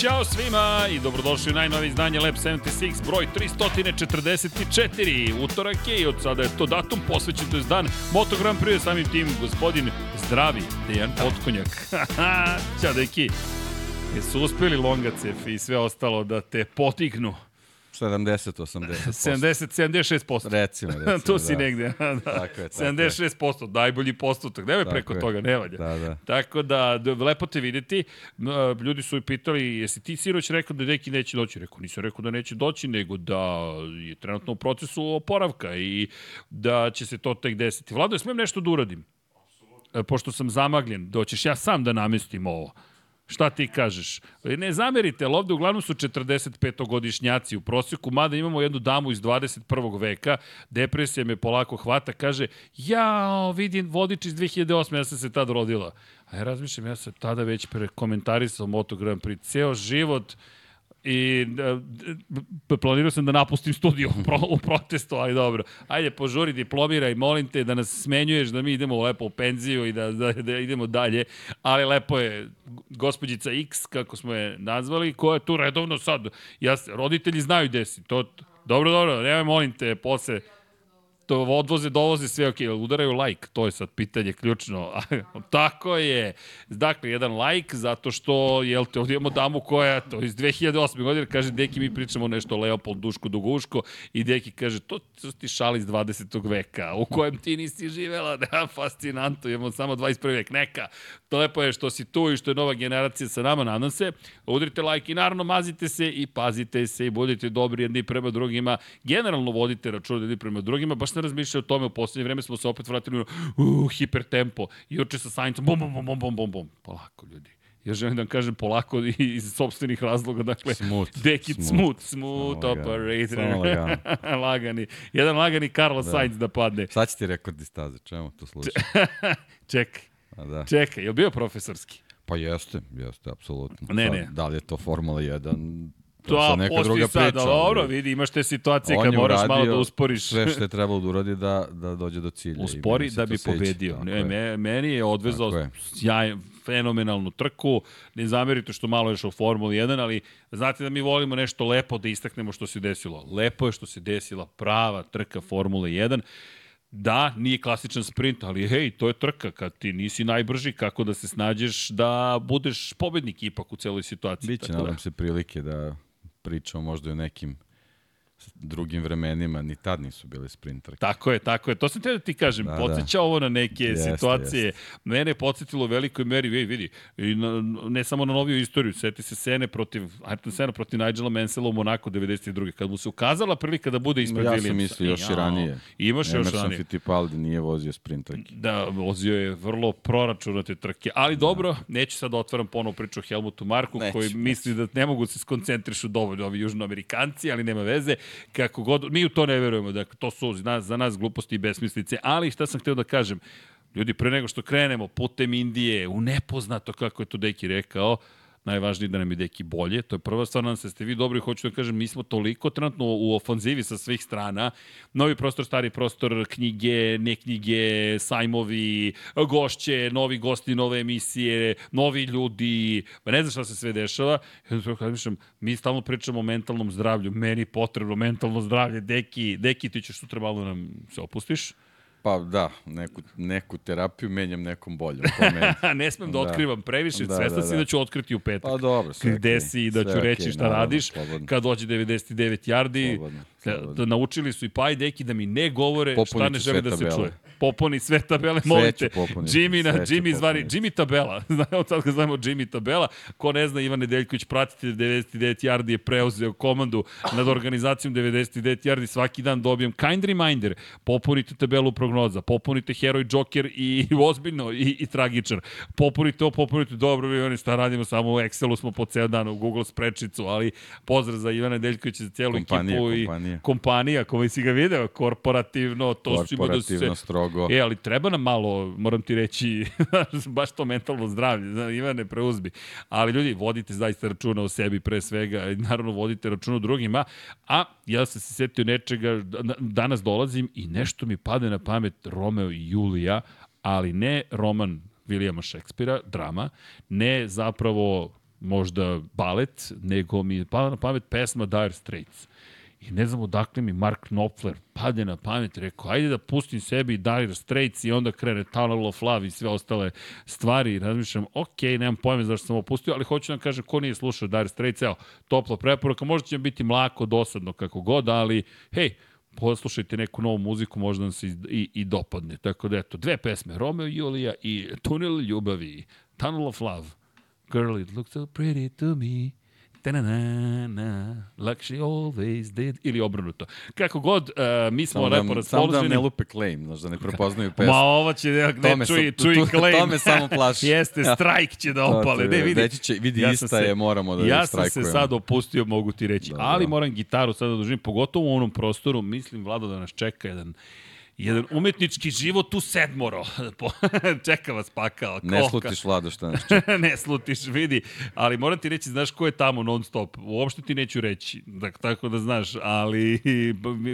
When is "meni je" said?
144.56-145.04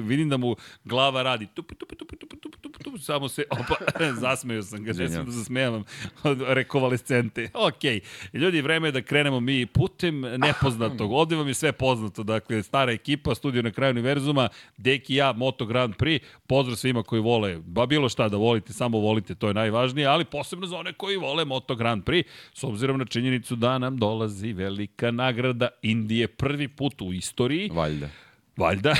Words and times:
vidim 0.02 0.28
da 0.28 0.37
mu 0.37 0.56
glava 0.84 1.23
radi. 1.23 1.46
Tup, 1.46 1.73
tup, 1.78 1.88
tup, 1.88 1.99
tup, 1.99 2.19
tup, 2.20 2.56
tup, 2.62 2.82
tup, 2.84 3.00
samo 3.00 3.29
se, 3.29 3.44
opa, 3.50 3.75
zasmeju 4.20 4.62
sam 4.62 4.84
ga, 4.84 4.93
ne 4.93 5.08
sam 5.08 5.25
da 5.25 5.31
zasmejavam 5.31 5.84
od 6.22 6.43
rekovalescente. 6.46 7.50
Ok, 7.55 8.02
ljudi, 8.32 8.61
vreme 8.61 8.88
je 8.88 8.93
da 8.93 9.02
krenemo 9.02 9.40
mi 9.40 9.67
putem 9.67 10.20
nepoznatog. 10.20 11.12
Ovde 11.12 11.37
vam 11.37 11.49
je 11.49 11.55
sve 11.55 11.72
poznato, 11.72 12.22
dakle, 12.22 12.62
stara 12.62 12.93
ekipa, 12.93 13.34
studio 13.34 13.62
na 13.62 13.70
kraju 13.70 13.90
univerzuma, 13.90 14.49
Deki 14.76 15.14
ja, 15.14 15.32
Moto 15.32 15.67
Grand 15.67 15.94
Prix, 15.94 16.20
pozdrav 16.46 16.76
svima 16.76 17.02
koji 17.02 17.16
vole, 17.21 17.59
ba 17.67 17.87
bilo 17.87 18.09
šta 18.09 18.29
da 18.29 18.37
volite, 18.37 18.73
samo 18.73 18.99
volite, 18.99 19.35
to 19.35 19.49
je 19.49 19.55
najvažnije, 19.55 20.07
ali 20.07 20.25
posebno 20.25 20.67
za 20.67 20.77
one 20.77 20.93
koji 20.93 21.17
vole 21.17 21.45
Moto 21.45 21.75
Grand 21.75 22.05
Prix, 22.05 22.29
s 22.55 22.65
obzirom 22.65 22.99
na 22.99 23.05
činjenicu 23.05 23.57
da 23.57 23.79
nam 23.79 23.97
dolazi 23.97 24.53
velika 24.53 25.11
nagrada 25.11 25.69
Indije 25.83 26.29
prvi 26.29 26.69
put 26.69 27.03
u 27.03 27.13
istoriji. 27.13 27.71
Valjda. 27.73 28.09
Valjda. 28.57 28.91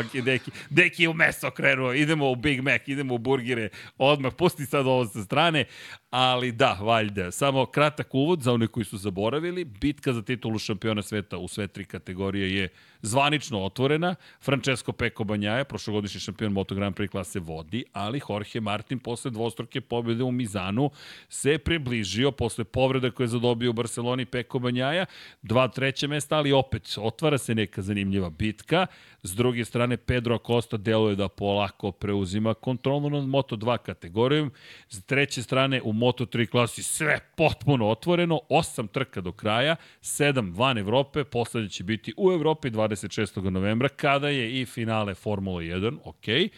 ok, 0.00 0.24
Deki, 0.24 0.50
Deki 0.70 1.02
je 1.02 1.08
u 1.08 1.14
meso 1.14 1.50
krenuo, 1.50 1.92
idemo 1.92 2.30
u 2.30 2.36
Big 2.36 2.60
Mac, 2.60 2.82
idemo 2.86 3.14
u 3.14 3.18
burgere, 3.18 3.68
odmah, 3.98 4.32
pusti 4.38 4.66
sad 4.66 4.86
ovo 4.86 5.06
sa 5.06 5.24
strane, 5.24 5.64
ali 6.10 6.52
da, 6.52 6.78
valjda. 6.80 7.30
Samo 7.30 7.66
kratak 7.66 8.14
uvod 8.14 8.42
za 8.42 8.52
one 8.52 8.66
koji 8.66 8.84
su 8.84 8.96
zaboravili, 8.96 9.64
bitka 9.64 10.12
za 10.12 10.22
titulu 10.22 10.58
šampiona 10.58 11.02
sveta 11.02 11.38
u 11.38 11.48
sve 11.48 11.68
tri 11.68 11.84
kategorije 11.84 12.54
je 12.54 12.68
zvanično 13.02 13.64
otvorena. 13.64 14.14
Francesco 14.40 14.92
Peko 14.92 15.24
Banjaja, 15.24 15.64
prošlogodišnji 15.64 16.20
šampion 16.20 16.52
Moto 16.52 16.74
Grand 16.74 16.96
Prix 16.96 17.10
klase 17.10 17.40
vodi, 17.40 17.84
ali 17.92 18.20
Jorge 18.28 18.60
Martin 18.60 18.98
posle 18.98 19.30
dvostruke 19.30 19.80
pobjede 19.80 20.24
u 20.24 20.32
Mizanu 20.32 20.90
se 21.28 21.58
približio 21.58 22.30
posle 22.30 22.64
povreda 22.64 23.10
koje 23.10 23.24
je 23.24 23.28
zadobio 23.28 23.70
u 23.70 23.72
Barceloni 23.72 24.24
Peko 24.24 24.58
Banjaja, 24.58 25.06
dva 25.42 25.68
treće 25.68 26.08
mesta, 26.08 26.36
ali 26.36 26.52
opet 26.52 26.94
otvara 26.98 27.38
se 27.38 27.54
neka 27.54 27.82
zanimljiva 27.82 28.30
bitka. 28.30 28.86
S 29.22 29.34
druge 29.34 29.64
strane, 29.64 29.96
Pedro 29.96 30.34
Acosta 30.34 30.76
deluje 30.76 31.16
da 31.16 31.28
polako 31.28 31.92
preuzima 31.92 32.54
kontrolu 32.54 33.10
nad 33.10 33.24
Moto2 33.24 33.78
kategorijom. 33.78 34.52
S 34.88 35.04
treće 35.04 35.42
strane, 35.42 35.82
u 35.82 35.92
Moto3 35.92 36.46
klasi 36.46 36.82
sve 36.82 37.18
potpuno 37.36 37.88
otvoreno, 37.88 38.40
osam 38.48 38.88
trka 38.88 39.20
do 39.20 39.32
kraja, 39.32 39.76
sedam 40.00 40.54
van 40.56 40.78
Evrope, 40.78 41.24
poslednje 41.24 41.68
će 41.68 41.84
biti 41.84 42.14
u 42.16 42.32
Evropi 42.32 42.70
26. 42.88 43.50
novembra, 43.50 43.88
kada 43.88 44.28
je 44.28 44.60
i 44.60 44.66
finale 44.66 45.14
Formula 45.14 45.60
1, 45.60 45.98
ok, 46.04 46.52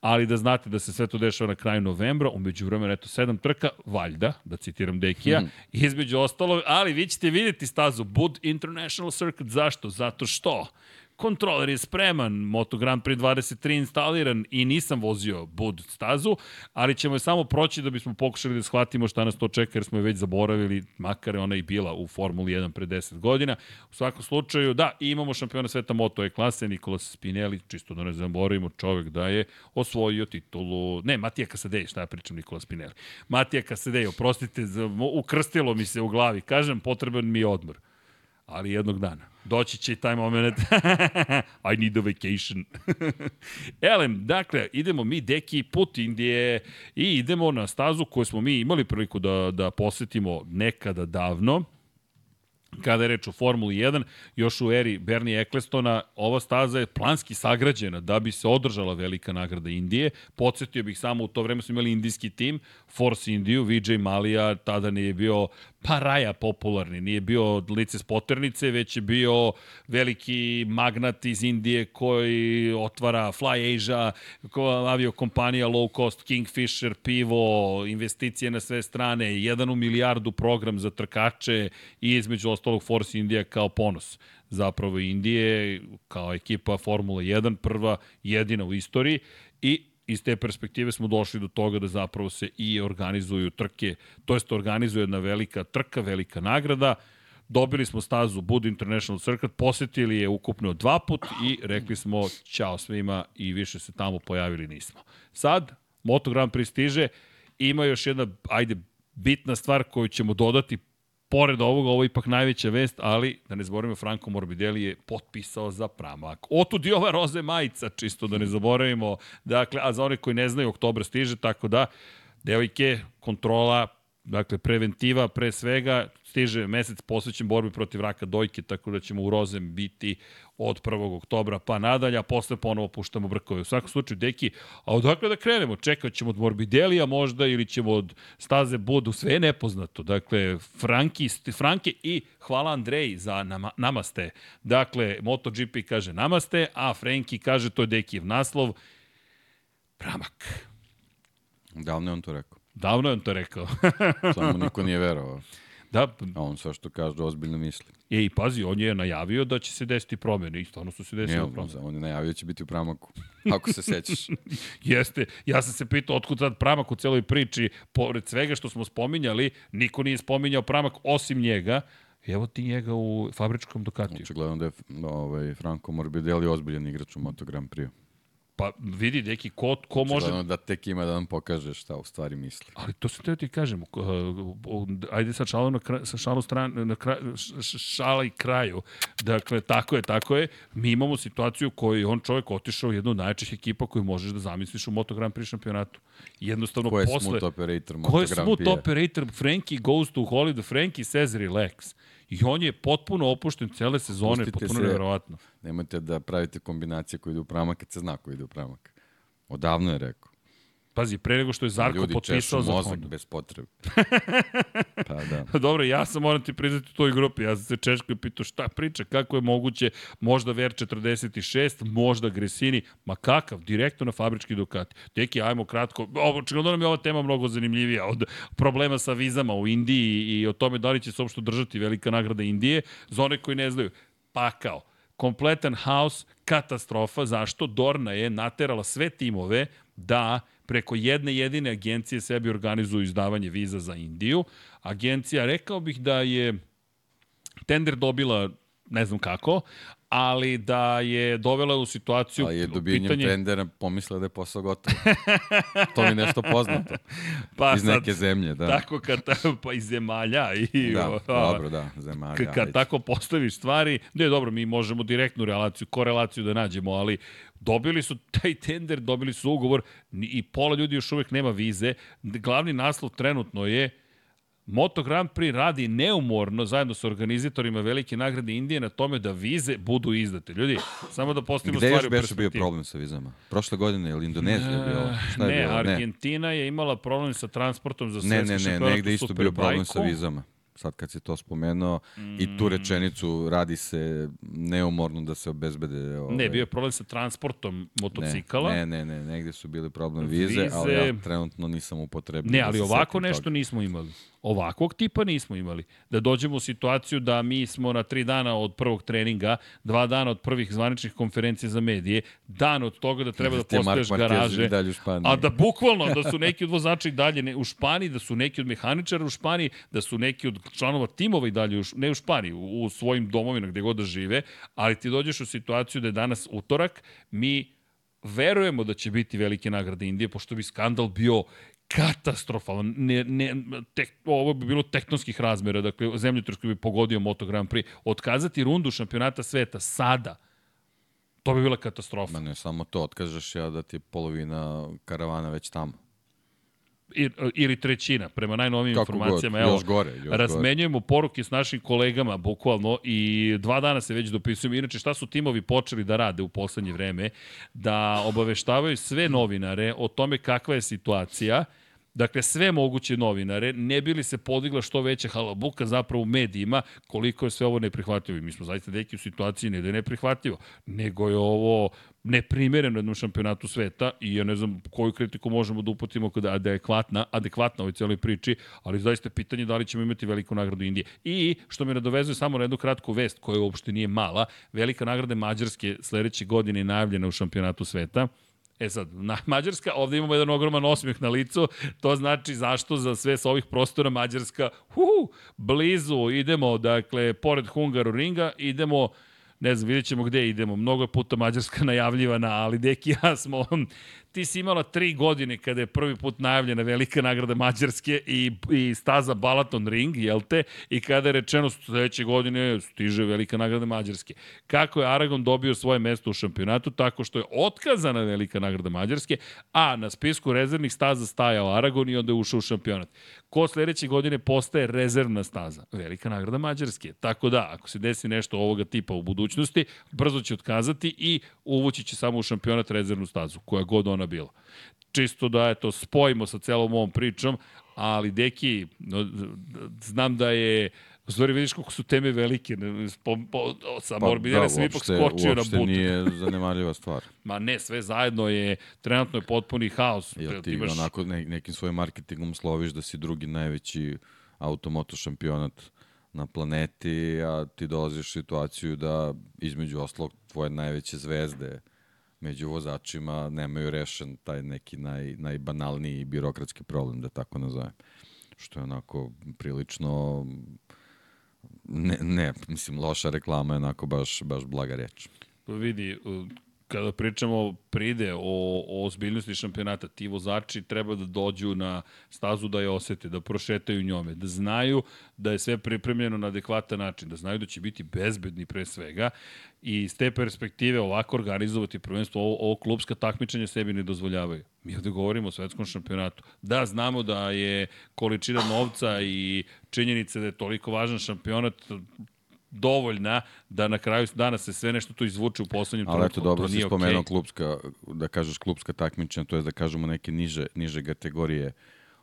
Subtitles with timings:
[0.00, 3.38] ali da znate da se sve to dešava na kraju novembra, umeđu vremena, eto, sedam
[3.38, 5.50] trka, valjda, da citiram Dekija, mm.
[5.72, 9.90] između ostalo, ali vi ćete vidjeti stazu Bud International Circuit, zašto?
[9.90, 10.66] Zato što
[11.16, 16.36] kontroler je spreman, Moto Grand Prix 23 instaliran i nisam vozio Bud stazu,
[16.72, 19.84] ali ćemo je samo proći da bismo pokušali da shvatimo šta nas to čeka, jer
[19.84, 23.56] smo je već zaboravili, makar je ona i bila u Formuli 1 pre 10 godina.
[23.90, 28.12] U svakom slučaju, da, imamo šampiona sveta Moto E klase, Nikola Spinelli, čisto da ne
[28.12, 29.44] zaboravimo čovek da je
[29.74, 32.94] osvojio titulu, ne, Matija Kasadej, šta ja pričam Nikola Spinelli.
[33.28, 34.62] Matija Kasadej, oprostite,
[35.12, 37.78] ukrstilo mi se u glavi, kažem, potreban mi je odmor
[38.46, 39.24] ali jednog dana.
[39.44, 40.58] Doći će i taj moment.
[41.72, 42.64] I need a vacation.
[43.94, 46.60] Elem, dakle, idemo mi, deki, put Indije
[46.94, 51.64] i idemo na stazu koju smo mi imali priliku da, da posetimo nekada davno
[52.82, 54.02] kada je reč o Formuli 1,
[54.36, 59.32] još u eri Bernie Ecclestona, ova staza je planski sagrađena da bi se održala velika
[59.32, 60.10] nagrada Indije.
[60.36, 62.60] Podsjetio bih samo, u to vreme smo imali indijski tim,
[62.96, 65.48] Force Indiju, Vijay Malija, tada nije bio
[65.82, 69.52] paraja popularni, nije bio lice spoternice, već je bio
[69.88, 74.12] veliki magnat iz Indije koji otvara Fly Asia,
[74.50, 80.90] ko- aviokompanija low cost, Kingfisher, pivo, investicije na sve strane, jedan u milijardu program za
[80.90, 81.68] trkače
[82.00, 84.18] i između ostalog Force India kao ponos.
[84.50, 89.18] Zapravo Indije kao ekipa Formula 1, prva jedina u istoriji
[89.62, 93.94] i iz te perspektive smo došli do toga da zapravo se i organizuju trke,
[94.24, 96.94] to jest organizuje jedna velika trka, velika nagrada,
[97.48, 102.78] dobili smo stazu Bud International Circuit, posetili je ukupno dva put i rekli smo ćao
[102.78, 105.00] svima i više se tamo pojavili nismo.
[105.32, 105.72] Sad,
[106.02, 107.08] Moto Grand Prix stiže,
[107.58, 108.76] ima još jedna, ajde,
[109.14, 110.78] bitna stvar koju ćemo dodati
[111.28, 115.70] pored ovoga, ovo je ipak najveća vest, ali da ne zaboravimo, Franco Morbidelli je potpisao
[115.70, 116.46] za pramak.
[116.50, 119.16] Otud i ova roze majica, čisto da ne zaboravimo.
[119.44, 121.86] Dakle, a za one koji ne znaju, oktober stiže, tako da,
[122.42, 123.86] devojke, kontrola,
[124.24, 129.30] dakle, preventiva pre svega, stiže mesec posvećen borbi protiv raka dojke, tako da ćemo u
[129.30, 130.16] rozem biti
[130.58, 131.16] od 1.
[131.16, 133.60] oktobra pa nadalje, a posle ponovo puštamo brkove.
[133.60, 134.50] U svakom slučaju, deki,
[134.84, 135.76] a odakle da krenemo?
[135.76, 140.02] Čekat ćemo od Morbidelija možda ili ćemo od staze Budu, sve je nepoznato.
[140.02, 144.30] Dakle, Franki, Franke i hvala Andreji za nama, namaste.
[144.62, 148.72] Dakle, MotoGP kaže namaste, a Frenki kaže to je Dekijev naslov,
[149.98, 150.64] pramak.
[151.74, 152.58] Da li ne on to rekao?
[152.74, 153.66] Davno je on to rekao.
[154.34, 155.40] Samo niko nije verovao.
[155.96, 157.86] Da, A on sve što kaže ozbiljno misli.
[158.10, 161.16] e, i pazi, on je najavio da će se desiti promene i stvarno su se
[161.16, 161.78] Nije, desile on, promene.
[161.78, 163.12] on je najavio da će biti u pramaku.
[163.52, 164.26] Ako se sećaš.
[164.84, 168.84] Jeste, ja sam se pitao otkud sad pramak u celoj priči, pored svega što smo
[168.84, 171.80] spominjali, niko nije spominjao pramak osim njega,
[172.26, 174.22] Evo ti njega u fabričkom Ducatiju.
[174.22, 174.70] Očigledno da je
[175.04, 177.88] ovaj, Franco Morbidelli ozbiljan igrač u Moto Grand Prix.
[178.56, 180.26] Pa vidi, neki, ko, ko može...
[180.26, 182.66] Očigledno da tek ima da nam pokaže šta u stvari misli.
[182.74, 186.72] Ali to se teo ti kažem, uh, ajde sa šalom na, kraj, sa šalu stran,
[186.88, 187.16] na kraj,
[187.78, 188.82] šala i kraju.
[189.22, 190.48] Dakle, tako je, tako je.
[190.74, 194.04] Mi imamo situaciju u kojoj je on čovjek otišao u jednu od najjačih ekipa koju
[194.04, 196.00] možeš da zamisliš u Moto Grand Prix šampionatu.
[196.40, 197.20] Jednostavno, Ko je posle...
[197.20, 198.78] smooth operator Moto Ko je Grand smooth Prix?
[198.78, 199.26] operator?
[199.32, 201.94] Frankie goes to Hollywood, Frankie says relax.
[202.28, 205.36] I on je potpuno opušten cele sezone, Pustite potpuno se- nevjerovatno.
[205.62, 208.92] Nemojte da pravite kombinacije koje idu u pramak kad se zna ko ide u pramak.
[209.48, 210.32] Odavno je rekao.
[210.96, 213.08] Pazi, pre nego što je Zarko Ljudi potpisao za mozak Honda.
[213.08, 213.68] bez potrebe.
[215.08, 215.58] pa da.
[215.58, 217.42] Dobro, ja sam moram ti priznati u toj grupi.
[217.42, 222.28] Ja sam se Češko i pitao šta priča, kako je moguće, možda Ver 46, možda
[222.28, 224.94] Gresini, ma kakav, direktno na fabrički Ducati.
[225.14, 228.24] Deki, ajmo kratko, očigledno nam je ova tema mnogo zanimljivija od
[228.56, 232.10] problema sa vizama u Indiji i o tome da li će se uopšte držati velika
[232.10, 232.82] nagrada Indije.
[233.08, 233.90] Za one koji ne znaju,
[234.32, 234.82] pakao
[235.16, 237.26] kompletan haos, katastrofa.
[237.26, 237.66] Zašto?
[237.66, 243.94] Dorna je naterala sve timove da preko jedne jedine agencije sebi organizuju izdavanje viza za
[243.94, 244.44] Indiju.
[244.82, 246.54] Agencija, rekao bih da je
[247.66, 248.50] tender dobila
[248.90, 249.60] ne znam kako,
[250.08, 254.62] ali da je dovela u situaciju Ali je dobijenjem pitanje, tendera pomislila da je posao
[254.62, 254.94] gotov.
[255.94, 256.94] to mi je nešto poznato.
[257.58, 258.66] pa Iz sad, neke zemlje, da.
[258.66, 259.20] Tako kad,
[259.62, 262.34] pa iz zemalja i Da, a, dobro, da, zemalja.
[262.34, 262.72] Kad ajde.
[262.72, 267.18] tako postaviš stvari, ne, dobro, mi možemo direktnu relaciju, korelaciju da nađemo, ali
[267.60, 269.82] dobili su taj tender, dobili su ugovor
[270.12, 271.94] i pola ljudi još uvek nema vize.
[272.22, 274.05] Glavni naslov trenutno je
[274.68, 279.78] Moto Grand Prix radi neumorno zajedno sa organizatorima velike nagrade Indije na tome da vize
[279.78, 280.52] budu izdate.
[280.52, 280.76] Ljudi,
[281.10, 282.60] samo da postavimo Gde stvari još u beše bio perspektivu.
[282.60, 283.32] problem sa vizama?
[283.50, 285.08] Prošle godine ili Indonezija je bilo?
[285.32, 285.74] Šta je ne, bilo?
[285.74, 289.52] Argentina je imala problem sa transportom za Ne, svetski ne, ne, šampionat negde isto bio
[289.52, 290.42] problem sa vizama.
[290.74, 292.00] Sad kad si to spomenuo
[292.38, 292.58] i Mm.
[292.58, 296.18] tu rečenicu radi se neumorno da se obezbede...
[296.18, 298.72] Ovaj, Ne, bio je problem sa transportom motocikala.
[298.72, 302.50] Ne, ne, ne, negde su bili problem vize, Vize- ali ja trenutno nisam upotrebio.
[302.50, 303.50] Ne, da ali se ovako nešto toga.
[303.50, 304.10] nismo imali.
[304.46, 305.84] Ovakvog tipa nismo imali.
[306.10, 310.30] Da dođemo u situaciju da mi smo na tri dana od prvog treninga, dva dana
[310.30, 314.68] od prvih zvaničnih konferencija za medije, dan od toga da treba da Marquez garaže,
[315.24, 318.36] a da bukvalno da su neki od vozača i dalje ne, u Španiji, da su
[318.36, 322.10] neki od mehaničara u Španiji, da su neki od članova timova i dalje, u, ne
[322.10, 324.42] u Španiji, u, u svojim domovima gde god da žive,
[324.74, 327.76] ali ti dođeš u situaciju da je danas utorak, mi
[328.22, 331.42] verujemo da će biti velike nagrade Indije, pošto bi skandal bio
[331.88, 332.94] katastrofalan.
[332.96, 333.54] Ne, ne,
[333.94, 337.88] tek, ovo bi bilo tektonskih razmera, dakle, zemljotres bi pogodio Moto Grand Prix.
[338.04, 340.36] Otkazati rundu šampionata sveta sada,
[341.42, 342.32] to bi bila katastrofa.
[342.32, 345.92] Ma ne, samo to, otkažeš ja da ti je polovina karavana već tamo.
[347.54, 349.60] Ili trećina, prema najnovijim Kako god, informacijama.
[349.60, 350.36] Evo, još gore, još gore.
[350.36, 354.74] razmenjujemo poruke s našim kolegama, bukvalno, i dva dana se već dopisujemo.
[354.74, 357.30] Inače, šta su timovi počeli da rade u poslednje vreme?
[357.74, 361.64] Da obaveštavaju sve novinare o tome kakva je situacija,
[362.16, 366.82] Dakle, sve moguće novinare, ne bi li se podigla što veća halabuka zapravo u medijima,
[367.06, 368.38] koliko je sve ovo neprihvatljivo.
[368.38, 371.90] I mi smo zaista neki u situaciji ne da je neprihvatljivo, nego je ovo
[372.26, 377.24] neprimereno jednom šampionatu sveta i ja ne znam koju kritiku možemo da uputimo kada adekvatna,
[377.30, 381.04] adekvatna ovoj celoj priči, ali zaista je pitanje da li ćemo imati veliku nagradu Indije.
[381.24, 385.34] I što me nadovezuje samo na jednu kratku vest koja uopšte nije mala, velika nagrada
[385.34, 388.28] Mađarske sledeće godine je najavljena u šampionatu sveta.
[388.78, 391.68] E sad, na Mađarska, ovde imamo jedan ogroman osmeh na licu,
[392.00, 398.10] to znači zašto za sve sa ovih prostora Mađarska, uhu, blizu, idemo, dakle, pored Hungaru
[398.10, 399.08] ringa, idemo,
[399.60, 403.64] ne znam, vidjet ćemo gde idemo, mnogo je puta Mađarska najavljivana, ali deki ja smo,
[404.36, 408.94] ti si imala tri godine kada je prvi put najavljena velika nagrada Mađarske i, i
[408.94, 410.62] staza Balaton Ring, jel te?
[410.90, 414.34] I kada je rečeno sledeće godine stiže velika nagrada Mađarske.
[414.66, 416.90] Kako je Aragon dobio svoje mesto u šampionatu?
[416.90, 419.36] Tako što je otkazana velika nagrada Mađarske,
[419.72, 423.08] a na spisku rezervnih staza stajao Aragon i onda je ušao u šampionat.
[423.48, 425.84] Ko sledeće godine postaje rezervna staza?
[425.92, 427.12] Velika nagrada Mađarske.
[427.12, 432.04] Tako da, ako se desi nešto ovoga tipa u budućnosti, brzo će otkazati i uvući
[432.04, 434.48] će samo u šampionat rezervnu stazu, koja god ona bila.
[435.12, 437.56] Čisto da, eto, spojimo sa celom ovom pričom,
[437.94, 439.26] ali, deki, no,
[440.02, 440.90] znam da je
[441.28, 442.76] U stvari vidiš koliko su teme velike.
[443.22, 445.86] Po, po, sa pa, Morbidelli da, sam ipak skočio na uopšte butu.
[445.86, 447.24] nije zanemarljiva stvar.
[447.44, 450.36] Ma ne, sve zajedno je, trenutno je potpuni haos.
[450.36, 454.18] Jel ti Imaš- onako ne, nekim svojim marketingom sloviš da si drugi najveći
[454.58, 455.82] automoto šampionat
[456.32, 461.80] na planeti, a ti dolaziš u situaciju da između oslog tvoje najveće zvezde
[462.46, 467.92] među vozačima nemaju rešen taj neki naj, najbanalniji birokratski problem, da tako nazovem.
[468.56, 470.46] Što je onako prilično
[471.84, 475.28] ne, ne, mislim, loša reklama je onako baš, baš blaga reč.
[475.64, 476.18] Pa vidi,
[476.88, 478.40] kada pričamo pride o,
[478.88, 484.02] o ozbiljnosti šampionata, ti vozači treba da dođu na stazu da je osete, da prošetaju
[484.02, 485.02] njome, da znaju
[485.36, 489.30] da je sve pripremljeno na adekvatan način, da znaju da će biti bezbedni pre svega
[489.82, 494.64] i iz te perspektive ovako organizovati prvenstvo, ovo, ovo klubska takmičenja sebi ne dozvoljavaju.
[494.82, 496.42] Mi ovde govorimo o svetskom šampionatu.
[496.62, 501.74] Da, znamo da je količina novca i činjenica da je toliko važan šampionat
[502.70, 506.22] dovoljna da na kraju dana se sve nešto to izvuče u poslednjem trenutku.
[506.22, 507.26] Ali eto, dobro si spomenuo okay.
[507.26, 511.72] klubska, da kažeš klubska takmičenja, to je da kažemo neke niže, niže kategorije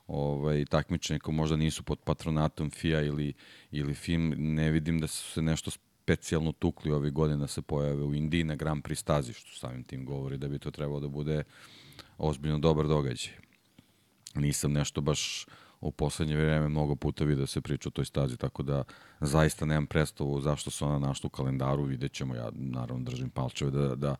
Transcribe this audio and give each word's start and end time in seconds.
ovaj, 0.07 0.65
takmičenja 0.65 1.19
ko 1.19 1.31
možda 1.31 1.55
nisu 1.55 1.83
pod 1.83 1.99
patronatom 1.99 2.69
FIA 2.69 3.01
ili, 3.01 3.33
ili 3.71 3.93
FIM, 3.93 4.33
ne 4.37 4.71
vidim 4.71 4.99
da 4.99 5.07
su 5.07 5.31
se 5.31 5.41
nešto 5.41 5.71
specijalno 5.71 6.51
tukli 6.51 6.91
ove 6.91 7.09
godine 7.09 7.39
da 7.39 7.47
se 7.47 7.61
pojave 7.61 8.03
u 8.03 8.13
Indiji 8.13 8.43
na 8.43 8.55
Grand 8.55 8.83
Prix 8.83 8.95
stazi, 8.95 9.33
što 9.33 9.59
samim 9.59 9.83
tim 9.83 10.05
govori 10.05 10.37
da 10.37 10.47
bi 10.47 10.59
to 10.59 10.71
trebalo 10.71 10.99
da 10.99 11.07
bude 11.07 11.43
ozbiljno 12.17 12.59
dobar 12.59 12.87
događaj. 12.87 13.33
Nisam 14.35 14.73
nešto 14.73 15.01
baš 15.01 15.45
u 15.83 15.91
poslednje 15.91 16.35
vreme 16.35 16.69
mnogo 16.69 16.95
puta 16.95 17.23
vidio 17.23 17.41
da 17.41 17.47
se 17.47 17.61
priča 17.61 17.89
o 17.89 17.91
toj 17.91 18.05
stazi, 18.05 18.37
tako 18.37 18.63
da 18.63 18.83
zaista 19.19 19.65
nemam 19.65 19.87
predstavu 19.87 20.41
zašto 20.41 20.71
se 20.71 20.85
ona 20.85 20.99
našla 20.99 21.27
u 21.27 21.29
kalendaru, 21.29 21.83
vidjet 21.83 22.11
ćemo, 22.11 22.35
ja 22.35 22.49
naravno 22.53 23.03
držim 23.03 23.29
palčeve 23.29 23.71
da, 23.71 23.95
da, 23.95 24.15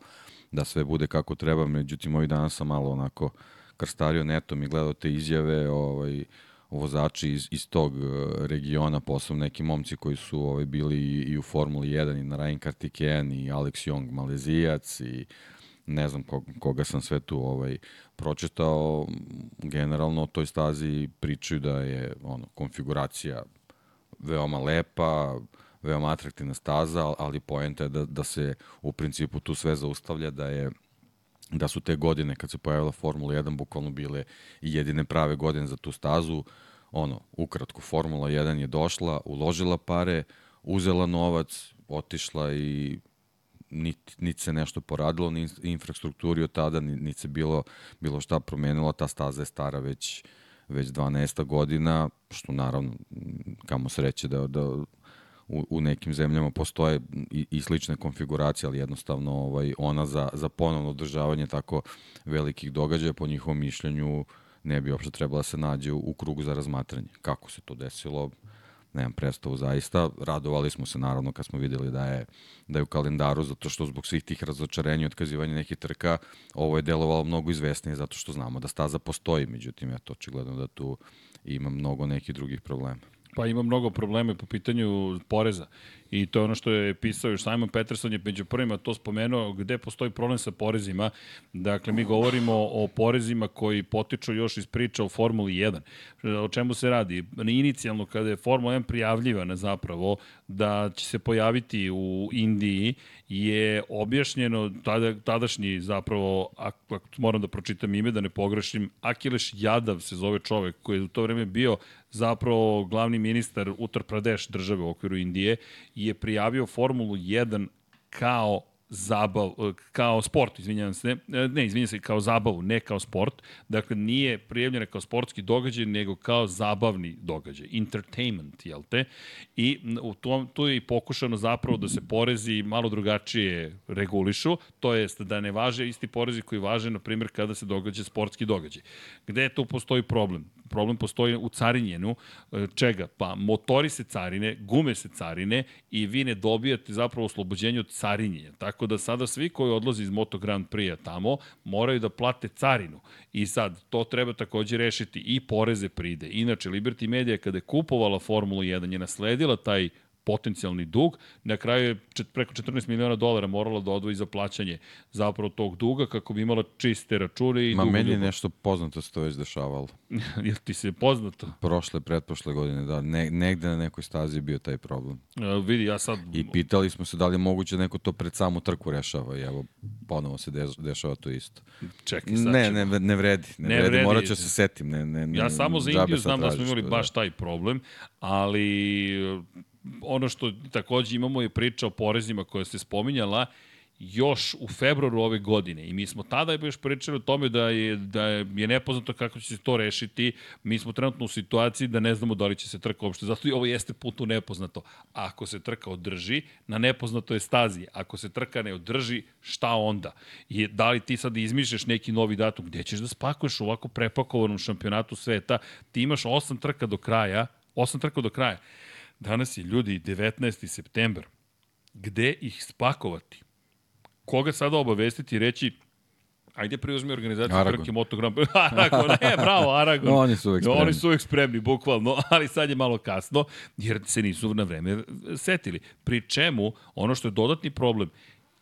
da 0.52 0.64
sve 0.64 0.84
bude 0.84 1.08
kako 1.08 1.36
treba, 1.36 1.68
međutim 1.68 2.16
ovih 2.16 2.30
dana 2.30 2.50
sam 2.50 2.68
malo 2.68 2.90
onako 2.90 3.30
krstario 3.78 4.24
netom 4.24 4.64
i 4.64 4.68
gledao 4.68 4.94
te 4.94 5.14
izjave, 5.14 5.70
ovaj, 5.70 6.24
vozači 6.70 7.30
iz, 7.30 7.48
iz 7.52 7.70
tog 7.70 7.94
eh, 7.98 8.48
regiona, 8.48 9.00
posebno 9.00 9.44
neki 9.44 9.64
momci 9.64 9.96
koji 9.96 10.16
su 10.16 10.42
ovaj, 10.42 10.66
bili 10.66 10.98
i, 10.98 11.22
i 11.22 11.38
u 11.38 11.42
Formuli 11.42 11.88
1 11.88 12.20
i 12.20 12.24
na 12.24 12.38
Ryan 12.38 12.60
Kartikeyan 12.60 13.32
i 13.32 13.52
Alex 13.52 13.92
Young, 13.92 14.12
Malezijac 14.12 15.00
i 15.00 15.26
ne 15.86 16.10
znam 16.10 16.24
koga 16.60 16.84
sam 16.84 17.02
sve 17.02 17.20
tu 17.20 17.38
ovaj, 17.38 17.78
pročitao, 18.16 19.08
generalno 19.58 20.24
o 20.24 20.28
toj 20.28 20.46
stazi 20.46 21.10
pričaju 21.20 21.60
da 21.60 21.80
je 21.80 22.14
ono, 22.24 22.48
konfiguracija 22.54 23.44
veoma 24.20 24.60
lepa, 24.60 25.40
veoma 25.82 26.12
atraktivna 26.12 26.54
staza, 26.54 27.14
ali 27.20 27.40
poenta 27.40 27.84
je 27.84 27.90
da, 27.90 28.06
da 28.06 28.24
se 28.24 28.56
u 28.82 28.92
principu 28.92 29.40
tu 29.40 29.56
sve 29.56 29.76
zaustavlja, 29.76 30.32
da 30.32 30.48
je 30.48 30.72
da 31.52 31.68
su 31.68 31.80
te 31.80 31.96
godine 31.96 32.36
kad 32.36 32.52
se 32.52 32.58
pojavila 32.58 32.92
Formula 32.92 33.34
1 33.34 33.58
bukvalno 33.58 33.90
bile 33.90 34.24
i 34.62 34.74
jedine 34.74 35.04
prave 35.04 35.36
godine 35.36 35.68
za 35.68 35.78
tu 35.78 35.92
stazu. 35.92 36.44
Ono, 36.92 37.22
ukratko, 37.32 37.82
Formula 37.82 38.30
1 38.30 38.60
je 38.60 38.68
došla, 38.68 39.22
uložila 39.26 39.78
pare, 39.78 40.24
uzela 40.64 41.06
novac, 41.06 41.74
otišla 41.88 42.54
i 42.54 43.00
niti 43.74 44.14
nit 44.18 44.40
se 44.40 44.54
nešto 44.54 44.82
poradilo 44.82 45.30
ni 45.30 45.48
infrastrukturi 45.64 46.44
od 46.44 46.52
tada, 46.52 46.80
niti 46.80 47.20
se 47.20 47.28
bilo, 47.28 47.64
bilo 48.00 48.22
šta 48.22 48.40
promenilo, 48.40 48.92
ta 48.92 49.08
staza 49.08 49.42
je 49.42 49.46
stara 49.46 49.80
već, 49.80 50.24
već 50.68 50.88
12 50.88 51.44
godina, 51.44 52.10
što 52.32 52.52
naravno, 52.52 52.94
kamo 53.66 53.90
sreće 53.90 54.28
da, 54.28 54.48
da 54.48 54.66
u, 55.48 55.68
u 55.70 55.82
nekim 55.82 56.14
zemljama 56.14 56.52
postoje 56.52 57.00
i, 57.32 57.48
i 57.52 57.62
slične 57.62 57.96
konfiguracije, 57.96 58.68
ali 58.68 58.78
jednostavno 58.78 59.32
ovaj, 59.32 59.74
ona 59.78 60.06
za, 60.06 60.30
za 60.34 60.50
ponovno 60.50 60.90
održavanje 60.90 61.48
tako 61.48 61.82
velikih 62.26 62.72
događaja, 62.72 63.14
po 63.14 63.28
njihovom 63.28 63.60
mišljenju, 63.60 64.26
ne 64.64 64.82
bi 64.82 64.92
uopšte 64.92 65.12
trebala 65.12 65.40
da 65.40 65.44
se 65.44 65.58
nađe 65.58 65.92
u, 65.92 66.02
u 66.06 66.14
krugu 66.14 66.44
za 66.44 66.54
razmatranje. 66.54 67.08
Kako 67.22 67.52
se 67.52 67.62
to 67.62 67.76
desilo, 67.76 68.30
nemam 68.94 69.14
predstavu 69.14 69.58
zaista. 69.58 70.10
Radovali 70.22 70.70
smo 70.70 70.86
se 70.86 71.00
naravno 71.00 71.32
kad 71.32 71.46
smo 71.46 71.60
videli 71.60 71.92
da 71.92 72.06
je, 72.06 72.26
da 72.68 72.80
je 72.80 72.84
u 72.84 72.86
kalendaru, 72.86 73.44
zato 73.44 73.70
što 73.70 73.86
zbog 73.86 74.08
svih 74.08 74.24
tih 74.24 74.44
razočarenja 74.44 75.04
i 75.04 75.06
otkazivanja 75.06 75.54
nekih 75.54 75.78
trka, 75.78 76.18
ovo 76.54 76.78
je 76.78 76.82
delovalo 76.82 77.24
mnogo 77.24 77.52
izvesnije 77.52 77.96
zato 77.96 78.18
što 78.18 78.32
znamo 78.32 78.60
da 78.60 78.68
staza 78.68 79.00
postoji, 79.00 79.48
međutim, 79.48 79.90
ja 79.90 79.98
to 79.98 80.14
očigledno 80.14 80.56
da 80.56 80.68
tu 80.68 80.98
ima 81.46 81.70
mnogo 81.70 82.06
nekih 82.06 82.36
drugih 82.36 82.62
problema. 82.62 83.13
Pa 83.36 83.48
ima 83.48 83.62
mnogo 83.64 83.90
problema 83.90 84.36
po 84.36 84.46
pitanju 84.46 85.20
poreza. 85.28 85.68
I 86.12 86.26
to 86.26 86.40
je 86.40 86.44
ono 86.44 86.56
što 86.56 86.72
je 86.72 86.94
pisao 86.94 87.32
još 87.32 87.44
Simon 87.44 87.70
Peterson 87.70 88.14
je 88.14 88.20
među 88.26 88.46
prvima 88.46 88.78
to 88.78 88.94
spomenuo 88.94 89.54
gde 89.54 89.78
postoji 89.78 90.12
problem 90.12 90.38
sa 90.38 90.52
porezima. 90.52 91.10
Dakle, 91.54 91.94
mi 91.94 92.04
govorimo 92.04 92.54
o 92.54 92.88
porezima 92.88 93.48
koji 93.48 93.84
potiču 93.84 94.34
još 94.34 94.58
iz 94.58 94.66
priča 94.66 95.04
o 95.04 95.10
Formuli 95.10 95.54
1. 95.54 95.80
O 96.44 96.48
čemu 96.48 96.74
se 96.74 96.90
radi? 96.90 97.24
Inicijalno 97.48 98.06
kada 98.06 98.30
je 98.30 98.36
Formula 98.36 98.74
1 98.74 98.84
prijavljivana 98.84 99.56
zapravo 99.56 100.16
da 100.48 100.92
će 100.96 101.06
se 101.06 101.20
pojaviti 101.20 101.90
u 101.90 102.30
Indiji 102.32 102.94
je 103.30 103.84
objašnjeno 103.90 104.72
tada, 104.84 105.20
tadašnji 105.20 105.80
zapravo, 105.80 106.50
ako 106.58 107.00
moram 107.18 107.42
da 107.42 107.48
pročitam 107.48 107.96
ime, 107.96 108.12
da 108.12 108.22
ne 108.22 108.30
pogrešim, 108.30 108.90
Akileš 109.02 109.52
Jadav 109.54 110.00
se 110.00 110.16
zove 110.16 110.40
čovek 110.40 110.76
koji 110.82 110.98
je 110.98 111.02
u 111.02 111.08
to 111.08 111.22
vreme 111.22 111.46
bio 111.46 111.78
zapravo 112.14 112.86
glavni 112.86 113.20
ministar 113.20 113.72
Uttar 113.78 114.04
Pradesh 114.04 114.52
države 114.52 114.82
u 114.82 114.90
okviru 114.90 115.18
Indije 115.18 115.56
je 115.96 116.14
prijavio 116.14 116.68
Formulu 116.68 117.16
1 117.16 117.68
kao 118.10 118.62
zabav, 118.94 119.54
kao 119.92 120.22
sport, 120.22 120.60
izvinjavam 120.60 120.94
se, 120.94 121.16
ne, 121.28 121.66
izvinjavam 121.66 121.88
se, 121.88 122.00
kao 122.00 122.20
zabavu, 122.20 122.62
ne 122.62 122.80
kao 122.80 123.00
sport. 123.00 123.42
Dakle, 123.70 123.96
nije 123.96 124.38
prijavljena 124.38 124.86
kao 124.86 125.02
sportski 125.02 125.42
događaj, 125.42 125.86
nego 125.86 126.16
kao 126.16 126.48
zabavni 126.48 127.16
događaj, 127.22 127.68
entertainment, 127.74 128.66
jel 128.66 128.84
te? 128.90 129.06
I 129.56 129.80
u 130.02 130.14
tom, 130.14 130.48
tu 130.54 130.68
je 130.68 130.76
i 130.76 130.82
pokušano 130.82 131.38
zapravo 131.38 131.78
da 131.78 131.88
se 131.90 132.02
porezi 132.08 132.64
malo 132.64 132.90
drugačije 132.90 133.80
regulišu, 133.88 134.58
to 134.80 134.94
jest 134.94 135.22
da 135.22 135.42
ne 135.42 135.52
važe 135.52 135.88
isti 135.88 136.08
porezi 136.08 136.42
koji 136.42 136.60
važe, 136.60 136.90
na 136.90 137.00
primjer, 137.00 137.32
kada 137.32 137.56
se 137.56 137.66
događa 137.66 138.04
sportski 138.04 138.46
događaj. 138.46 138.84
Gde 139.28 139.50
tu 139.50 139.66
postoji 139.66 140.04
problem? 140.04 140.46
Problem 140.74 140.98
postoji 140.98 141.36
u 141.36 141.50
carinjenu. 141.50 142.16
E, 142.52 142.68
čega? 142.76 143.08
Pa 143.18 143.36
motori 143.36 143.90
se 143.90 144.04
carine, 144.04 144.56
gume 144.60 144.96
se 144.96 145.10
carine 145.10 145.64
i 145.92 146.06
vi 146.08 146.24
ne 146.24 146.36
dobijate 146.36 146.94
zapravo 146.94 147.26
oslobođenje 147.26 147.80
od 147.80 147.90
carinjenja. 147.90 148.52
Tako 148.58 148.88
da 148.88 148.98
sada 148.98 149.28
svi 149.28 149.50
koji 149.50 149.72
odlaze 149.72 150.04
iz 150.04 150.10
Moto 150.10 150.38
Grand 150.38 150.66
Prix-a 150.70 150.96
tamo 150.96 151.38
moraju 151.64 152.00
da 152.00 152.10
plate 152.10 152.48
carinu. 152.48 153.00
I 153.34 153.46
sad, 153.46 153.84
to 153.90 154.04
treba 154.04 154.34
takođe 154.34 154.78
rešiti 154.78 155.20
i 155.20 155.40
poreze 155.40 155.90
pride. 155.90 156.28
Inače, 156.32 156.70
Liberty 156.70 157.08
Media 157.08 157.38
kada 157.38 157.58
je 157.58 157.62
kupovala 157.62 158.20
Formulu 158.20 158.62
1 158.64 158.92
je 158.92 159.00
nasledila 159.00 159.56
taj 159.56 159.90
potencijalni 160.24 160.86
dug. 160.86 161.18
Na 161.44 161.58
kraju 161.58 161.88
je 161.88 162.00
čet, 162.14 162.28
preko 162.34 162.54
14 162.54 162.90
miliona 162.90 163.16
dolara 163.16 163.48
morala 163.48 163.80
da 163.80 163.92
odvoji 163.92 164.16
za 164.16 164.26
plaćanje 164.26 164.78
zapravo 165.12 165.50
tog 165.50 165.76
duga 165.76 166.06
kako 166.06 166.34
bi 166.34 166.42
imala 166.42 166.64
čiste 166.78 167.18
račune. 167.18 167.72
I 167.72 167.76
Ma 167.76 167.86
meni 167.86 168.12
je 168.12 168.18
nešto 168.18 168.50
poznato 168.50 169.02
se 169.02 169.12
to 169.12 169.22
već 169.22 169.36
dešavalo. 169.36 169.88
Jel 170.46 170.56
ti 170.64 170.74
se 170.74 170.92
poznato? 170.92 171.48
Prošle, 171.60 172.00
pretprošle 172.00 172.54
godine, 172.54 172.86
da. 172.86 173.02
Ne, 173.02 173.32
negde 173.32 173.68
na 173.68 173.78
nekoj 173.78 174.04
stazi 174.04 174.38
je 174.38 174.42
bio 174.42 174.60
taj 174.60 174.78
problem. 174.78 175.20
Uh, 175.38 175.66
vidi, 175.66 175.84
ja 175.84 176.00
sad... 176.00 176.20
I 176.34 176.52
pitali 176.52 176.90
smo 176.90 177.06
se 177.06 177.18
da 177.18 177.28
li 177.28 177.34
je 177.34 177.38
moguće 177.38 177.78
da 177.78 177.84
neko 177.84 177.98
to 177.98 178.12
pred 178.12 178.36
samu 178.36 178.60
trku 178.60 178.92
rešava 178.92 179.38
i 179.38 179.42
evo, 179.42 179.66
ponovo 180.08 180.38
se 180.38 180.52
dešava 180.78 181.16
to 181.16 181.30
isto. 181.30 181.62
Čekaj, 182.04 182.36
sad 182.36 182.46
ne, 182.46 182.72
ne, 182.72 182.86
ne 182.86 183.16
vredi. 183.16 183.48
Ne, 183.58 183.70
ne 183.70 183.76
vredi, 183.76 183.90
vredi. 183.90 184.06
morat 184.06 184.24
ću 184.24 184.30
da 184.30 184.36
se 184.36 184.50
setim. 184.50 184.90
Ne, 184.90 185.06
ne, 185.06 185.28
ne, 185.28 185.38
ja 185.38 185.50
samo 185.50 185.80
za 185.80 185.92
Indiju 185.92 186.18
znam 186.18 186.42
da 186.42 186.52
smo 186.52 186.64
imali 186.64 186.82
da. 186.82 186.90
baš 186.90 187.10
taj 187.10 187.32
problem, 187.32 187.82
ali 188.20 189.20
ono 190.02 190.30
što 190.30 190.52
takođe 190.72 191.16
imamo 191.16 191.42
je 191.42 191.50
priča 191.50 191.88
o 191.88 191.90
porezima 191.90 192.44
koja 192.44 192.66
se 192.66 192.80
spominjala 192.80 193.46
još 194.00 194.56
u 194.60 194.68
februaru 194.68 195.22
ove 195.22 195.40
godine 195.40 195.88
i 195.88 195.94
mi 195.94 196.08
smo 196.08 196.24
tada 196.24 196.54
još 196.54 196.78
pričali 196.78 197.18
o 197.18 197.20
tome 197.20 197.50
da 197.50 197.70
je, 197.70 197.96
da 197.96 198.24
je 198.26 198.68
nepoznato 198.68 199.14
kako 199.14 199.40
će 199.40 199.48
se 199.48 199.58
to 199.58 199.78
rešiti. 199.78 200.32
Mi 200.64 200.80
smo 200.80 200.92
trenutno 200.92 201.26
u 201.26 201.28
situaciji 201.28 201.88
da 201.88 202.00
ne 202.00 202.16
znamo 202.16 202.36
da 202.36 202.48
li 202.48 202.56
će 202.56 202.70
se 202.70 202.80
trka 202.80 203.06
uopšte. 203.06 203.26
Zato 203.26 203.48
i 203.48 203.52
ovo 203.52 203.66
jeste 203.66 203.94
put 203.94 204.22
u 204.22 204.26
nepoznato. 204.26 204.82
Ako 205.14 205.46
se 205.46 205.60
trka 205.60 205.90
održi, 205.90 206.42
na 206.68 206.78
nepoznato 206.78 207.34
je 207.34 207.40
stazi. 207.40 207.88
Ako 207.94 208.18
se 208.18 208.30
trka 208.30 208.62
ne 208.62 208.74
održi, 208.74 209.24
šta 209.42 209.70
onda? 209.70 210.12
I 210.50 210.68
da 210.68 210.92
li 210.92 211.00
ti 211.00 211.18
sad 211.18 211.38
izmišljaš 211.38 211.86
neki 211.86 212.12
novi 212.12 212.36
datum? 212.36 212.66
Gde 212.66 212.84
ćeš 212.84 213.00
da 213.00 213.08
spakuješ 213.08 213.62
u 213.62 213.64
ovako 213.64 213.88
prepakovanom 213.88 214.58
šampionatu 214.58 215.16
sveta? 215.16 215.58
Ti 215.92 216.02
imaš 216.02 216.26
osam 216.26 216.58
trka 216.58 216.86
do 216.86 216.98
kraja, 216.98 217.48
Osam 217.76 218.00
trka 218.00 218.22
do 218.22 218.30
kraja. 218.30 218.58
Danas 219.24 219.58
je 219.58 219.64
ljudi 219.64 220.00
19. 220.00 220.68
september. 220.68 221.26
Gde 221.94 222.34
ih 222.42 222.64
spakovati? 222.64 223.42
Koga 224.26 224.52
sada 224.52 224.78
obavestiti 224.78 225.36
i 225.36 225.40
reći 225.40 225.74
Ajde 226.56 226.78
preuzmi 226.78 227.12
organizaciju 227.12 227.58
Aragon. 227.58 227.80
trke 227.80 227.92
Moto 227.92 228.18
Grand 228.18 228.36
Prix. 228.36 228.48
Aragon, 228.72 229.08
ne, 229.22 229.38
bravo, 229.38 229.72
Aragon. 229.72 230.10
No, 230.10 230.18
oni 230.18 230.36
su 230.36 230.50
uvek 230.50 230.64
spremni. 230.64 230.82
Oni 230.82 230.94
su 230.94 231.08
uvek 231.08 231.22
spremni, 231.22 231.60
bukvalno, 231.60 232.18
ali 232.32 232.48
sad 232.48 232.70
je 232.70 232.76
malo 232.76 232.98
kasno, 232.98 233.46
jer 233.78 234.00
se 234.06 234.22
nisu 234.22 234.54
na 234.54 234.64
vreme 234.64 235.04
setili. 235.38 235.80
Pri 236.04 236.22
čemu, 236.22 236.72
ono 236.96 237.16
što 237.16 237.28
je 237.28 237.32
dodatni 237.32 237.70
problem, 237.70 238.10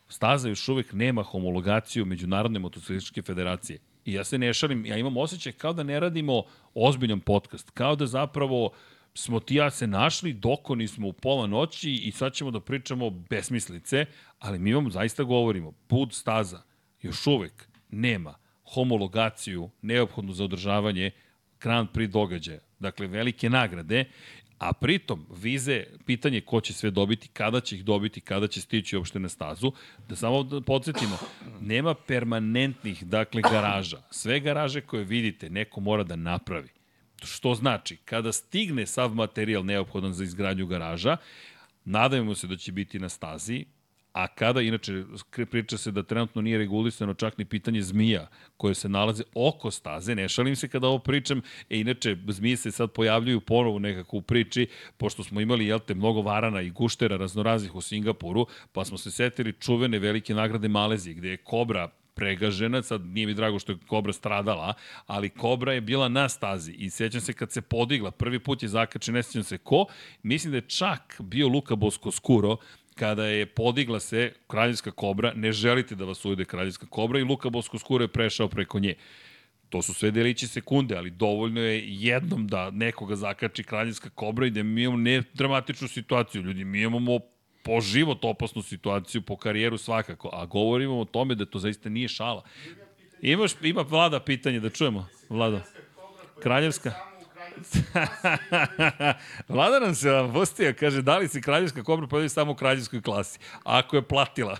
staza 0.08 0.50
još 0.50 0.70
uvek 0.70 0.94
nema 0.94 1.24
homologaciju 1.24 2.06
Međunarodne 2.06 2.60
motociklističke 2.60 3.22
federacije. 3.22 3.80
I 4.06 4.14
ja 4.14 4.24
se 4.24 4.38
ne 4.38 4.54
šalim, 4.54 4.86
ja 4.86 4.98
imam 4.98 5.18
osjećaj 5.18 5.52
kao 5.52 5.74
da 5.74 5.84
ne 5.84 6.00
radimo 6.00 6.44
ozbiljan 6.74 7.20
podcast, 7.20 7.72
kao 7.72 7.96
da 7.96 8.08
zapravo 8.08 8.72
smo 9.14 9.40
ti 9.40 9.56
ja 9.56 9.70
se 9.70 9.88
našli, 9.88 10.34
dokoni 10.34 10.88
smo 10.88 11.08
u 11.08 11.14
pola 11.14 11.48
noći 11.48 11.92
i 11.92 12.12
sad 12.12 12.34
ćemo 12.34 12.52
da 12.52 12.60
pričamo 12.60 13.10
besmislice, 13.10 14.06
ali 14.40 14.60
mi 14.60 14.74
vam 14.74 14.92
zaista 14.92 15.24
govorimo, 15.24 15.72
put 15.72 16.14
staza 16.14 16.62
još 17.02 17.28
uvek 17.28 17.70
nema 17.90 18.36
homologaciju 18.64 19.70
neophodnu 19.82 20.34
za 20.34 20.44
održavanje 20.44 21.12
Grand 21.60 21.90
Prix 21.94 22.08
događaja. 22.08 22.60
Dakle, 22.80 23.08
velike 23.08 23.50
nagrade, 23.50 24.06
a 24.58 24.74
pritom 24.74 25.26
vize, 25.42 25.84
pitanje 26.06 26.42
ko 26.42 26.62
će 26.62 26.74
sve 26.74 26.92
dobiti, 26.92 27.28
kada 27.28 27.60
će 27.60 27.76
ih 27.76 27.86
dobiti, 27.86 28.22
kada 28.22 28.48
će 28.48 28.62
stići 28.62 28.98
uopšte 28.98 29.20
na 29.20 29.30
stazu, 29.30 29.72
da 30.10 30.16
samo 30.16 30.44
da 30.44 30.62
podsjetimo, 30.62 31.18
nema 31.62 31.94
permanentnih, 31.94 33.04
dakle, 33.04 33.42
garaža. 33.42 34.02
Sve 34.12 34.40
garaže 34.40 34.82
koje 34.82 35.04
vidite, 35.04 35.50
neko 35.50 35.80
mora 35.82 36.04
da 36.04 36.16
napravi. 36.16 36.70
Što 37.26 37.56
znači, 37.56 37.98
kada 37.98 38.32
stigne 38.32 38.88
sav 38.88 39.16
materijal 39.16 39.66
neophodan 39.66 40.14
za 40.14 40.24
izgradnju 40.24 40.66
garaža, 40.68 41.18
nadajmo 41.86 42.36
se 42.36 42.48
da 42.48 42.58
će 42.58 42.72
biti 42.72 43.00
na 43.00 43.10
stazi, 43.10 43.66
A 44.14 44.28
kada, 44.28 44.62
inače, 44.62 45.04
priča 45.52 45.78
se 45.78 45.92
da 45.92 46.04
trenutno 46.04 46.42
nije 46.42 46.58
regulisano 46.58 47.14
čak 47.14 47.38
ni 47.38 47.46
pitanje 47.46 47.82
zmija 47.82 48.28
koje 48.58 48.76
se 48.76 48.90
nalaze 48.90 49.24
oko 49.36 49.72
staze, 49.72 50.16
ne 50.16 50.30
šalim 50.30 50.56
se 50.56 50.68
kada 50.68 50.88
ovo 50.88 51.00
pričam, 51.00 51.42
e 51.70 51.80
inače, 51.80 52.18
zmije 52.28 52.58
se 52.58 52.72
sad 52.72 52.92
pojavljuju 52.92 53.42
ponovo 53.42 53.80
nekako 53.80 54.18
u 54.18 54.22
priči, 54.22 54.68
pošto 54.98 55.24
smo 55.24 55.42
imali, 55.42 55.68
jel 55.68 55.80
te, 55.80 55.96
mnogo 55.96 56.22
varana 56.22 56.62
i 56.62 56.70
guštera 56.70 57.18
raznoraznih 57.18 57.76
u 57.76 57.82
Singapuru, 57.82 58.48
pa 58.72 58.86
smo 58.86 58.98
se 58.98 59.12
setili 59.12 59.54
čuvene 59.54 60.00
velike 60.00 60.34
nagrade 60.34 60.68
Malezije, 60.68 61.14
gde 61.14 61.30
je 61.30 61.38
Kobra 61.38 61.90
pregažena, 62.14 62.82
sad 62.84 63.06
nije 63.06 63.28
mi 63.28 63.34
drago 63.34 63.60
što 63.60 63.72
je 63.72 63.78
Kobra 63.88 64.14
stradala, 64.14 64.74
ali 65.08 65.30
Kobra 65.30 65.74
je 65.74 65.82
bila 65.82 66.10
na 66.10 66.30
stazi 66.30 66.72
i 66.72 66.90
sećam 66.90 67.22
se 67.22 67.34
kad 67.34 67.52
se 67.52 67.62
podigla, 67.62 68.12
prvi 68.12 68.40
put 68.40 68.64
je 68.64 68.70
zakačen, 68.70 69.14
ne 69.14 69.24
sećam 69.24 69.44
se 69.44 69.58
ko, 69.58 69.86
mislim 70.24 70.52
da 70.52 70.58
je 70.58 70.68
čak 70.68 71.16
bio 71.20 71.48
Luka 71.48 71.76
Bosko 71.76 72.12
Skuro, 72.12 72.58
kada 72.96 73.26
je 73.26 73.46
podigla 73.46 74.00
se 74.00 74.34
kraljevska 74.48 74.92
kobra, 74.92 75.34
ne 75.36 75.52
želite 75.52 75.96
da 75.96 76.06
vas 76.06 76.26
ujede 76.26 76.46
kraljevska 76.46 76.86
kobra 76.86 77.20
i 77.20 77.24
Luka 77.24 77.50
Bosko 77.50 77.80
Skuro 77.80 78.04
je 78.04 78.08
prešao 78.08 78.48
preko 78.48 78.80
nje. 78.80 78.96
To 79.70 79.82
su 79.82 79.94
sve 79.94 80.12
delići 80.12 80.48
sekunde, 80.48 80.96
ali 80.96 81.10
dovoljno 81.10 81.62
je 81.62 81.84
jednom 81.86 82.48
da 82.48 82.72
nekoga 82.72 83.16
zakači 83.16 83.64
kraljevska 83.64 84.10
kobra 84.10 84.48
i 84.48 84.50
da 84.50 84.64
mi 84.64 84.84
imamo 84.84 84.98
ne 84.98 85.24
dramatičnu 85.34 85.88
situaciju. 85.88 86.42
Ljudi, 86.42 86.66
mi 86.66 86.82
imamo 86.82 87.20
po 87.64 87.82
život 87.82 88.26
opasnu 88.26 88.62
situaciju, 88.62 89.22
po 89.22 89.38
karijeru 89.38 89.78
svakako, 89.78 90.30
a 90.34 90.46
govorimo 90.46 91.00
o 91.00 91.06
tome 91.06 91.36
da 91.36 91.46
to 91.46 91.60
zaista 91.60 91.90
nije 91.90 92.08
šala. 92.08 92.44
Imaš, 93.22 93.52
ima 93.62 93.82
vlada 93.82 94.20
pitanje, 94.20 94.60
da 94.60 94.70
čujemo, 94.70 95.08
vlada. 95.30 95.62
Kraljevska. 96.44 96.94
Vlada 99.50 99.80
nam 99.80 99.96
se 99.96 100.10
postija, 100.34 100.74
kaže, 100.74 101.02
da 101.02 101.18
li 101.18 101.28
se 101.28 101.42
kraljevska 101.42 101.84
kobra 101.84 102.08
pojavlja 102.08 102.30
samo 102.30 102.52
u 102.52 102.56
kraljevskoj 102.56 103.02
klasi? 103.02 103.40
Ako 103.64 103.96
je 103.96 104.02
platila. 104.02 104.58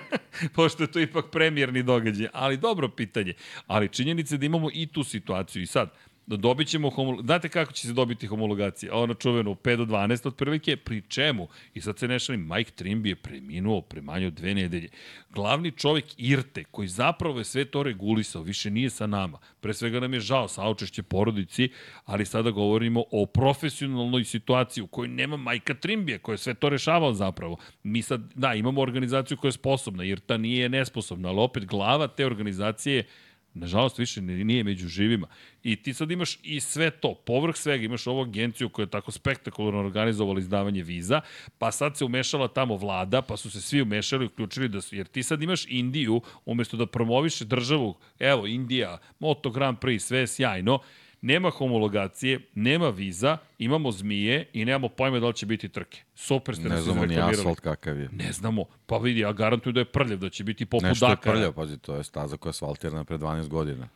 Pošto 0.54 0.82
je 0.82 0.92
to 0.92 1.00
ipak 1.00 1.30
premijerni 1.32 1.82
događaj. 1.82 2.28
Ali 2.32 2.56
dobro 2.56 2.88
pitanje. 2.88 3.34
Ali 3.66 3.88
činjenica 3.88 4.34
je 4.34 4.38
da 4.38 4.46
imamo 4.46 4.70
i 4.72 4.86
tu 4.86 5.04
situaciju. 5.04 5.62
I 5.62 5.66
sad, 5.66 5.90
dobit 6.36 6.68
ćemo 6.68 6.90
homologacije. 6.90 7.26
Znate 7.26 7.48
kako 7.48 7.72
će 7.72 7.86
se 7.86 7.92
dobiti 7.92 8.26
homologacija? 8.26 8.94
Ono 8.94 9.14
čuveno 9.14 9.50
5 9.50 9.76
do 9.76 9.84
12 9.84 10.26
od 10.26 10.36
prvike, 10.36 10.76
pri 10.76 11.02
čemu? 11.08 11.48
I 11.74 11.80
sad 11.80 11.98
se 11.98 12.08
ne 12.08 12.18
šalim, 12.18 12.48
Mike 12.48 12.72
Trimby 12.76 13.06
je 13.06 13.16
preminuo 13.16 13.80
pre 13.80 14.00
manje 14.00 14.26
od 14.26 14.32
dve 14.32 14.54
nedelje. 14.54 14.88
Glavni 15.30 15.70
čovek 15.70 16.04
Irte, 16.16 16.64
koji 16.64 16.88
zapravo 16.88 17.38
je 17.38 17.44
sve 17.44 17.64
to 17.64 17.82
regulisao, 17.82 18.42
više 18.42 18.70
nije 18.70 18.90
sa 18.90 19.06
nama. 19.06 19.38
Pre 19.60 19.74
svega 19.74 20.00
nam 20.00 20.14
je 20.14 20.20
žao 20.20 20.48
saučešće 20.48 21.02
porodici, 21.02 21.68
ali 22.04 22.26
sada 22.26 22.50
govorimo 22.50 23.04
o 23.10 23.26
profesionalnoj 23.26 24.24
situaciji 24.24 24.82
u 24.82 24.86
kojoj 24.86 25.08
nema 25.08 25.36
Majka 25.36 25.74
Trimbija, 25.74 26.18
koja 26.18 26.34
je 26.34 26.38
sve 26.38 26.54
to 26.54 26.68
rešavao 26.68 27.14
zapravo. 27.14 27.56
Mi 27.82 28.02
sad, 28.02 28.32
da, 28.34 28.54
imamo 28.54 28.80
organizaciju 28.80 29.36
koja 29.36 29.48
je 29.48 29.52
sposobna, 29.52 30.04
Irta 30.04 30.36
nije 30.36 30.68
nesposobna, 30.68 31.28
ali 31.28 31.40
opet 31.40 31.64
glava 31.64 32.08
te 32.08 32.26
organizacije 32.26 32.96
je 32.96 33.06
Nažalost, 33.54 33.98
više 33.98 34.22
nije 34.22 34.64
među 34.64 34.88
živima. 34.88 35.26
I 35.62 35.76
ti 35.76 35.94
sad 35.94 36.10
imaš 36.10 36.38
i 36.42 36.60
sve 36.60 36.90
to, 36.90 37.14
povrh 37.14 37.56
svega, 37.56 37.84
imaš 37.84 38.06
ovu 38.06 38.20
agenciju 38.20 38.68
koja 38.68 38.82
je 38.82 38.90
tako 38.90 39.12
spektakularno 39.12 39.80
organizovala 39.80 40.38
izdavanje 40.38 40.82
viza, 40.82 41.20
pa 41.58 41.72
sad 41.72 41.96
se 41.96 42.04
umešala 42.04 42.48
tamo 42.48 42.76
vlada, 42.76 43.22
pa 43.22 43.36
su 43.36 43.50
se 43.50 43.60
svi 43.60 43.82
umešali, 43.82 44.26
uključili 44.26 44.68
da 44.68 44.80
su, 44.80 44.96
jer 44.96 45.06
ti 45.06 45.22
sad 45.22 45.42
imaš 45.42 45.64
Indiju, 45.68 46.20
umesto 46.44 46.76
da 46.76 46.86
promoviše 46.86 47.44
državu, 47.44 47.94
evo, 48.18 48.46
Indija, 48.46 48.98
Moto 49.18 49.50
Grand 49.50 49.78
Prix, 49.78 49.98
sve 49.98 50.18
je 50.18 50.26
sjajno, 50.26 50.78
nema 51.20 51.50
homologacije, 51.50 52.40
nema 52.54 52.88
viza, 52.88 53.38
imamo 53.58 53.92
zmije 53.92 54.46
i 54.52 54.64
nemamo 54.64 54.88
pojma 54.88 55.20
da 55.20 55.26
li 55.26 55.34
će 55.34 55.46
biti 55.46 55.68
trke. 55.68 56.02
Super 56.14 56.56
ste 56.56 56.68
ne 56.68 56.80
znamo 56.80 57.06
ni 57.06 57.20
asfalt 57.20 57.60
kakav 57.60 58.00
je. 58.00 58.08
Ne 58.12 58.32
znamo. 58.32 58.64
Pa 58.86 58.98
vidi, 58.98 59.20
ja 59.20 59.32
garantuju 59.32 59.72
da 59.72 59.80
je 59.80 59.84
prljav, 59.84 60.18
da 60.18 60.28
će 60.30 60.44
biti 60.44 60.66
poput 60.66 60.88
Nešto 60.88 61.08
Dakara. 61.08 61.34
Nešto 61.34 61.46
je 61.46 61.52
prljav, 61.52 61.52
pazi, 61.52 61.78
to 61.78 61.94
je 61.94 62.04
staza 62.04 62.36
koja 62.36 62.48
je 62.48 62.50
asfaltirana 62.50 63.04
pre 63.04 63.18
12 63.18 63.48
godina. 63.48 63.88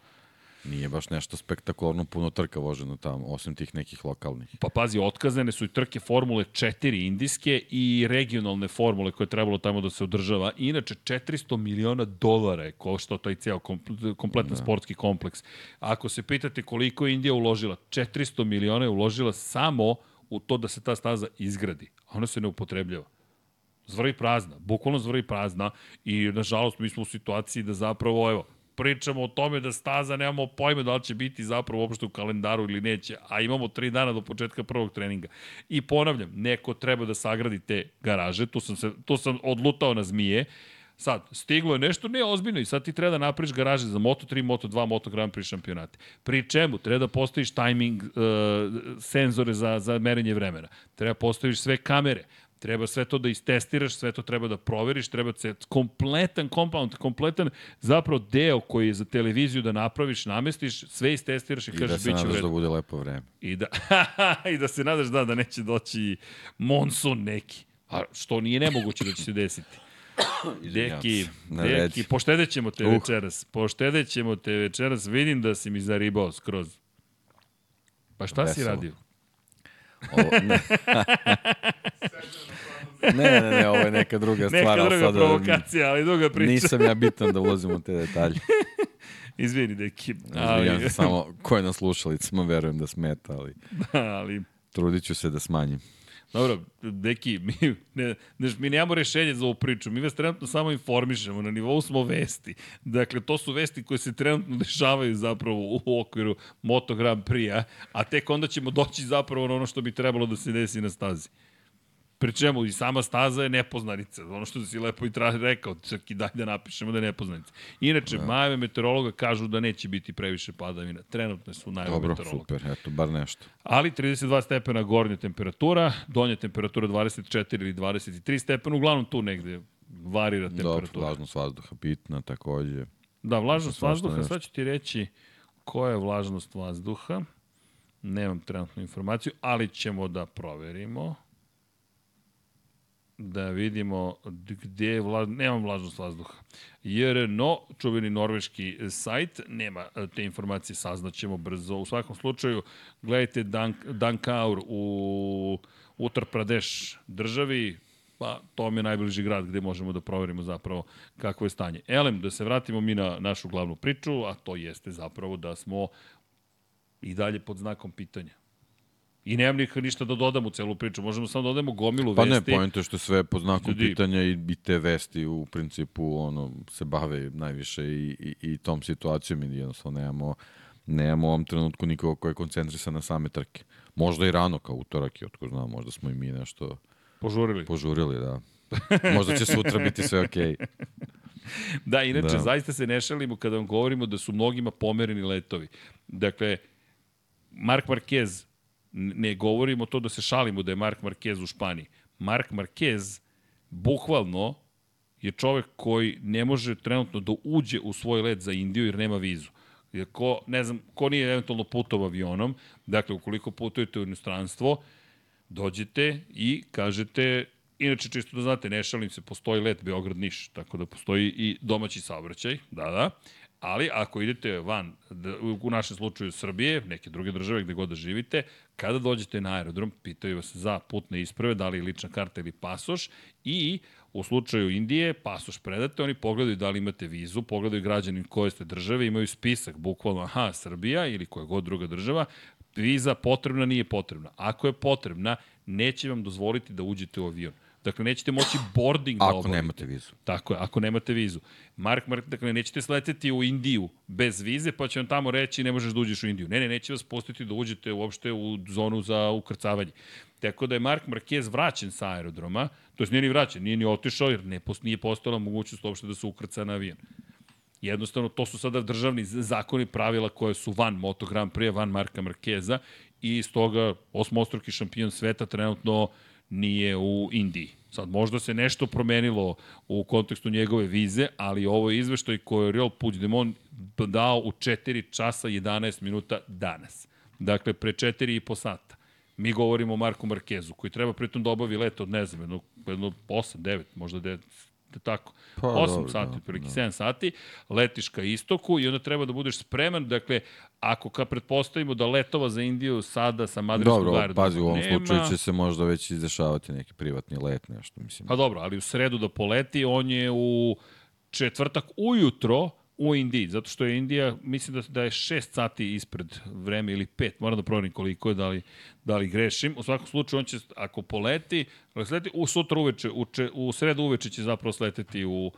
Nije 0.65 0.89
baš 0.89 1.11
nešto 1.11 1.37
spektakularno 1.37 2.05
puno 2.05 2.31
trka 2.31 2.61
voženo 2.61 2.97
tamo, 2.97 3.27
osim 3.27 3.55
tih 3.55 3.75
nekih 3.75 4.05
lokalnih. 4.05 4.57
Pa 4.61 4.69
pazi, 4.69 4.99
otkazane 4.99 5.53
su 5.53 5.65
i 5.65 5.69
trke 5.69 6.01
Formule 6.01 6.45
4 6.45 7.07
indijske 7.07 7.63
i 7.71 8.07
regionalne 8.09 8.69
formule 8.69 9.13
koje 9.13 9.25
je 9.25 9.31
trebalo 9.31 9.59
tamo 9.59 9.81
da 9.81 9.91
se 9.91 10.05
održava. 10.05 10.53
Inače, 10.57 10.95
400 10.95 11.57
miliona 11.57 12.05
dolara 12.05 12.65
je 12.65 12.73
koštao 12.73 13.19
taj 13.19 13.35
ceo 13.35 13.59
kompletan 14.17 14.51
da. 14.51 14.57
sportski 14.57 14.95
kompleks. 14.95 15.45
Ako 15.81 16.09
se 16.09 16.23
pitate 16.23 16.63
koliko 16.63 17.07
je 17.07 17.15
Indija 17.15 17.35
uložila, 17.35 17.77
400 17.91 18.45
miliona 18.45 18.85
je 18.85 18.89
uložila 18.89 19.33
samo 19.33 19.95
u 20.31 20.41
to 20.41 20.57
da 20.57 20.69
se 20.69 20.81
ta 20.81 20.97
staza 20.97 21.27
izgradi. 21.39 21.91
A 22.07 22.17
ona 22.17 22.27
se 22.27 22.41
ne 22.41 22.49
upotrebljava 22.49 23.05
zvrvi 23.87 24.13
prazna, 24.13 24.57
bukvalno 24.59 24.99
zvrvi 24.99 25.27
prazna 25.27 25.71
i 26.05 26.33
nažalost 26.33 26.79
mi 26.79 26.89
smo 26.89 27.03
u 27.03 27.07
situaciji 27.07 27.63
da 27.63 27.73
zapravo, 27.73 28.31
evo, 28.31 28.47
pričamo 28.75 29.23
o 29.23 29.29
tome 29.29 29.61
da 29.61 29.73
staza 29.73 30.17
nemamo 30.17 30.47
pojma 30.47 30.83
da 30.83 30.95
li 30.95 31.03
će 31.03 31.15
biti 31.15 31.45
zapravo 31.45 31.83
uopšte 31.83 32.07
u 32.07 32.09
kalendaru 32.09 32.63
ili 32.63 32.81
neće, 32.81 33.17
a 33.29 33.41
imamo 33.41 33.69
tri 33.69 33.91
dana 33.91 34.13
do 34.13 34.21
početka 34.21 34.63
prvog 34.63 34.93
treninga. 34.93 35.29
I 35.69 35.81
ponavljam, 35.81 36.33
neko 36.35 36.75
treba 36.75 37.05
da 37.05 37.15
sagradi 37.15 37.61
te 37.61 37.89
garaže, 38.01 38.47
tu 38.47 38.61
sam, 38.61 38.77
se, 38.77 38.91
tu 39.05 39.17
sam 39.17 39.39
odlutao 39.43 39.95
na 39.95 40.03
zmije, 40.03 40.45
Sad, 41.03 41.23
stiglo 41.33 41.75
je 41.75 41.79
nešto 41.79 42.09
neozbiljno 42.09 42.61
i 42.61 42.65
sad 42.65 42.85
ti 42.85 42.93
treba 42.93 43.11
da 43.11 43.19
napriš 43.19 43.53
garaže 43.53 43.87
za 43.87 43.99
Moto3, 43.99 44.43
Moto2, 44.45 44.87
Moto 44.87 45.11
Grand 45.11 45.33
Prix 45.33 45.49
šampionate. 45.49 45.99
Pri 46.23 46.49
čemu? 46.49 46.79
Treba 46.79 46.99
da 46.99 47.09
postaviš 47.09 47.51
timing, 47.51 48.03
uh, 48.03 48.11
senzore 49.01 49.55
za, 49.55 49.79
za 49.79 49.99
merenje 49.99 50.35
vremena. 50.35 50.69
Treba 50.95 51.11
da 51.11 51.19
postaviš 51.19 51.61
sve 51.61 51.77
kamere. 51.77 52.25
Treba 52.63 52.87
sve 52.87 53.05
to 53.05 53.19
da 53.19 53.29
istestiraš, 53.29 53.95
sve 53.95 54.13
to 54.13 54.23
treba 54.23 54.49
da 54.49 54.57
proveriš, 54.57 55.09
treba 55.09 55.33
se 55.37 55.55
kompletan 55.69 56.49
compound, 56.49 56.95
kompletan 56.95 57.51
zapravo 57.81 58.19
deo 58.19 58.61
koji 58.61 58.87
je 58.87 58.95
za 58.95 59.05
televiziju 59.05 59.63
da 59.63 59.73
napraviš, 59.73 60.27
namestiš, 60.27 60.85
sve 60.89 61.13
istestiraš 61.13 61.69
i, 61.69 61.71
I 61.71 61.79
kažeš 61.79 62.05
biće 62.05 62.11
redu. 62.11 62.21
I 62.21 62.23
da 62.23 62.23
se 62.23 62.27
nadaš 62.27 62.43
da 62.43 62.49
bude 62.49 62.69
lepo 62.69 62.97
vreme. 62.97 63.23
I 63.41 63.57
da, 63.57 63.67
I 64.55 64.59
da 64.59 64.69
se 64.69 64.85
nadaš 64.85 65.07
da, 65.07 65.25
da 65.25 65.35
neće 65.35 65.63
doći 65.63 66.17
monsun 66.59 67.23
neki. 67.23 67.65
A 67.91 68.03
što 68.13 68.41
nije 68.41 68.61
nemoguće 68.61 69.05
da 69.05 69.13
će 69.13 69.23
se 69.23 69.33
desiti. 69.33 69.79
Deki, 70.75 71.27
deki, 71.51 72.05
poštedet 72.05 72.51
ćemo 72.51 72.71
te 72.71 72.87
uh. 72.87 72.93
večeras. 72.93 73.45
Poštedet 73.45 74.09
ćemo 74.09 74.37
te 74.37 74.53
večeras. 74.53 75.07
Vidim 75.07 75.43
da 75.43 75.55
si 75.55 75.71
mi 75.71 75.81
zaribao 75.81 76.33
skroz. 76.33 76.77
Pa 78.17 78.27
šta 78.27 78.43
Veselo. 78.43 78.55
si 78.55 78.69
radio? 78.69 79.02
Ovo, 80.13 80.31
ne. 80.49 80.59
ne, 83.15 83.41
ne, 83.41 83.51
ne, 83.51 83.69
ovo 83.69 83.79
je 83.79 83.91
neka 83.91 84.19
druga 84.19 84.49
stvar. 84.49 84.63
Neka 84.63 84.75
druga 84.75 85.07
sada, 85.07 85.19
provokacija, 85.19 85.89
ali 85.89 86.05
druga 86.05 86.31
priča. 86.31 86.53
Nisam 86.53 86.81
ja 86.83 86.95
bitan 86.95 87.33
da 87.33 87.41
ulazim 87.41 87.71
u 87.71 87.81
te 87.81 87.93
detalje. 87.93 88.41
Izvini, 89.37 89.75
deki. 89.75 90.15
Ali... 90.35 90.67
Izvini, 90.67 90.91
samo 90.91 91.35
ko 91.43 91.57
je 91.57 91.63
na 91.63 91.73
slušalicama, 91.73 92.43
verujem 92.43 92.79
da 92.79 92.87
smeta, 92.87 93.33
ali... 93.33 93.55
Da, 93.93 94.01
ali... 94.19 94.43
Trudit 94.73 95.05
ću 95.05 95.15
se 95.15 95.31
da 95.31 95.41
smanjim. 95.41 95.81
Dobro, 96.33 96.61
neki, 96.83 97.39
mi, 97.47 97.75
ne, 97.95 98.15
ne, 98.39 98.51
mi 98.59 98.71
nemamo 98.71 98.95
rešenje 98.95 99.35
za 99.35 99.45
ovu 99.45 99.55
priču, 99.55 99.91
mi 99.91 100.01
vas 100.01 100.15
trenutno 100.15 100.47
samo 100.47 100.71
informišemo, 100.71 101.43
na 101.43 101.51
nivou 101.51 101.81
smo 101.81 102.05
vesti. 102.05 102.55
Dakle, 102.85 103.21
to 103.21 103.39
su 103.39 103.53
vesti 103.53 103.83
koje 103.83 103.99
se 103.99 104.13
trenutno 104.13 104.57
dešavaju 104.57 105.15
zapravo 105.15 105.81
u 105.87 106.01
okviru 106.01 106.37
Moto 106.63 106.95
Grand 106.95 107.25
Prix-a, 107.25 107.65
a 107.93 108.05
tek 108.05 108.31
onda 108.31 108.47
ćemo 108.47 108.71
doći 108.71 109.03
zapravo 109.03 109.49
na 109.49 109.55
ono 109.55 109.67
što 109.67 109.81
bi 109.81 109.93
trebalo 109.93 110.27
da 110.27 110.37
se 110.37 110.53
desi 110.53 110.81
na 110.81 110.91
stazi. 110.91 111.29
Pri 112.23 112.33
čemu 112.33 112.65
i 112.65 112.73
sama 112.73 113.03
staza 113.03 113.43
je 113.43 113.49
nepoznanica. 113.49 114.27
Ono 114.27 114.47
što 114.47 114.65
si 114.65 114.79
lepo 114.79 115.07
i 115.07 115.11
tra 115.11 115.31
rekao, 115.31 115.75
čak 115.75 116.11
i 116.11 116.15
daj 116.15 116.29
da 116.35 116.45
napišemo 116.45 116.93
da 116.93 116.99
je 116.99 117.03
nepoznanica. 117.03 117.53
Inače, 117.81 118.19
da. 118.19 118.27
majeve 118.27 118.57
meteorologa 118.57 119.13
kažu 119.13 119.49
da 119.49 119.61
neće 119.61 119.89
biti 119.89 120.13
previše 120.13 120.53
padavina. 120.53 121.03
Trenutno 121.03 121.55
su 121.55 121.73
najave 121.73 121.91
Dobro, 121.91 122.09
meteorologa. 122.09 122.45
super, 122.45 122.73
eto, 122.73 122.91
bar 122.91 123.09
nešto. 123.09 123.45
Ali 123.63 123.91
32 123.91 124.43
stepena 124.43 124.83
gornja 124.83 125.17
temperatura, 125.17 125.93
donja 126.07 126.37
temperatura 126.37 126.89
24 126.89 127.61
ili 127.61 127.75
23 127.75 128.39
stepena, 128.39 128.77
uglavnom 128.77 129.05
tu 129.05 129.23
negde 129.23 129.61
varira 130.05 130.49
temperatura. 130.49 130.87
Dobro, 130.87 131.01
vlažnost 131.01 131.35
vazduha 131.35 131.77
bitna 131.81 132.21
takođe. 132.21 132.87
Da, 133.23 133.39
vlažnost 133.39 133.83
vazduha, 133.83 134.23
sad 134.23 134.43
ću 134.43 134.53
ti 134.53 134.65
reći 134.65 135.07
koja 135.65 135.91
je 135.91 135.97
vlažnost 135.97 136.55
vazduha. 136.55 137.21
Nemam 138.03 138.41
trenutnu 138.41 138.83
informaciju, 138.83 139.33
ali 139.41 139.69
ćemo 139.69 140.09
da 140.09 140.27
proverimo 140.27 141.15
da 143.19 143.51
vidimo 143.51 144.17
gde 144.47 144.87
je 144.87 145.01
vlaž... 145.01 145.29
nema 145.29 145.57
vlažnost 145.57 145.99
vazduha. 145.99 146.35
Jer 146.83 147.29
no, 147.29 147.61
čuveni 147.79 148.11
norveški 148.11 148.79
sajt, 148.91 149.41
nema 149.49 149.85
te 150.15 150.25
informacije, 150.25 150.77
saznaćemo 150.77 151.37
brzo. 151.37 151.77
U 151.77 151.85
svakom 151.85 152.17
slučaju, 152.17 152.63
gledajte 153.03 153.43
Dan, 153.43 153.75
Dankaur 153.85 154.61
u 154.67 155.59
Uttar 155.99 156.25
Pradesh 156.25 156.97
državi, 157.07 157.79
pa 158.19 158.41
to 158.55 158.71
mi 158.71 158.79
je 158.79 158.83
najbliži 158.83 159.23
grad 159.23 159.47
gde 159.47 159.61
možemo 159.61 159.93
da 159.93 160.01
proverimo 160.01 160.43
zapravo 160.43 160.85
kakvo 161.17 161.47
je 161.47 161.51
stanje. 161.51 161.81
Elem, 161.89 162.21
da 162.21 162.31
se 162.31 162.45
vratimo 162.45 162.81
mi 162.81 162.95
na 162.95 163.19
našu 163.21 163.49
glavnu 163.49 163.77
priču, 163.77 164.25
a 164.25 164.35
to 164.35 164.57
jeste 164.57 164.91
zapravo 164.91 165.37
da 165.37 165.57
smo 165.57 165.89
i 167.01 167.15
dalje 167.15 167.41
pod 167.41 167.57
znakom 167.57 167.93
pitanja. 167.93 168.42
I 169.25 169.37
nemam 169.37 169.57
nik, 169.57 169.75
ništa 169.77 170.05
da 170.05 170.15
dodam 170.15 170.47
u 170.47 170.51
celu 170.51 170.75
priču, 170.75 171.03
možemo 171.03 171.27
samo 171.27 171.43
da 171.43 171.49
dodamo 171.49 171.73
gomilu 171.73 172.15
pa 172.15 172.23
vesti. 172.23 172.45
Pa 172.45 172.51
ne, 172.51 172.57
pojento 172.57 172.83
što 172.83 172.99
sve 172.99 173.25
po 173.25 173.39
znaku 173.39 173.69
Ljudi, 173.69 173.89
pitanja 173.89 174.23
i, 174.23 174.39
i 174.49 174.55
te 174.55 174.79
vesti 174.79 175.27
u 175.27 175.47
principu 175.47 176.19
ono, 176.19 176.53
se 176.71 176.85
bave 176.85 177.31
najviše 177.31 177.85
i, 177.85 178.17
i, 178.19 178.53
i 178.53 178.59
tom 178.59 178.83
situacijom 178.83 179.43
i 179.43 179.57
jednostavno 179.57 180.01
nemamo, 180.01 180.35
nemamo 180.87 181.27
u 181.27 181.31
ovom 181.31 181.45
trenutku 181.45 181.87
nikoga 181.87 182.21
ko 182.21 182.29
je 182.29 182.35
koncentrisan 182.35 182.95
na 182.95 183.01
same 183.01 183.29
trke. 183.29 183.65
Možda 183.95 184.27
i 184.27 184.31
rano 184.31 184.59
kao 184.59 184.77
utorak 184.77 185.23
i 185.23 185.25
otko 185.25 185.49
znam, 185.49 185.71
možda 185.71 185.91
smo 185.91 186.11
i 186.11 186.15
mi 186.15 186.33
nešto 186.33 186.77
požurili. 187.21 187.65
Požurili, 187.65 188.19
da. 188.19 188.41
Možda 189.17 189.37
će 189.37 189.47
sutra 189.47 189.79
biti 189.79 190.03
sve 190.03 190.21
okej. 190.21 190.57
Okay. 190.57 190.67
Da, 191.85 192.03
inače, 192.03 192.37
da. 192.37 192.39
zaista 192.39 192.73
se 192.73 192.87
ne 192.87 193.01
šalimo 193.01 193.37
kada 193.37 193.57
vam 193.57 193.67
govorimo 193.67 194.07
da 194.07 194.19
su 194.19 194.33
mnogima 194.33 194.71
pomereni 194.71 195.23
letovi. 195.23 195.69
Dakle, 196.09 196.57
Mark 197.51 197.87
Marquez 197.87 198.52
ne 198.93 199.35
govorimo 199.35 199.87
to 199.87 200.01
da 200.01 200.09
se 200.09 200.23
šalimo 200.23 200.63
da 200.63 200.73
je 200.73 200.77
Mark 200.77 201.03
Marquez 201.03 201.43
u 201.43 201.47
Španiji. 201.47 201.87
Mark 202.19 202.51
Marquez 202.51 203.21
bukvalno 203.71 204.55
je 205.23 205.31
čovek 205.33 205.67
koji 205.77 206.19
ne 206.23 206.45
može 206.45 206.75
trenutno 206.75 207.21
da 207.21 207.33
uđe 207.45 207.81
u 207.81 207.93
svoj 207.93 208.23
let 208.23 208.41
za 208.41 208.53
Indiju 208.53 208.87
jer 208.87 208.99
nema 208.99 209.17
vizu. 209.17 209.51
Jer 209.93 210.07
ko, 210.13 210.41
ne 210.47 210.65
znam, 210.65 210.81
ko 210.95 211.09
nije 211.09 211.33
eventualno 211.33 211.65
putov 211.65 212.05
avionom, 212.05 212.55
dakle, 212.87 213.15
ukoliko 213.15 213.51
putujete 213.51 214.01
u 214.01 214.03
inostranstvo, 214.03 214.83
dođete 215.49 216.21
i 216.31 216.63
kažete, 216.71 217.45
inače 217.79 218.09
čisto 218.09 218.37
da 218.37 218.43
znate, 218.43 218.71
ne 218.71 218.83
šalim 218.83 219.11
se, 219.11 219.21
postoji 219.21 219.61
let 219.61 219.83
Beograd-Niš, 219.83 220.49
tako 220.53 220.77
da 220.77 220.87
postoji 220.87 221.29
i 221.37 221.59
domaći 221.61 222.01
saobraćaj, 222.01 222.59
da, 222.71 222.91
da, 222.91 223.11
Ali 223.63 223.91
ako 223.93 224.23
idete 224.23 224.59
van, 224.59 224.93
u 225.63 225.71
našem 225.71 225.97
slučaju 225.97 226.33
Srbije, 226.33 226.81
neke 226.81 227.11
druge 227.11 227.33
države 227.33 227.63
gde 227.63 227.75
god 227.75 227.89
da 227.89 227.95
živite, 227.95 228.43
kada 228.77 228.99
dođete 228.99 229.41
na 229.41 229.55
aerodrom, 229.55 229.93
pitaju 230.03 230.37
vas 230.37 230.57
za 230.57 230.79
putne 230.79 231.21
isprave, 231.21 231.55
da 231.55 231.69
li 231.69 231.81
lična 231.81 232.09
karta 232.09 232.41
ili 232.41 232.53
pasoš 232.53 233.11
i 233.45 233.79
u 234.13 234.23
slučaju 234.23 234.71
Indije, 234.71 235.13
pasoš 235.15 235.59
predate, 235.59 236.03
oni 236.03 236.15
pogledaju 236.15 236.57
da 236.57 236.71
li 236.71 236.79
imate 236.79 237.07
vizu, 237.07 237.43
pogledaju 237.43 237.83
građanin 237.83 238.25
koje 238.25 238.51
ste 238.51 238.65
države, 238.65 239.07
imaju 239.07 239.27
spisak, 239.27 239.77
bukvalno, 239.79 240.21
aha, 240.21 240.53
Srbija 240.53 241.07
ili 241.07 241.27
koja 241.27 241.47
god 241.47 241.65
druga 241.65 241.87
država, 241.87 242.25
viza 242.77 243.15
potrebna, 243.15 243.67
nije 243.67 243.85
potrebna. 243.85 244.31
Ako 244.37 244.67
je 244.67 244.73
potrebna, 244.73 245.37
neće 245.67 246.09
vam 246.09 246.23
dozvoliti 246.23 246.73
da 246.73 246.83
uđete 246.83 247.21
u 247.21 247.27
avion. 247.27 247.53
Dakle, 247.85 248.05
nećete 248.05 248.33
moći 248.33 248.59
boarding 248.75 249.19
da 249.19 249.25
obavite. 249.25 249.49
Ako 249.49 249.57
nemate 249.57 249.85
vizu. 249.85 250.13
Tako 250.25 250.55
je, 250.55 250.59
ako 250.61 250.81
nemate 250.81 251.13
vizu. 251.13 251.41
Mark, 251.77 252.07
Mark, 252.07 252.27
dakle, 252.27 252.53
nećete 252.53 252.83
sleteti 252.83 253.33
u 253.33 253.43
Indiju 253.43 253.89
bez 254.07 254.41
vize, 254.41 254.73
pa 254.73 254.89
će 254.89 254.99
vam 254.99 255.07
tamo 255.07 255.31
reći 255.31 255.65
ne 255.65 255.73
možeš 255.73 255.93
da 255.93 256.01
uđeš 256.01 256.23
u 256.23 256.29
Indiju. 256.29 256.49
Ne, 256.49 256.61
ne, 256.61 256.69
neće 256.69 256.93
vas 256.93 257.03
pustiti 257.03 257.45
da 257.45 257.55
uđete 257.55 257.93
uopšte 257.93 258.33
u 258.33 258.59
zonu 258.69 259.03
za 259.03 259.31
ukrcavanje. 259.31 259.91
Tako 260.41 260.67
da 260.67 260.75
je 260.75 260.81
Mark 260.81 261.03
Marquez 261.07 261.53
vraćen 261.53 261.91
sa 261.91 262.09
aerodroma, 262.09 262.69
to 262.97 263.05
je 263.05 263.11
nije 263.11 263.23
ni 263.23 263.29
vraćen, 263.29 263.63
nije 263.63 263.77
ni 263.77 263.85
otišao 263.85 264.31
jer 264.31 264.45
ne, 264.45 264.61
nije 264.83 264.97
postojala 264.97 265.39
mogućnost 265.39 265.85
uopšte 265.85 266.07
da 266.07 266.15
se 266.15 266.27
ukrca 266.27 266.65
na 266.65 266.73
avion. 266.73 266.97
Jednostavno, 267.81 268.29
to 268.29 268.47
su 268.47 268.59
sada 268.59 268.81
državni 268.81 269.25
zakoni 269.25 269.87
pravila 269.87 270.29
koje 270.29 270.55
su 270.55 270.73
van 270.73 270.95
Moto 270.95 271.27
Grand 271.27 271.53
Prix, 271.53 271.75
van 271.75 271.89
Marka 271.89 272.23
Markeza 272.23 272.79
i 273.23 273.37
iz 273.37 273.53
toga 273.53 273.95
osmostruki 274.13 274.73
šampion 274.73 275.11
sveta 275.11 275.47
trenutno 275.47 276.09
nije 276.53 276.97
u 276.97 277.29
Indiji. 277.33 277.69
Sad, 277.91 278.09
možda 278.09 278.39
se 278.39 278.55
nešto 278.55 278.87
promenilo 278.87 279.55
u 279.89 280.05
kontekstu 280.05 280.51
njegove 280.51 280.87
vize, 280.87 281.27
ali 281.37 281.67
ovo 281.67 281.91
je 281.91 281.99
izveštaj 281.99 282.39
koje 282.39 282.67
je 282.67 282.73
Real 282.73 282.91
Puigdemont 282.91 283.57
dao 284.07 284.39
u 284.39 284.53
4 284.53 285.03
časa 285.11 285.49
11 285.49 286.03
minuta 286.03 286.39
danas. 286.49 287.09
Dakle, 287.39 287.73
pre 287.73 287.93
4 287.93 288.37
i 288.37 288.41
po 288.41 288.55
sata. 288.55 288.97
Mi 289.37 289.53
govorimo 289.53 289.95
o 289.95 289.97
Marku 289.97 290.27
Markezu, 290.27 290.75
koji 290.75 290.91
treba 290.91 291.13
pritom 291.13 291.43
da 291.43 291.51
obavi 291.51 291.77
let 291.77 292.01
od, 292.01 292.09
ne 292.09 292.27
znam, 292.27 292.41
jedno, 292.41 292.61
jedno 292.87 293.13
8, 293.29 293.57
9, 293.57 293.83
možda 293.95 294.21
9, 294.21 294.37
da 294.37 294.43
tako, 294.99 295.33
pa, 295.61 295.69
8 295.69 295.87
dobro, 295.87 296.09
sati, 296.09 296.31
da, 296.37 296.41
prilike 296.41 296.69
da. 296.75 296.83
7 296.83 296.91
sati, 296.91 297.33
letiš 297.69 298.09
ka 298.09 298.23
istoku 298.23 298.81
i 298.81 298.87
onda 298.87 298.99
treba 298.99 299.25
da 299.25 299.33
budeš 299.33 299.59
spreman, 299.59 300.09
dakle, 300.09 300.41
ako 300.81 301.11
ka 301.11 301.25
pretpostavimo 301.25 301.95
da 301.95 302.07
letova 302.07 302.49
za 302.49 302.63
Indiju 302.63 303.03
sada 303.03 303.47
sa 303.47 303.63
madridskog 303.63 304.05
Dobro, 304.05 304.13
Dobro, 304.13 304.35
pazi, 304.35 304.61
u 304.61 304.65
ovom 304.65 304.79
nema... 304.79 304.99
slučaju 304.99 305.21
će 305.31 305.37
se 305.37 305.53
možda 305.53 305.85
već 305.85 306.11
izdešavati 306.11 306.73
neki 306.73 306.95
privatni 306.95 307.37
let, 307.37 307.69
nešto, 307.69 308.01
mislim. 308.01 308.27
Pa 308.29 308.37
dobro, 308.37 308.61
ali 308.61 308.77
u 308.77 308.81
sredu 308.81 309.19
da 309.19 309.29
poleti, 309.29 309.85
on 309.85 310.11
je 310.11 310.31
u 310.31 310.77
četvrtak 311.31 311.85
ujutro, 311.97 312.71
u 312.99 313.15
Indiji, 313.15 313.49
zato 313.49 313.71
što 313.71 313.85
je 313.85 313.99
Indija, 313.99 314.37
mislim 314.43 314.75
da, 314.75 314.83
da 314.89 315.03
je 315.03 315.11
6 315.11 315.41
sati 315.41 315.95
ispred 315.95 316.39
vreme 316.45 316.93
ili 316.93 317.07
5, 317.07 317.31
moram 317.39 317.57
da 317.57 317.63
proverim 317.63 317.93
koliko 317.93 318.29
je, 318.29 318.35
da 318.35 318.49
li, 318.49 318.63
da 319.05 319.17
li 319.17 319.29
grešim. 319.29 319.75
U 319.77 319.83
svakom 319.83 320.07
slučaju, 320.07 320.39
on 320.39 320.45
će, 320.45 320.59
ako 320.77 321.03
poleti, 321.03 321.65
ako 321.91 322.05
sleti, 322.05 322.31
u 322.35 322.47
sutra 322.47 322.79
uveče, 322.79 323.11
u, 323.11 323.25
če, 323.25 323.51
u 323.55 323.73
sredu 323.73 324.03
uveče 324.03 324.31
će 324.31 324.43
zapravo 324.43 324.73
sleteti 324.73 325.25
u, 325.25 325.53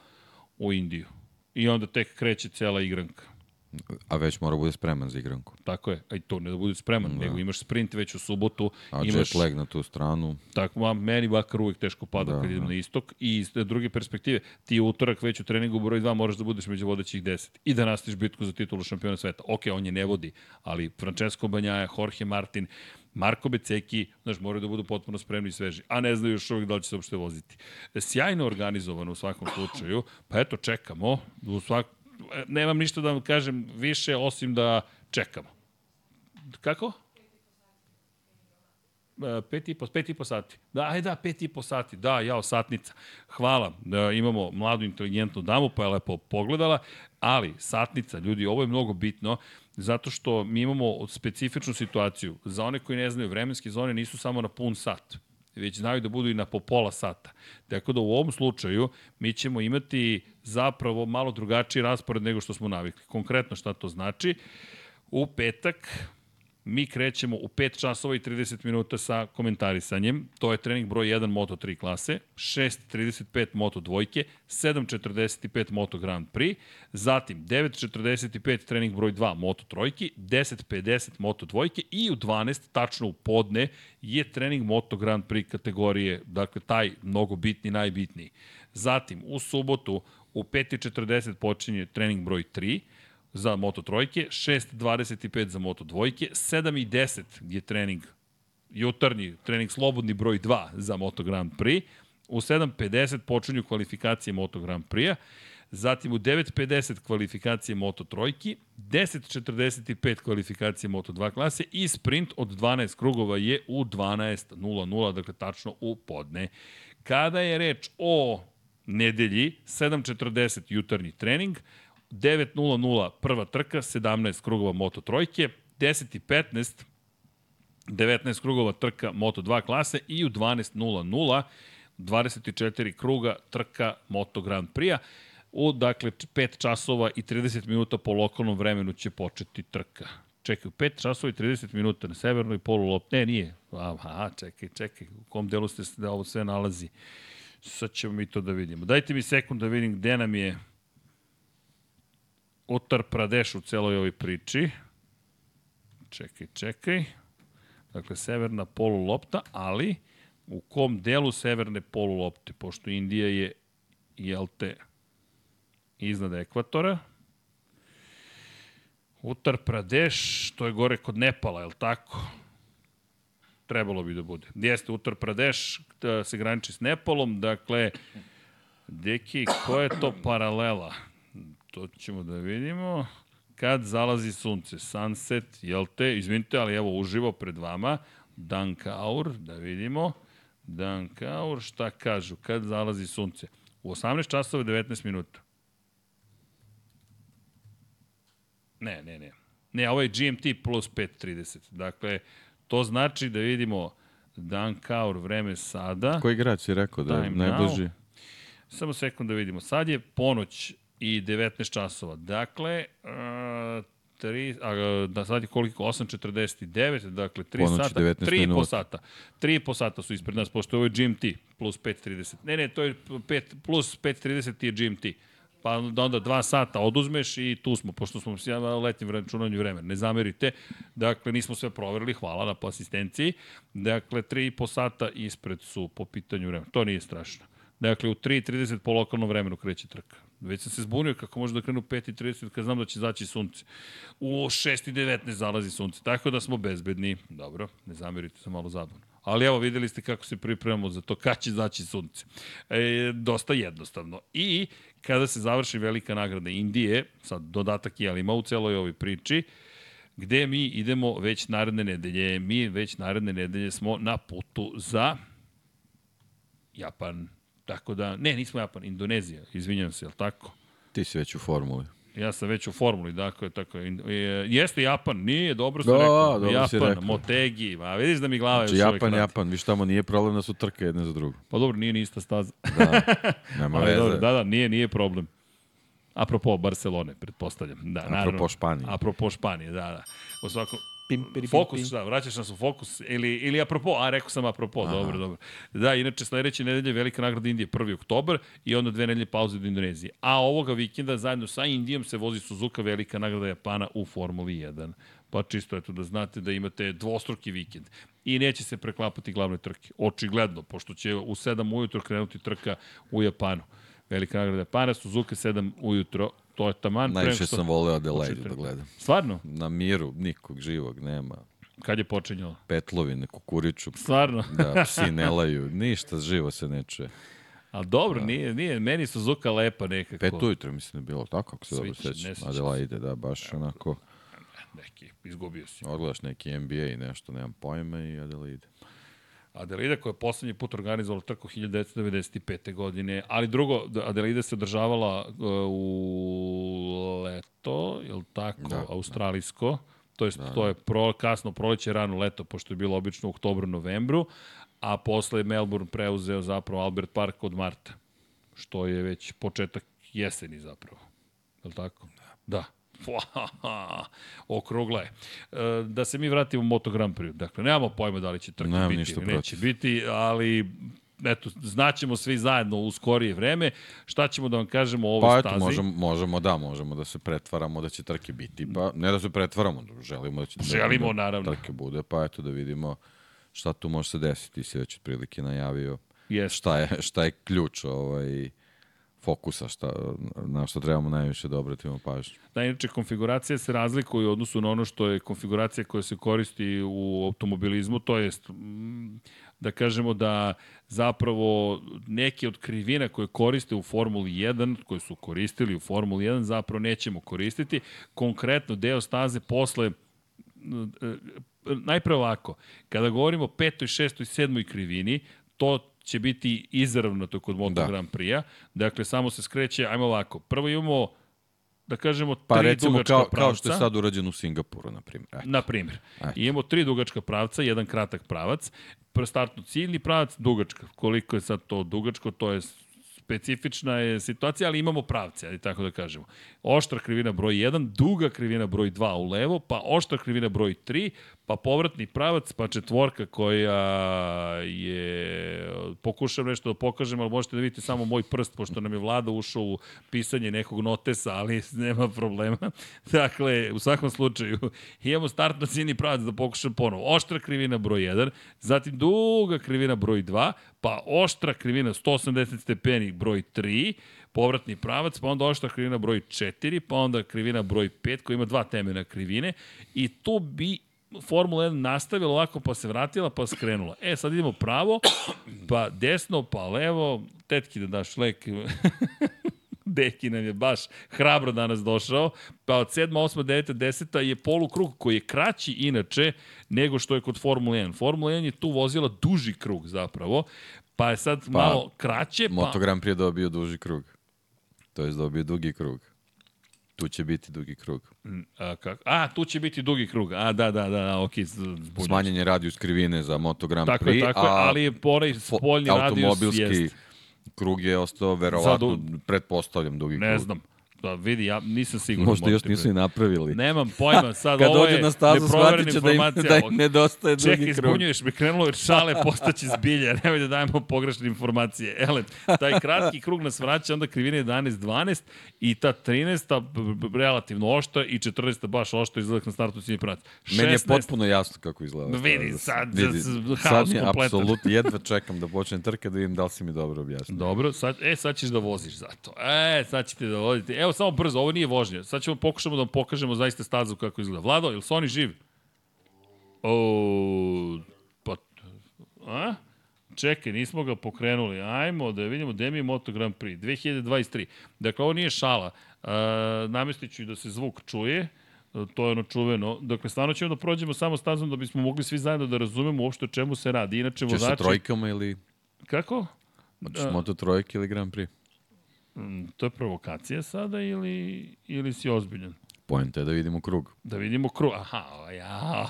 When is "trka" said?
123.44-123.78, 128.72-129.12, 133.50-133.94, 139.62-140.08, 239.88-240.16, 312.38-312.74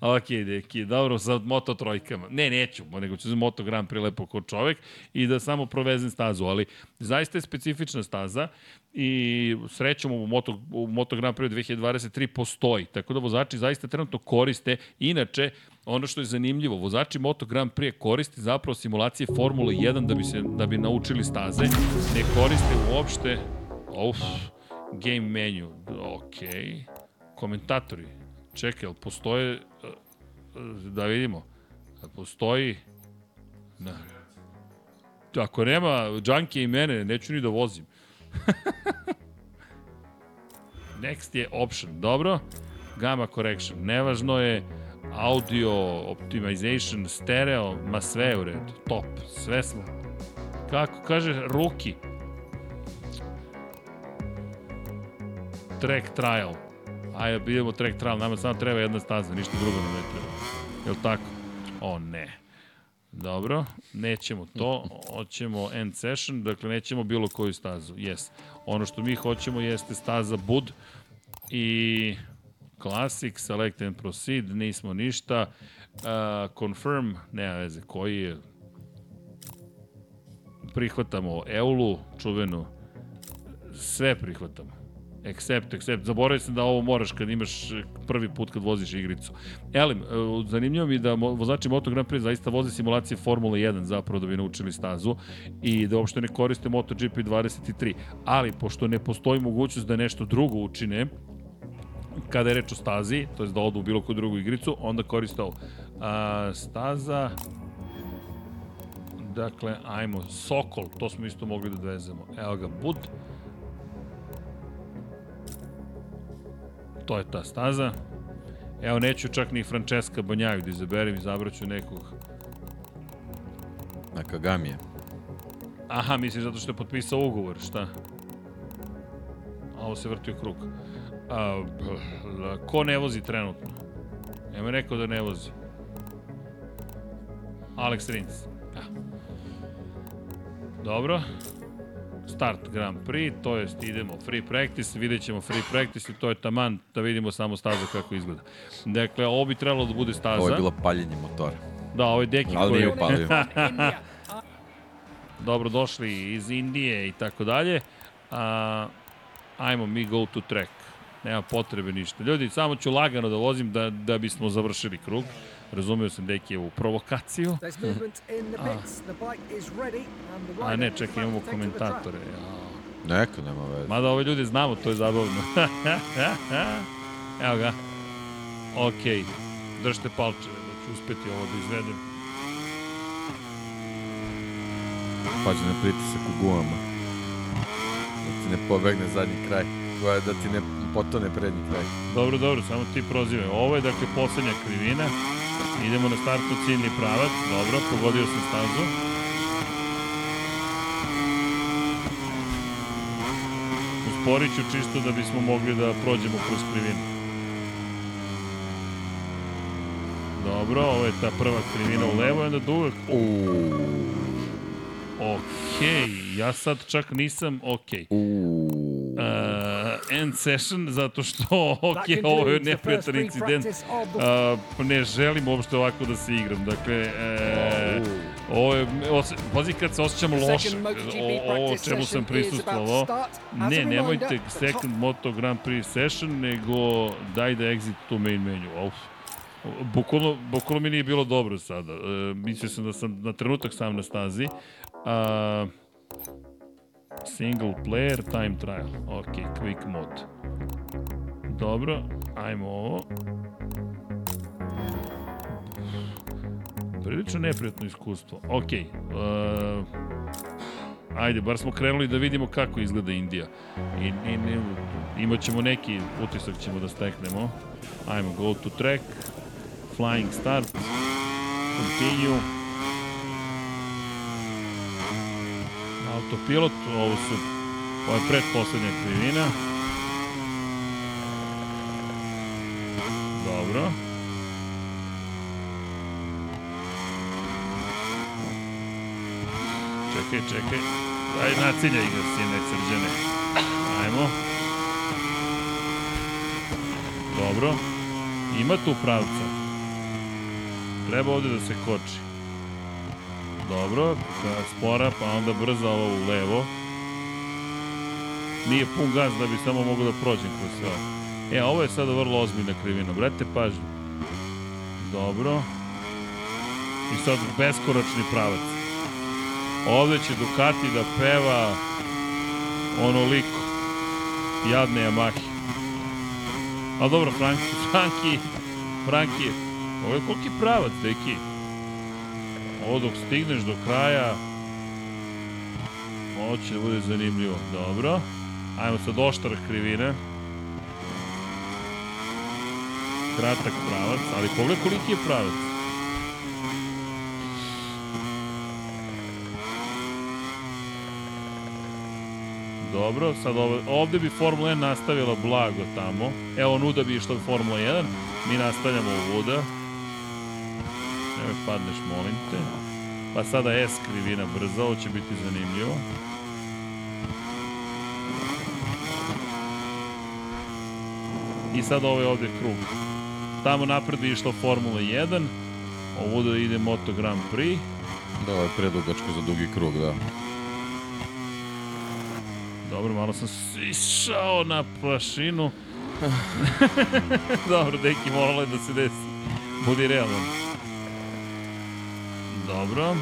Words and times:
Ok, 0.00 0.28
deki, 0.28 0.84
dobro, 0.84 1.18
sa 1.18 1.38
moto 1.38 1.74
trojkama. 1.74 2.26
Ne, 2.30 2.50
neću, 2.50 2.84
nego 3.00 3.16
ću 3.16 3.28
za 3.28 3.34
moto 3.34 3.62
Grand 3.64 3.88
Prix 3.88 4.02
lepo 4.02 4.26
kod 4.26 4.46
čovek 4.46 4.78
i 5.12 5.26
da 5.26 5.40
samo 5.40 5.66
provezem 5.66 6.10
stazu, 6.10 6.44
ali 6.44 6.66
zaista 6.98 7.38
je 7.38 7.42
specifična 7.42 8.02
staza 8.02 8.48
i 8.92 9.56
srećom 9.68 10.12
u 10.12 10.26
Moto, 10.26 10.60
u 10.72 10.86
Moto 10.86 11.16
Grand 11.16 11.36
Prix 11.36 11.76
2023 11.76 12.26
postoji, 12.26 12.84
tako 12.84 13.14
da 13.14 13.20
vozači 13.20 13.58
zaista 13.58 13.88
trenutno 13.88 14.18
koriste. 14.18 14.76
Inače, 14.98 15.50
ono 15.84 16.06
što 16.06 16.20
je 16.20 16.24
zanimljivo, 16.24 16.76
vozači 16.76 17.18
Moto 17.18 17.46
Grand 17.46 17.70
Prix 17.72 17.98
koriste 17.98 18.40
zapravo 18.40 18.74
simulacije 18.74 19.26
Formule 19.36 19.74
1 19.74 20.06
da 20.06 20.14
bi, 20.14 20.24
se, 20.24 20.42
da 20.58 20.66
bi 20.66 20.78
naučili 20.78 21.24
staze, 21.24 21.64
ne 22.14 22.22
koriste 22.34 22.74
uopšte 22.94 23.38
Uf, 24.08 24.16
game 24.92 25.20
menu, 25.20 25.70
ok. 26.00 26.34
Komentatori, 27.34 28.06
čekaj, 28.54 28.86
jel 28.86 28.94
postoje, 28.94 29.60
uh, 30.54 30.92
da 30.92 31.06
vidimo, 31.06 31.46
postoji, 32.16 32.76
na, 33.78 33.92
ako 35.36 35.64
nema 35.64 36.20
Džanke 36.20 36.62
i 36.62 36.66
mene, 36.66 37.04
neću 37.04 37.32
ni 37.32 37.40
da 37.40 37.48
vozim. 37.48 37.86
Next 41.02 41.34
je 41.34 41.48
option, 41.52 42.00
dobro. 42.00 42.38
Gamma 42.96 43.26
correction, 43.26 43.78
nevažno 43.82 44.38
je 44.38 44.62
audio 45.12 45.72
optimization, 46.10 47.08
stereo, 47.08 47.76
ma 47.86 48.00
sve 48.00 48.24
je 48.24 48.38
u 48.38 48.44
redu, 48.44 48.72
top, 48.88 49.04
sve 49.28 49.62
smo. 49.62 49.84
Kako 50.70 51.02
kaže, 51.06 51.42
ruki, 51.46 51.94
track 55.80 56.14
trial. 56.14 56.54
Ajde, 57.16 57.52
idemo 57.52 57.72
track 57.72 57.98
trial, 57.98 58.18
nama 58.18 58.36
samo 58.36 58.54
treba 58.54 58.80
jedna 58.80 59.00
staza, 59.00 59.34
ništa 59.34 59.52
drugo 59.60 59.76
nam 59.76 59.94
ne 59.94 60.00
treba. 60.12 60.26
Jel 60.86 60.94
tako? 61.02 61.22
O, 61.80 61.98
ne. 61.98 62.38
Dobro, 63.12 63.64
nećemo 63.92 64.46
to, 64.58 64.88
hoćemo 65.14 65.70
end 65.72 65.96
session, 65.96 66.42
dakle 66.42 66.68
nećemo 66.68 67.04
bilo 67.04 67.28
koju 67.28 67.52
stazu, 67.52 67.94
yes. 67.94 68.30
Ono 68.66 68.86
što 68.86 69.02
mi 69.02 69.14
hoćemo 69.14 69.60
jeste 69.60 69.94
staza 69.94 70.36
Bud 70.36 70.72
i 71.50 72.16
Classic, 72.82 73.38
Select 73.38 73.82
and 73.82 73.96
Proceed, 73.96 74.56
nismo 74.56 74.94
ništa, 74.94 75.46
uh, 75.94 76.00
Confirm, 76.58 77.12
nema 77.32 77.54
veze, 77.54 77.80
koji 77.86 78.16
je, 78.16 78.36
prihvatamo 80.74 81.42
Eulu, 81.46 81.98
čuvenu, 82.18 82.66
sve 83.74 84.18
prihvatamo. 84.18 84.79
Accept, 85.26 85.74
accept. 85.74 86.04
Zaboravio 86.04 86.38
sam 86.38 86.54
da 86.54 86.62
ovo 86.62 86.82
moraš 86.82 87.12
kad 87.12 87.30
imaš 87.30 87.72
prvi 88.06 88.28
put 88.28 88.50
kad 88.50 88.62
voziš 88.62 88.94
igricu. 88.94 89.32
Elim, 89.72 89.98
e, 89.98 90.04
zanimljivo 90.48 90.86
mi 90.86 90.98
da 90.98 91.14
vozači 91.14 91.68
Moto 91.68 91.90
Grand 91.90 92.08
Prix 92.08 92.18
zaista 92.20 92.50
voze 92.50 92.70
simulacije 92.70 93.16
Formule 93.16 93.58
1 93.58 93.82
zapravo 93.82 94.20
da 94.20 94.26
bi 94.26 94.36
naučili 94.36 94.72
stazu 94.72 95.16
i 95.62 95.86
da 95.86 95.98
uopšte 95.98 96.20
ne 96.20 96.28
koriste 96.28 96.68
MotoGP 96.68 97.16
23. 97.16 97.94
Ali, 98.24 98.52
pošto 98.52 98.88
ne 98.88 98.98
postoji 98.98 99.40
mogućnost 99.40 99.88
da 99.88 99.96
nešto 99.96 100.24
drugo 100.24 100.58
učine, 100.58 101.06
kada 102.28 102.50
je 102.50 102.54
reč 102.54 102.72
o 102.72 102.74
stazi, 102.74 103.26
to 103.36 103.44
je 103.44 103.50
da 103.50 103.60
odu 103.60 103.80
u 103.80 103.82
bilo 103.82 104.02
koju 104.02 104.16
drugu 104.16 104.38
igricu, 104.38 104.76
onda 104.80 105.02
koriste 105.02 105.42
ovo. 105.42 105.52
A, 106.00 106.50
staza, 106.54 107.30
dakle, 109.34 109.76
ajmo, 109.84 110.22
Sokol, 110.28 110.84
to 110.98 111.08
smo 111.08 111.26
isto 111.26 111.46
mogli 111.46 111.70
da 111.70 111.76
dovezemo. 111.76 112.26
Evo 112.38 112.56
ga, 112.56 112.68
Bud, 112.82 112.96
to 117.06 117.18
je 117.18 117.24
ta 117.30 117.44
staza. 117.44 117.92
Evo, 118.82 118.98
neću 118.98 119.28
čak 119.28 119.52
ni 119.52 119.62
Francesca 119.62 120.22
Banjaju 120.22 120.62
da 120.62 120.70
izaberem, 120.70 121.14
izabraću 121.14 121.66
nekog. 121.66 122.14
Na 124.16 124.22
Kagamije. 124.22 124.76
Aha, 125.88 126.16
misliš 126.16 126.44
zato 126.44 126.58
što 126.58 126.70
je 126.70 126.76
potpisao 126.76 127.26
ugovor, 127.26 127.58
šta? 127.58 127.86
A 129.78 129.86
ovo 129.86 129.96
se 129.96 130.08
vrti 130.08 130.32
u 130.32 130.34
krug. 130.34 130.56
A, 131.30 131.64
ko 132.66 132.84
ne 132.84 132.98
vozi 132.98 133.20
trenutno? 133.20 133.70
Evo 134.56 134.68
je 134.68 134.72
rekao 134.72 134.96
da 134.96 135.06
ne 135.06 135.20
vozi. 135.20 135.50
Alex 137.76 138.12
Rins. 138.12 138.44
Ja. 138.76 138.82
Dobro 140.84 141.20
start 142.30 142.68
Grand 142.72 142.98
Prix, 143.06 143.42
to 143.42 143.56
jest 143.56 143.82
idemo 143.82 144.16
free 144.24 144.42
practice, 144.42 144.98
vidjet 144.98 145.22
ćemo 145.22 145.40
free 145.40 145.62
practice 145.72 146.12
i 146.12 146.14
to 146.14 146.28
je 146.28 146.34
taman 146.34 146.78
da 146.94 147.00
vidimo 147.00 147.30
samo 147.30 147.56
staza 147.56 147.86
kako 147.92 148.14
izgleda. 148.14 148.42
Dakle, 148.84 149.26
ovo 149.26 149.44
bi 149.44 149.54
trebalo 149.54 149.86
da 149.86 149.94
bude 149.94 150.14
staza. 150.14 150.40
Ovo 150.40 150.48
je 150.48 150.56
bilo 150.56 150.72
paljenje 150.82 151.16
motora. 151.16 151.56
Da, 151.94 152.04
ovo 152.04 152.20
je 152.20 152.26
deki 152.26 152.50
Ali 152.56 152.70
koji... 152.70 152.80
nije 152.80 152.92
upalio. 152.92 153.28
Dobro 155.50 155.68
došli 155.68 156.34
iz 156.34 156.50
Indije 156.50 157.08
i 157.08 157.12
tako 157.12 157.44
dalje. 157.44 157.80
A, 158.30 158.86
ajmo 159.58 159.86
mi 159.86 160.04
go 160.04 160.26
to 160.34 160.40
track. 160.40 160.70
Nema 161.24 161.42
potrebe 161.42 161.92
ništa. 161.92 162.24
Ljudi, 162.24 162.48
samo 162.48 162.76
ću 162.76 162.90
lagano 162.90 163.28
da 163.28 163.36
vozim 163.36 163.72
da, 163.72 163.90
da 163.90 164.18
bismo 164.18 164.48
završili 164.48 164.98
krug. 164.98 165.24
Razumeo 165.72 166.10
sam 166.10 166.26
deki 166.26 166.56
u 166.56 166.70
provokaciju. 166.70 167.58
A, 170.60 170.72
a 170.72 170.76
ne, 170.76 170.92
čekaj, 170.96 171.22
imamo 171.22 171.40
komentatore. 171.50 172.18
Ja. 172.18 172.60
Neka, 173.08 173.42
nema 173.42 173.64
veze. 173.66 173.88
Mada 173.88 174.08
ove 174.08 174.24
ljudi 174.24 174.44
znamo, 174.44 174.74
to 174.74 174.88
je 174.88 174.94
zabavno. 174.94 175.42
Evo 177.46 177.56
ga. 177.56 177.72
Ok, 178.76 179.02
držite 179.82 180.08
palčeve 180.16 180.54
da 180.66 180.72
ću 180.86 180.92
uspeti 180.92 181.30
ovo 181.30 181.46
da 181.52 181.58
izvedem. 181.64 181.96
Pađe 185.44 185.60
na 185.60 185.74
pritisak 185.82 186.22
u 186.28 186.42
gumama. 186.42 186.76
Da 188.24 188.30
ti 188.42 188.50
ne 188.50 188.68
pobegne 188.68 189.08
zadnji 189.14 189.34
kraj. 189.48 189.64
Da 190.26 190.32
ti 190.32 190.48
ne 190.52 190.60
potone 190.94 191.30
prednji 191.34 191.60
kraj. 191.70 191.84
Dobro, 192.14 192.38
dobro, 192.38 192.62
samo 192.68 192.84
ti 192.94 193.02
prozivaj. 193.10 193.46
Ovo 193.52 193.76
je 193.76 193.82
dakle 193.82 194.06
poslednja 194.14 194.52
krivina. 194.66 195.04
Idemo 195.86 196.08
na 196.08 196.16
startnu 196.16 196.56
ciljni 196.66 196.90
pravac. 196.98 197.32
Dobro, 197.50 197.80
pogodio 197.90 198.24
sam 198.26 198.42
stazu. 198.48 198.82
Usporit 204.10 204.50
ću 204.56 204.62
čisto 204.72 205.00
da 205.00 205.12
bismo 205.12 205.40
mogli 205.40 205.74
da 205.74 205.92
prođemo 206.04 206.38
kroz 206.46 206.60
krivinu. 206.72 207.00
Dobro, 210.44 210.82
ovo 210.82 211.04
je 211.04 211.12
ta 211.20 211.30
prva 211.38 211.60
krivina 211.74 212.04
u 212.06 212.18
levo 212.20 212.44
onda 212.44 212.58
da 212.58 212.72
uvek... 212.72 212.94
Okej, 215.20 215.38
okay, 215.80 216.38
ja 216.38 216.52
sad 216.52 216.86
čak 216.86 217.12
nisam 217.12 217.60
okej. 217.62 218.06
Okay 218.10 218.59
uh, 219.20 220.18
end 220.20 220.34
session 220.36 220.86
zato 220.90 221.22
što, 221.22 221.72
ok, 221.82 222.24
ovo 222.24 222.48
je 222.48 222.60
neprijatan 222.60 223.16
incident. 223.16 223.66
Uh, 223.66 224.86
ne 224.86 225.04
želim 225.04 225.48
uopšte 225.48 225.76
ovako 225.76 226.04
da 226.04 226.16
se 226.16 226.34
igram. 226.34 226.64
Dakle, 226.64 227.02
uh, 227.02 228.56
ovo 228.56 228.74
je, 228.74 228.86
pazi 229.54 229.72
kad 229.72 229.94
se 229.94 230.02
osjećam 230.02 230.32
loše, 230.32 230.68
o, 231.20 231.56
ovo 231.56 231.76
čemu 231.84 232.04
sam 232.04 232.24
prisustvovao. 232.24 233.06
Ne, 233.56 233.84
nemojte 233.84 234.38
second 234.48 234.98
Moto 234.98 235.32
Grand 235.32 235.58
Prix 235.64 235.86
session, 235.86 236.40
nego 236.40 237.10
daj 237.34 237.54
da 237.54 237.64
exit 237.64 237.94
to 238.08 238.18
main 238.18 238.42
menu. 238.42 238.86
Uf. 238.86 238.94
Bukvalno, 239.94 240.36
bukvalno 240.50 240.80
mi 240.80 240.90
nije 240.90 241.04
bilo 241.04 241.24
dobro 241.24 241.58
sada. 241.58 241.92
Uh, 241.92 242.00
mislio 242.36 242.68
sam 242.68 242.84
da 242.84 242.92
sam 242.92 243.22
na 243.22 243.32
trenutak 243.32 243.74
sam 243.74 243.96
na 243.96 244.02
stazi. 244.02 244.44
Uh, 244.44 245.68
Single 247.24 247.74
player 247.84 248.22
time 248.30 248.56
trial. 248.58 248.88
Ok, 249.08 249.34
quick 249.62 249.86
mode. 249.86 250.22
Dobro, 251.58 252.02
ajmo 252.36 252.66
ovo. 252.68 253.04
Prilično 257.04 257.40
neprijatno 257.40 257.86
iskustvo. 257.86 258.40
Ok. 258.48 258.64
Uh, 258.64 259.84
ajde, 261.16 261.40
bar 261.40 261.58
smo 261.58 261.70
krenuli 261.70 262.08
da 262.08 262.16
vidimo 262.16 262.46
kako 262.46 262.80
izgleda 262.80 263.12
Indija. 263.12 263.46
I, 264.02 264.06
i, 264.06 264.32
i, 264.32 265.22
imat 265.22 265.40
ćemo 265.40 265.62
neki 265.62 265.98
utisak 266.24 266.58
ćemo 266.58 266.80
da 266.80 266.88
steknemo. 266.88 267.50
Ajmo, 268.08 268.32
go 268.32 268.54
to 268.54 268.70
track. 268.70 269.02
Flying 269.98 270.32
start. 270.32 270.66
Continue. 271.76 272.59
Autopilot, 276.30 276.72
ovo 276.96 277.16
su, 277.16 277.34
ovo 278.08 278.16
je 278.16 278.22
predposlednja 278.28 278.90
krivina. 279.04 279.46
Dobro. 283.44 283.92
Čekaj, 290.12 290.48
čekaj. 290.48 290.78
Aj, 291.42 291.50
naciljaj 291.66 292.04
ga, 292.04 292.22
sine 292.36 292.58
srđane. 292.70 293.10
Ajmo. 294.02 294.28
Dobro. 297.38 297.74
Ima 298.60 298.76
tu 298.84 298.94
pravca. 299.02 299.44
Treba 301.10 301.32
ovde 301.32 301.48
da 301.48 301.60
se 301.60 301.74
koči. 301.84 302.09
Dobro, 303.90 304.16
spora, 304.76 305.10
pa 305.18 305.24
onda 305.24 305.52
brza 305.52 305.88
ovo 305.88 306.06
u 306.06 306.28
levo. 306.28 306.64
Nije 308.68 308.86
pun 308.96 309.10
gaz 309.14 309.32
da 309.38 309.46
bi 309.46 309.56
samo 309.64 309.84
mogo 309.84 310.04
da 310.04 310.12
prođem 310.22 310.50
kroz 310.58 310.70
sve. 310.80 310.90
E, 311.58 311.64
ovo 311.64 311.82
je 311.82 311.88
sada 311.88 312.12
vrlo 312.12 312.40
ozbiljna 312.40 312.74
krivina. 312.82 313.12
Brate, 313.12 313.44
pažnju. 313.54 313.82
Dobro. 315.12 315.62
I 317.14 317.24
sad 317.24 317.38
beskoračni 317.58 318.22
pravac. 318.32 318.60
Ovde 319.88 320.18
će 320.18 320.34
Ducati 320.34 320.94
da 320.94 321.04
peva 321.18 321.74
onoliko. 323.02 323.60
Jadne 324.72 325.00
Yamahe. 325.00 325.40
A 327.00 327.08
dobro, 327.08 327.30
Franki, 327.30 327.62
Franki, 327.90 328.38
Franki, 329.06 329.50
ovo 330.06 330.14
je 330.14 330.20
koliki 330.26 330.50
pravac, 330.60 330.92
deki. 331.02 331.49
Ovo 332.88 332.98
dok 332.98 333.12
stigneš 333.26 333.62
do 333.62 333.74
kraja, 333.86 334.34
ovo 336.40 336.56
će 336.56 336.74
da 336.74 336.80
bude 336.80 337.00
zanimljivo. 337.00 337.54
Dobro. 337.72 338.20
Ajmo 338.80 338.98
sad 339.04 339.18
oštara 339.18 339.56
krivine. 339.68 340.14
Kratak 343.38 343.72
pravac, 343.88 344.20
ali 344.36 344.48
pogled 344.56 344.78
koliki 344.82 345.10
je 345.12 345.16
pravac. 345.26 345.70
Dobro, 352.92 353.34
sad 353.42 353.56
ovo, 353.56 353.78
ovde 353.88 354.18
bi 354.18 354.28
Formula 354.28 354.70
1 354.70 354.74
nastavila 354.74 355.36
blago 355.42 355.84
tamo. 355.94 356.32
Evo, 356.58 356.78
nuda 356.78 357.02
bi 357.02 357.16
išla 357.16 357.36
Formula 357.46 357.78
1. 357.78 358.04
Mi 358.50 358.58
nastavljamo 358.58 359.10
ovuda. 359.10 359.79
Nemoj 361.40 361.56
padneš, 361.66 361.96
molim 362.08 362.34
te. 362.50 362.58
Pa 363.34 363.44
sada 363.44 363.70
S 363.70 363.98
krivina 364.06 364.46
brzo, 364.58 364.82
ovo 364.82 364.94
će 364.94 365.08
biti 365.08 365.34
zanimljivo. 365.44 365.94
I 371.74 371.82
sad 371.82 372.04
ovo 372.04 372.20
je 372.20 372.26
ovde 372.26 372.48
krug. 372.60 372.76
Tamo 373.64 373.86
napred 373.86 374.24
je 374.24 374.32
išla 374.32 374.52
Formula 374.52 375.00
1, 375.00 375.42
ovo 376.26 376.42
da 376.42 376.56
ide 376.56 376.78
Moto 376.78 377.12
Grand 377.12 377.40
Prix. 377.52 377.78
Da, 378.46 378.52
ovo 378.52 378.62
je 378.62 378.68
predugačko 378.76 379.32
za 379.34 379.40
dugi 379.46 379.68
krug, 379.74 379.94
da. 379.94 380.14
Dobro, 382.90 383.14
malo 383.14 383.32
sam 383.32 383.48
sišao 383.48 384.64
na 384.64 384.84
prašinu. 385.00 385.70
Dobro, 387.68 387.98
deki, 388.02 388.30
moralo 388.34 388.60
je 388.60 388.66
da 388.66 388.78
se 388.78 388.92
desi. 388.92 389.30
Budi 389.86 390.06
realan. 390.06 390.59
Dobro. 392.70 393.16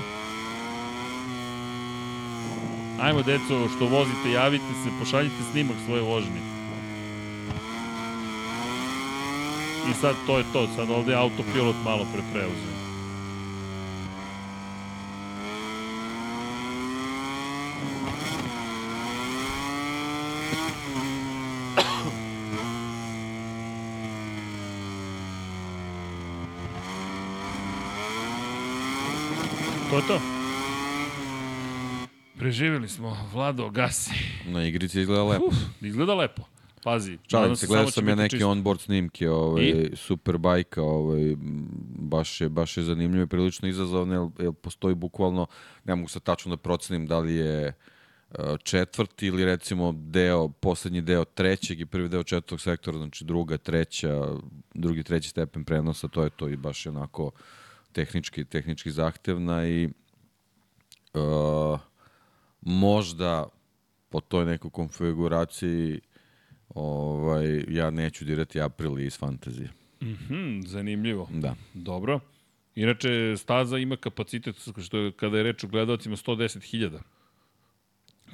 Ajmo, 3.00 3.22
deco, 3.22 3.68
što 3.76 3.86
vozite, 3.86 4.30
javite 4.30 4.64
se, 4.82 4.90
pošaljite 4.98 5.36
snimak 5.52 5.76
svoje 5.86 6.02
vožnje. 6.02 6.40
I 9.90 9.94
sad 10.00 10.14
to 10.26 10.38
je 10.38 10.44
to, 10.52 10.68
sad 10.76 10.90
ovde 10.90 11.12
je 11.12 11.18
autopilot 11.18 11.76
malo 11.84 12.06
pre 12.12 12.22
preuzeo. 12.32 12.78
To 29.90 29.96
je 29.96 30.02
to. 30.06 30.20
Preživjeli 32.58 32.88
smo, 32.88 33.16
Vlado, 33.32 33.70
gasi. 33.70 34.10
Na 34.46 34.64
igrici 34.64 35.00
izgleda 35.00 35.24
lepo. 35.24 35.44
Uf, 35.46 35.54
izgleda 35.80 36.14
lepo. 36.14 36.42
Pazi. 36.82 37.18
Šalim 37.30 37.56
se, 37.56 37.66
gledao 37.66 37.90
sam 37.90 38.08
ja 38.08 38.14
neke 38.14 38.30
čisto. 38.30 38.50
onboard 38.50 38.80
snimke 38.80 39.30
ovaj, 39.30 39.64
I? 39.64 39.90
Superbike-a, 39.96 40.82
ovaj, 40.82 41.36
baš, 41.98 42.40
je, 42.40 42.48
baš 42.48 42.76
je 42.76 42.82
zanimljivo 42.82 43.24
i 43.24 43.26
prilično 43.26 43.68
izazovno, 43.68 44.14
jer, 44.14 44.46
jer 44.46 44.52
postoji 44.52 44.94
bukvalno, 44.94 45.46
ne 45.84 45.94
mogu 45.94 46.08
se 46.08 46.20
tačno 46.20 46.50
da 46.50 46.56
procenim 46.56 47.06
da 47.06 47.18
li 47.18 47.34
je 47.34 47.66
e, 47.66 47.74
četvrti 48.62 49.26
ili 49.26 49.44
recimo 49.44 49.92
deo, 49.92 50.48
poslednji 50.48 51.00
deo 51.00 51.24
trećeg 51.24 51.80
i 51.80 51.86
prvi 51.86 52.08
deo 52.08 52.22
četvrtog 52.22 52.60
sektora, 52.60 52.98
znači 52.98 53.24
druga, 53.24 53.58
treća, 53.58 54.26
drugi, 54.74 55.02
treći 55.02 55.28
stepen 55.28 55.64
prenosa, 55.64 56.08
to 56.08 56.24
je 56.24 56.30
to 56.30 56.48
i 56.48 56.56
baš 56.56 56.86
je 56.86 56.90
onako 56.90 57.30
tehnički, 57.92 58.44
tehnički 58.44 58.90
zahtevna 58.90 59.68
i 59.68 59.88
uh, 61.14 61.80
možda 62.60 63.48
po 64.08 64.20
toj 64.20 64.44
nekoj 64.44 64.70
konfiguraciji 64.70 66.00
ovaj, 66.68 67.64
ja 67.68 67.90
neću 67.90 68.24
dirati 68.24 68.60
April 68.60 68.98
iz 68.98 69.18
fantazije. 69.18 69.70
Mm 70.02 70.06
-hmm, 70.06 70.66
zanimljivo. 70.66 71.28
Da. 71.32 71.54
Dobro. 71.74 72.20
Inače, 72.74 73.36
staza 73.36 73.78
ima 73.78 73.96
kapacitet, 73.96 74.56
što 74.82 74.98
je, 74.98 75.12
kada 75.12 75.36
je 75.36 75.42
reč 75.42 75.64
o 75.64 75.68
gledalcima, 75.68 76.16
110.000. 76.16 76.98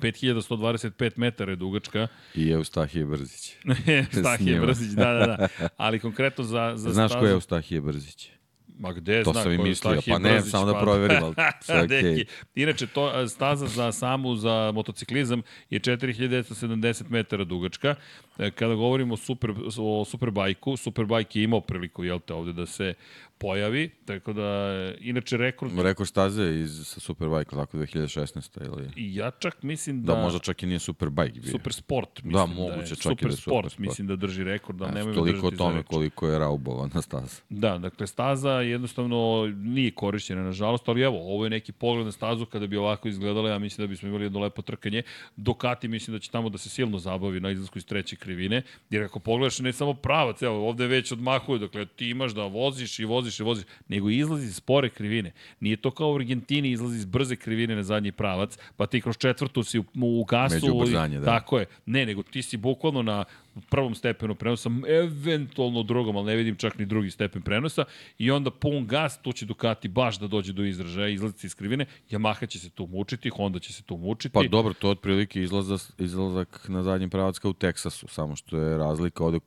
5125 0.03 1.12
metara 1.16 1.53
je 1.53 1.57
dugačka. 1.57 2.07
I 2.35 2.51
Eustahije 2.51 3.05
Brzić. 3.05 3.57
Eustahije 4.14 4.61
Brzić, 4.61 4.91
da, 4.91 5.12
da, 5.12 5.27
da. 5.27 5.49
Ali 5.77 6.01
konkretno 6.01 6.45
za, 6.45 6.72
za 6.77 6.93
Znaš 6.93 7.11
stazu... 7.11 7.20
ko 7.20 7.27
je 7.27 7.33
Eustahije 7.33 7.81
Brzić? 7.81 8.31
Ma 8.79 8.93
gde 8.93 9.22
to 9.22 9.33
zna 9.33 9.43
sam 9.43 9.53
i 9.53 9.59
mislio, 9.59 10.01
pa 10.09 10.18
ne, 10.18 10.33
Brzić, 10.33 10.51
samo 10.51 10.72
da 10.72 10.81
proverim, 10.81 11.25
ali 11.25 11.35
sve 11.64 11.83
okej. 11.83 12.03
Okay. 12.03 12.25
Inače, 12.55 12.87
to, 12.87 13.29
staza 13.29 13.66
za 13.66 13.93
samu 13.93 14.37
za 14.37 14.72
motociklizam 14.75 15.43
je 15.70 15.81
4970 15.81 17.11
metara 17.11 17.45
dugačka. 17.45 17.95
E, 18.39 18.51
kada 18.51 18.75
govorimo 18.75 19.14
o, 19.14 19.16
super, 19.16 19.55
o 19.79 20.05
Superbajku, 20.05 20.77
Superbike 20.77 21.39
je 21.39 21.45
imao 21.45 21.61
priliku, 21.61 22.05
jel 22.05 22.20
te, 22.20 22.35
ovde 22.35 22.53
da 22.53 22.66
se 22.66 22.95
pojavi, 23.39 23.91
tako 24.05 24.32
da, 24.32 24.74
inače 25.01 25.37
rekord... 25.37 25.78
Rekord 25.78 26.09
staze 26.09 26.61
iz, 26.61 26.87
sa 26.87 27.01
Superbike, 27.01 27.51
tako 27.51 27.76
2016. 27.76 28.66
Ili... 28.66 28.91
I 28.97 29.16
ja 29.16 29.30
čak 29.30 29.62
mislim 29.62 30.03
da... 30.03 30.14
Da, 30.14 30.22
možda 30.22 30.39
čak 30.39 30.62
i 30.62 30.66
nije 30.66 30.78
Superbike 30.78 31.41
bio. 31.41 31.51
Super 31.51 31.72
Sport, 31.72 32.22
mislim 32.22 32.32
da, 32.32 32.47
moguće, 32.47 32.76
da 32.76 32.80
je. 32.80 32.87
Čak 32.87 33.03
super, 33.03 33.28
i 33.28 33.30
da 33.30 33.37
Sport, 33.37 33.70
Super 33.70 33.87
mislim 33.87 34.07
da 34.07 34.16
drži 34.16 34.45
rekord, 34.45 34.78
da 34.78 34.91
nemoj 34.91 35.14
Toliko 35.14 35.47
o 35.47 35.51
tome 35.51 35.82
koliko 35.82 36.28
je 36.28 36.39
raubovana 36.39 37.03
staza. 37.03 37.43
Da, 37.49 37.78
dakle, 37.78 38.07
staza 38.07 38.51
jednostavno 38.51 39.47
nije 39.57 39.91
korišćena, 39.91 40.43
nažalost, 40.43 40.89
ali 40.89 41.03
evo, 41.03 41.35
ovo 41.35 41.45
je 41.45 41.51
neki 41.51 41.72
pogled 41.72 42.07
na 42.07 42.12
stazu 42.12 42.47
kada 42.47 42.66
bi 42.66 42.76
ovako 42.76 43.09
izgledala, 43.09 43.51
ja 43.51 43.59
mislim 43.59 43.87
da 43.87 43.91
bismo 43.91 44.09
imali 44.09 44.24
jedno 44.24 44.41
lepo 44.41 44.62
trkanje. 44.62 45.03
Dokati 45.37 45.89
mislim 45.89 46.16
da 46.16 46.20
će 46.20 46.30
tamo 46.30 46.49
da 46.49 46.59
se 46.59 46.68
silno 46.68 46.99
zabavi 46.99 47.41
na 47.41 47.51
izlasku 47.51 47.78
iz 47.78 47.87
treće 47.87 48.16
krivine, 48.16 48.62
jer 48.91 49.03
ako 49.03 49.18
pogledaš 49.18 49.59
ne 49.59 49.72
samo 49.72 49.95
pravac, 49.95 50.43
evo, 50.43 50.68
ovde 50.68 50.87
već 50.87 51.12
odmahuje, 51.12 51.59
dakle, 51.59 51.87
ti 51.87 52.09
imaš 52.09 52.32
da 52.32 52.43
voziš 52.43 52.99
i 52.99 53.05
voziš 53.05 53.24
i 53.41 53.43
voziš, 53.43 53.64
nego 53.89 54.11
izlazi 54.11 54.47
iz 54.47 54.57
spore 54.57 54.89
krivine. 54.89 55.33
Nije 55.61 55.77
to 55.77 55.91
kao 55.91 56.11
u 56.11 56.14
Argentini, 56.14 56.70
izlazi 56.70 56.97
iz 56.97 57.05
brze 57.05 57.37
krivine 57.37 57.77
na 57.77 57.83
zadnji 57.83 58.12
pravac, 58.12 58.59
pa 58.77 58.87
ti 58.87 59.01
kroz 59.01 59.16
četvrtu 59.16 59.62
si 59.62 59.79
u, 59.79 59.85
u 59.95 60.25
gasu. 60.25 60.55
Među 60.55 60.75
ubrzanje, 60.75 61.18
da. 61.18 61.25
Tako 61.25 61.59
je. 61.59 61.66
Ne, 61.87 62.07
nego 62.07 62.22
ti 62.22 62.43
si 62.43 62.57
bukvalno 62.57 63.03
na 63.03 63.25
prvom 63.70 63.95
stepenu 63.95 64.35
prenosa, 64.35 64.70
eventualno 64.89 65.83
drugom, 65.83 66.16
ali 66.16 66.27
ne 66.27 66.37
vidim 66.37 66.57
čak 66.57 66.79
ni 66.79 66.87
drugi 66.87 67.11
stepen 67.11 67.43
prenosa, 67.43 67.85
i 68.18 68.31
onda 68.31 68.51
pun 68.51 68.87
gas, 68.87 69.22
to 69.22 69.33
će 69.33 69.47
Ducati 69.47 69.89
baš 69.89 70.18
da 70.18 70.27
dođe 70.27 70.53
do 70.53 70.64
izražaja, 70.64 71.09
izlazi 71.09 71.47
iz 71.47 71.55
krivine, 71.55 71.87
Yamaha 72.11 72.47
će 72.47 72.59
se 72.59 72.70
tu 72.70 72.87
mučiti, 72.87 73.31
Honda 73.31 73.59
će 73.59 73.72
se 73.72 73.83
tu 73.83 73.97
mučiti. 73.97 74.33
Pa 74.33 74.43
dobro, 74.43 74.75
to 74.75 74.87
je 74.87 74.93
otprilike 74.93 75.43
izlazak, 75.43 75.81
izlazak 75.99 76.68
na 76.68 76.83
zadnji 76.83 77.09
pravac 77.09 77.39
kao 77.39 77.51
u 77.51 77.55
Teksasu, 77.55 78.09
samo 78.09 78.37
što 78.37 78.59
je 78.59 78.79
razlika 78.79 79.25
ovde 79.25 79.41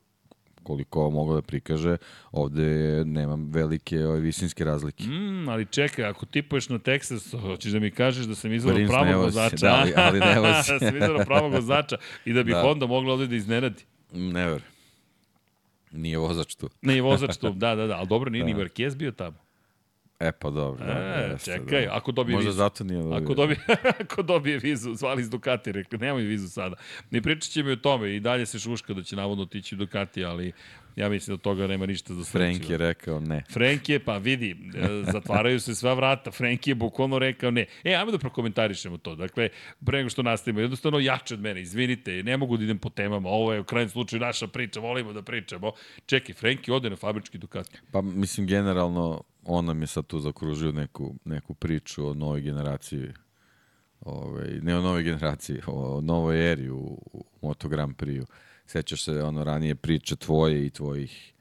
koliko 0.68 1.10
mogu 1.10 1.34
da 1.34 1.42
prikaže, 1.42 1.98
ovde 2.32 2.66
nema 3.06 3.38
velike 3.52 4.06
ove, 4.06 4.20
visinske 4.20 4.66
razlike. 4.66 5.04
Mm, 5.04 5.50
ali 5.50 5.66
čekaj, 5.66 6.06
ako 6.06 6.26
tipuješ 6.26 6.70
na 6.70 6.80
Texas, 6.80 7.42
hoćeš 7.42 7.72
da 7.72 7.80
mi 7.80 7.92
kažeš 7.92 8.26
da 8.26 8.36
sam 8.36 8.54
izvaro 8.54 8.78
pravog 8.88 9.24
vozača. 9.24 9.56
Da, 9.56 9.76
ali, 9.76 9.94
ali 9.96 10.20
ne 10.20 10.36
da 10.42 10.64
sam 10.64 10.98
izvaro 10.98 11.26
pravog 11.26 11.54
vozača 11.54 11.98
i 12.26 12.34
da 12.34 12.44
bi 12.44 12.52
da. 12.52 12.62
Honda 12.62 12.86
mogla 12.86 13.14
ovde 13.14 13.28
da 13.28 13.36
iznenadi. 13.36 13.84
Never. 14.12 14.62
Nije 15.92 16.18
vozač 16.18 16.56
tu. 16.56 16.70
Nije 16.82 17.02
vozač 17.02 17.38
tu, 17.42 17.52
da, 17.52 17.76
da, 17.76 17.88
da. 17.88 17.98
Ali 17.98 18.08
dobro, 18.08 18.30
nije 18.30 18.44
da. 18.44 18.48
ni 18.48 18.56
Marquez 18.56 18.96
bio 18.96 19.12
tamo. 19.12 19.47
E 20.20 20.32
pa 20.32 20.50
dobro. 20.50 20.86
Da, 20.86 20.92
e, 20.94 21.30
jeste, 21.32 21.52
čekaj, 21.52 21.86
da. 21.86 21.96
ako 21.96 22.12
dobije 22.12 22.36
Možda 22.36 22.50
vizu. 22.50 22.58
zato 22.58 22.84
nije 22.84 23.02
dobio. 23.02 23.18
Ako 23.18 23.34
dobije, 23.34 23.60
ako 24.02 24.24
dobije 24.24 24.58
vizu, 24.58 24.96
zvali 24.96 25.22
iz 25.22 25.30
Ducati, 25.30 25.72
rekli, 25.72 26.00
nemoj 26.00 26.22
vizu 26.22 26.50
sada. 26.50 26.76
Ne 27.12 27.22
pričat 27.22 27.52
će 27.52 27.64
mi 27.64 27.72
o 27.72 27.76
tome 27.76 28.16
i 28.16 28.20
dalje 28.20 28.46
se 28.46 28.60
šuška 28.60 28.94
da 28.94 29.04
će 29.04 29.16
navodno 29.16 29.44
otići 29.44 29.76
u 29.76 29.78
Ducati, 29.78 30.26
ali 30.26 30.54
ja 30.96 31.10
mislim 31.10 31.38
da 31.38 31.42
toga 31.42 31.68
nema 31.68 31.86
ništa 31.86 32.14
za 32.14 32.24
sreću. 32.24 32.58
Frank 32.58 32.70
je 32.70 32.78
rekao 32.78 33.20
ne. 33.20 33.44
Frank 33.50 33.90
je, 33.90 34.00
pa 34.00 34.18
vidi, 34.18 34.52
e, 34.76 35.12
zatvaraju 35.12 35.60
se 35.60 35.76
sva 35.76 35.94
vrata, 35.94 36.32
Frank 36.32 36.68
je 36.68 36.76
bukvalno 36.76 37.20
rekao 37.20 37.52
ne. 37.52 37.66
E, 37.84 37.96
ajmo 37.96 38.12
da 38.12 38.18
prokomentarišemo 38.18 38.98
to. 38.98 39.16
Dakle, 39.16 39.50
pre 39.86 39.98
nego 39.98 40.10
što 40.10 40.24
nastavimo, 40.24 40.60
jednostavno 40.60 41.00
jače 41.00 41.34
od 41.34 41.40
mene, 41.40 41.62
izvinite, 41.62 42.24
ne 42.24 42.38
mogu 42.38 42.58
da 42.58 42.64
idem 42.64 42.78
po 42.78 42.90
temama, 42.90 43.30
ovo 43.30 43.54
je 43.54 43.60
u 43.60 43.64
krajnjem 43.64 43.90
slučaju 43.90 44.20
naša 44.20 44.48
priča, 44.48 44.80
volimo 44.80 45.14
da 45.14 45.22
pričamo. 45.22 45.72
Čekaj, 46.06 46.36
Frank 46.36 46.68
je 46.68 46.74
ode 46.74 46.90
na 46.90 46.96
fabrički 46.96 47.38
Ducati. 47.38 47.78
Pa 47.92 48.02
mislim, 48.02 48.48
generalno, 48.48 49.24
on 49.48 49.66
nam 49.66 49.82
je 49.82 49.88
sad 49.88 50.06
tu 50.06 50.20
zakružio 50.20 50.72
neku, 50.72 51.16
neku 51.26 51.54
priču 51.54 52.08
o 52.08 52.14
novoj 52.14 52.42
generaciji 52.42 53.14
ovaj, 54.02 54.60
ne 54.62 54.78
o 54.78 54.82
novoj 54.82 55.04
generaciji, 55.04 55.62
o 55.68 56.02
novoj 56.02 56.52
eri 56.52 56.70
u, 56.70 56.98
u 57.14 57.26
Moto 57.42 57.70
Grand 57.70 57.96
Prix-u. 57.96 58.26
Sećaš 58.66 59.04
se 59.04 59.24
ono 59.24 59.44
ranije 59.44 59.76
priče 59.76 60.16
tvoje 60.16 60.66
i 60.66 60.70
tvojih 60.70 61.34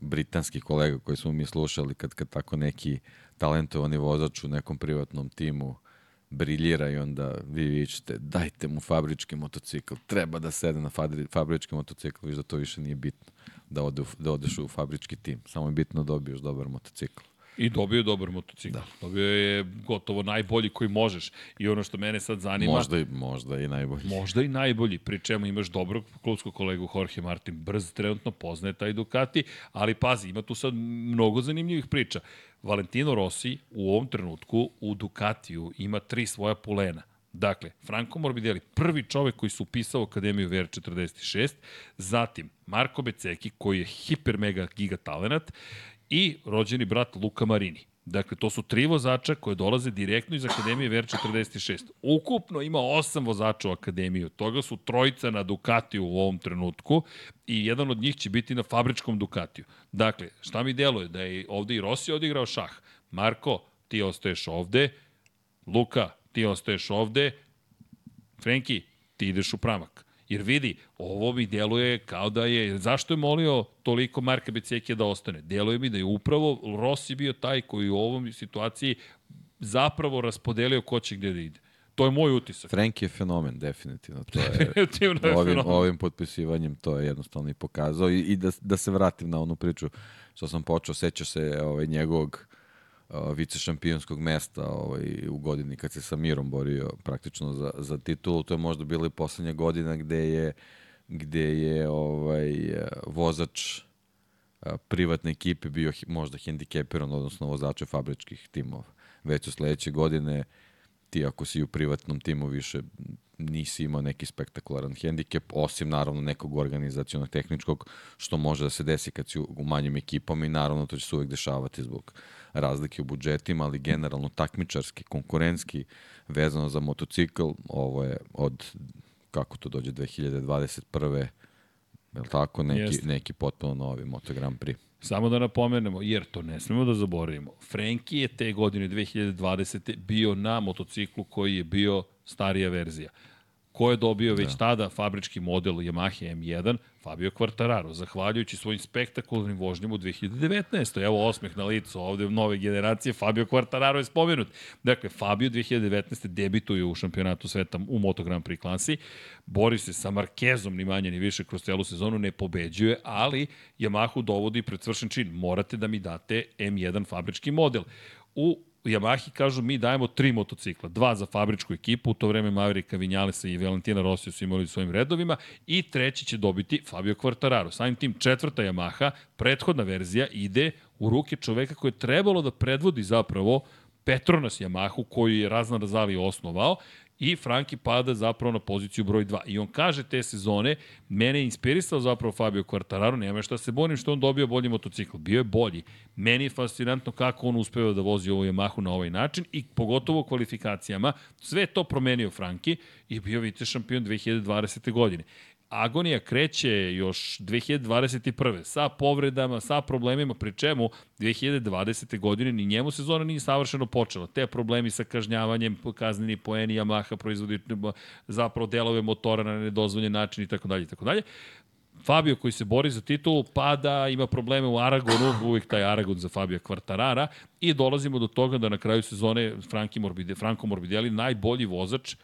britanskih 0.00 0.62
kolega 0.62 0.98
koji 0.98 1.16
smo 1.16 1.32
mi 1.32 1.46
slušali 1.46 1.94
kad, 1.94 2.14
kad 2.14 2.28
tako 2.28 2.56
neki 2.56 2.98
talentovani 3.38 3.96
vozač 3.96 4.44
u 4.44 4.48
nekom 4.48 4.78
privatnom 4.78 5.28
timu 5.28 5.76
briljira 6.30 6.90
i 6.90 6.96
onda 6.96 7.34
vi 7.46 7.66
vičete 7.66 8.18
dajte 8.18 8.68
mu 8.68 8.80
fabrički 8.80 9.36
motocikl, 9.36 9.94
treba 10.06 10.38
da 10.38 10.50
sede 10.50 10.80
na 10.80 10.90
fabrički 11.30 11.74
motocikl, 11.74 12.26
viš 12.26 12.36
da 12.36 12.42
to 12.42 12.56
više 12.56 12.80
nije 12.80 12.94
bitno 12.94 13.32
da, 13.70 13.82
ode, 13.82 14.02
da 14.18 14.32
odeš 14.32 14.58
u 14.58 14.68
fabrički 14.68 15.16
tim, 15.16 15.40
samo 15.46 15.66
je 15.66 15.72
bitno 15.72 16.02
da 16.02 16.06
dobiješ 16.06 16.40
dobar 16.40 16.68
motocikl. 16.68 17.22
I 17.58 17.70
dobio 17.70 17.96
je 17.96 18.02
dobar 18.02 18.30
motocikl. 18.30 18.78
Da. 18.78 18.84
Dobio 19.00 19.24
je 19.24 19.64
gotovo 19.86 20.22
najbolji 20.22 20.68
koji 20.68 20.88
možeš. 20.88 21.32
I 21.58 21.68
ono 21.68 21.82
što 21.82 21.98
mene 21.98 22.20
sad 22.20 22.40
zanima... 22.40 22.72
Možda 22.72 22.98
i, 22.98 23.04
možda 23.04 23.60
i 23.60 23.68
najbolji. 23.68 24.02
Možda 24.04 24.42
i 24.42 24.48
najbolji, 24.48 24.98
pri 24.98 25.18
čemu 25.18 25.46
imaš 25.46 25.68
dobrog 25.68 26.04
klubskog 26.22 26.54
kolegu 26.54 26.88
Jorge 26.94 27.20
Martin 27.20 27.54
Brz, 27.54 27.92
trenutno 27.92 28.30
poznaje 28.30 28.72
taj 28.72 28.92
Ducati, 28.92 29.42
ali 29.72 29.94
pazi, 29.94 30.28
ima 30.28 30.42
tu 30.42 30.54
sad 30.54 30.74
mnogo 30.74 31.40
zanimljivih 31.40 31.86
priča. 31.86 32.20
Valentino 32.62 33.14
Rossi 33.14 33.58
u 33.70 33.92
ovom 33.92 34.06
trenutku 34.06 34.70
u 34.80 34.94
Ducatiju 34.94 35.72
ima 35.78 36.00
tri 36.00 36.26
svoja 36.26 36.54
pulena. 36.54 37.02
Dakle, 37.32 37.70
Franco 37.86 38.18
Morbidelli, 38.18 38.60
prvi 38.60 39.02
čovek 39.02 39.36
koji 39.36 39.50
su 39.50 39.62
upisao 39.62 40.02
Akademiju 40.02 40.48
VR46, 40.48 41.52
zatim 41.98 42.50
Marko 42.66 43.02
Beceki, 43.02 43.50
koji 43.58 43.78
je 43.78 43.84
hiper 43.84 44.38
mega 44.38 44.66
giga 44.76 44.96
talenat, 44.96 45.52
i 46.10 46.36
rođeni 46.44 46.84
brat 46.84 47.16
Luka 47.16 47.44
Marini. 47.44 47.84
Dakle, 48.04 48.36
to 48.36 48.50
su 48.50 48.62
tri 48.62 48.86
vozača 48.86 49.34
koje 49.34 49.54
dolaze 49.54 49.90
direktno 49.90 50.36
iz 50.36 50.44
Akademije 50.44 50.90
VR46. 50.90 51.90
Ukupno 52.02 52.62
ima 52.62 52.78
osam 52.80 53.26
vozača 53.26 53.68
u 53.68 53.72
Akademiju. 53.72 54.28
Toga 54.28 54.62
su 54.62 54.76
trojica 54.76 55.30
na 55.30 55.42
Ducatiju 55.42 56.04
u 56.04 56.18
ovom 56.18 56.38
trenutku 56.38 57.02
i 57.46 57.66
jedan 57.66 57.90
od 57.90 57.98
njih 57.98 58.16
će 58.16 58.30
biti 58.30 58.54
na 58.54 58.62
fabričkom 58.62 59.18
Ducatiju. 59.18 59.64
Dakle, 59.92 60.28
šta 60.40 60.62
mi 60.62 60.72
deluje? 60.72 61.08
Da 61.08 61.22
je 61.22 61.46
ovde 61.48 61.74
i 61.74 61.80
Rossi 61.80 62.12
odigrao 62.12 62.46
šah. 62.46 62.70
Marko, 63.10 63.64
ti 63.88 64.02
ostaješ 64.02 64.48
ovde. 64.48 64.88
Luka, 65.66 66.10
ti 66.32 66.44
ostaješ 66.44 66.90
ovde. 66.90 67.32
Frenki, 68.42 68.82
ti 69.16 69.28
ideš 69.28 69.54
u 69.54 69.58
pramak. 69.58 70.07
Jer 70.28 70.42
vidi, 70.42 70.76
ovo 70.98 71.32
mi 71.32 71.46
djeluje 71.46 71.98
kao 71.98 72.30
da 72.30 72.46
je, 72.46 72.78
zašto 72.78 73.14
je 73.14 73.18
molio 73.18 73.64
toliko 73.82 74.20
Marka 74.20 74.52
Becekija 74.52 74.96
da 74.96 75.04
ostane? 75.04 75.42
Djeluje 75.42 75.78
mi 75.78 75.88
da 75.88 75.98
je 75.98 76.04
upravo 76.04 76.60
Rossi 76.76 77.14
bio 77.14 77.32
taj 77.32 77.60
koji 77.60 77.88
u 77.88 77.96
ovom 77.96 78.32
situaciji 78.32 78.94
zapravo 79.60 80.20
raspodelio 80.20 80.80
ko 80.80 81.00
će 81.00 81.16
gde 81.16 81.32
da 81.32 81.40
ide. 81.40 81.60
To 81.94 82.04
je 82.04 82.10
moj 82.10 82.32
utisak. 82.36 82.70
Frank 82.70 83.02
je 83.02 83.08
fenomen, 83.08 83.58
definitivno. 83.58 84.24
To 84.24 84.40
je, 84.40 84.48
definitivno 84.58 85.28
je 85.28 85.36
ovim, 85.36 85.52
fenomen. 85.54 85.72
ovim 85.72 85.98
potpisivanjem 85.98 86.74
to 86.74 86.98
je 86.98 87.06
jednostavno 87.06 87.50
i 87.50 87.54
pokazao. 87.54 88.10
I, 88.10 88.20
i 88.20 88.36
da, 88.36 88.50
da 88.60 88.76
se 88.76 88.90
vratim 88.90 89.30
na 89.30 89.40
onu 89.40 89.56
priču 89.56 89.88
što 90.34 90.48
sam 90.48 90.62
počeo, 90.62 90.94
seća 90.94 91.24
se 91.24 91.60
ovaj, 91.62 91.86
njegovog 91.86 92.46
uh, 92.50 92.57
vice 93.34 93.58
šampionskog 93.58 94.20
mesta 94.20 94.66
ovaj, 94.66 95.28
u 95.28 95.38
godini 95.38 95.76
kad 95.76 95.92
se 95.92 96.02
sa 96.02 96.16
Mirom 96.16 96.50
borio 96.50 96.90
praktično 97.04 97.52
za, 97.52 97.70
za 97.78 97.98
titulu. 97.98 98.42
To 98.42 98.54
je 98.54 98.58
možda 98.58 98.84
bila 98.84 99.06
i 99.06 99.10
poslednja 99.10 99.52
godina 99.52 99.96
gde 99.96 100.30
je 100.30 100.52
gde 101.08 101.58
je 101.62 101.88
ovaj 101.88 102.54
vozač 103.06 103.80
privatne 104.88 105.30
ekipe 105.30 105.68
bio 105.68 105.92
možda 106.06 106.38
hendikepiran, 106.38 107.12
odnosno 107.12 107.46
vozače 107.46 107.86
fabričkih 107.86 108.48
timova. 108.50 108.84
Već 109.24 109.48
u 109.48 109.52
sledeće 109.52 109.90
godine 109.90 110.44
ti 111.10 111.26
ako 111.26 111.44
si 111.44 111.62
u 111.62 111.66
privatnom 111.66 112.20
timu 112.20 112.46
više 112.46 112.82
nisi 113.38 113.84
imao 113.84 114.02
neki 114.02 114.26
spektakularan 114.26 114.94
hendikep, 114.94 115.44
osim 115.52 115.88
naravno 115.88 116.20
nekog 116.20 116.56
organizacijonog 116.56 117.28
tehničkog, 117.28 117.90
što 118.16 118.36
može 118.36 118.64
da 118.64 118.70
se 118.70 118.82
desi 118.82 119.10
kad 119.10 119.28
si 119.28 119.38
u 119.38 119.64
manjim 119.64 119.96
ekipama 119.96 120.46
i 120.46 120.48
naravno 120.48 120.86
to 120.86 120.96
će 120.96 121.06
se 121.06 121.16
uvek 121.16 121.28
dešavati 121.28 121.82
zbog 121.82 122.12
razlike 122.52 123.02
u 123.02 123.04
budžetima, 123.04 123.64
ali 123.64 123.78
generalno 123.78 124.28
takmičarski, 124.28 125.04
konkurentski, 125.04 125.84
vezano 126.28 126.68
za 126.68 126.80
motocikl, 126.80 127.48
ovo 127.68 128.04
je 128.04 128.16
od, 128.34 128.64
kako 129.30 129.56
to 129.56 129.68
dođe, 129.68 129.92
2021. 129.92 131.26
Je 132.14 132.20
li 132.20 132.28
tako? 132.28 132.62
Neki, 132.62 132.80
Jeste. 132.80 133.06
neki 133.06 133.32
potpuno 133.32 133.74
novi 133.74 134.04
Moto 134.04 134.34
Grand 134.34 134.58
Prix. 134.58 134.76
Samo 135.00 135.28
da 135.28 135.38
napomenemo, 135.38 136.02
jer 136.02 136.24
to 136.24 136.42
ne 136.42 136.60
smemo 136.60 136.84
da 136.84 136.94
zaboravimo. 136.94 137.50
Frenki 137.70 138.18
je 138.18 138.28
te 138.28 138.52
godine 138.52 138.88
2020. 138.88 139.96
bio 139.96 140.34
na 140.34 140.60
motociklu 140.60 141.24
koji 141.24 141.56
je 141.56 141.64
bio 141.64 142.02
starija 142.24 142.68
verzija. 142.68 143.10
Ko 143.78 143.90
je 143.90 143.96
dobio 143.96 144.34
već 144.34 144.50
da. 144.50 144.56
tada 144.56 144.88
fabrički 144.88 145.40
model 145.40 145.74
Yamaha 145.74 146.34
M1? 146.34 146.76
Fabio 147.02 147.30
Quartararo, 147.30 147.92
zahvaljujući 147.92 148.56
svojim 148.56 148.78
spektakularnim 148.78 149.58
vožnjama 149.58 149.94
u 149.94 149.98
2019. 149.98 151.04
Evo 151.04 151.26
osmeh 151.26 151.56
na 151.56 151.64
licu 151.64 152.00
ovde 152.00 152.30
nove 152.30 152.58
generacije, 152.58 153.12
Fabio 153.12 153.44
Quartararo 153.44 153.96
je 153.96 154.04
spomenut. 154.04 154.48
Dakle, 154.82 155.08
Fabio 155.08 155.50
2019. 155.50 156.26
debituje 156.26 156.84
u 156.84 156.94
šampionatu 156.94 157.48
sveta 157.48 157.78
u 157.88 157.98
Moto 157.98 158.24
Grand 158.24 158.44
Prix 158.44 158.60
klasi, 158.60 158.96
bori 159.46 159.78
se 159.78 159.92
sa 159.92 160.10
Markezom, 160.10 160.76
ni 160.76 160.84
manje 160.84 161.10
ni 161.10 161.18
više 161.18 161.44
kroz 161.44 161.62
celu 161.62 161.84
sezonu, 161.84 162.18
ne 162.18 162.32
pobeđuje, 162.32 163.00
ali 163.04 163.46
Yamahu 163.78 164.22
dovodi 164.22 164.62
pred 164.62 164.82
svršen 164.82 165.08
čin. 165.08 165.30
Morate 165.32 165.76
da 165.76 165.86
mi 165.86 165.98
date 165.98 166.44
M1 166.58 167.06
fabrički 167.06 167.50
model. 167.50 167.82
U 168.34 168.67
Yamahi 168.88 169.30
kažu 169.30 169.62
mi 169.62 169.78
dajemo 169.78 170.06
tri 170.06 170.32
motocikla, 170.32 170.88
dva 170.88 171.14
za 171.14 171.26
fabričku 171.26 171.74
ekipu, 171.74 172.10
u 172.10 172.14
to 172.14 172.28
vreme 172.28 172.50
Maverika 172.50 172.96
Vinjalesa 172.96 173.48
i 173.48 173.56
Valentina 173.56 174.02
Rossi 174.02 174.32
su 174.32 174.44
imali 174.44 174.64
u 174.64 174.66
svojim 174.66 174.90
redovima 174.90 175.36
i 175.66 175.82
treći 175.82 176.24
će 176.24 176.36
dobiti 176.36 176.82
Fabio 176.86 177.14
Quartararo. 177.14 177.70
Samim 177.70 177.96
tim 177.96 178.14
četvrta 178.18 178.62
Yamaha, 178.62 179.10
prethodna 179.36 179.82
verzija, 179.82 180.26
ide 180.32 180.70
u 180.98 181.10
ruke 181.10 181.36
čoveka 181.36 181.74
koji 181.74 181.88
je 181.88 181.98
trebalo 181.98 182.42
da 182.42 182.50
predvodi 182.50 183.02
zapravo 183.02 183.60
Petronas 184.04 184.60
Yamahu 184.60 185.04
koju 185.08 185.34
je 185.34 185.48
Razna 185.48 185.76
Razali 185.76 186.16
osnovao 186.16 186.76
i 187.18 187.36
Franki 187.36 187.76
pada 187.76 188.14
zapravo 188.14 188.52
na 188.52 188.58
poziciju 188.58 189.04
broj 189.04 189.24
2. 189.24 189.38
I 189.46 189.58
on 189.58 189.66
kaže 189.66 190.02
te 190.02 190.22
sezone, 190.22 190.76
mene 191.08 191.38
je 191.38 191.44
inspirisao 191.44 192.00
zapravo 192.00 192.32
Fabio 192.32 192.62
Quartararo, 192.62 193.16
nema 193.16 193.42
šta 193.42 193.58
se 193.58 193.72
bonim 193.72 193.96
što 193.96 194.12
on 194.12 194.20
dobio 194.20 194.46
bolji 194.46 194.68
motocikl. 194.68 195.16
Bio 195.16 195.38
je 195.38 195.44
bolji. 195.44 195.82
Meni 196.16 196.44
je 196.44 196.50
fascinantno 196.50 197.12
kako 197.12 197.46
on 197.46 197.56
uspeva 197.56 197.92
da 197.92 198.00
vozi 198.00 198.30
ovo 198.30 198.44
Yamahu 198.44 198.80
na 198.80 198.92
ovaj 198.92 199.10
način 199.10 199.44
i 199.52 199.64
pogotovo 199.74 200.20
u 200.20 200.24
kvalifikacijama. 200.24 201.12
Sve 201.36 201.66
to 201.66 201.84
promenio 201.84 202.30
Franki 202.30 202.76
i 203.08 203.20
bio 203.20 203.40
vice 203.40 203.64
šampion 203.64 204.04
2020. 204.04 204.92
godine 204.92 205.24
agonija 205.68 206.20
kreće 206.20 206.94
još 206.94 207.38
2021. 207.38 208.64
sa 208.64 208.88
povredama, 208.88 209.60
sa 209.60 209.80
problemima, 209.80 210.34
pri 210.34 210.52
čemu 210.52 210.90
2020. 211.18 212.18
godine 212.18 212.52
ni 212.52 212.66
njemu 212.66 212.90
sezona 212.90 213.24
nije 213.24 213.40
savršeno 213.40 213.86
počela. 213.86 214.26
Te 214.26 214.46
problemi 214.46 214.90
sa 214.90 215.04
kažnjavanjem, 215.04 215.76
kazneni 215.94 216.36
poeni 216.36 216.74
Yamaha 216.74 217.16
proizvodi 217.16 217.58
zapravo 218.28 218.66
delove 218.66 219.02
motora 219.02 219.42
na 219.42 219.58
nedozvoljen 219.58 220.12
način 220.12 220.44
i 220.44 220.46
tako 220.46 220.68
dalje 220.68 220.82
i 220.82 220.86
tako 220.86 221.04
dalje. 221.04 221.22
Fabio 222.04 222.36
koji 222.36 222.52
se 222.52 222.64
bori 222.64 222.90
za 222.90 223.00
titulu 223.00 223.44
pada, 223.54 224.08
ima 224.08 224.26
probleme 224.26 224.66
u 224.66 224.78
Aragonu, 224.78 225.34
uvijek 225.44 225.66
taj 225.66 225.84
Aragon 225.84 226.18
za 226.18 226.28
Fabio 226.28 226.58
Kvartarara 226.58 227.26
i 227.60 227.74
dolazimo 227.74 228.18
do 228.18 228.26
toga 228.26 228.58
da 228.58 228.68
na 228.68 228.78
kraju 228.78 229.02
sezone 229.02 229.54
Franki 229.70 230.00
Morbide, 230.00 230.34
Franco 230.34 230.66
Morbidelli 230.66 231.10
najbolji 231.10 231.64
vozač 231.66 232.14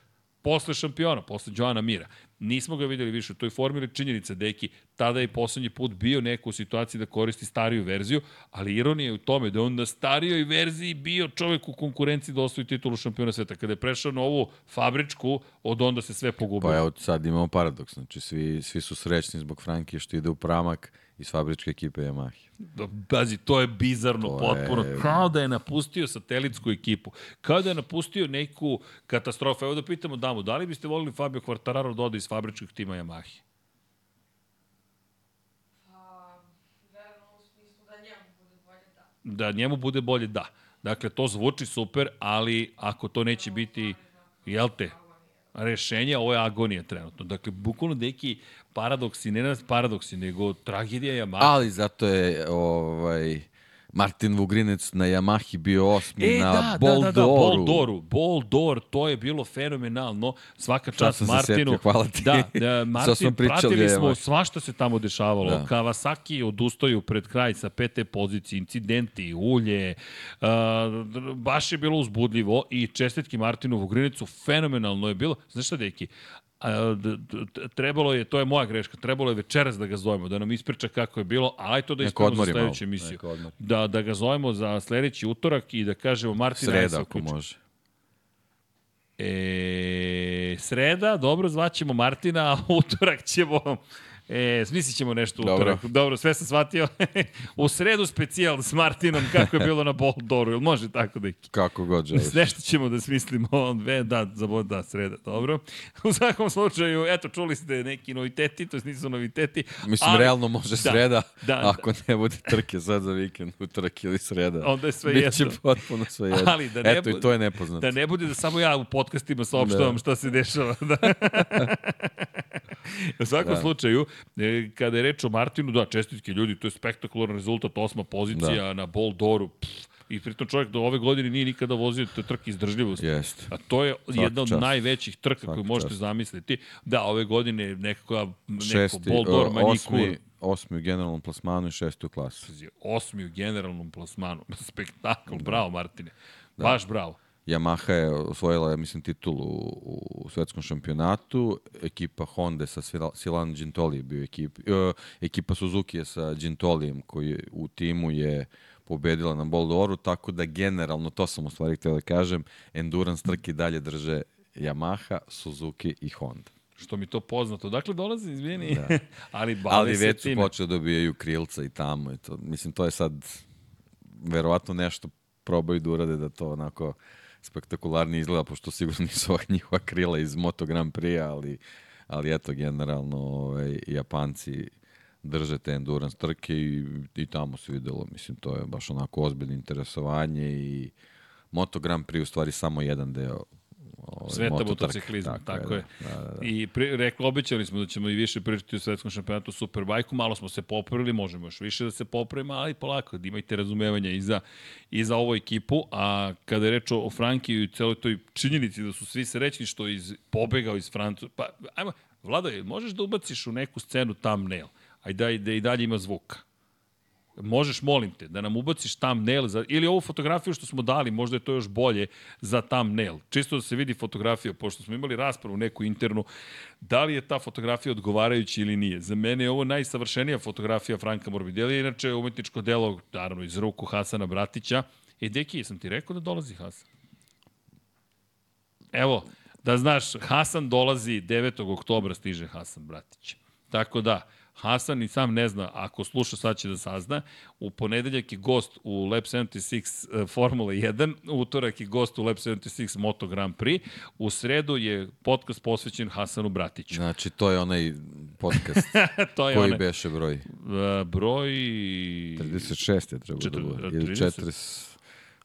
posle 0.45 0.75
šampiona, 0.75 1.23
posle 1.23 1.53
Joana 1.57 1.81
Mira. 1.81 2.07
Nismo 2.39 2.77
ga 2.77 2.87
videli 2.87 3.11
više 3.11 3.33
u 3.33 3.37
toj 3.37 3.51
formuli 3.51 3.95
činjenica, 3.95 4.35
deki, 4.35 4.69
tada 4.97 5.21
je 5.21 5.29
poslednji 5.29 5.71
put 5.71 5.93
bio 5.93 6.21
neko 6.21 6.49
u 6.49 6.53
situaciji 6.53 6.99
da 6.99 7.07
koristi 7.07 7.47
stariju 7.47 7.85
verziju, 7.85 8.21
ali 8.51 8.75
ironija 8.75 9.07
je 9.07 9.13
u 9.13 9.19
tome 9.19 9.51
da 9.51 9.63
on 9.63 9.75
na 9.75 9.87
starijoj 9.87 10.45
verziji 10.45 10.95
bio 10.95 11.29
čovek 11.29 11.69
u 11.69 11.73
konkurenciji 11.73 12.35
da 12.35 12.43
osvoji 12.43 12.67
titulu 12.67 12.97
šampiona 12.97 13.33
sveta. 13.33 13.57
Kada 13.57 13.73
je 13.73 13.77
prešao 13.77 14.13
na 14.13 14.21
ovu 14.21 14.51
fabričku, 14.69 15.41
od 15.63 15.83
onda 15.83 16.03
se 16.03 16.15
sve 16.15 16.33
pogubilo. 16.33 16.73
Pa 16.73 16.79
evo, 16.79 16.93
sad 16.97 17.27
imamo 17.27 17.49
paradoks, 17.49 17.95
znači 17.95 18.21
svi, 18.21 18.63
svi 18.63 18.81
su 18.81 18.95
srećni 18.95 19.41
zbog 19.41 19.63
Franki 19.63 19.99
što 19.99 20.17
ide 20.17 20.29
u 20.29 20.35
pramak, 20.35 20.93
iz 21.19 21.31
fabričke 21.31 21.71
ekipe 21.71 22.01
Yamaha. 22.01 22.31
Bazi, 23.11 23.37
to 23.37 23.61
je 23.61 23.67
bizarno 23.67 24.29
to 24.29 24.39
potpuno. 24.39 24.83
Je... 24.83 24.99
Kao 25.03 25.29
da 25.29 25.41
je 25.41 25.49
napustio 25.49 26.07
satelitsku 26.07 26.71
ekipu. 26.71 27.13
Kao 27.41 27.63
da 27.63 27.69
je 27.69 27.75
napustio 27.75 28.27
neku 28.27 28.81
katastrofu. 29.07 29.65
Evo 29.65 29.75
da 29.75 29.83
pitamo 29.83 30.17
Damu, 30.17 30.43
da 30.43 30.57
li 30.57 30.67
biste 30.67 30.89
volili 30.89 31.13
Fabio 31.13 31.41
Quartararo 31.41 31.95
da 31.95 32.03
ode 32.03 32.17
iz 32.17 32.29
fabričkog 32.29 32.73
tima 32.73 32.97
Yamaha? 32.97 33.41
Da 39.25 39.51
njemu 39.53 39.77
bude 39.77 40.01
bolje, 40.01 40.27
da. 40.27 40.49
Dakle, 40.83 41.11
to 41.11 41.29
zvuči 41.29 41.67
super, 41.67 42.09
ali 42.19 42.75
ako 42.77 43.09
to 43.09 43.25
neće 43.25 43.51
biti, 43.51 43.95
jel 44.47 44.69
te, 44.69 44.91
rešenje, 45.55 46.17
ovo 46.17 46.33
je 46.33 46.41
agonija 46.41 46.83
trenutno. 46.83 47.25
Dakle, 47.25 47.53
bukvalno 47.53 47.95
neki 47.95 48.39
paradoksi, 48.73 49.31
ne 49.31 49.43
nas 49.43 49.63
paradoksi, 49.63 50.17
nego 50.17 50.53
tragedija 50.53 51.27
Yamaha. 51.27 51.39
Ali 51.41 51.71
zato 51.71 52.07
je 52.07 52.49
ovaj, 52.49 53.41
Martin 53.95 54.35
Vugrinec 54.37 54.93
na 54.93 55.05
Yamahi 55.07 55.59
bio 55.59 55.89
osmi 55.89 56.25
e, 56.25 56.39
na 56.39 56.53
da, 56.53 56.79
Boldoru. 56.81 57.03
Da, 57.03 57.13
da, 57.13 57.21
da, 57.21 57.27
Boldoru. 57.27 58.01
Boldor, 58.01 58.81
to 58.81 59.09
je 59.09 59.17
bilo 59.17 59.45
fenomenalno. 59.45 60.35
Svaka 60.59 60.91
čast 60.91 61.21
Martinu. 61.21 61.73
Setio, 61.73 61.79
hvala 61.83 62.05
ti. 62.05 62.23
Da, 62.23 62.43
da 62.67 62.85
Martin, 62.85 63.15
smo 63.15 63.31
pratili 63.31 63.89
smo 63.89 64.15
svašta 64.15 64.61
se 64.61 64.73
tamo 64.73 64.99
dešavalo. 64.99 65.51
Da. 65.51 65.67
Kawasaki 65.69 66.43
odustaju 66.43 67.01
pred 67.01 67.29
kraj 67.29 67.55
sa 67.55 67.69
pete 67.69 68.05
pozicije, 68.05 68.59
incidenti, 68.59 69.35
ulje. 69.35 69.95
Uh, 70.41 70.49
baš 71.35 71.73
je 71.73 71.79
bilo 71.79 71.99
uzbudljivo 71.99 72.65
i 72.71 72.87
čestitki 72.87 73.39
Martinu 73.39 73.79
Vugrinecu 73.79 74.27
fenomenalno 74.27 75.09
je 75.09 75.15
bilo. 75.15 75.35
Znaš 75.49 75.67
šta, 75.67 75.77
deki? 75.77 76.07
Trebalo 77.75 78.15
je, 78.15 78.25
to 78.25 78.39
je 78.39 78.45
moja 78.45 78.67
greška, 78.67 78.97
trebalo 78.97 79.31
je 79.31 79.35
večeras 79.35 79.79
da 79.79 79.87
ga 79.87 79.97
zovemo, 79.97 80.29
da 80.29 80.39
nam 80.39 80.53
ispriča 80.53 80.89
kako 80.89 81.21
je 81.21 81.25
bilo, 81.25 81.55
a 81.59 81.73
aj 81.75 81.83
to 81.83 81.95
da 81.95 82.05
ispravimo 82.05 82.45
za 82.45 82.53
sledeću 82.53 82.85
emisiju. 82.85 83.19
Da, 83.59 83.87
da 83.87 84.03
ga 84.03 84.15
zovemo 84.15 84.53
za 84.53 84.81
sledeći 84.81 85.27
utorak 85.27 85.75
i 85.75 85.85
da 85.85 85.95
kažemo 85.95 86.35
Martin 86.35 86.69
Sreda, 86.69 87.01
ako 87.01 87.19
može. 87.19 87.57
E, 89.19 90.57
sreda, 90.59 91.17
dobro, 91.17 91.49
zvaćemo 91.49 91.93
Martina, 91.93 92.53
a 92.53 92.57
utorak 92.69 93.25
ćemo 93.25 93.77
E, 94.29 94.65
smislit 94.67 94.97
ćemo 94.97 95.15
nešto 95.15 95.43
Dobro. 95.43 95.55
utorak. 95.55 95.85
Dobro, 95.85 96.17
sve 96.17 96.35
sam 96.35 96.47
shvatio. 96.47 96.89
u 97.57 97.69
sredu 97.69 98.07
specijal 98.07 98.63
s 98.63 98.73
Martinom, 98.73 99.23
kako 99.33 99.57
je 99.57 99.65
bilo 99.67 99.85
na 99.85 99.93
Boldoru, 99.93 100.53
ili 100.53 100.61
može 100.61 100.93
tako 100.93 101.19
da 101.19 101.29
Kako 101.51 101.85
god 101.85 102.07
želiš. 102.07 102.33
Nešto 102.33 102.61
ćemo 102.61 102.89
da 102.89 103.01
smislimo, 103.01 103.73
ve, 103.73 104.03
da, 104.03 104.31
za 104.35 104.47
da, 104.63 104.83
sreda, 104.83 105.17
dobro. 105.25 105.59
U 106.05 106.13
svakom 106.13 106.51
slučaju, 106.51 107.07
eto, 107.09 107.29
čuli 107.29 107.57
ste 107.57 107.85
neki 107.85 108.15
noviteti, 108.15 108.67
to 108.67 108.79
nisu 108.85 109.09
noviteti. 109.09 109.65
Mislim, 109.87 110.11
ali, 110.11 110.19
realno 110.19 110.49
može 110.49 110.71
da, 110.71 110.77
sreda, 110.77 111.23
da, 111.43 111.61
ako 111.65 111.93
ne 112.09 112.17
bude 112.17 112.37
trke 112.51 112.81
sad 112.81 113.03
za 113.03 113.13
vikend, 113.13 113.53
utorak 113.59 114.05
ili 114.05 114.19
sreda. 114.19 114.63
Onda 114.67 114.87
je 114.87 114.93
sve 114.93 115.13
Biće 115.13 115.25
jedno. 115.25 115.45
Biće 115.45 115.61
potpuno 115.63 116.05
sve 116.05 116.29
jedno. 116.29 116.45
Ali 116.53 116.71
da 116.71 116.83
ne 116.83 116.93
eto, 116.93 117.03
bude, 117.03 117.19
i 117.19 117.21
to 117.21 117.33
je 117.33 117.39
nepoznato. 117.39 117.81
Da 117.81 117.91
ne 117.91 118.07
bude 118.07 118.27
da 118.27 118.35
samo 118.35 118.61
ja 118.61 118.77
u 118.77 118.85
podcastima 118.85 119.45
saopštavam 119.45 119.95
da. 119.95 119.99
šta 119.99 120.17
se 120.17 120.31
dešava. 120.31 120.75
Da. 120.81 120.97
U 123.19 123.27
svakom 123.27 123.55
da. 123.55 123.61
slučaju, 123.61 124.07
e, 124.37 124.71
kada 124.75 124.97
je 124.97 125.03
reč 125.03 125.25
o 125.25 125.29
Martinu, 125.29 125.73
da, 125.73 125.85
čestitke 125.85 126.33
ljudi, 126.33 126.57
to 126.57 126.67
je 126.67 126.71
spektakularan 126.71 127.37
rezultat, 127.37 127.79
osma 127.79 128.05
pozicija 128.05 128.65
da. 128.65 128.73
na 128.73 128.87
Boldoru, 128.87 129.49
pff, 129.49 129.89
I 130.09 130.21
pritom 130.21 130.47
čovjek 130.47 130.69
do 130.69 130.81
ove 130.81 130.99
godine 130.99 131.31
nije 131.31 131.45
nikada 131.45 131.75
vozio 131.75 132.07
te 132.07 132.23
trke 132.23 132.51
izdržljivosti. 132.51 133.07
Jeste. 133.07 133.47
A 133.51 133.57
to 133.69 133.85
je 133.85 133.95
Svaki 134.05 134.21
jedna 134.21 134.43
od 134.43 134.49
čast. 134.49 134.61
najvećih 134.61 135.17
trka 135.17 135.41
Svaki 135.41 135.55
koju 135.57 135.65
možete 135.65 135.89
čast. 135.89 136.01
zamisliti. 136.01 136.57
Da, 136.85 137.03
ove 137.03 137.25
godine 137.25 137.77
nekako, 137.77 138.33
neko 138.49 138.65
Šesti, 138.65 138.99
Boldor, 139.11 139.47
o, 139.47 139.51
Manikur. 139.51 139.73
osmi, 139.73 140.19
osmi 140.41 140.77
u 140.77 140.81
generalnom 140.81 141.21
plasmanu 141.21 141.69
i 141.69 141.71
šesti 141.71 142.07
u. 142.07 142.09
Pazi, 142.09 142.69
Osmi 142.83 143.25
u 143.25 143.31
generalnom 143.35 143.91
plasmanu. 143.91 144.45
Spektakl, 144.69 145.37
bravo 145.37 145.71
Martine. 145.71 146.11
Baš 146.57 146.87
bravo. 146.87 147.19
Yamaha 147.47 147.93
je 147.93 148.11
osvojila, 148.11 148.77
mislim, 148.77 149.03
titul 149.03 149.35
u, 149.35 149.81
u 150.17 150.31
svetskom 150.31 150.63
šampionatu. 150.63 151.61
Ekipa 151.83 152.25
Honda 152.25 152.67
sa 152.67 152.81
Sila- 152.83 153.15
Silan 153.15 153.55
Gintoli 153.55 153.97
je 153.97 154.03
bio 154.03 154.23
ekip, 154.23 154.59
e, 154.59 154.93
ekipa 155.21 155.55
Suzuki 155.55 155.97
je 155.97 156.05
sa 156.05 156.35
Gintolijem 156.35 157.01
koji 157.01 157.31
je- 157.31 157.45
u 157.53 157.69
timu 157.69 158.11
je 158.11 158.45
pobedila 158.85 159.35
na 159.35 159.45
Boldoru, 159.45 159.97
tako 159.97 160.33
da 160.33 160.45
generalno, 160.45 161.11
to 161.11 161.27
sam 161.27 161.47
u 161.47 161.51
stvari 161.51 161.77
htio 161.77 161.95
da 161.95 162.01
kažem, 162.01 162.45
endurance 162.75 163.23
trke 163.23 163.53
dalje 163.53 163.81
drže 163.81 164.23
Yamaha, 164.55 165.19
Suzuki 165.29 165.95
i 166.01 166.09
Honda. 166.09 166.51
Što 166.77 166.97
mi 166.97 167.07
to 167.07 167.21
poznato. 167.21 167.71
Dakle, 167.71 167.95
dolazi, 167.95 168.33
izvini, 168.33 168.75
da. 168.75 168.89
ali 169.31 169.55
bave 169.55 169.77
Ali 169.77 169.97
se 169.97 170.07
već 170.07 170.23
su 170.23 170.29
počeli 170.37 170.67
da 170.69 170.75
dobijaju 170.75 171.15
krilca 171.15 171.65
i 171.65 171.69
tamo. 171.69 172.13
I 172.13 172.17
to, 172.17 172.37
mislim, 172.37 172.73
to 172.73 172.85
je 172.85 172.91
sad 172.91 173.13
verovatno 174.23 174.75
nešto 174.75 175.09
probaju 175.45 175.81
da 175.81 175.91
urade 175.91 176.17
da 176.17 176.29
to 176.29 176.51
onako 176.51 176.93
spektakularnije 177.45 178.21
izgleda, 178.21 178.45
pošto 178.45 178.71
sigurno 178.71 179.01
nisu 179.07 179.33
ova 179.33 179.43
njihova 179.49 179.79
krila 179.79 180.19
iz 180.19 180.37
Moto 180.37 180.67
Grand 180.67 180.93
Prix, 180.93 181.23
ali, 181.23 181.59
ali 182.07 182.35
eto, 182.35 182.53
generalno 182.53 183.17
ovaj, 183.17 183.79
Japanci 183.87 184.69
drže 185.23 185.59
te 185.59 185.73
endurance 185.73 186.17
trke 186.17 186.55
i, 186.55 186.85
i 187.15 187.27
tamo 187.27 187.57
se 187.57 187.73
videlo, 187.73 188.07
mislim, 188.13 188.37
to 188.37 188.57
je 188.57 188.65
baš 188.67 188.91
onako 188.91 189.23
ozbiljno 189.23 189.55
interesovanje 189.55 190.51
i 190.53 190.91
Moto 191.51 191.81
Grand 191.81 192.07
Prix 192.07 192.23
u 192.23 192.27
stvari 192.27 192.53
samo 192.53 192.83
jedan 192.83 193.13
deo 193.13 193.43
ovaj, 194.07 194.31
Sveta 194.31 194.65
motociklizma, 194.65 195.39
tako, 195.45 195.75
je. 195.75 195.85
Da, 196.01 196.09
da, 196.09 196.21
da. 196.21 196.39
I 196.43 196.67
pri, 196.67 196.97
rekli, 196.97 197.27
obećali 197.27 197.67
smo 197.67 197.79
da 197.79 197.87
ćemo 197.87 198.09
i 198.09 198.15
više 198.15 198.41
pričati 198.41 198.77
o 198.77 198.79
svetskom 198.79 199.11
šampionatu 199.11 199.53
Superbajku, 199.53 200.15
malo 200.15 200.35
smo 200.35 200.49
se 200.49 200.63
popravili, 200.63 201.13
možemo 201.13 201.47
još 201.47 201.61
više 201.61 201.85
da 201.85 201.91
se 201.91 202.05
popravimo, 202.05 202.55
ali 202.55 202.75
polako, 202.75 203.19
da 203.19 203.29
imajte 203.29 203.57
razumevanja 203.57 204.11
i 204.11 204.21
za, 204.21 204.41
i 204.91 205.05
za 205.05 205.17
ovu 205.17 205.35
ekipu, 205.35 205.85
a 205.93 206.33
kada 206.45 206.67
je 206.67 206.71
reč 206.71 206.93
o 206.93 207.11
Frankiju 207.11 207.63
i 207.63 207.69
celoj 207.69 207.95
toj 207.95 208.19
činjenici 208.33 208.83
da 208.83 208.93
su 208.93 209.07
svi 209.07 209.25
srećni 209.25 209.67
što 209.67 209.87
je 209.87 209.95
iz, 209.95 210.15
pobegao 210.31 210.77
iz 210.77 210.91
Francuske, 210.91 211.33
pa 211.37 211.49
ajmo, 211.75 211.93
Vlada, 212.25 212.49
možeš 212.65 212.93
da 212.93 213.03
ubaciš 213.03 213.47
u 213.47 213.53
neku 213.53 213.81
scenu 213.81 214.15
thumbnail, 214.15 214.67
ajde 215.03 215.39
da, 215.39 215.45
da 215.45 215.53
i 215.53 215.61
dalje 215.61 215.85
ima 215.85 215.99
zvuka. 215.99 216.39
Možeš, 217.37 217.83
molim 217.83 218.11
te, 218.11 218.29
da 218.29 218.41
nam 218.41 218.57
ubaciš 218.57 218.97
thumbnail 218.97 219.49
za, 219.49 219.65
ili 219.69 219.87
ovu 219.87 220.01
fotografiju 220.01 220.55
što 220.55 220.67
smo 220.67 220.83
dali, 220.83 221.11
možda 221.11 221.37
je 221.37 221.41
to 221.41 221.53
još 221.53 221.69
bolje 221.69 222.07
za 222.41 222.63
thumbnail. 222.63 223.19
Čisto 223.31 223.57
da 223.57 223.63
se 223.63 223.77
vidi 223.77 223.95
fotografija, 223.95 224.55
pošto 224.55 224.83
smo 224.83 224.95
imali 224.95 225.17
raspravu 225.17 225.57
neku 225.57 225.85
internu, 225.85 226.25
da 226.81 227.05
li 227.05 227.15
je 227.15 227.29
ta 227.29 227.39
fotografija 227.39 227.93
odgovarajuća 227.93 228.61
ili 228.61 228.77
nije. 228.77 229.01
Za 229.01 229.15
mene 229.15 229.45
je 229.45 229.51
ovo 229.51 229.65
najsavršenija 229.65 230.39
fotografija 230.39 230.99
Franka 230.99 231.31
Morbidelija, 231.31 231.81
inače 231.81 232.13
umetničko 232.13 232.61
delo, 232.61 233.01
naravno, 233.13 233.45
iz 233.45 233.59
ruku 233.59 233.87
Hasana 233.87 234.27
Bratića. 234.27 234.83
E, 235.21 235.29
deki, 235.29 235.65
sam 235.65 235.79
ti 235.79 235.89
rekao 235.89 236.15
da 236.15 236.21
dolazi 236.21 236.55
Hasan? 236.55 236.89
Evo, 238.93 239.25
da 239.63 239.77
znaš, 239.77 240.13
Hasan 240.21 240.69
dolazi 240.69 241.21
9. 241.21 241.73
oktobra 241.73 242.15
stiže 242.15 242.47
Hasan 242.47 242.87
Bratić. 242.87 243.37
Tako 243.71 244.01
da, 244.01 244.29
Hasan 244.55 245.03
i 245.03 245.09
sam 245.09 245.35
ne 245.35 245.49
zna, 245.49 245.71
ako 245.73 246.05
sluša 246.05 246.37
sad 246.37 246.57
će 246.57 246.69
da 246.69 246.77
sazna, 246.77 247.23
u 247.61 247.71
ponedeljak 247.71 248.33
je 248.33 248.39
gost 248.39 248.79
u 248.85 249.07
Lab 249.07 249.25
76 249.25 250.23
uh, 250.23 250.29
Formula 250.29 250.73
1, 250.73 251.15
u 251.31 251.41
utorak 251.41 251.81
je 251.81 251.87
gost 251.87 252.19
u 252.19 252.23
Lab 252.23 252.37
76 252.37 252.99
Moto 252.99 253.27
Grand 253.27 253.55
Prix, 253.57 253.81
u 254.19 254.31
sredu 254.31 254.77
je 254.77 255.09
podcast 255.23 255.63
posvećen 255.63 256.09
Hasanu 256.09 256.49
Bratiću. 256.49 256.95
Znači, 256.95 257.31
to 257.31 257.51
je 257.51 257.59
onaj 257.59 257.93
podcast 258.39 258.89
to 259.37 259.49
je 259.49 259.55
koji 259.57 259.65
onaj, 259.65 259.79
beše 259.79 260.09
broj. 260.09 260.35
uh, 260.35 261.07
broj... 261.07 261.51
36 261.51 263.13
je 263.13 263.21
trebao 263.21 263.51
da 263.51 263.61
bude. 263.61 263.97
Ili 263.97 264.07
30? 264.07 264.41
40 264.41 264.94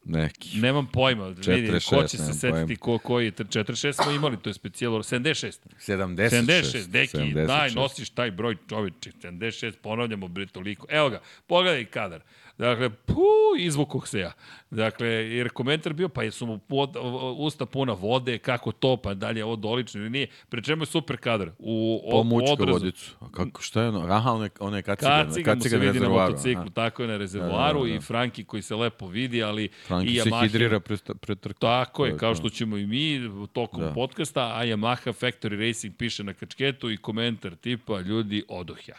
neki. 0.03 0.57
Nemam 0.59 0.87
pojma, 0.93 1.27
vidi, 1.27 1.41
46, 1.43 1.89
ko 1.95 2.03
će 2.07 2.17
se 2.17 2.33
setiti 2.33 2.51
pojma. 2.51 2.75
ko, 2.79 2.97
koji 2.97 3.25
je, 3.25 3.31
46 3.31 4.03
smo 4.03 4.11
imali, 4.11 4.37
to 4.37 4.49
je 4.49 4.53
specijalo, 4.53 5.03
76. 5.03 5.57
76. 5.87 6.29
76, 6.29 6.87
deki, 6.87 7.17
76. 7.17 7.45
daj, 7.47 7.71
nosiš 7.71 8.09
taj 8.09 8.31
broj 8.31 8.57
čoveče, 8.69 9.11
76, 9.11 9.73
ponavljamo 9.81 10.27
bre 10.27 10.45
toliko. 10.45 10.87
Evo 10.89 11.09
ga, 11.09 11.21
pogledaj 11.47 11.85
kadar. 11.85 12.21
Dakle, 12.59 12.89
pu, 12.89 13.15
izvukog 13.57 14.07
se 14.07 14.19
ja. 14.19 14.31
Dakle, 14.71 15.07
jer 15.07 15.49
komentar 15.49 15.93
bio, 15.93 16.09
pa 16.09 16.23
jesu 16.23 16.45
mu 16.45 16.57
pod, 16.59 16.95
usta 17.37 17.65
puna 17.65 17.93
vode, 17.93 18.37
kako 18.37 18.71
to, 18.71 18.97
pa 18.97 19.13
dalje 19.13 19.45
ovo 19.45 19.55
dolično 19.55 20.01
ili 20.01 20.09
nije. 20.09 20.27
Pre 20.49 20.61
čemu 20.61 20.81
je 20.81 20.87
super 20.87 21.17
kadar. 21.17 21.51
U, 21.59 22.01
o- 22.03 22.11
Pomučka 22.11 22.53
odrazu. 22.53 22.71
vodicu. 22.71 23.15
A 23.19 23.25
kako, 23.27 23.61
šta 23.61 23.81
je 23.81 23.89
ono? 23.89 23.99
Aha, 24.01 24.31
one, 24.31 24.49
one 24.59 24.81
kacigan, 24.81 25.25
Kaciga 25.25 25.55
mu 25.55 25.61
se 25.61 25.77
vidi 25.77 25.99
na 25.99 26.09
motociklu, 26.09 26.61
aha. 26.61 26.69
tako 26.71 27.01
je 27.01 27.07
na 27.07 27.17
rezervoaru 27.17 27.79
Da, 27.79 27.85
da, 27.85 27.89
da. 27.89 27.95
i 27.95 28.01
Franki 28.01 28.43
koji 28.43 28.61
se 28.61 28.75
lepo 28.75 29.07
vidi, 29.07 29.43
ali 29.43 29.69
Franki 29.79 30.07
i 30.07 30.15
se 30.15 30.21
Yamaha. 30.21 30.41
hidrira 30.43 30.79
pre, 30.79 30.97
pre 31.15 31.35
trke. 31.35 31.59
Tako 31.59 32.05
je, 32.05 32.11
To 32.11 32.17
kao 32.17 32.31
to. 32.31 32.35
što 32.35 32.49
ćemo 32.49 32.77
i 32.77 32.85
mi 32.85 33.19
tokom 33.47 33.81
Da. 33.81 33.93
podcasta, 33.93 34.41
a 34.49 34.65
Yamaha 34.65 35.13
Factory 35.13 35.67
Racing 35.67 35.95
piše 35.95 36.23
na 36.23 36.33
kačketu 36.33 36.91
i 36.91 36.97
komentar 36.97 37.55
tipa 37.55 37.99
ljudi 37.99 38.43
odohja. 38.49 38.95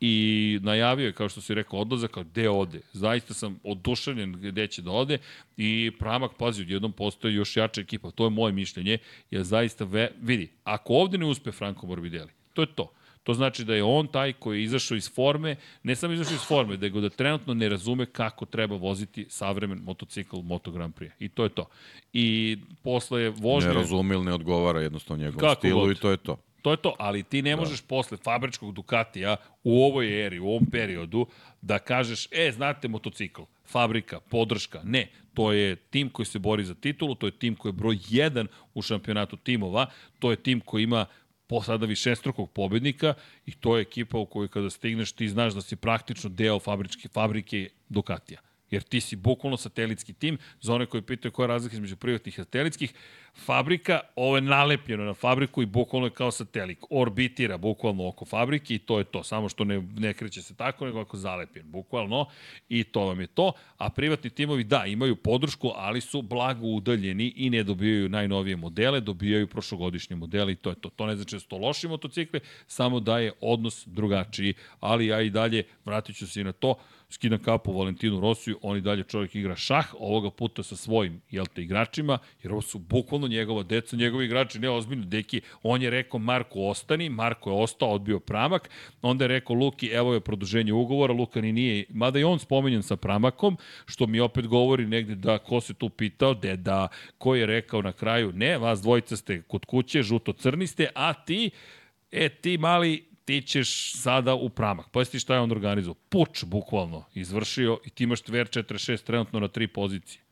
I 0.00 0.58
najavio 0.62 1.06
je, 1.06 1.12
kao 1.12 1.28
što 1.28 1.40
si 1.40 1.54
rekao, 1.54 1.80
odlazak, 1.80 2.10
kao 2.10 2.24
gde 2.24 2.48
ode. 2.48 2.80
Zaista 2.92 3.34
sam 3.34 3.60
oduševljen 3.64 4.32
gde 4.32 4.66
će 4.66 4.82
da 4.82 4.90
ode 4.90 5.18
i 5.56 5.90
Pramak, 5.98 6.30
pazi, 6.38 6.62
odjednom 6.62 6.92
postoje 6.92 7.34
još 7.34 7.56
jača 7.56 7.80
ekipa. 7.80 8.10
To 8.10 8.24
je 8.24 8.30
moje 8.30 8.52
mišljenje. 8.52 8.98
Ja 9.30 9.44
zaista, 9.44 9.84
ve, 9.84 10.10
vidi, 10.20 10.48
ako 10.64 10.94
ovde 10.94 11.18
ne 11.18 11.26
uspe 11.26 11.52
Franco 11.52 11.86
Morbidelli, 11.86 12.30
to 12.54 12.62
je 12.62 12.66
to. 12.74 12.92
To 13.28 13.34
znači 13.34 13.64
da 13.64 13.74
je 13.74 13.82
on 13.82 14.06
taj 14.06 14.32
koji 14.32 14.58
je 14.58 14.64
izašao 14.64 14.96
iz 14.96 15.10
forme, 15.14 15.56
ne 15.82 15.96
samo 15.96 16.12
izašao 16.12 16.34
iz 16.34 16.40
forme, 16.40 16.76
nego 16.76 17.00
da 17.00 17.08
trenutno 17.10 17.54
ne 17.54 17.68
razume 17.68 18.06
kako 18.06 18.46
treba 18.46 18.76
voziti 18.76 19.26
savremen 19.28 19.78
motocikl 19.78 20.36
Moto 20.36 20.70
Grand 20.70 20.94
Prix. 20.94 21.10
I 21.18 21.28
to 21.28 21.44
je 21.44 21.48
to. 21.48 21.68
I 22.12 22.56
posle 22.82 23.28
vožnje... 23.30 23.68
Ne 23.68 23.74
razume 23.74 24.14
ili 24.14 24.24
ne 24.24 24.34
odgovara 24.34 24.80
jednostavno 24.80 25.24
njegovom 25.24 25.54
stilu 25.56 25.80
god. 25.80 25.96
i 25.96 26.00
to 26.00 26.10
je 26.10 26.16
to. 26.16 26.36
To 26.68 26.72
je 26.72 26.76
to, 26.76 26.94
ali 26.98 27.22
ti 27.22 27.42
ne 27.42 27.56
možeš 27.56 27.80
posle 27.80 28.16
fabričkog 28.16 28.72
Ducatija 28.72 29.36
u 29.64 29.84
ovoj 29.84 30.26
eri, 30.26 30.38
u 30.38 30.48
ovom 30.48 30.66
periodu, 30.70 31.26
da 31.62 31.78
kažeš, 31.78 32.28
e, 32.30 32.52
znate 32.52 32.88
motocikl, 32.88 33.42
fabrika, 33.66 34.20
podrška. 34.20 34.80
Ne, 34.84 35.06
to 35.34 35.52
je 35.52 35.76
tim 35.76 36.10
koji 36.10 36.26
se 36.26 36.38
bori 36.38 36.64
za 36.64 36.74
titulu, 36.74 37.14
to 37.14 37.26
je 37.26 37.38
tim 37.38 37.56
koji 37.56 37.70
je 37.70 37.76
broj 37.80 37.96
1 37.96 38.46
u 38.74 38.82
šampionatu 38.82 39.36
timova, 39.36 39.86
to 40.18 40.30
je 40.30 40.36
tim 40.36 40.60
koji 40.60 40.82
ima 40.82 41.06
po 41.46 41.62
sada 41.62 41.86
višestrukog 41.86 42.50
pobednika 42.50 43.14
i 43.46 43.52
to 43.52 43.76
je 43.76 43.82
ekipa 43.82 44.18
u 44.18 44.26
kojoj 44.26 44.48
kada 44.48 44.70
stigneš 44.70 45.12
ti 45.12 45.28
znaš 45.28 45.54
da 45.54 45.60
si 45.60 45.76
praktično 45.76 46.30
deo 46.30 46.58
fabričke 46.58 47.08
fabrike 47.08 47.68
Ducatija. 47.88 48.40
Jer 48.70 48.82
ti 48.82 49.00
si 49.00 49.16
bukvalno 49.16 49.56
satelitski 49.56 50.12
tim, 50.12 50.38
za 50.60 50.74
one 50.74 50.86
koji 50.86 51.02
pitaju 51.02 51.32
koja 51.32 51.44
je 51.44 51.48
razlika 51.48 51.74
između 51.74 51.96
privatnih 51.96 52.34
i 52.34 52.36
satelitskih, 52.36 52.94
fabrika, 53.44 54.00
ovo 54.16 54.36
je 54.36 54.40
nalepljeno 54.40 55.04
na 55.04 55.14
fabriku 55.14 55.62
i 55.62 55.66
bukvalno 55.66 56.06
je 56.06 56.10
kao 56.10 56.30
satelit, 56.30 56.78
orbitira 56.90 57.56
bukvalno 57.56 58.08
oko 58.08 58.24
fabrike 58.24 58.74
i 58.74 58.78
to 58.78 58.98
je 58.98 59.04
to, 59.04 59.22
samo 59.22 59.48
što 59.48 59.64
ne, 59.64 59.82
ne 59.96 60.14
kreće 60.14 60.42
se 60.42 60.54
tako, 60.54 60.86
nego 60.86 61.00
ako 61.00 61.16
zalepljen, 61.16 61.70
bukvalno, 61.70 62.26
i 62.68 62.84
to 62.84 63.00
vam 63.00 63.20
je 63.20 63.26
to, 63.26 63.52
a 63.78 63.90
privatni 63.90 64.30
timovi, 64.30 64.64
da, 64.64 64.84
imaju 64.86 65.16
podršku, 65.16 65.72
ali 65.74 66.00
su 66.00 66.22
blago 66.22 66.66
udaljeni 66.66 67.32
i 67.36 67.50
ne 67.50 67.62
dobijaju 67.62 68.08
najnovije 68.08 68.56
modele, 68.56 69.00
dobijaju 69.00 69.46
prošlogodišnje 69.46 70.16
modele 70.16 70.52
i 70.52 70.56
to 70.56 70.70
je 70.70 70.76
to. 70.76 70.88
To 70.88 71.06
ne 71.06 71.16
znači 71.16 71.36
da 71.36 71.40
su 71.40 71.48
to 71.48 71.58
loši 71.58 71.88
motocikli, 71.88 72.40
samo 72.66 73.00
da 73.00 73.18
je 73.18 73.32
odnos 73.40 73.86
drugačiji, 73.86 74.54
ali 74.80 75.06
ja 75.06 75.20
i 75.20 75.30
dalje 75.30 75.64
vratit 75.84 76.16
ću 76.16 76.26
se 76.26 76.40
i 76.40 76.44
na 76.44 76.52
to, 76.52 76.74
skidam 77.10 77.38
kapu 77.38 77.72
Valentinu 77.72 78.20
Rosiju, 78.20 78.58
on 78.62 78.76
i 78.76 78.80
dalje 78.80 79.02
čovjek 79.02 79.34
igra 79.34 79.56
šah, 79.56 79.94
ovoga 79.98 80.30
puta 80.30 80.62
sa 80.62 80.76
svojim, 80.76 81.20
jel 81.30 81.46
te, 81.46 81.62
igračima, 81.62 82.18
jer 82.42 82.52
ovo 82.52 82.62
su 82.62 82.78
bukvalno 82.78 83.28
njegova 83.28 83.62
deca, 83.62 83.96
njegovi 83.96 84.24
igrači, 84.24 84.58
ne 84.58 84.70
ozbiljno, 84.70 85.04
deki, 85.04 85.40
on 85.62 85.82
je 85.82 85.90
rekao 85.90 86.20
Marko 86.20 86.60
ostani, 86.60 87.08
Marko 87.08 87.50
je 87.50 87.56
ostao, 87.56 87.88
odbio 87.88 88.20
pramak, 88.20 88.70
onda 89.02 89.24
je 89.24 89.28
rekao 89.28 89.56
Luki, 89.56 89.86
evo 89.86 90.14
je 90.14 90.20
produženje 90.20 90.72
ugovora, 90.72 91.14
Luka 91.14 91.40
ni 91.40 91.52
nije, 91.52 91.84
mada 91.90 92.18
je 92.18 92.26
on 92.26 92.38
spomenjen 92.38 92.82
sa 92.82 92.96
pramakom, 92.96 93.56
što 93.86 94.06
mi 94.06 94.20
opet 94.20 94.46
govori 94.46 94.86
negde 94.86 95.14
da 95.14 95.38
ko 95.38 95.60
se 95.60 95.74
tu 95.74 95.88
pitao, 95.88 96.34
de 96.34 96.56
da, 96.56 96.88
ko 97.18 97.34
je 97.34 97.46
rekao 97.46 97.82
na 97.82 97.92
kraju, 97.92 98.32
ne, 98.32 98.58
vas 98.58 98.82
dvojica 98.82 99.16
ste 99.16 99.42
kod 99.42 99.64
kuće, 99.64 100.02
žuto-crni 100.02 100.66
ste, 100.66 100.88
a 100.94 101.14
ti, 101.14 101.50
e, 102.12 102.28
ti 102.28 102.58
mali, 102.58 103.07
ti 103.28 103.42
ćeš 103.42 103.92
sada 103.92 104.34
u 104.34 104.48
pramak. 104.48 104.86
Pa 104.90 105.04
ti 105.04 105.18
šta 105.18 105.34
je 105.34 105.40
on 105.40 105.52
organizovao? 105.52 105.94
Puč, 106.08 106.44
bukvalno, 106.44 107.04
izvršio 107.14 107.78
i 107.84 107.90
ti 107.90 108.04
imaš 108.04 108.20
Tver 108.20 108.46
46 108.46 109.02
trenutno 109.02 109.40
na 109.40 109.48
tri 109.48 109.66
pozicije. 109.66 110.22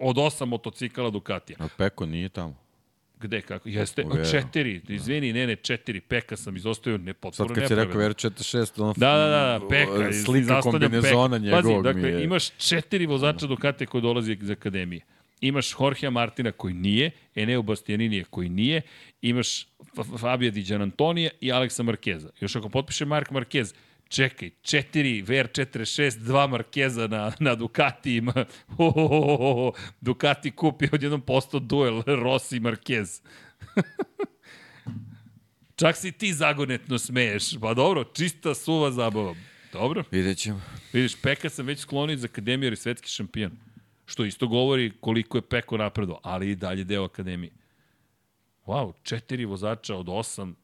Od 0.00 0.18
osam 0.18 0.48
motocikala 0.48 1.10
Ducatija. 1.10 1.56
A 1.60 1.68
Peko 1.78 2.06
nije 2.06 2.28
tamo. 2.28 2.56
Gde, 3.20 3.40
kako? 3.40 3.68
Jeste, 3.68 4.04
Veru. 4.12 4.30
četiri, 4.30 4.80
izvini, 4.88 5.32
ne, 5.32 5.46
ne, 5.46 5.56
četiri, 5.56 6.00
Peka 6.00 6.36
sam 6.36 6.56
izostavio, 6.56 6.98
ne, 6.98 7.14
potpuno 7.14 7.48
Sad 7.48 7.54
kad 7.56 7.68
si 7.68 7.74
rekao 7.74 7.84
nepravedno. 7.84 8.14
VR46, 8.14 8.82
ono, 8.82 8.94
Da, 8.96 9.16
da, 9.16 9.26
da, 9.26 9.58
da, 9.58 9.68
Peka, 9.68 10.12
slika 10.24 10.60
kombinezona 10.60 11.38
njegovog 11.38 11.84
Pazi, 11.84 11.94
dakle, 11.94 12.12
mi 12.12 12.18
je... 12.18 12.24
imaš 12.24 12.50
četiri 12.50 13.06
vozača 13.06 13.46
Ducatija 13.46 13.88
koji 13.88 14.02
dolazi 14.02 14.38
iz 14.40 14.50
akademije. 14.50 15.02
Imaš 15.40 15.74
Jorgea 15.80 16.10
Martina 16.10 16.52
koji 16.52 16.74
nije, 16.74 17.10
Eneo 17.34 17.62
Bastianinija 17.62 18.24
koji 18.30 18.48
nije, 18.48 18.82
imaš 19.22 19.66
Fabio 20.18 20.50
Di 20.50 20.62
Gianantonija 20.62 21.30
i 21.40 21.52
Aleksa 21.52 21.82
Markeza. 21.82 22.30
Još 22.40 22.56
ako 22.56 22.68
potpiše 22.68 23.04
Mark 23.04 23.30
Marquez, 23.30 23.74
čekaj, 24.08 24.50
četiri 24.62 25.22
VR46, 25.22 26.18
dva 26.18 26.46
Markeza 26.46 27.06
na, 27.06 27.32
na 27.40 27.54
Ducati 27.54 28.16
ima. 28.16 28.44
Ho, 28.66 28.90
ho, 28.90 29.08
ho, 29.08 29.36
ho. 29.36 29.72
Ducati 30.00 30.50
kupi 30.50 30.88
odjednom 30.92 31.20
posto 31.20 31.58
duel 31.58 32.02
Rossi 32.06 32.60
Marquez. 32.60 33.22
Čak 35.76 35.96
si 35.96 36.12
ti 36.12 36.32
zagonetno 36.32 36.98
smeješ. 36.98 37.60
Pa 37.60 37.74
dobro, 37.74 38.04
čista 38.04 38.54
suva 38.54 38.90
zabava. 38.90 39.34
Dobro. 39.72 40.04
Vidjet 40.10 40.38
ćemo. 40.38 40.62
Vidiš, 40.92 41.22
Peka 41.22 41.48
sam 41.50 41.66
već 41.66 41.80
sklonio 41.80 42.14
iz 42.14 42.24
akademije 42.24 42.66
jer 42.66 42.72
je 42.72 42.76
svetski 42.76 43.08
šampion. 43.08 43.65
Što 44.06 44.24
isto 44.24 44.46
govori 44.46 44.92
koliko 45.00 45.38
je 45.38 45.42
Peko 45.42 45.76
napredo, 45.76 46.18
ali 46.22 46.50
i 46.50 46.54
dalje 46.54 46.84
deo 46.84 47.04
akademije. 47.04 47.52
Wow, 48.66 48.92
četiri 49.02 49.44
vozača 49.44 49.96
od 49.96 50.08
osam 50.08 50.56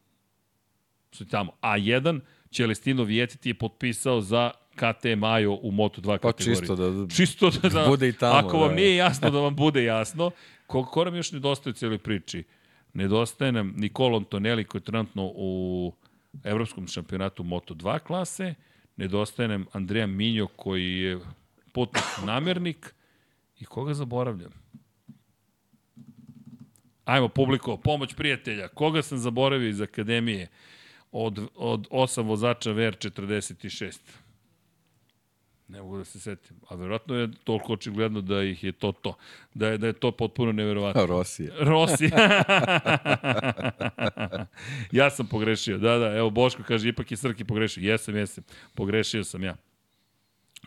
su 1.12 1.26
tamo. 1.26 1.53
A 1.61 1.76
jedan, 1.76 2.20
Celestino 2.51 3.05
Vijetiti 3.05 3.51
je 3.51 3.55
potpisao 3.55 4.20
za 4.20 4.51
KT 4.74 5.05
Majo 5.18 5.53
u 5.53 5.70
Moto2 5.70 6.18
Pa 6.18 6.32
kategoriji. 6.32 6.57
čisto 6.57 6.76
da... 6.76 7.14
Čisto 7.14 7.51
da, 7.51 7.68
da 7.68 7.84
Bude 7.88 8.09
i 8.09 8.12
tamo, 8.12 8.34
ako 8.34 8.59
vam 8.59 8.68
da. 8.68 8.74
nije 8.74 8.97
jasno 8.97 9.30
da 9.30 9.38
vam 9.38 9.57
bude 9.57 9.84
jasno, 9.84 10.30
ko, 10.66 10.84
ko 10.84 11.05
nam 11.05 11.14
još 11.16 11.32
nedostaje 11.32 11.70
u 11.70 11.74
cijeloj 11.74 11.99
priči? 11.99 12.45
Nedostaje 12.93 13.53
nam 13.53 13.74
Nicolo 13.76 14.16
Antonelli 14.16 14.64
koji 14.64 14.80
je 14.80 14.84
trenutno 14.84 15.32
u 15.34 15.93
evropskom 16.45 16.88
šampionatu 16.88 17.43
Moto2 17.43 17.99
klase, 17.99 18.55
nedostaje 18.97 19.49
nam 19.49 19.66
Andreja 19.72 20.07
Minjo 20.07 20.47
koji 20.47 20.99
je 20.99 21.20
putnik 21.72 22.05
namernik 22.24 22.95
i 23.63 23.65
koga 23.65 23.95
zaboravljam? 23.95 24.53
Ajmo, 27.05 27.29
publiko, 27.29 27.77
pomoć 27.77 28.15
prijatelja. 28.15 28.69
Koga 28.69 29.03
sam 29.03 29.19
zaboravio 29.19 29.69
iz 29.69 29.81
akademije 29.81 30.49
od, 31.13 31.49
od 31.55 31.87
osam 31.91 32.27
vozača 32.27 32.71
VR46? 32.71 33.99
Ne 35.69 35.83
mogu 35.83 35.99
da 35.99 36.05
se 36.05 36.21
setim. 36.21 36.57
A 36.69 36.75
verovatno 36.75 37.15
je 37.15 37.31
toliko 37.45 37.73
očigledno 37.73 38.21
da 38.21 38.43
ih 38.43 38.65
je 38.65 38.73
to 38.73 38.93
to. 38.93 39.17
Da 39.55 39.69
je, 39.69 39.79
da 39.79 39.87
je 39.87 39.93
to 39.93 40.13
potpuno 40.13 40.53
neverovatno. 40.53 41.07
Rosije. 41.17 41.53
Rossi. 41.61 42.11
ja 45.01 45.11
sam 45.11 45.27
pogrešio, 45.27 45.79
da, 45.79 45.99
da, 45.99 46.17
evo 46.17 46.31
Boško 46.31 46.63
kaže, 46.63 46.89
ipak 46.89 47.11
je 47.11 47.17
Srki 47.17 47.45
pogrešio. 47.45 47.91
Jesam, 47.91 48.17
jesam, 48.17 48.45
pogrešio 48.75 49.25
sam 49.25 49.45
ja. 49.45 49.57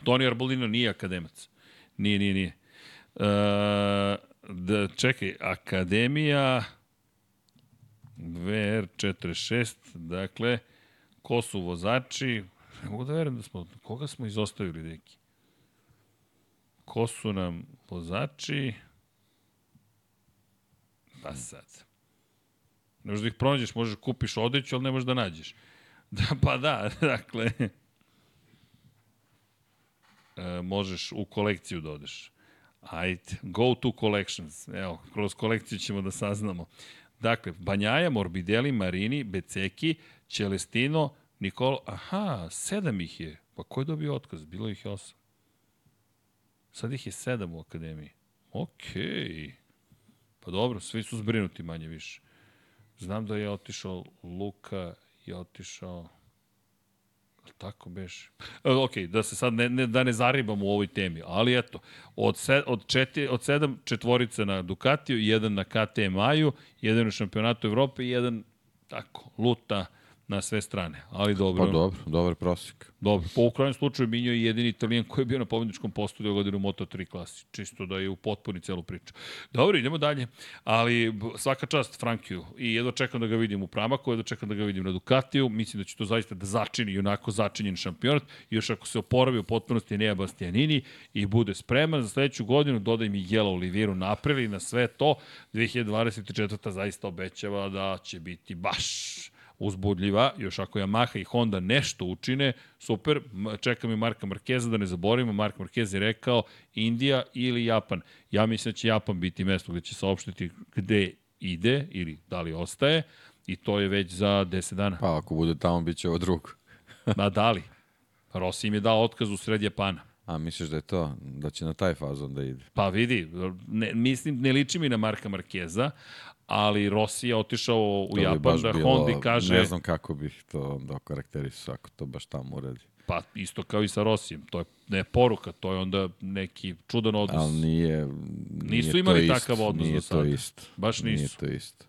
Toni 0.04 0.28
Arbolino 0.28 0.68
nije 0.68 0.90
akademac. 0.90 1.50
Nije, 1.98 2.20
nije, 2.20 2.34
nije. 2.34 2.65
E, 3.16 4.18
da, 4.50 4.88
čekaj, 4.96 5.36
Akademija 5.40 6.64
VR46, 8.18 9.76
dakle, 9.94 10.60
ko 11.22 11.42
su 11.42 11.62
vozači? 11.62 12.44
Ne 12.84 12.90
mogu 12.90 13.06
da 13.06 13.14
verujem 13.14 13.38
da 13.38 13.44
smo, 13.44 13.68
koga 13.84 14.08
smo 14.08 14.26
izostavili, 14.26 14.84
deki? 14.84 15.18
Ko 16.86 17.08
su 17.08 17.34
nam 17.34 17.66
vozači? 17.90 18.74
Pa 21.24 21.36
sad. 21.36 21.86
Ne 23.04 23.12
možeš 23.12 23.22
da 23.22 23.28
ih 23.28 23.34
pronađeš, 23.34 23.76
možeš 23.76 23.96
kupiš 24.02 24.38
odeću, 24.38 24.76
ali 24.76 24.84
ne 24.84 24.92
možeš 24.92 25.06
da 25.06 25.14
nađeš. 25.14 25.56
Da, 26.12 26.24
pa 26.42 26.58
da, 26.58 26.90
dakle, 27.02 27.52
e, 30.36 30.62
možeš 30.62 31.12
u 31.12 31.26
kolekciju 31.26 31.82
da 31.82 31.92
odeš. 31.92 32.32
Ajde, 32.86 33.38
go 33.42 33.76
to 33.76 33.92
collections. 34.00 34.68
Evo, 34.68 35.02
kroz 35.14 35.34
kolekciju 35.34 35.80
ćemo 35.80 36.02
da 36.02 36.12
saznamo. 36.12 36.66
Dakle, 37.20 37.54
Banjaja, 37.60 38.10
Morbidelli, 38.10 38.72
Marini, 38.72 39.24
Beceki, 39.24 39.96
Celestino, 40.30 41.16
Nikolo, 41.40 41.80
aha, 41.86 42.48
sedam 42.52 43.02
ih 43.02 43.20
je. 43.20 43.38
Pa 43.56 43.64
ko 43.64 43.82
je 43.82 43.86
dobio 43.86 44.16
otkaz? 44.16 44.46
Bilo 44.46 44.70
ih 44.70 44.86
je 44.86 44.92
osam. 44.92 45.18
Sad 46.72 46.94
ih 46.94 47.06
je 47.06 47.12
sedam 47.12 47.54
u 47.54 47.60
akademiji. 47.60 48.10
Okej. 48.52 49.56
Pa 50.40 50.52
dobro, 50.52 50.80
svi 50.80 51.04
su 51.04 51.18
zbrinuti 51.18 51.64
manje 51.64 51.88
više. 51.88 52.22
Znam 52.98 53.26
da 53.26 53.38
je 53.38 53.50
otišao 53.50 54.04
Luka, 54.24 54.94
je 55.26 55.36
otišao... 55.36 56.10
Tako 57.58 57.90
beš. 57.90 58.32
E, 58.64 58.72
ok, 58.72 58.98
da 58.98 59.24
se 59.24 59.36
sad 59.36 59.54
ne, 59.54 59.70
ne, 59.70 59.88
da 59.88 60.04
ne 60.04 60.14
zaribamo 60.14 60.66
u 60.66 60.70
ovoj 60.70 60.88
temi, 60.88 61.22
ali 61.26 61.58
eto, 61.58 61.80
od, 62.16 62.38
se, 62.38 62.64
od, 62.68 62.88
četiri, 62.88 63.28
od 63.28 63.44
sedam 63.44 63.80
četvorice 63.84 64.46
na 64.46 64.62
Ducatiju, 64.62 65.20
jedan 65.20 65.54
na 65.54 65.64
KTM-aju, 65.64 66.52
jedan 66.82 67.08
u 67.08 67.12
šampionatu 67.12 67.68
Evrope 67.68 68.04
i 68.04 68.10
jedan 68.10 68.44
tako, 68.88 69.30
luta 69.38 69.86
na 70.28 70.42
sve 70.42 70.62
strane. 70.62 71.02
Ali 71.10 71.36
dobro. 71.36 71.66
Pa 71.66 71.72
dobro, 71.72 72.00
dobar 72.06 72.36
prosjek. 72.36 72.92
Dobro, 73.00 73.28
po 73.36 73.42
u 73.42 73.52
krajnjem 73.52 73.74
slučaju 73.74 74.10
Minjo 74.10 74.32
je 74.32 74.44
jedini 74.44 74.70
italijan 74.70 75.04
koji 75.04 75.22
je 75.22 75.26
bio 75.26 75.40
na 75.40 75.46
pobedničkom 75.46 75.92
postu 75.92 76.24
dve 76.24 76.32
godine 76.32 76.58
u 76.58 76.60
Moto3 76.60 77.06
klasi. 77.06 77.46
Čisto 77.52 77.86
da 77.86 78.00
je 78.00 78.10
u 78.10 78.16
potpuni 78.16 78.60
celu 78.60 78.84
priču. 78.84 79.14
Dobro, 79.54 79.78
idemo 79.78 79.98
dalje. 79.98 80.28
Ali 80.64 81.14
svaka 81.38 81.66
čast 81.66 82.00
Frankiju 82.00 82.46
i 82.58 82.74
jedva 82.74 82.92
čekam 82.92 83.22
da 83.22 83.28
ga 83.28 83.36
vidim 83.36 83.64
u 83.64 83.68
Pramaku, 83.68 84.12
jedva 84.12 84.24
čekam 84.24 84.50
da 84.50 84.56
ga 84.56 84.64
vidim 84.64 84.84
na 84.84 84.92
Ducatiju. 84.92 85.50
Mislim 85.50 85.82
da 85.82 85.84
će 85.84 85.96
to 85.96 86.06
zaista 86.06 86.36
da 86.36 86.46
začini 86.46 86.92
i 86.92 87.00
onako 87.00 87.32
začinjen 87.32 87.76
šampionat. 87.76 88.24
I 88.50 88.56
još 88.56 88.70
ako 88.70 88.88
se 88.88 89.00
oporavi 89.00 89.38
u 89.38 89.44
potpunosti 89.44 89.98
Nea 89.98 90.16
Bastianini 90.16 90.82
i 91.14 91.26
bude 91.26 91.54
spreman 91.54 92.02
za 92.02 92.10
sledeću 92.10 92.46
godinu, 92.46 92.80
dodaj 92.80 93.10
mi 93.10 93.26
Jela 93.30 93.50
Oliviru 93.50 93.96
na 93.96 94.16
na 94.50 94.60
sve 94.60 94.88
to 94.88 95.16
2024. 95.54 96.70
zaista 96.70 97.08
obećava 97.08 97.70
da 97.70 97.98
će 98.04 98.20
biti 98.20 98.56
baš 98.56 99.35
uzbudljiva, 99.60 100.34
još 100.38 100.60
ako 100.60 100.80
Yamaha 100.80 101.20
i 101.20 101.24
Honda 101.24 101.60
nešto 101.60 102.06
učine, 102.06 102.54
super, 102.80 103.22
čekam 103.62 103.92
i 103.92 103.96
Marka 103.96 104.26
Markeza, 104.26 104.70
da 104.70 104.78
ne 104.78 104.86
zaboravimo, 104.86 105.34
Mark 105.34 105.58
Marquez 105.58 105.94
je 105.94 106.00
rekao 106.00 106.44
Indija 106.74 107.24
ili 107.34 107.66
Japan. 107.66 108.02
Ja 108.32 108.46
mislim 108.46 108.72
da 108.72 108.76
će 108.76 108.88
Japan 108.88 109.20
biti 109.20 109.44
mesto 109.44 109.72
gde 109.72 109.82
će 109.82 109.96
saopštiti 109.96 110.50
gde 110.76 111.12
ide 111.40 111.88
ili 111.92 112.18
da 112.28 112.42
li 112.42 112.54
ostaje 112.54 113.04
i 113.48 113.56
to 113.56 113.80
je 113.80 113.88
već 113.88 114.12
za 114.12 114.46
10 114.50 114.74
dana. 114.74 114.98
Pa 114.98 115.18
ako 115.18 115.36
bude 115.36 115.56
tamo, 115.56 115.82
bit 115.82 115.98
će 115.98 116.10
ovo 116.10 116.18
drugo. 116.18 116.50
Ma 117.18 117.30
da 117.30 117.52
li? 117.52 117.64
Rossi 118.34 118.68
im 118.68 118.74
je 118.74 118.80
dao 118.80 119.04
otkaz 119.04 119.32
u 119.32 119.38
sred 119.38 119.62
Japana. 119.62 120.02
A 120.26 120.38
misliš 120.38 120.70
da 120.70 120.76
je 120.76 120.82
to? 120.82 121.16
Da 121.22 121.50
će 121.50 121.66
na 121.66 121.74
taj 121.74 121.94
fazon 121.94 122.34
da 122.34 122.44
ide? 122.44 122.64
Pa 122.74 122.90
vidi, 122.90 123.32
ne, 123.68 123.94
mislim, 123.94 124.42
ne 124.42 124.52
liči 124.52 124.80
mi 124.80 124.90
na 124.90 124.98
Marka 124.98 125.30
Markeza, 125.30 125.92
ali 126.48 126.90
Rossi 126.90 127.28
je 127.28 127.36
otišao 127.36 127.78
u 128.04 128.16
To 128.16 128.22
Japan 128.22 128.62
da 128.62 128.72
bilo- 128.74 128.96
Hondi 128.96 129.22
kaže... 129.22 129.54
Ne 129.54 129.66
znam 129.66 129.82
kako 129.82 130.14
bih 130.14 130.44
to 130.44 130.62
onda 130.62 130.94
okarakterisao 130.94 131.74
ako 131.74 131.90
to 131.90 132.06
baš 132.06 132.26
tamo 132.26 132.56
uradi. 132.56 132.80
Pa 133.06 133.22
isto 133.36 133.64
kao 133.64 133.84
i 133.84 133.88
sa 133.88 134.04
Rosijem. 134.04 134.42
To 134.42 134.60
je 134.60 134.66
ne 134.88 135.04
poruka, 135.04 135.52
to 135.52 135.74
je 135.74 135.80
onda 135.80 136.10
neki 136.22 136.76
čudan 136.88 137.16
odnos. 137.16 137.38
Ali 137.38 137.54
nije, 137.54 138.08
nije 138.52 138.78
Nisu 138.78 138.98
imali 138.98 139.22
isto, 139.22 139.34
takav 139.36 139.62
odnos 139.62 139.86
Nije 139.86 139.96
do 139.96 140.02
sada. 140.02 140.22
to 140.22 140.28
isto. 140.28 140.64
Baš 140.78 141.02
Nije 141.02 141.18
nisu. 141.18 141.38
to 141.38 141.46
isto. 141.46 141.86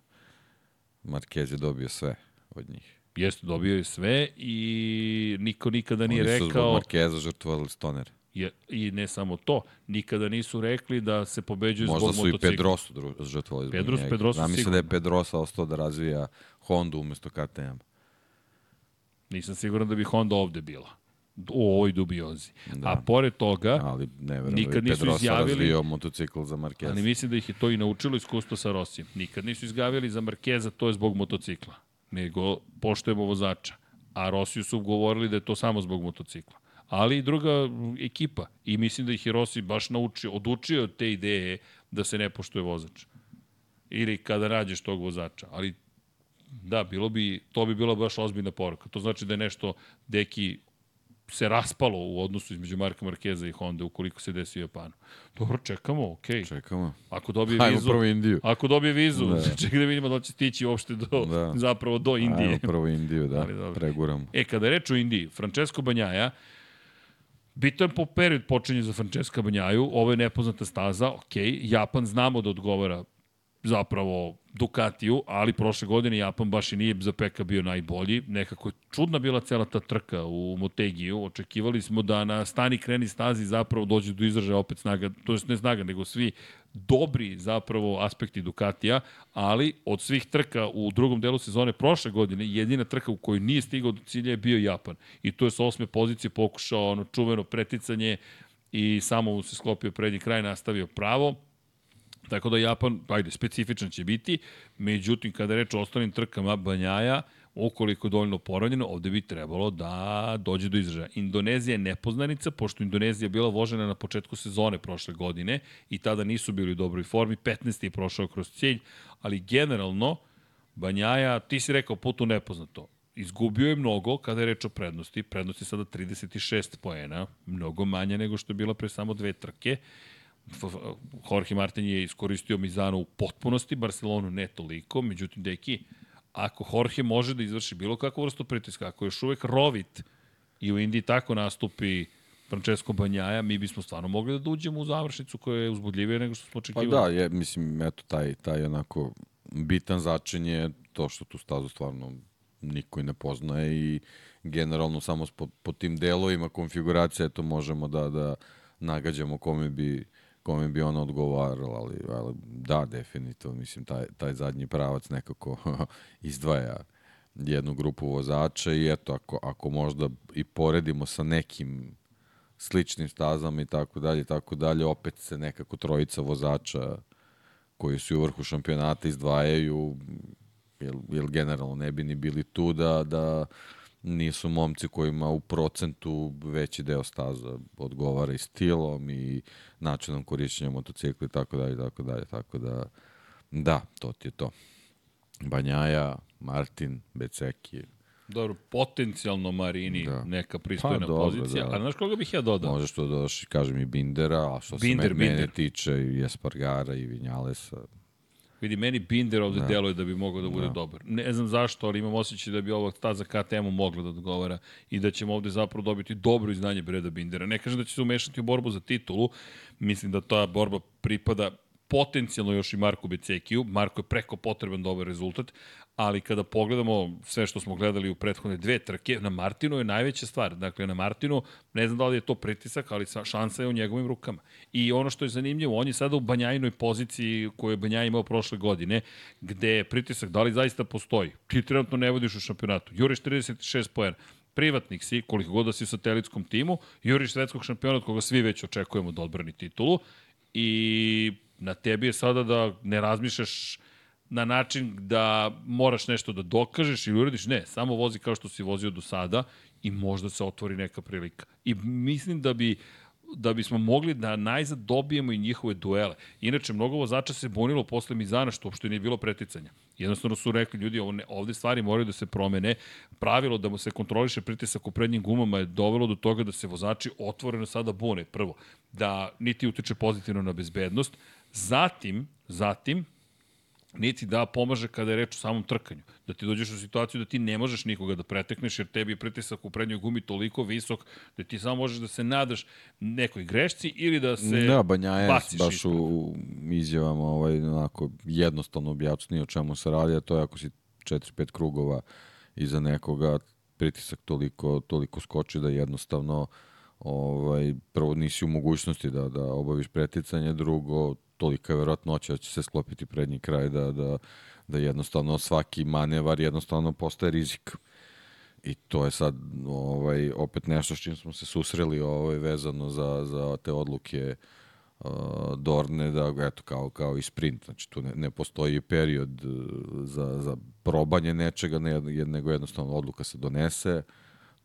Marquez 1.05 1.53
je 1.53 1.57
dobio 1.57 1.89
sve 1.89 2.15
od 2.51 2.71
njih. 2.71 2.93
Jeste, 3.17 3.47
dobio 3.47 3.77
je 3.77 3.85
sve 3.85 4.29
i 4.37 4.57
niko 5.41 5.71
nikada 5.71 6.07
nije 6.07 6.23
Oni 6.23 6.29
su 6.31 6.47
rekao, 6.47 6.63
zbog 6.63 6.73
Markeza 6.75 7.19
žrtvovali 7.19 7.69
stoner. 7.69 8.11
Je, 8.37 8.51
i 8.69 8.91
ne 8.91 9.07
samo 9.09 9.37
to, 9.37 9.57
nikada 9.87 10.29
nisu 10.29 10.61
rekli 10.61 11.01
da 11.01 11.25
se 11.25 11.43
pobeđuje 11.43 11.87
Možda 11.87 12.01
zbog 12.03 12.15
su 12.15 12.21
i 12.21 12.33
motocikla. 12.33 12.51
Pedrosu 12.51 12.95
žrtvovali 13.23 13.69
zbog 13.69 13.75
Pedros- 13.77 13.99
njega. 13.99 14.11
Pedrosu 14.11 14.41
Ja 14.41 14.47
mislim 14.47 14.65
da 14.65 14.77
je 14.77 14.83
sigurno. 14.83 14.91
Pedrosa 14.91 15.39
ostao 15.39 15.67
da 15.67 15.77
razvija 15.77 16.27
Hondu 16.61 16.99
umesto 16.99 17.31
KTM. 17.31 17.77
Nisam 19.31 19.55
siguran 19.55 19.89
da 19.89 19.95
bi 19.95 20.05
Honda 20.05 20.37
ovde 20.37 20.61
bila. 20.63 20.91
U 21.51 21.69
ovoj 21.69 21.93
dubiozi. 21.93 22.51
Da. 22.69 22.89
A 22.89 22.97
pored 22.97 23.35
toga, 23.35 23.81
Ali 23.83 24.09
ne 24.21 24.35
verujem 24.35 24.55
Nikad 24.55 24.75
da 24.75 24.81
bi 24.81 24.91
nisu 24.91 25.01
Pedrosa 25.01 25.17
izjavili- 25.19 25.51
razvio 25.51 25.83
motocikl 25.83 26.43
za 26.43 26.57
Marquez. 26.57 26.87
ali 26.87 27.03
mislim 27.03 27.31
da 27.31 27.37
ih 27.37 27.49
je 27.49 27.55
to 27.55 27.71
i 27.71 27.77
naučilo 27.77 28.17
iskustvo 28.17 28.57
sa 28.57 28.73
Rosijem. 28.73 29.09
Nikad 29.15 29.45
nisu 29.45 29.65
izgavili 29.65 30.11
za 30.11 30.21
Markeza, 30.21 30.71
to 30.71 30.87
je 30.87 30.93
zbog 30.93 31.17
motocikla. 31.17 31.75
Nego 32.11 32.57
poštujemo 32.81 33.25
vozača. 33.25 33.75
A 34.15 34.31
Rosiju 34.31 34.65
su 34.65 34.81
govorili 34.81 35.29
da 35.29 35.37
je 35.37 35.41
to 35.41 35.57
samo 35.57 35.81
zbog 35.81 36.03
motocikla. 36.03 36.57
Ali 36.89 37.19
i 37.19 37.23
druga 37.23 37.51
ekipa. 38.01 38.47
I 38.65 38.77
mislim 38.79 39.07
da 39.07 39.13
je 39.13 39.33
Rossi 39.33 39.63
baš 39.63 39.91
naučio, 39.91 40.31
odučio 40.31 40.83
od 40.83 40.97
te 40.97 41.13
ideje 41.13 41.59
da 41.91 42.05
se 42.05 42.19
ne 42.19 42.31
poštuje 42.31 42.63
vozač. 42.63 43.05
Ili 43.91 44.19
kada 44.19 44.49
nađeš 44.49 44.81
tog 44.81 45.01
vozača. 45.03 45.47
Ali 45.51 45.75
da, 46.51 46.85
bilo 46.85 47.09
bi, 47.09 47.41
to 47.53 47.67
bi 47.67 47.75
bila 47.75 47.95
baš 47.95 48.19
ozbiljna 48.19 48.51
poruka. 48.51 48.89
To 48.89 49.01
znači 49.01 49.25
da 49.25 49.33
je 49.35 49.39
nešto 49.39 49.73
Deki 50.07 50.59
se 51.29 51.49
raspalo 51.49 51.99
u 51.99 52.23
odnosu 52.25 52.55
između 52.55 52.77
Marka 52.77 53.05
Markeza 53.05 53.49
i 53.49 53.53
Honda 53.53 53.85
ukoliko 53.85 54.21
se 54.21 54.33
desi 54.33 54.59
u 54.59 54.63
Japanu. 54.63 54.93
Dobro, 55.39 55.59
čekamo, 55.59 56.13
okej. 56.13 56.43
Okay. 56.43 56.49
Čekamo. 56.49 56.95
Ako 57.11 57.33
dobije 57.33 57.59
Hajmo 57.59 57.77
vizu, 57.77 57.89
prvo 57.89 58.05
Indiju. 58.05 58.41
ako 58.43 58.69
dobije 58.69 58.93
vizu, 58.93 59.27
Da. 59.27 59.43
čekaj 59.63 59.79
da 59.79 59.85
vidimo 59.85 60.09
da 60.09 60.15
li 60.15 60.23
će 60.23 60.33
stići 60.33 60.67
uopšte 60.67 60.95
do, 60.95 61.25
Da. 61.25 61.53
zapravo 61.57 61.99
do 61.99 62.17
Indije. 62.17 62.49
Ajmo 62.49 62.59
prvo 62.59 62.89
Indiju, 62.89 63.29
da, 63.29 63.41
Ali 63.43 63.55
dobro. 63.55 63.75
preguramo. 63.75 64.27
E, 64.33 64.45
kada 64.45 64.67
je 64.67 64.71
reč 64.71 64.91
o 64.91 64.97
Indiji, 64.97 65.29
Francesco 65.29 65.83
Banjaja, 65.83 66.31
bitan 67.57 67.91
po 67.91 68.07
period 68.07 68.47
počinje 68.47 68.83
za 68.83 68.93
Francesca 68.93 69.43
Banjaju, 69.43 69.89
ovo 69.93 70.11
je 70.11 70.17
nepoznata 70.17 70.65
staza, 70.65 71.11
ok, 71.11 71.37
Japan 71.63 72.07
znamo 72.07 72.43
da 72.43 72.51
odgovara 72.51 73.05
zapravo 73.67 74.37
Ducatiju, 74.53 75.23
ali 75.27 75.53
prošle 75.53 75.89
godine 75.89 76.17
Japan 76.17 76.51
baš 76.51 76.73
i 76.73 76.77
nije 76.77 76.95
za 77.01 77.13
Peka 77.13 77.45
bio 77.45 77.63
najbolji. 77.63 78.23
Nekako 78.29 78.69
je 78.69 78.73
čudna 78.91 79.19
bila 79.19 79.41
cela 79.41 79.65
ta 79.65 79.81
trka 79.81 80.25
u 80.25 80.57
Motegiju. 80.59 81.25
Očekivali 81.25 81.83
smo 81.83 82.03
da 82.03 82.25
na 82.25 82.45
stani 82.45 82.79
kreni 82.79 83.09
stazi 83.09 83.45
zapravo 83.45 83.85
dođe 83.87 84.13
do 84.13 84.25
izražaja 84.25 84.57
opet 84.57 84.79
snaga, 84.79 85.11
to 85.25 85.33
jest 85.33 85.49
ne 85.49 85.57
snaga, 85.57 85.85
nego 85.85 86.05
svi 86.05 86.33
dobri 86.75 87.39
zapravo 87.39 88.01
aspekti 88.01 88.43
Ducatija, 88.43 89.01
ali 89.33 89.73
od 89.85 90.01
svih 90.01 90.27
trka 90.27 90.69
u 90.69 90.91
drugom 90.91 91.21
delu 91.21 91.39
sezone 91.39 91.73
prošle 91.73 92.11
godine, 92.11 92.47
jedina 92.47 92.85
trka 92.85 93.11
u 93.13 93.17
kojoj 93.17 93.41
nije 93.41 93.63
stigao 93.63 93.93
do 93.93 94.03
cilja 94.07 94.31
je 94.31 94.37
bio 94.37 94.59
Japan. 94.59 94.97
I 95.23 95.33
to 95.33 95.45
je 95.45 95.51
sa 95.51 95.65
osme 95.65 95.87
pozicije 95.87 96.31
pokušao 96.31 96.91
ono 96.91 97.05
čuveno 97.05 97.45
preticanje 97.45 98.17
i 98.73 99.01
samo 99.01 99.33
mu 99.33 99.43
se 99.43 99.57
sklopio 99.57 99.91
prednji 99.91 100.19
kraj, 100.19 100.43
nastavio 100.43 100.87
pravo. 100.87 101.35
Tako 102.29 102.51
da 102.51 102.59
Japan, 102.59 103.01
ajde, 103.09 103.31
specifičan 103.31 103.91
će 103.91 104.05
biti, 104.05 104.39
međutim, 104.79 105.33
kada 105.33 105.55
reč 105.55 105.75
o 105.75 105.81
ostalim 105.81 106.13
trkama, 106.13 106.57
Banjaja, 106.57 107.23
ukoliko 107.55 108.07
je 108.07 108.11
dovoljno 108.11 108.39
poravljeno, 108.39 108.87
ovde 108.87 109.11
bi 109.11 109.21
trebalo 109.21 109.71
da 109.71 110.37
dođe 110.39 110.69
do 110.69 110.79
izražaja. 110.79 111.09
Indonezija 111.15 111.75
je 111.75 111.79
nepoznanica, 111.79 112.51
pošto 112.51 112.83
Indonezija 112.83 113.29
bila 113.29 113.49
vožena 113.49 113.87
na 113.87 113.95
početku 113.95 114.37
sezone 114.37 114.79
prošle 114.79 115.15
godine 115.15 115.61
i 115.91 115.99
tada 115.99 116.25
nisu 116.25 116.53
bili 116.53 116.73
u 116.73 116.75
dobroj 116.75 117.05
formi, 117.05 117.37
15. 117.37 117.85
je 117.85 117.91
prošao 117.91 118.29
kroz 118.29 118.51
cilj, 118.51 118.79
ali 119.23 119.41
generalno, 119.41 120.17
Banjaja, 120.75 121.41
ti 121.41 121.61
si 121.61 121.73
rekao 121.73 121.97
putu 121.97 122.27
nepoznato, 122.27 122.89
izgubio 123.15 123.69
je 123.69 123.77
mnogo 123.77 124.19
kada 124.19 124.41
je 124.41 124.47
reč 124.47 124.65
o 124.65 124.69
prednosti, 124.69 125.23
prednost 125.23 125.61
je 125.61 125.65
sada 125.65 125.85
36 125.85 126.77
poena, 126.81 127.27
mnogo 127.47 127.85
manje 127.85 128.19
nego 128.19 128.37
što 128.37 128.53
je 128.53 128.55
bila 128.55 128.75
pre 128.75 128.89
samo 128.89 129.15
dve 129.15 129.33
trke, 129.33 129.77
Jorge 131.31 131.55
Martin 131.55 131.85
je 131.85 132.03
iskoristio 132.03 132.59
Mizano 132.59 132.99
u 132.99 133.05
potpunosti, 133.05 133.77
Barcelonu 133.77 134.31
ne 134.31 134.47
toliko, 134.47 135.03
međutim, 135.03 135.43
deki, 135.43 135.79
ako 136.33 136.65
Jorge 136.73 137.03
može 137.03 137.35
da 137.35 137.43
izvrši 137.43 137.75
bilo 137.75 137.97
kakvu 137.97 138.23
vrstu 138.23 138.45
pritiska, 138.45 138.87
ako 138.87 139.05
je 139.05 139.07
još 139.07 139.23
uvek 139.23 139.45
rovit 139.45 140.03
i 140.61 140.73
u 140.73 140.79
Indiji 140.79 141.03
tako 141.03 141.35
nastupi 141.35 142.05
Francesco 142.49 142.93
Banjaja, 142.93 143.43
mi 143.43 143.59
bismo 143.59 143.83
stvarno 143.83 144.09
mogli 144.09 144.41
da 144.41 144.51
uđemo 144.51 144.81
u 144.81 144.85
završnicu 144.85 145.39
koja 145.39 145.63
je 145.63 145.71
uzbudljivija 145.71 146.19
nego 146.19 146.35
što 146.35 146.45
smo 146.45 146.53
Pa 146.53 146.59
očekivali. 146.59 146.91
da, 146.91 147.21
je, 147.21 147.29
mislim, 147.29 147.83
eto, 147.83 148.03
taj, 148.09 148.35
taj 148.35 148.65
onako 148.65 149.13
bitan 149.53 150.01
začin 150.01 150.47
je 150.47 150.71
to 150.93 151.09
što 151.09 151.25
tu 151.25 151.39
stazu 151.39 151.69
stvarno 151.69 152.13
niko 152.61 153.01
i 153.01 153.03
ne 153.03 153.15
poznaje 153.15 153.77
i 153.77 154.01
generalno 154.43 155.01
samo 155.01 155.27
po, 155.37 155.47
po 155.63 155.73
tim 155.73 155.97
delovima 155.97 156.49
konfiguracije 156.49 157.29
to 157.29 157.43
možemo 157.43 157.89
da, 157.89 158.09
da 158.09 158.35
nagađamo 158.81 159.39
kome 159.39 159.71
bi 159.71 160.05
kome 160.47 160.69
bi 160.69 160.83
ona 160.83 161.03
odgovarala, 161.03 161.79
ali, 161.79 162.01
ali 162.09 162.35
da, 162.45 162.85
definitivno, 162.85 163.57
mislim, 163.57 163.85
taj, 163.85 164.07
taj 164.17 164.35
zadnji 164.35 164.67
pravac 164.67 165.11
nekako 165.11 165.57
izdvaja 166.31 166.77
jednu 167.35 167.75
grupu 167.75 168.07
vozača 168.07 168.73
i 168.73 168.93
eto, 168.93 169.13
ako, 169.13 169.39
ako 169.43 169.71
možda 169.71 170.09
i 170.35 170.45
poredimo 170.45 171.07
sa 171.07 171.23
nekim 171.23 171.97
sličnim 172.59 173.09
stazama 173.09 173.63
i 173.63 173.67
tako 173.67 174.01
dalje, 174.01 174.25
tako 174.25 174.55
dalje, 174.55 174.85
opet 174.85 175.19
se 175.19 175.39
nekako 175.39 175.77
trojica 175.77 176.21
vozača 176.21 176.99
koji 177.77 177.99
su 177.99 178.19
u 178.19 178.23
vrhu 178.23 178.45
šampionata 178.45 179.09
izdvajaju, 179.09 179.97
jer, 180.81 180.95
jer 181.09 181.27
generalno 181.27 181.75
ne 181.75 181.93
bi 181.93 182.05
ni 182.05 182.15
bili 182.15 182.45
tu 182.45 182.73
da, 182.73 183.05
da 183.05 183.47
nisu 184.07 184.49
momci 184.49 184.89
kojima 184.89 185.29
u 185.29 185.41
procentu 185.41 186.33
veći 186.45 186.83
deo 186.83 187.05
staza 187.05 187.59
odgovara 187.77 188.33
i 188.33 188.39
stilom 188.39 189.11
i 189.11 189.43
načinom 189.81 190.25
korišćenja 190.25 190.71
motocikla 190.71 191.25
i 191.27 191.31
tako 191.31 191.57
dalje, 191.57 191.77
tako 191.77 192.03
dalje, 192.03 192.25
tako 192.25 192.59
da 192.59 192.85
da, 193.51 193.81
to 194.01 194.13
ti 194.13 194.29
je 194.29 194.33
to. 194.33 194.51
Banjaja, 195.41 196.17
Martin, 196.41 197.01
Beceki, 197.15 197.83
Dobro, 198.29 198.55
potencijalno 198.71 199.53
Marini 199.53 200.05
Da. 200.05 200.25
neka 200.25 200.59
pristojna 200.59 200.99
Pa, 200.99 201.07
dobro, 201.07 201.25
pozicija. 201.31 201.67
da. 201.67 201.77
A 201.77 201.81
znaš 201.81 201.95
koga 201.95 202.17
bih 202.17 202.35
ja 202.35 202.41
dodao? 202.41 202.73
Možeš 202.73 202.93
to 202.93 203.07
dodaš, 203.07 203.45
kažem, 203.45 203.79
i 203.79 203.85
Bindera, 203.85 204.57
a 204.57 204.61
što 204.61 204.77
Binder, 204.77 205.09
se 205.09 205.15
me, 205.15 205.19
mene 205.19 205.31
Binder. 205.31 205.51
tiče 205.51 205.93
i 205.93 206.23
Espargara 206.25 206.95
i 206.95 207.07
Vinjalesa. 207.07 207.77
Vidi, 208.61 208.77
meni 208.77 208.99
Binder 208.99 209.43
ovde 209.43 209.61
da. 209.61 209.67
deluje 209.67 209.95
da 209.95 210.05
bi 210.05 210.15
mogao 210.15 210.43
da 210.43 210.49
bude 210.49 210.67
da. 210.67 210.73
dobar. 210.73 211.01
Ne 211.05 211.33
znam 211.33 211.49
zašto, 211.49 211.87
ali 211.87 211.99
imam 211.99 212.15
osjećaj 212.15 212.53
da 212.53 212.61
bi 212.61 212.73
ova 212.73 212.91
staza 212.91 213.25
KTM-u 213.25 213.71
mogla 213.71 214.03
da 214.03 214.09
odgovara 214.09 214.59
i 214.91 215.01
da 215.01 215.11
ćemo 215.11 215.35
ovde 215.35 215.51
zapravo 215.51 215.83
dobiti 215.83 216.15
dobro 216.15 216.53
izdanje 216.53 216.83
Breda 216.83 217.11
Bindera. 217.11 217.47
Ne 217.47 217.59
kažem 217.59 217.79
da 217.79 217.85
će 217.85 217.95
se 217.95 218.03
umešati 218.03 218.41
u 218.41 218.43
borbu 218.43 218.71
za 218.71 218.81
titulu, 218.81 219.29
mislim 219.79 220.13
da 220.13 220.21
ta 220.21 220.47
borba 220.47 220.79
pripada 221.01 221.51
potencijalno 221.89 222.53
još 222.53 222.73
i 222.73 222.77
Marku 222.77 223.09
Becekiju. 223.09 223.65
Marko 223.65 224.01
je 224.01 224.05
preko 224.05 224.37
potreban 224.37 224.83
dobar 224.83 225.07
rezultat, 225.07 225.53
ali 225.97 226.21
kada 226.21 226.45
pogledamo 226.45 227.19
sve 227.25 227.47
što 227.47 227.61
smo 227.61 227.75
gledali 227.75 228.09
u 228.09 228.15
prethodne 228.15 228.57
dve 228.57 228.79
trke, 228.79 229.19
na 229.21 229.31
Martinu 229.31 229.79
je 229.79 229.85
najveća 229.85 230.27
stvar. 230.27 230.57
Dakle, 230.57 230.87
na 230.87 230.95
Martinu, 230.95 231.43
ne 231.73 231.87
znam 231.89 231.99
da 231.99 232.07
li 232.07 232.17
je 232.17 232.21
to 232.21 232.35
pritisak, 232.35 232.93
ali 232.93 233.07
sa- 233.07 233.25
šansa 233.25 233.63
je 233.63 233.69
u 233.69 233.73
njegovim 233.73 234.07
rukama. 234.07 234.43
I 234.73 234.93
ono 234.93 235.11
što 235.11 235.25
je 235.25 235.29
zanimljivo, 235.29 235.77
on 235.77 235.87
je 235.87 235.93
sada 235.93 236.17
u 236.17 236.21
banjajnoj 236.21 236.71
poziciji 236.71 237.51
koju 237.57 237.71
je 237.71 237.77
Banjaj 237.77 238.07
imao 238.07 238.23
prošle 238.23 238.59
godine, 238.59 239.01
gde 239.41 239.69
je 239.69 239.85
pritisak, 239.85 240.31
da 240.31 240.43
li 240.43 240.53
zaista 240.53 240.85
postoji? 240.85 241.31
Ti 241.47 241.63
trenutno 241.63 241.97
ne 241.97 242.11
vodiš 242.11 242.35
u 242.35 242.41
šampionatu. 242.41 242.93
Juriš 242.95 243.21
36 243.23 243.89
poena 243.89 244.17
privatnik 244.55 245.05
si, 245.05 245.23
koliko 245.23 245.53
god 245.53 245.67
da 245.67 245.73
si 245.73 245.85
u 245.85 245.87
satelitskom 245.87 246.45
timu, 246.45 246.79
juriš 247.03 247.33
svetskog 247.33 247.65
šampiona 247.65 247.97
od 247.97 248.05
koga 248.05 248.21
svi 248.21 248.43
već 248.43 248.65
očekujemo 248.65 249.13
da 249.13 249.23
odbrani 249.23 249.53
titulu 249.53 249.99
i 250.55 251.33
na 251.59 251.75
tebi 251.75 252.07
je 252.07 252.13
sada 252.13 252.43
da 252.43 252.73
ne 252.83 253.01
razmišljaš 253.01 253.79
na 254.31 254.45
način 254.45 254.97
da 254.99 255.53
moraš 255.67 256.09
nešto 256.09 256.33
da 256.33 256.43
dokažeš 256.43 257.07
ili 257.07 257.21
uradiš, 257.21 257.47
ne, 257.47 257.67
samo 257.67 257.95
vozi 257.95 258.19
kao 258.19 258.35
što 258.35 258.49
si 258.49 258.63
vozio 258.63 258.91
do 258.91 259.01
sada 259.01 259.43
i 259.83 259.91
možda 259.91 260.31
se 260.31 260.45
otvori 260.45 260.77
neka 260.77 261.03
prilika. 261.03 261.47
I 261.65 261.75
mislim 261.75 262.43
da 262.43 262.53
bi 262.55 262.77
da 263.35 263.53
bismo 263.53 263.79
mogli 263.79 264.15
da 264.15 264.37
najzad 264.37 264.79
dobijemo 264.79 265.33
i 265.33 265.39
njihove 265.39 265.75
duele. 265.75 266.15
Inače, 266.41 266.73
mnogo 266.73 266.97
vozača 266.97 267.33
se 267.33 267.49
bunilo 267.49 267.85
posle 267.85 268.17
Mizana, 268.17 268.51
što 268.51 268.69
uopšte 268.69 268.89
nije 268.89 269.01
bilo 269.01 269.17
preticanja. 269.17 269.71
Jednostavno 269.99 270.37
su 270.37 270.53
rekli, 270.53 270.81
ljudi, 270.81 270.99
ovo 270.99 271.13
ne, 271.13 271.25
ovde 271.29 271.55
stvari 271.55 271.83
moraju 271.83 272.05
da 272.05 272.13
se 272.13 272.27
promene. 272.27 272.75
Pravilo 273.19 273.59
da 273.59 273.69
mu 273.69 273.79
se 273.79 273.91
kontroliše 273.91 274.41
pritisak 274.41 274.87
u 274.87 274.91
prednjim 274.91 275.23
gumama 275.23 275.59
je 275.59 275.65
dovelo 275.65 276.07
do 276.07 276.15
toga 276.15 276.45
da 276.45 276.53
se 276.53 276.67
vozači 276.67 277.11
otvoreno 277.19 277.67
sada 277.67 277.93
bune. 277.93 278.25
Prvo, 278.25 278.55
da 278.93 279.31
niti 279.39 279.67
utiče 279.67 279.95
pozitivno 279.95 280.43
na 280.43 280.53
bezbednost. 280.53 281.17
Zatim, 281.57 282.29
zatim, 282.49 283.05
niti 283.99 284.27
da 284.27 284.47
pomaže 284.47 284.89
kada 284.89 285.11
je 285.11 285.17
reč 285.17 285.37
o 285.37 285.39
samom 285.39 285.63
trkanju. 285.63 286.03
Da 286.27 286.35
ti 286.35 286.47
dođeš 286.47 286.71
u 286.71 286.79
situaciju 286.79 287.19
da 287.19 287.25
ti 287.25 287.39
ne 287.39 287.59
možeš 287.59 287.85
nikoga 287.85 288.15
da 288.15 288.23
pretekneš, 288.23 288.79
jer 288.79 288.89
tebi 288.89 289.13
je 289.13 289.17
pritisak 289.17 289.65
u 289.65 289.71
prednjoj 289.71 289.99
gumi 289.99 290.21
toliko 290.21 290.63
visok 290.63 291.01
da 291.37 291.45
ti 291.45 291.59
samo 291.59 291.77
možeš 291.77 291.99
da 291.99 292.09
se 292.09 292.25
nadaš 292.25 292.67
nekoj 293.01 293.45
grešci 293.45 293.89
ili 293.89 294.21
da 294.21 294.37
se 294.37 294.61
Da, 294.61 294.83
Banja 294.83 295.13
je 295.13 295.29
baciš 295.29 295.59
baš 295.59 295.75
ispred. 295.75 295.95
u, 295.95 296.35
izjavama 296.71 297.25
ovaj, 297.25 297.61
onako 297.63 298.11
jednostavno 298.25 298.91
objasnio 298.91 299.43
o 299.43 299.47
čemu 299.47 299.77
se 299.77 299.91
radi, 299.91 300.15
a 300.15 300.21
to 300.21 300.37
je 300.37 300.43
ako 300.43 300.59
si 300.59 300.71
4-5 301.05 301.51
krugova 301.51 302.01
iza 302.57 302.81
nekoga, 302.81 303.39
pritisak 303.77 304.21
toliko, 304.25 304.81
toliko 304.81 305.21
skoči 305.21 305.61
da 305.61 305.69
jednostavno 305.69 306.47
ovaj, 306.99 307.75
prvo 307.93 308.15
nisi 308.15 308.45
u 308.45 308.49
mogućnosti 308.49 309.11
da, 309.11 309.29
da 309.29 309.45
obaviš 309.45 309.89
preticanje, 309.89 310.53
drugo 310.53 311.15
tolika 311.37 311.73
je 311.73 311.79
verovatnoća 311.79 312.33
da 312.33 312.37
će 312.37 312.51
se 312.51 312.63
sklopiti 312.63 313.07
prednji 313.07 313.39
kraj 313.39 313.69
da, 313.69 313.93
da, 313.93 314.19
da 314.69 314.79
jednostavno 314.79 315.39
svaki 315.39 315.85
manevar 315.85 316.41
jednostavno 316.41 316.93
postaje 316.93 317.31
rizik. 317.31 317.77
I 318.63 318.75
to 318.75 319.05
je 319.05 319.11
sad 319.11 319.35
ovaj, 319.67 320.33
opet 320.37 320.67
nešto 320.67 320.97
s 320.97 321.01
čim 321.01 321.17
smo 321.17 321.33
se 321.33 321.47
susreli 321.47 322.01
ovaj, 322.01 322.39
vezano 322.39 322.89
za, 322.89 323.25
za 323.25 323.57
te 323.57 323.73
odluke 323.73 324.35
uh, 325.01 325.11
Dorne, 325.59 326.11
da 326.11 326.33
eto, 326.39 326.63
kao, 326.63 326.91
kao 326.91 327.19
i 327.19 327.23
sprint. 327.23 327.65
Znači, 327.65 327.91
tu 327.91 328.03
ne, 328.03 328.13
ne 328.15 328.31
postoji 328.31 328.81
period 328.81 329.45
uh, 329.45 329.53
za, 330.05 330.43
za 330.43 330.57
probanje 330.83 331.35
nečega, 331.35 331.79
ne, 331.79 332.01
nego 332.01 332.51
jednostavno 332.51 332.95
odluka 332.95 333.25
se 333.25 333.39
donese, 333.39 334.03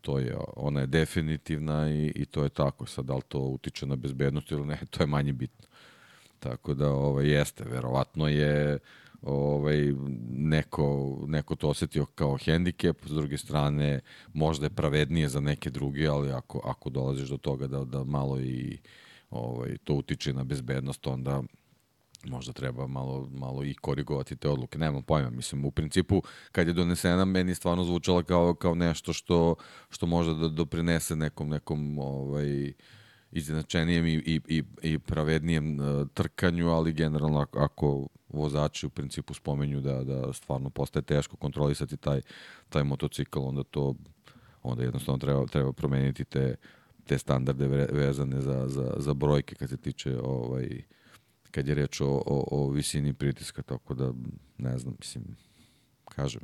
to 0.02 0.20
je, 0.20 0.38
ona 0.56 0.80
je 0.80 0.88
definitivna 0.88 1.92
i, 1.92 2.12
i 2.16 2.26
to 2.26 2.44
je 2.44 2.50
tako. 2.50 2.86
Sad, 2.86 3.06
da 3.06 3.16
li 3.16 3.22
to 3.28 3.40
utiče 3.40 3.86
na 3.86 3.96
bezbednost 3.96 4.52
ili 4.52 4.66
ne, 4.66 4.80
to 4.92 5.04
je 5.04 5.08
manje 5.08 5.34
bitno. 5.34 5.68
Tako 6.42 6.74
da, 6.74 6.90
ovaj, 6.90 7.28
jeste, 7.28 7.64
verovatno 7.64 8.28
je 8.28 8.80
ovaj, 9.22 9.94
neko, 10.30 11.18
neko 11.28 11.56
to 11.56 11.70
osetio 11.70 12.06
kao 12.06 12.38
hendikep, 12.38 13.06
s 13.06 13.12
druge 13.12 13.38
strane 13.38 14.00
možda 14.34 14.66
je 14.66 14.70
pravednije 14.70 15.30
za 15.30 15.40
neke 15.40 15.70
druge, 15.70 16.08
ali 16.08 16.32
ako, 16.32 16.62
ako 16.66 16.90
dolaziš 16.90 17.30
do 17.30 17.38
toga 17.38 17.68
da, 17.68 17.84
da 17.86 18.04
malo 18.04 18.40
i 18.40 18.78
ovaj, 19.30 19.78
to 19.84 19.94
utiče 19.94 20.34
na 20.34 20.44
bezbednost, 20.44 21.08
onda 21.08 21.44
možda 22.26 22.54
treba 22.54 22.88
malo, 22.88 23.30
malo 23.32 23.64
i 23.64 23.74
korigovati 23.74 24.36
te 24.36 24.50
odluke. 24.50 24.78
Nemam 24.78 25.04
pojma, 25.04 25.30
mislim, 25.30 25.66
u 25.66 25.72
principu, 25.72 26.24
kad 26.52 26.68
je 26.68 26.74
donesena, 26.74 27.26
meni 27.26 27.56
stvarno 27.56 27.84
zvučala 27.84 28.24
kao, 28.24 28.54
kao 28.54 28.76
nešto 28.76 29.14
što, 29.14 29.56
što 29.90 30.06
može 30.06 30.34
da 30.34 30.48
doprinese 30.48 31.16
nekom, 31.16 31.50
nekom 31.50 32.00
ovaj, 32.00 32.74
izjednačenijem 33.32 34.06
i, 34.08 34.14
i, 34.14 34.42
i, 34.48 34.64
i 34.82 35.00
pravednijem 35.00 35.80
uh, 35.80 36.08
trkanju, 36.14 36.70
ali 36.70 36.94
generalno 36.94 37.40
ako, 37.40 37.60
ako 37.60 38.08
vozači 38.30 38.86
u 38.86 38.90
principu 38.90 39.34
spomenju 39.34 39.82
da, 39.82 40.04
da 40.04 40.34
stvarno 40.34 40.70
postaje 40.70 41.04
teško 41.04 41.36
kontrolisati 41.36 41.98
taj, 41.98 42.22
taj 42.70 42.84
motocikl, 42.84 43.40
onda 43.40 43.64
to 43.64 43.96
onda 44.64 44.84
jednostavno 44.84 45.18
treba, 45.18 45.46
treba 45.46 45.74
promeniti 45.74 46.26
te, 46.26 46.56
te 47.06 47.18
standarde 47.18 47.68
vezane 47.92 48.42
za, 48.42 48.68
za, 48.68 48.94
za 48.98 49.14
brojke 49.14 49.56
kad 49.56 49.70
se 49.70 49.78
tiče 49.78 50.18
ovaj, 50.24 50.82
kad 51.52 51.68
je 51.68 51.76
reč 51.76 52.02
o, 52.02 52.24
o, 52.26 52.48
o 52.52 52.70
visini 52.70 53.14
pritiska, 53.14 53.62
tako 53.62 53.94
da 53.94 54.14
ne 54.58 54.78
znam, 54.78 54.96
mislim, 55.00 55.24
kažem, 56.06 56.42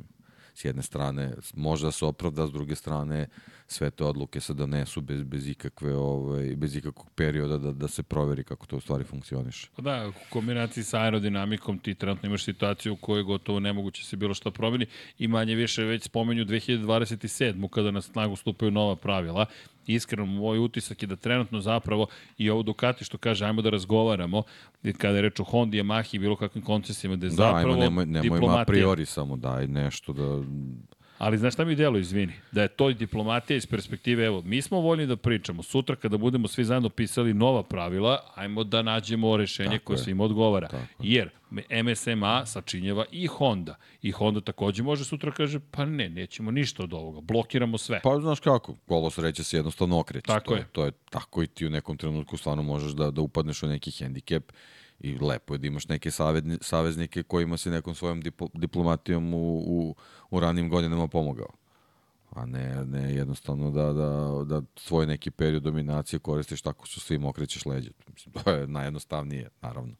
s 0.58 0.64
jedne 0.64 0.82
strane 0.82 1.32
možda 1.54 1.90
se 1.90 2.04
opravda, 2.04 2.46
s 2.46 2.52
druge 2.52 2.74
strane 2.74 3.26
sve 3.66 3.90
te 3.90 4.04
odluke 4.04 4.40
se 4.40 4.54
donesu 4.54 5.00
bez, 5.00 5.22
bez, 5.22 5.48
ikakve, 5.48 5.94
ovaj, 5.94 6.56
bez 6.56 6.76
ikakvog 6.76 7.10
perioda 7.14 7.58
da, 7.58 7.72
da 7.72 7.88
se 7.88 8.02
proveri 8.02 8.44
kako 8.44 8.66
to 8.66 8.76
u 8.76 8.80
stvari 8.80 9.04
funkcioniše. 9.04 9.68
Pa 9.76 9.82
da, 9.82 10.08
u 10.08 10.12
kombinaciji 10.30 10.84
sa 10.84 11.00
aerodinamikom 11.00 11.78
ti 11.78 11.94
trenutno 11.94 12.26
imaš 12.26 12.44
situaciju 12.44 12.92
u 12.92 12.96
kojoj 12.96 13.22
gotovo 13.22 13.60
nemoguće 13.60 14.04
se 14.04 14.16
bilo 14.16 14.34
šta 14.34 14.50
promeni 14.50 14.86
i 15.18 15.28
manje 15.28 15.54
više 15.54 15.84
već 15.84 16.02
spomenju 16.02 16.44
2027. 16.44 17.68
kada 17.68 17.90
na 17.90 18.02
snagu 18.02 18.36
stupaju 18.36 18.70
nova 18.70 18.96
pravila 18.96 19.46
iskreno 19.94 20.26
moj 20.26 20.58
utisak 20.58 21.02
je 21.02 21.06
da 21.06 21.16
trenutno 21.16 21.60
zapravo 21.60 22.06
i 22.38 22.50
ovo 22.50 22.62
Ducati 22.62 23.04
što 23.04 23.18
kaže 23.18 23.46
ajmo 23.46 23.62
da 23.62 23.70
razgovaramo 23.70 24.42
kada 24.98 25.16
je 25.16 25.22
reč 25.22 25.40
o 25.40 25.44
Honda, 25.44 25.76
Yamahi 25.76 26.16
i 26.16 26.18
bilo 26.18 26.36
kakvim 26.36 26.64
koncesijama 26.64 27.16
da 27.16 27.26
je 27.26 27.30
da, 27.30 27.36
zapravo 27.36 27.72
ajmo, 27.72 27.80
nemoj, 27.80 28.06
nemoj 28.06 28.60
a 28.60 28.64
priori 28.64 29.06
samo 29.06 29.36
daj 29.36 29.66
nešto 29.66 30.12
da 30.12 30.42
Ali 31.18 31.38
znaš 31.38 31.54
šta 31.54 31.64
mi 31.64 31.74
delo, 31.74 31.98
izvini, 31.98 32.32
da 32.52 32.62
je 32.62 32.68
to 32.68 32.92
diplomatija 32.92 33.56
iz 33.56 33.66
perspektive, 33.66 34.24
evo, 34.24 34.42
mi 34.44 34.62
smo 34.62 34.80
voljni 34.80 35.06
da 35.06 35.16
pričamo, 35.16 35.62
sutra 35.62 35.96
kada 35.96 36.16
budemo 36.16 36.48
svi 36.48 36.64
zajedno 36.64 36.88
pisali 36.88 37.34
nova 37.34 37.62
pravila, 37.62 38.32
ajmo 38.34 38.64
da 38.64 38.82
nađemo 38.82 39.36
rešenje 39.36 39.70
Tako 39.70 39.84
koje 39.84 39.94
je. 39.94 39.98
svima 39.98 40.24
odgovara. 40.24 40.68
Tako. 40.68 41.02
Jer 41.02 41.30
MSMA 41.84 42.46
sačinjeva 42.46 43.04
i 43.12 43.26
Honda. 43.26 43.74
I 44.02 44.10
Honda 44.10 44.40
takođe 44.40 44.82
može 44.82 45.04
sutra 45.04 45.32
kaže, 45.32 45.60
pa 45.70 45.84
ne, 45.84 46.08
nećemo 46.08 46.50
ništa 46.50 46.82
od 46.82 46.92
ovoga, 46.92 47.20
blokiramo 47.20 47.78
sve. 47.78 48.00
Pa 48.02 48.20
znaš 48.20 48.40
kako, 48.40 48.74
kolo 48.86 49.10
sreće 49.10 49.44
se 49.44 49.56
jednostavno 49.56 50.00
okreće. 50.00 50.26
Tako 50.26 50.54
to 50.54 50.56
je. 50.56 50.66
To 50.72 50.84
je 50.84 50.92
tako 51.10 51.42
i 51.42 51.46
ti 51.46 51.66
u 51.66 51.70
nekom 51.70 51.96
trenutku 51.96 52.36
stvarno 52.36 52.62
možeš 52.62 52.92
da, 52.92 53.10
da 53.10 53.20
upadneš 53.20 53.62
u 53.62 53.68
neki 53.68 53.90
hendikep 53.90 54.52
i 55.00 55.18
lepo 55.18 55.54
je 55.54 55.58
da 55.58 55.66
imaš 55.66 55.88
neke 55.88 56.10
saveznike 56.60 57.22
kojima 57.22 57.56
si 57.56 57.70
nekom 57.70 57.94
svojom 57.94 58.22
diplomatijom 58.54 59.34
u, 59.34 59.58
u, 59.58 59.94
u 60.30 60.40
ranim 60.40 60.68
godinama 60.68 61.08
pomogao. 61.08 61.50
A 62.30 62.46
ne, 62.46 62.84
ne 62.84 63.14
jednostavno 63.14 63.70
da, 63.70 63.92
da, 63.92 64.44
da 64.44 64.62
svoj 64.76 65.06
neki 65.06 65.30
period 65.30 65.62
dominacije 65.62 66.20
koristiš 66.20 66.62
tako 66.62 66.86
što 66.86 67.00
svim 67.00 67.24
okrećeš 67.24 67.66
leđe. 67.66 67.90
Mislim, 68.12 68.32
to 68.32 68.50
je 68.50 68.66
najjednostavnije, 68.66 69.48
naravno 69.62 69.94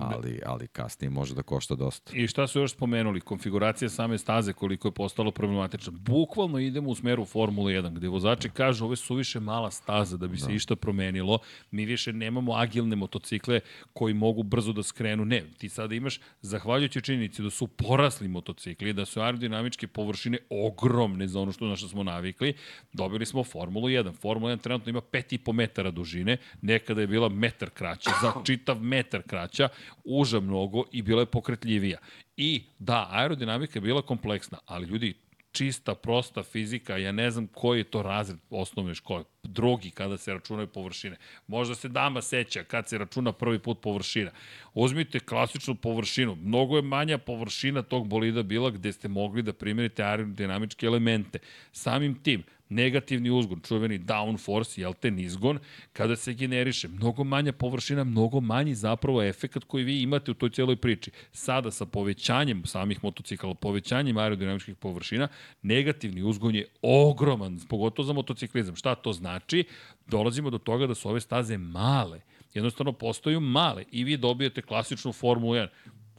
ali, 0.00 0.40
ali 0.46 0.66
kasnije 0.66 1.10
može 1.10 1.34
da 1.34 1.42
košta 1.42 1.74
dosta. 1.74 2.12
I 2.14 2.26
šta 2.26 2.46
su 2.46 2.60
još 2.60 2.72
spomenuli? 2.72 3.20
Konfiguracija 3.20 3.88
same 3.88 4.18
staze 4.18 4.52
koliko 4.52 4.88
je 4.88 4.92
postalo 4.92 5.30
problematična. 5.30 5.92
Bukvalno 5.96 6.58
idemo 6.58 6.90
u 6.90 6.94
smeru 6.94 7.24
Formule 7.24 7.72
1, 7.72 7.94
gde 7.94 8.08
vozači 8.08 8.48
kažu 8.48 8.84
ove 8.84 8.96
su 8.96 9.14
više 9.14 9.40
mala 9.40 9.70
staza 9.70 10.16
da 10.16 10.26
bi 10.26 10.36
da. 10.36 10.44
se 10.44 10.54
išta 10.54 10.76
promenilo. 10.76 11.38
Mi 11.70 11.84
više 11.84 12.12
nemamo 12.12 12.52
agilne 12.52 12.96
motocikle 12.96 13.60
koji 13.92 14.14
mogu 14.14 14.42
brzo 14.42 14.72
da 14.72 14.82
skrenu. 14.82 15.24
Ne, 15.24 15.42
ti 15.58 15.68
sada 15.68 15.94
imaš, 15.94 16.20
zahvaljujući 16.40 17.02
činjenici 17.02 17.42
da 17.42 17.50
su 17.50 17.66
porasli 17.66 18.28
motocikli, 18.28 18.92
da 18.92 19.04
su 19.04 19.20
aerodinamičke 19.20 19.86
površine 19.86 20.38
ogromne 20.50 21.28
za 21.28 21.40
ono 21.40 21.52
što 21.52 21.66
na 21.66 21.76
što 21.76 21.88
smo 21.88 22.02
navikli, 22.02 22.54
dobili 22.92 23.26
smo 23.26 23.44
Formulu 23.44 23.88
1. 23.88 24.12
Formula 24.20 24.52
1 24.52 24.60
trenutno 24.60 24.90
ima 24.90 25.00
5,5 25.00 25.52
metara 25.52 25.90
dužine, 25.90 26.36
nekada 26.62 27.00
je 27.00 27.06
bila 27.06 27.28
metar 27.28 27.70
kraća, 27.70 28.10
za 28.22 28.32
čitav 28.44 28.82
metar 28.82 29.22
kraća, 29.22 29.68
uža 30.04 30.40
mnogo 30.40 30.84
i 30.92 31.02
bila 31.02 31.22
je 31.22 31.26
pokretljivija. 31.26 31.98
I 32.36 32.62
da, 32.78 33.08
aerodinamika 33.10 33.78
je 33.78 33.80
bila 33.80 34.02
kompleksna, 34.02 34.58
ali 34.66 34.86
ljudi, 34.86 35.14
čista, 35.54 35.94
prosta 35.94 36.42
fizika, 36.42 36.96
ja 36.96 37.12
ne 37.12 37.30
znam 37.30 37.46
koji 37.46 37.80
je 37.80 37.84
to 37.84 38.02
razred 38.02 38.38
osnovne 38.50 38.94
škole, 38.94 39.24
drugi 39.42 39.90
kada 39.90 40.18
se 40.18 40.32
računaju 40.32 40.66
površine. 40.66 41.16
Možda 41.46 41.74
se 41.74 41.88
dama 41.88 42.22
seća 42.22 42.64
kad 42.64 42.88
se 42.88 42.98
računa 42.98 43.32
prvi 43.32 43.58
put 43.58 43.80
površina. 43.80 44.30
Uzmite 44.74 45.20
klasičnu 45.20 45.74
površinu, 45.74 46.36
mnogo 46.36 46.76
je 46.76 46.82
manja 46.82 47.18
površina 47.18 47.82
tog 47.82 48.08
bolida 48.08 48.42
bila 48.42 48.70
gde 48.70 48.92
ste 48.92 49.08
mogli 49.08 49.42
da 49.42 49.52
primjerite 49.52 50.02
aerodinamičke 50.02 50.86
elemente. 50.86 51.38
Samim 51.72 52.14
tim, 52.22 52.42
negativni 52.74 53.30
uzgon, 53.30 53.60
čuveni 53.60 53.98
downforce, 53.98 54.80
jel 54.80 54.94
te, 54.94 55.10
nizgon, 55.10 55.58
kada 55.92 56.16
se 56.16 56.34
generiše 56.34 56.88
mnogo 56.88 57.24
manja 57.24 57.52
površina, 57.52 58.04
mnogo 58.04 58.40
manji 58.40 58.74
zapravo 58.74 59.22
efekat 59.22 59.64
koji 59.64 59.84
vi 59.84 60.02
imate 60.02 60.30
u 60.30 60.34
toj 60.34 60.50
cijeloj 60.50 60.76
priči. 60.76 61.10
Sada 61.32 61.70
sa 61.70 61.86
povećanjem 61.86 62.64
samih 62.66 63.04
motocikala, 63.04 63.54
povećanjem 63.54 64.16
aerodinamičkih 64.16 64.76
površina, 64.76 65.28
negativni 65.62 66.22
uzgon 66.22 66.54
je 66.54 66.68
ogroman, 66.82 67.60
pogotovo 67.68 68.06
za 68.06 68.12
motociklizam. 68.12 68.76
Šta 68.76 68.94
to 68.94 69.12
znači? 69.12 69.64
Dolazimo 70.06 70.50
do 70.50 70.58
toga 70.58 70.86
da 70.86 70.94
su 70.94 71.08
ove 71.08 71.20
staze 71.20 71.58
male 71.58 72.20
jednostavno 72.54 72.92
postaju 72.92 73.40
male 73.40 73.84
i 73.92 74.04
vi 74.04 74.16
dobijete 74.16 74.62
klasičnu 74.62 75.12
Formulu 75.12 75.54
1 75.54 75.68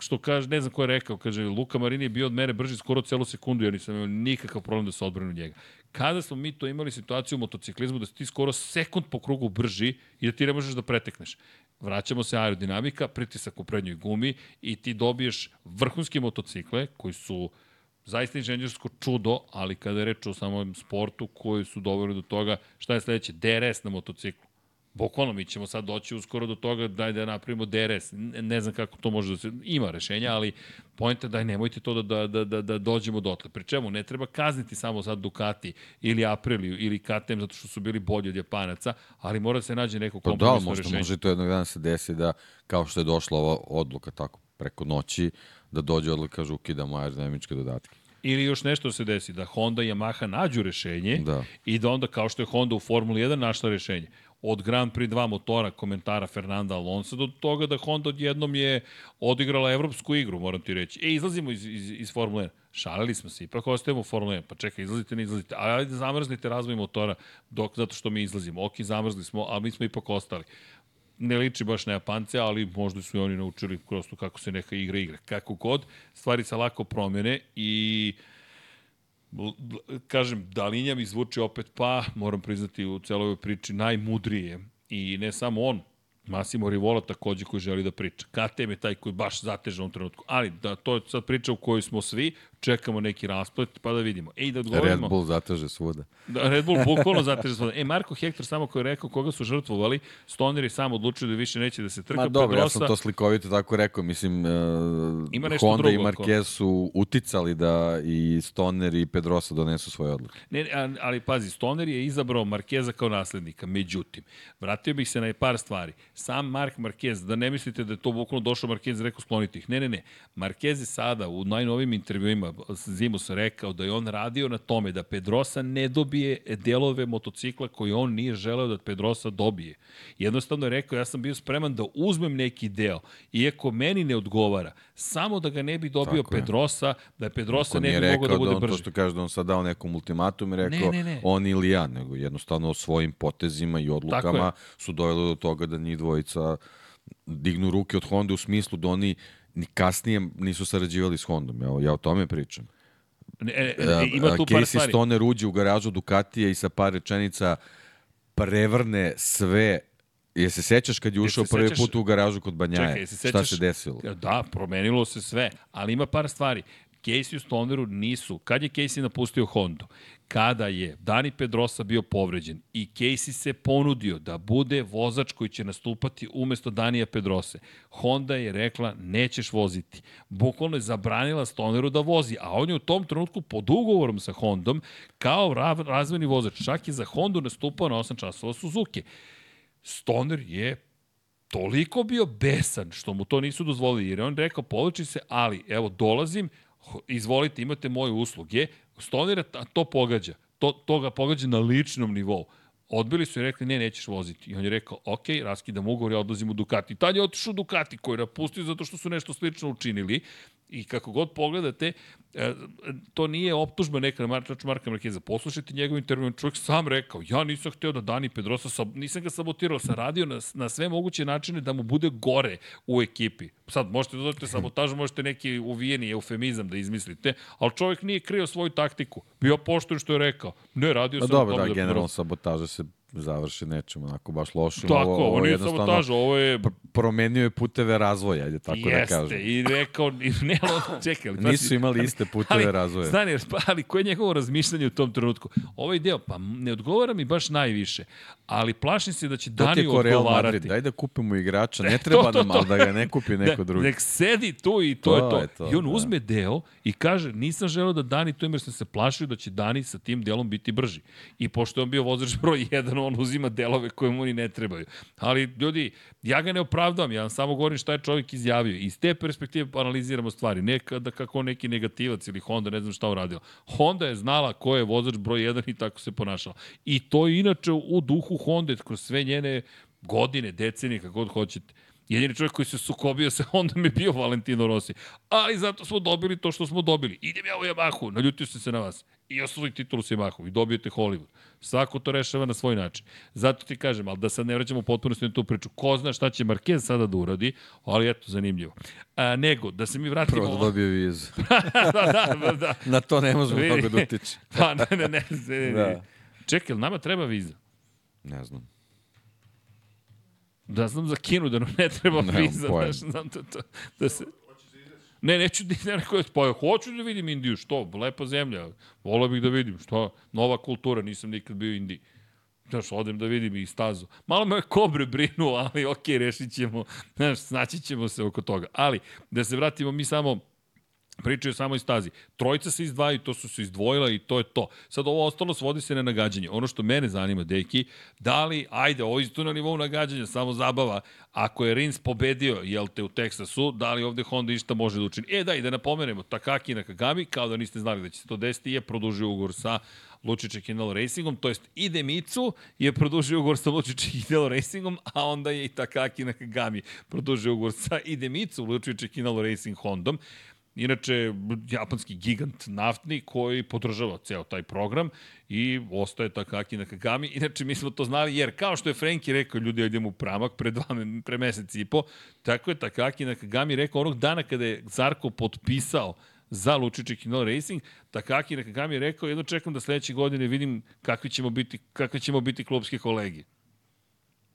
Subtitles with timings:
[0.06, 2.78] što kaže, ne znam ko je rekao, kaže, Luka Marini je bio od mene brži
[2.78, 5.56] skoro celu sekundu, ja nisam imao nikakav problem da se odbranu njega.
[5.92, 9.50] Kada smo mi to imali situaciju u motociklizmu da si ti skoro sekund po krugu
[9.50, 11.38] brži i da ti ne možeš da pretekneš.
[11.80, 17.50] Vraćamo se aerodinamika, pritisak u prednjoj gumi i ti dobiješ vrhunske motocikle koji su
[18.06, 22.58] zaista inženjersko čudo, ali kada je reč o samom sportu koji su doveli do toga,
[22.78, 23.34] šta je sledeće?
[23.34, 24.55] DRS na motociklu.
[24.96, 28.10] Bukvalno, mi ćemo sad doći uskoro do toga daj da napravimo DRS.
[28.42, 29.52] Ne, znam kako to može da se...
[29.64, 30.52] Ima rešenja, ali
[30.96, 33.50] pojenta daj nemojte to da, da, da, da, da dođemo dotle.
[33.50, 37.80] Pri čemu ne treba kazniti samo sad Ducati ili Apriliju ili KTM zato što su
[37.80, 40.98] bili bolji od Japanaca, ali mora se nađe neko kompromisno pa da, možda, rešenje.
[40.98, 42.34] Može to jednog dana se desi da
[42.68, 45.32] kao što je došla ova odluka tako preko noći,
[45.72, 47.96] da dođe odluka kaže ukidamo aerodinamičke dodatke.
[48.24, 51.44] Ili još nešto se desi, da Honda i Yamaha nađu rešenje da.
[51.66, 54.08] i da onda kao što je Honda u Formuli 1 našla rešenje
[54.42, 58.82] od Grand Prix 2 motora komentara Fernanda Alonso do toga da Honda odjednom je
[59.20, 61.00] odigrala evropsku igru, moram ti reći.
[61.04, 62.50] E, izlazimo iz, iz, iz Formule 1.
[62.72, 64.42] Šalili smo se, ipak ostajemo u Formule 1.
[64.42, 65.56] Pa čekaj, izlazite, ne izlazite.
[65.56, 67.16] A ajde zamrznite razvoj motora
[67.50, 68.66] dok, zato što mi izlazimo.
[68.66, 70.44] Ok, zamrzli smo, ali mi smo ipak ostali.
[71.18, 74.76] Ne liči baš na Japance, ali možda su i oni naučili prosto kako se neka
[74.76, 75.18] igra igra.
[75.26, 78.14] Kako god, stvari se lako promene i
[80.08, 84.60] kažem, Dalinja mi zvuči opet pa, moram priznati u celoj ovoj priči, najmudrije.
[84.90, 85.82] I ne samo on,
[86.28, 88.26] Massimo Rivola takođe koji želi da priča.
[88.32, 90.24] KTM je taj koji baš zateže u trenutku.
[90.28, 92.36] Ali da to je sad priča u kojoj smo svi,
[92.66, 94.32] čekamo neki rasplet, pa da vidimo.
[94.36, 95.08] Ej, da odgovorimo...
[95.08, 96.04] Red Bull zateže svuda.
[96.28, 97.74] Da, Red Bull bukvalno zateže svuda.
[97.76, 101.34] E, Marko Hektor samo koji je rekao koga su žrtvovali, Stoner je sam odlučio da
[101.34, 102.22] više neće da se trka.
[102.22, 102.66] Ma dobro, Pedrosa...
[102.66, 104.04] ja sam to slikovito tako rekao.
[104.04, 104.52] Mislim, uh,
[105.32, 110.40] Ima Honda drugo, i Marquez su uticali da i Stoner i Pedrosa donesu svoje odluke.
[110.50, 110.68] Ne,
[111.02, 113.66] ali pazi, Stoner je izabrao Markeza kao naslednika.
[113.66, 114.24] Međutim,
[114.60, 115.94] vratio bih se na par stvari.
[116.14, 119.60] Sam Mark Marquez, da ne mislite da je to bukvalno došao Marquez i rekao skloniti
[119.60, 119.70] ih.
[119.70, 120.04] Ne, ne, ne.
[120.36, 125.04] Marquez je sada u najnovim intervjuima Zimus rekao da je on radio na tome da
[125.04, 129.76] Pedrosa ne dobije delove motocikla koje on nije želeo da Pedrosa dobije.
[130.20, 133.00] Jednostavno je rekao, ja sam bio spreman da uzmem neki deo,
[133.34, 136.94] iako meni ne odgovara, samo da ga ne bi dobio Tako Pedrosa, je.
[137.18, 138.74] da je Pedrosa ne bi mogao da bude da on, brži.
[138.74, 141.22] To što kaže da on sad dao nekom ultimatum i rekao ne, ne, ne.
[141.24, 145.98] on ili ja, nego jednostavno svojim potezima i odlukama su doveli do toga da njih
[145.98, 146.58] dvojica
[147.26, 149.16] dignu ruke od Honda u smislu da oni
[149.56, 151.62] ni kasnije nisu sarađivali s Hondom.
[151.62, 152.68] Ja, ja o tome pričam.
[153.40, 154.92] Ne, ne, ne, ima tu par Casey stvari.
[154.92, 157.56] Stoner uđe u garažu Ducatija i sa par rečenica
[158.36, 159.80] prevrne sve
[160.36, 162.88] Je se sećaš kad je ušao prvi sećaš, put u garažu kod Banjaje?
[162.88, 164.02] Čekaj, se sećaš, Šta se desilo?
[164.22, 166.64] Da, promenilo se sve, ali ima par stvari.
[167.06, 168.38] Casey u Stoneru nisu.
[168.38, 169.86] Kad je Casey napustio Hondu?
[170.28, 175.64] Kada je Dani Pedrosa bio povređen i Casey se ponudio da bude vozač koji će
[175.64, 177.60] nastupati umesto Danija Pedrose.
[177.90, 180.02] Honda je rekla nećeš voziti.
[180.30, 184.32] Bukvalno je zabranila Stoneru da vozi, a on je u tom trenutku pod ugovorom sa
[184.32, 184.82] Hondom
[185.18, 185.54] kao
[185.88, 186.66] razvojni vozač.
[186.66, 189.04] Čak je za Hondu nastupao na 8 časova Suzuki.
[189.84, 190.82] Stoner je
[191.48, 195.90] toliko bio besan što mu to nisu dozvolili, jer on rekao, povlači se, ali evo,
[195.90, 196.50] dolazim,
[197.08, 198.68] izvolite, imate moje usluge,
[198.98, 199.44] Stonera
[199.74, 202.46] to pogađa, to, to ga pogađa na ličnom nivou.
[202.90, 204.52] Odbili su i rekli, ne, nećeš voziti.
[204.52, 206.96] I on je rekao, ok, raskidam ugovor, ja odlazim u Ducati.
[206.96, 210.22] Tad je otišao Ducati koji je napustio zato što su nešto slično učinili.
[210.70, 211.94] I kako god pogledate,
[212.34, 212.54] e,
[213.14, 215.20] to nije optužba neka na Marka, Marka Markeza.
[215.20, 219.80] Poslušajte njegov intervju, čovjek sam rekao, ja nisam hteo da Dani Pedrosa, nisam ga sabotirao,
[219.80, 222.58] sam radio na, na sve moguće načine da mu bude gore
[222.88, 223.50] u ekipi.
[223.68, 228.48] Sad, možete da dodate sabotažu, možete neki uvijeni eufemizam da izmislite, ali čovjek nije krio
[228.48, 229.22] svoju taktiku.
[229.42, 230.52] Bio poštojen što je rekao.
[230.74, 231.30] Ne, radio sam...
[231.30, 232.84] Dobro, da, da generalno sabotaža se
[233.22, 234.90] završi nečem onako baš lošim.
[234.90, 236.60] Tako, ovo, ovo, nije sabotaža, ovo je...
[236.92, 239.38] Promenio je puteve razvoja, ajde tako Jeste, da kažem.
[239.38, 240.12] Jeste, i rekao,
[240.50, 240.60] ne,
[241.04, 241.32] čekaj.
[241.32, 243.08] Ali, Nisu imali iste puteve ali, razvoja.
[243.08, 243.38] Stani,
[243.68, 245.50] ali koje je njegovo razmišljanje u tom trenutku?
[245.76, 248.04] Ovaj deo, pa ne odgovara mi baš najviše,
[248.46, 250.46] ali plašim se da će Dani odgovarati.
[250.46, 253.38] Madrid, daj da kupimo igrača, ne treba to, to, nam, ali da ga ne kupi
[253.46, 253.86] neko da, drugi.
[253.86, 255.42] Nek sedi tu i to, to je to.
[255.42, 255.72] Je to.
[255.72, 255.90] I on da.
[255.90, 259.36] uzme deo i kaže, nisam želeo da Dani to ima, jer sam se plašio da
[259.36, 261.02] će Dani sa tim delom biti brži.
[261.40, 264.50] I pošto je on bio vozač broj 1, on uzima delove koje mu ni ne
[264.50, 264.86] trebaju.
[265.18, 265.92] Ali, ljudi,
[266.24, 268.76] ja ga ne opravdam, ja vam samo govorim šta je čovjek izjavio.
[268.76, 270.62] Iz te perspektive analiziramo stvari.
[270.62, 273.40] Ne kada kako neki negativac ili Honda, ne znam šta uradila.
[273.66, 276.56] Honda je znala ko je vozač broj 1 i tako se ponašala.
[276.86, 279.62] I to je inače u duhu Honda, kroz sve njene
[280.02, 281.74] godine, decenije, kako god hoćete.
[282.10, 284.94] Jedini čovjek koji se sukobio sa Hondom je bio Valentino Rossi.
[285.30, 287.20] Ali zato smo dobili to što smo dobili.
[287.22, 289.06] Idem ja u Yamahu, naljutio sam se na vas.
[289.30, 291.28] I osvoji titulu s Yamahu i dobijete Hollywood.
[291.62, 293.06] Svako to rešava na svoj način.
[293.34, 295.70] Zato ti kažem, ali da sad ne vraćamo potpunosti na tu priču.
[295.70, 297.54] Ko zna šta će Marquez sada da uradi,
[297.84, 298.74] ali eto, zanimljivo.
[299.16, 300.42] A, nego, da se mi vratimo...
[300.42, 301.32] Prvo da dobije vizu.
[301.50, 302.74] da, da, da, da.
[302.92, 304.38] na to ne možemo mnogo da utiče.
[304.58, 305.24] pa, ne, ne, ne.
[305.48, 305.72] ne, ne.
[305.72, 306.04] Da.
[306.46, 307.54] Čekaj, nama treba viza?
[308.24, 308.76] Ne znam.
[310.68, 313.60] Da znam za Kinu da nam ne treba ne, viza, znaš, znam to, to,
[314.00, 314.26] da se...
[315.26, 318.68] Ne, neću da ne rekao, pa hoću da vidim Indiju, što, lepa zemlja,
[319.04, 322.00] volao bih da vidim, što, nova kultura, nisam nikad bio u Indiji.
[322.70, 324.08] Znaš, odem da vidim i stazu.
[324.28, 326.84] Malo me kobre brinu, ali okay, rešit ćemo,
[327.16, 328.68] znaš, snaći ćemo se oko toga.
[328.74, 329.00] Ali,
[329.32, 330.40] da se vratimo mi samo
[331.24, 332.10] Pričaju samo iz stazi.
[332.38, 334.68] Trojica se izdvaju, to su se izdvojila i to je to.
[334.90, 336.50] Sad ovo ostalo svodi se na nagađanje.
[336.50, 337.86] Ono što mene zanima, deki,
[338.20, 341.02] da li, ajde, ovo isto na nivou nagađanja, samo zabava,
[341.32, 345.06] ako je Rins pobedio, jel te, u Teksasu, da li ovde Honda išta može da
[345.06, 345.28] učini?
[345.30, 348.38] E, da, i da napomenemo, Takaki Nakagami, kao da niste znali da će se to
[348.38, 349.80] desiti, je produžio ugovor sa
[350.24, 355.26] Lučiće Kindle Racingom, to jest i Demicu je produžio ugovor sa Lučiće Kindle Racingom, a
[355.26, 360.20] onda je i Takaki Nakagami produžio ugovor sa i Demicu Lučiće Kindle Racing Hondom.
[360.76, 361.34] Inače,
[361.72, 365.10] japanski gigant naftni koji podržava ceo taj program
[365.50, 367.28] i ostaje Takaki na Kagami.
[367.28, 370.12] Inače, mi smo to znali jer kao što je Frenki rekao, ljudi, ja idem u
[370.12, 370.86] pramak pre, dva,
[371.26, 372.04] pre mesec i po,
[372.44, 376.14] tako je Takaki na Kagami rekao onog dana kada je Zarko potpisao
[376.50, 377.82] za Lučiće Kinol Racing,
[378.12, 382.42] Takaki Nakagami je rekao, jedno čekam da sledeće godine vidim kakvi ćemo biti, kakvi ćemo
[382.42, 383.44] biti klubski kolegi.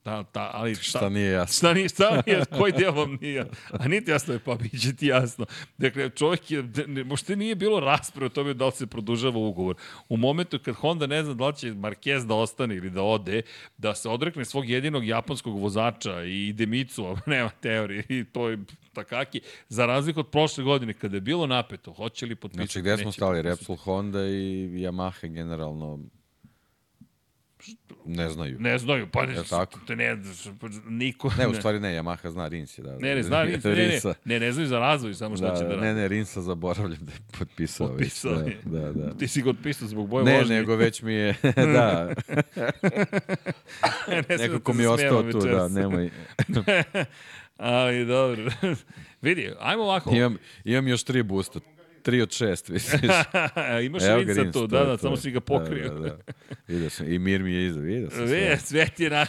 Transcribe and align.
Da, 0.04 0.24
da, 0.34 0.50
ali 0.54 0.74
šta, 0.74 0.98
šta 0.98 1.08
nije 1.08 1.32
jasno? 1.32 1.56
Šta 1.56 1.74
nije, 1.74 1.88
šta 1.88 2.22
nije, 2.26 2.44
koji 2.58 2.72
deo 2.72 2.92
vam 2.92 3.18
nije 3.20 3.46
A 3.72 3.88
niti 3.88 4.10
jasno 4.10 4.34
je, 4.34 4.38
pa 4.38 4.54
biće 4.54 4.96
ti 4.96 5.06
jasno. 5.06 5.46
Dakle, 5.78 6.10
čovjek 6.10 6.50
je, 6.50 6.62
ne, 6.86 7.04
možda 7.04 7.34
nije 7.34 7.54
bilo 7.54 7.80
rasprave 7.80 8.26
o 8.26 8.28
tome 8.28 8.54
da 8.54 8.66
li 8.66 8.72
se 8.72 8.86
produžava 8.86 9.38
ugovor. 9.38 9.76
U 10.08 10.16
momentu 10.16 10.58
kad 10.58 10.74
Honda 10.74 11.06
ne 11.06 11.24
zna 11.24 11.34
da 11.34 11.46
li 11.46 11.56
će 11.56 11.72
Marquez 11.72 12.26
da 12.26 12.34
ostane 12.34 12.76
ili 12.76 12.90
da 12.90 13.02
ode, 13.02 13.42
da 13.78 13.94
se 13.94 14.08
odrekne 14.08 14.44
svog 14.44 14.68
jedinog 14.68 15.06
japanskog 15.06 15.60
vozača 15.60 16.22
i 16.22 16.52
Demicu, 16.52 17.16
nema 17.26 17.50
teorije, 17.60 18.04
i 18.08 18.24
to 18.24 18.48
je 18.48 18.58
Takaki, 18.92 19.40
za 19.68 19.86
razliku 19.86 20.20
od 20.20 20.28
prošle 20.28 20.64
godine, 20.64 20.92
kada 20.92 21.16
je 21.16 21.20
bilo 21.20 21.46
napeto, 21.46 21.92
hoće 21.92 22.26
li 22.26 22.34
potpisati? 22.34 22.72
Znači, 22.72 22.80
gde 22.80 22.96
smo 22.96 23.12
stali? 23.12 23.42
Repsol, 23.42 23.76
Honda 23.76 24.26
i 24.26 24.68
Yamaha 24.72 25.28
generalno 25.28 25.98
Ne 28.04 28.30
znaju. 28.30 28.60
Ne 28.60 28.78
znaju, 28.78 29.08
pa 29.12 29.26
ne, 29.26 29.34
tako? 29.50 29.80
Ne, 29.88 30.16
niko... 30.88 31.30
Ne, 31.38 31.48
u 31.48 31.54
stvari 31.54 31.80
ne, 31.80 31.88
Yamaha 31.88 32.30
zna 32.30 32.48
Rins 32.48 32.78
je. 32.78 32.82
Da, 32.82 32.98
ne, 32.98 33.14
ne, 33.14 33.22
zna 33.22 33.42
Rins, 33.44 33.64
ne, 33.64 33.74
ne, 33.74 34.00
ne, 34.24 34.40
ne 34.40 34.52
znaju 34.52 34.68
za 34.68 34.78
razvoj, 34.78 35.14
samo 35.14 35.36
šta 35.36 35.50
da, 35.50 35.56
će 35.56 35.64
da 35.64 35.68
radi. 35.68 35.80
Ne, 35.80 35.94
ne, 35.94 36.08
Rinsa 36.08 36.40
zaboravljam 36.40 36.98
da 37.00 37.12
je 37.12 37.18
potpisao. 37.38 37.88
Potpisao 37.88 38.32
već, 38.32 38.46
je. 38.46 38.58
Da, 38.64 38.80
da, 38.80 38.92
da. 38.92 39.14
Ti 39.14 39.28
si 39.28 39.42
ga 39.42 39.50
otpisao 39.50 39.88
zbog 39.88 40.08
boje 40.08 40.24
ne, 40.24 40.38
vožnje. 40.38 40.54
Ne, 40.54 40.60
nego 40.60 40.76
već 40.76 41.02
mi 41.02 41.14
je, 41.14 41.34
da. 41.74 42.14
ne 44.08 44.36
Nekako 44.38 44.72
mi 44.72 44.82
je 44.82 44.88
ostao 44.88 45.22
tu, 45.22 45.40
da, 45.40 45.68
nemoj. 45.68 46.10
Ali 47.56 48.06
dobro. 48.06 48.50
Vidi, 49.22 49.52
ajmo 49.60 49.82
ovako. 49.82 50.10
Imam, 50.14 50.36
imam 50.64 50.88
još 50.88 51.04
tri 51.04 51.22
boosta. 51.22 51.60
3 52.04 52.22
od 52.22 52.28
6, 52.28 52.70
misliš. 52.72 53.10
Imaš 53.86 54.02
Evo 54.02 54.22
Rinca 54.22 54.52
tu, 54.52 54.66
da, 54.66 54.84
da, 54.84 54.98
samo 54.98 55.16
si 55.16 55.30
ga 55.30 55.40
pokrio. 55.40 55.88
Da, 55.88 56.00
da, 56.00 56.08
da. 56.08 56.32
Vidio 56.68 56.90
sam, 56.90 57.12
i 57.12 57.18
Mir 57.18 57.42
mi 57.42 57.52
je 57.52 57.66
iza, 57.66 57.80
vidio 57.80 58.10
sam 58.10 58.26
sve. 58.26 58.58
sve 58.58 58.86
ti 58.88 59.02
je 59.02 59.10
na, 59.10 59.26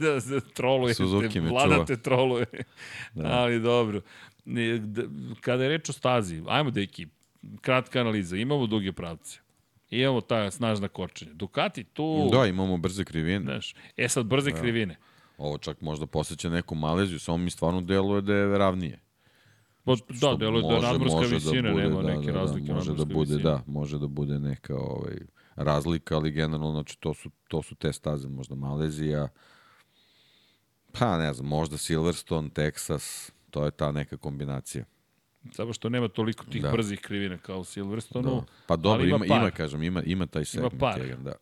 da 0.00 0.20
se 0.20 0.40
troluje, 0.54 0.94
Suzuki 0.94 1.40
me 1.40 1.50
vlada 1.50 1.84
te 1.84 1.96
troluje. 1.96 2.46
Da. 3.14 3.28
Ali 3.28 3.60
dobro. 3.60 4.00
Kada 5.40 5.62
je 5.62 5.68
reč 5.68 5.88
o 5.88 5.92
stazi, 5.92 6.42
ajmo 6.46 6.70
da 6.70 6.80
ekip, 6.80 7.10
kratka 7.60 8.00
analiza, 8.00 8.36
imamo 8.36 8.66
duge 8.66 8.92
pravce. 8.92 9.40
I 9.90 9.98
imamo 10.00 10.20
ta 10.20 10.50
snažna 10.50 10.88
kočenja. 10.88 11.32
Ducati 11.34 11.84
tu... 11.84 12.28
Da, 12.32 12.46
imamo 12.46 12.76
brze 12.76 13.04
krivine. 13.04 13.40
Znaš, 13.40 13.74
e 13.96 14.08
sad, 14.08 14.26
brze 14.26 14.50
da. 14.50 14.60
krivine. 14.60 14.96
Ovo 15.38 15.58
čak 15.58 15.80
možda 15.80 16.06
posjeća 16.06 16.48
neku 16.48 16.74
Maleziju, 16.74 17.18
samo 17.18 17.36
mi 17.36 17.50
stvarno 17.50 17.80
deluje 17.80 18.22
da 18.22 18.34
je 18.34 18.58
ravnije. 18.58 18.98
Pa, 19.96 20.28
da, 20.28 20.36
delo 20.36 20.60
da 20.62 20.80
nadmorska 20.80 21.16
može 21.16 21.34
visina, 21.34 21.62
da 21.62 21.74
bude, 21.74 21.88
nema 21.88 22.02
da, 22.02 22.08
neke 22.08 22.32
da, 22.32 22.38
razlike. 22.38 22.66
Da, 22.66 22.74
može 22.74 22.94
da 22.94 23.04
bude, 23.04 23.34
visine. 23.34 23.42
da, 23.42 23.62
može 23.66 23.98
da 23.98 24.06
bude 24.06 24.38
neka 24.38 24.76
ovaj, 24.76 25.18
razlika, 25.56 26.16
ali 26.16 26.30
generalno, 26.30 26.72
znači, 26.72 26.98
to 27.00 27.14
su, 27.14 27.30
to 27.48 27.62
su 27.62 27.74
te 27.74 27.92
staze, 27.92 28.28
možda 28.28 28.54
Malezija, 28.54 29.28
pa 30.92 31.18
ne 31.18 31.32
znam, 31.32 31.48
možda 31.48 31.76
Silverstone, 31.76 32.48
Texas, 32.48 33.30
to 33.50 33.64
je 33.64 33.70
ta 33.70 33.92
neka 33.92 34.16
kombinacija. 34.16 34.84
Samo 35.52 35.72
što 35.72 35.88
nema 35.88 36.08
toliko 36.08 36.44
tih 36.44 36.62
da. 36.62 36.70
brzih 36.70 37.00
krivina 37.00 37.38
kao 37.38 37.58
u 37.58 37.64
Silverstonu. 37.64 38.30
Da. 38.30 38.42
Pa 38.66 38.76
dobro, 38.76 39.06
ima, 39.06 39.16
ima, 39.26 39.36
ima, 39.36 39.50
kažem, 39.50 39.82
ima, 39.82 40.02
ima 40.02 40.26
taj 40.26 40.44
segment. 40.44 40.72
Ima 40.72 40.80
par. 40.80 41.00
Jedan, 41.00 41.24
da. 41.24 41.32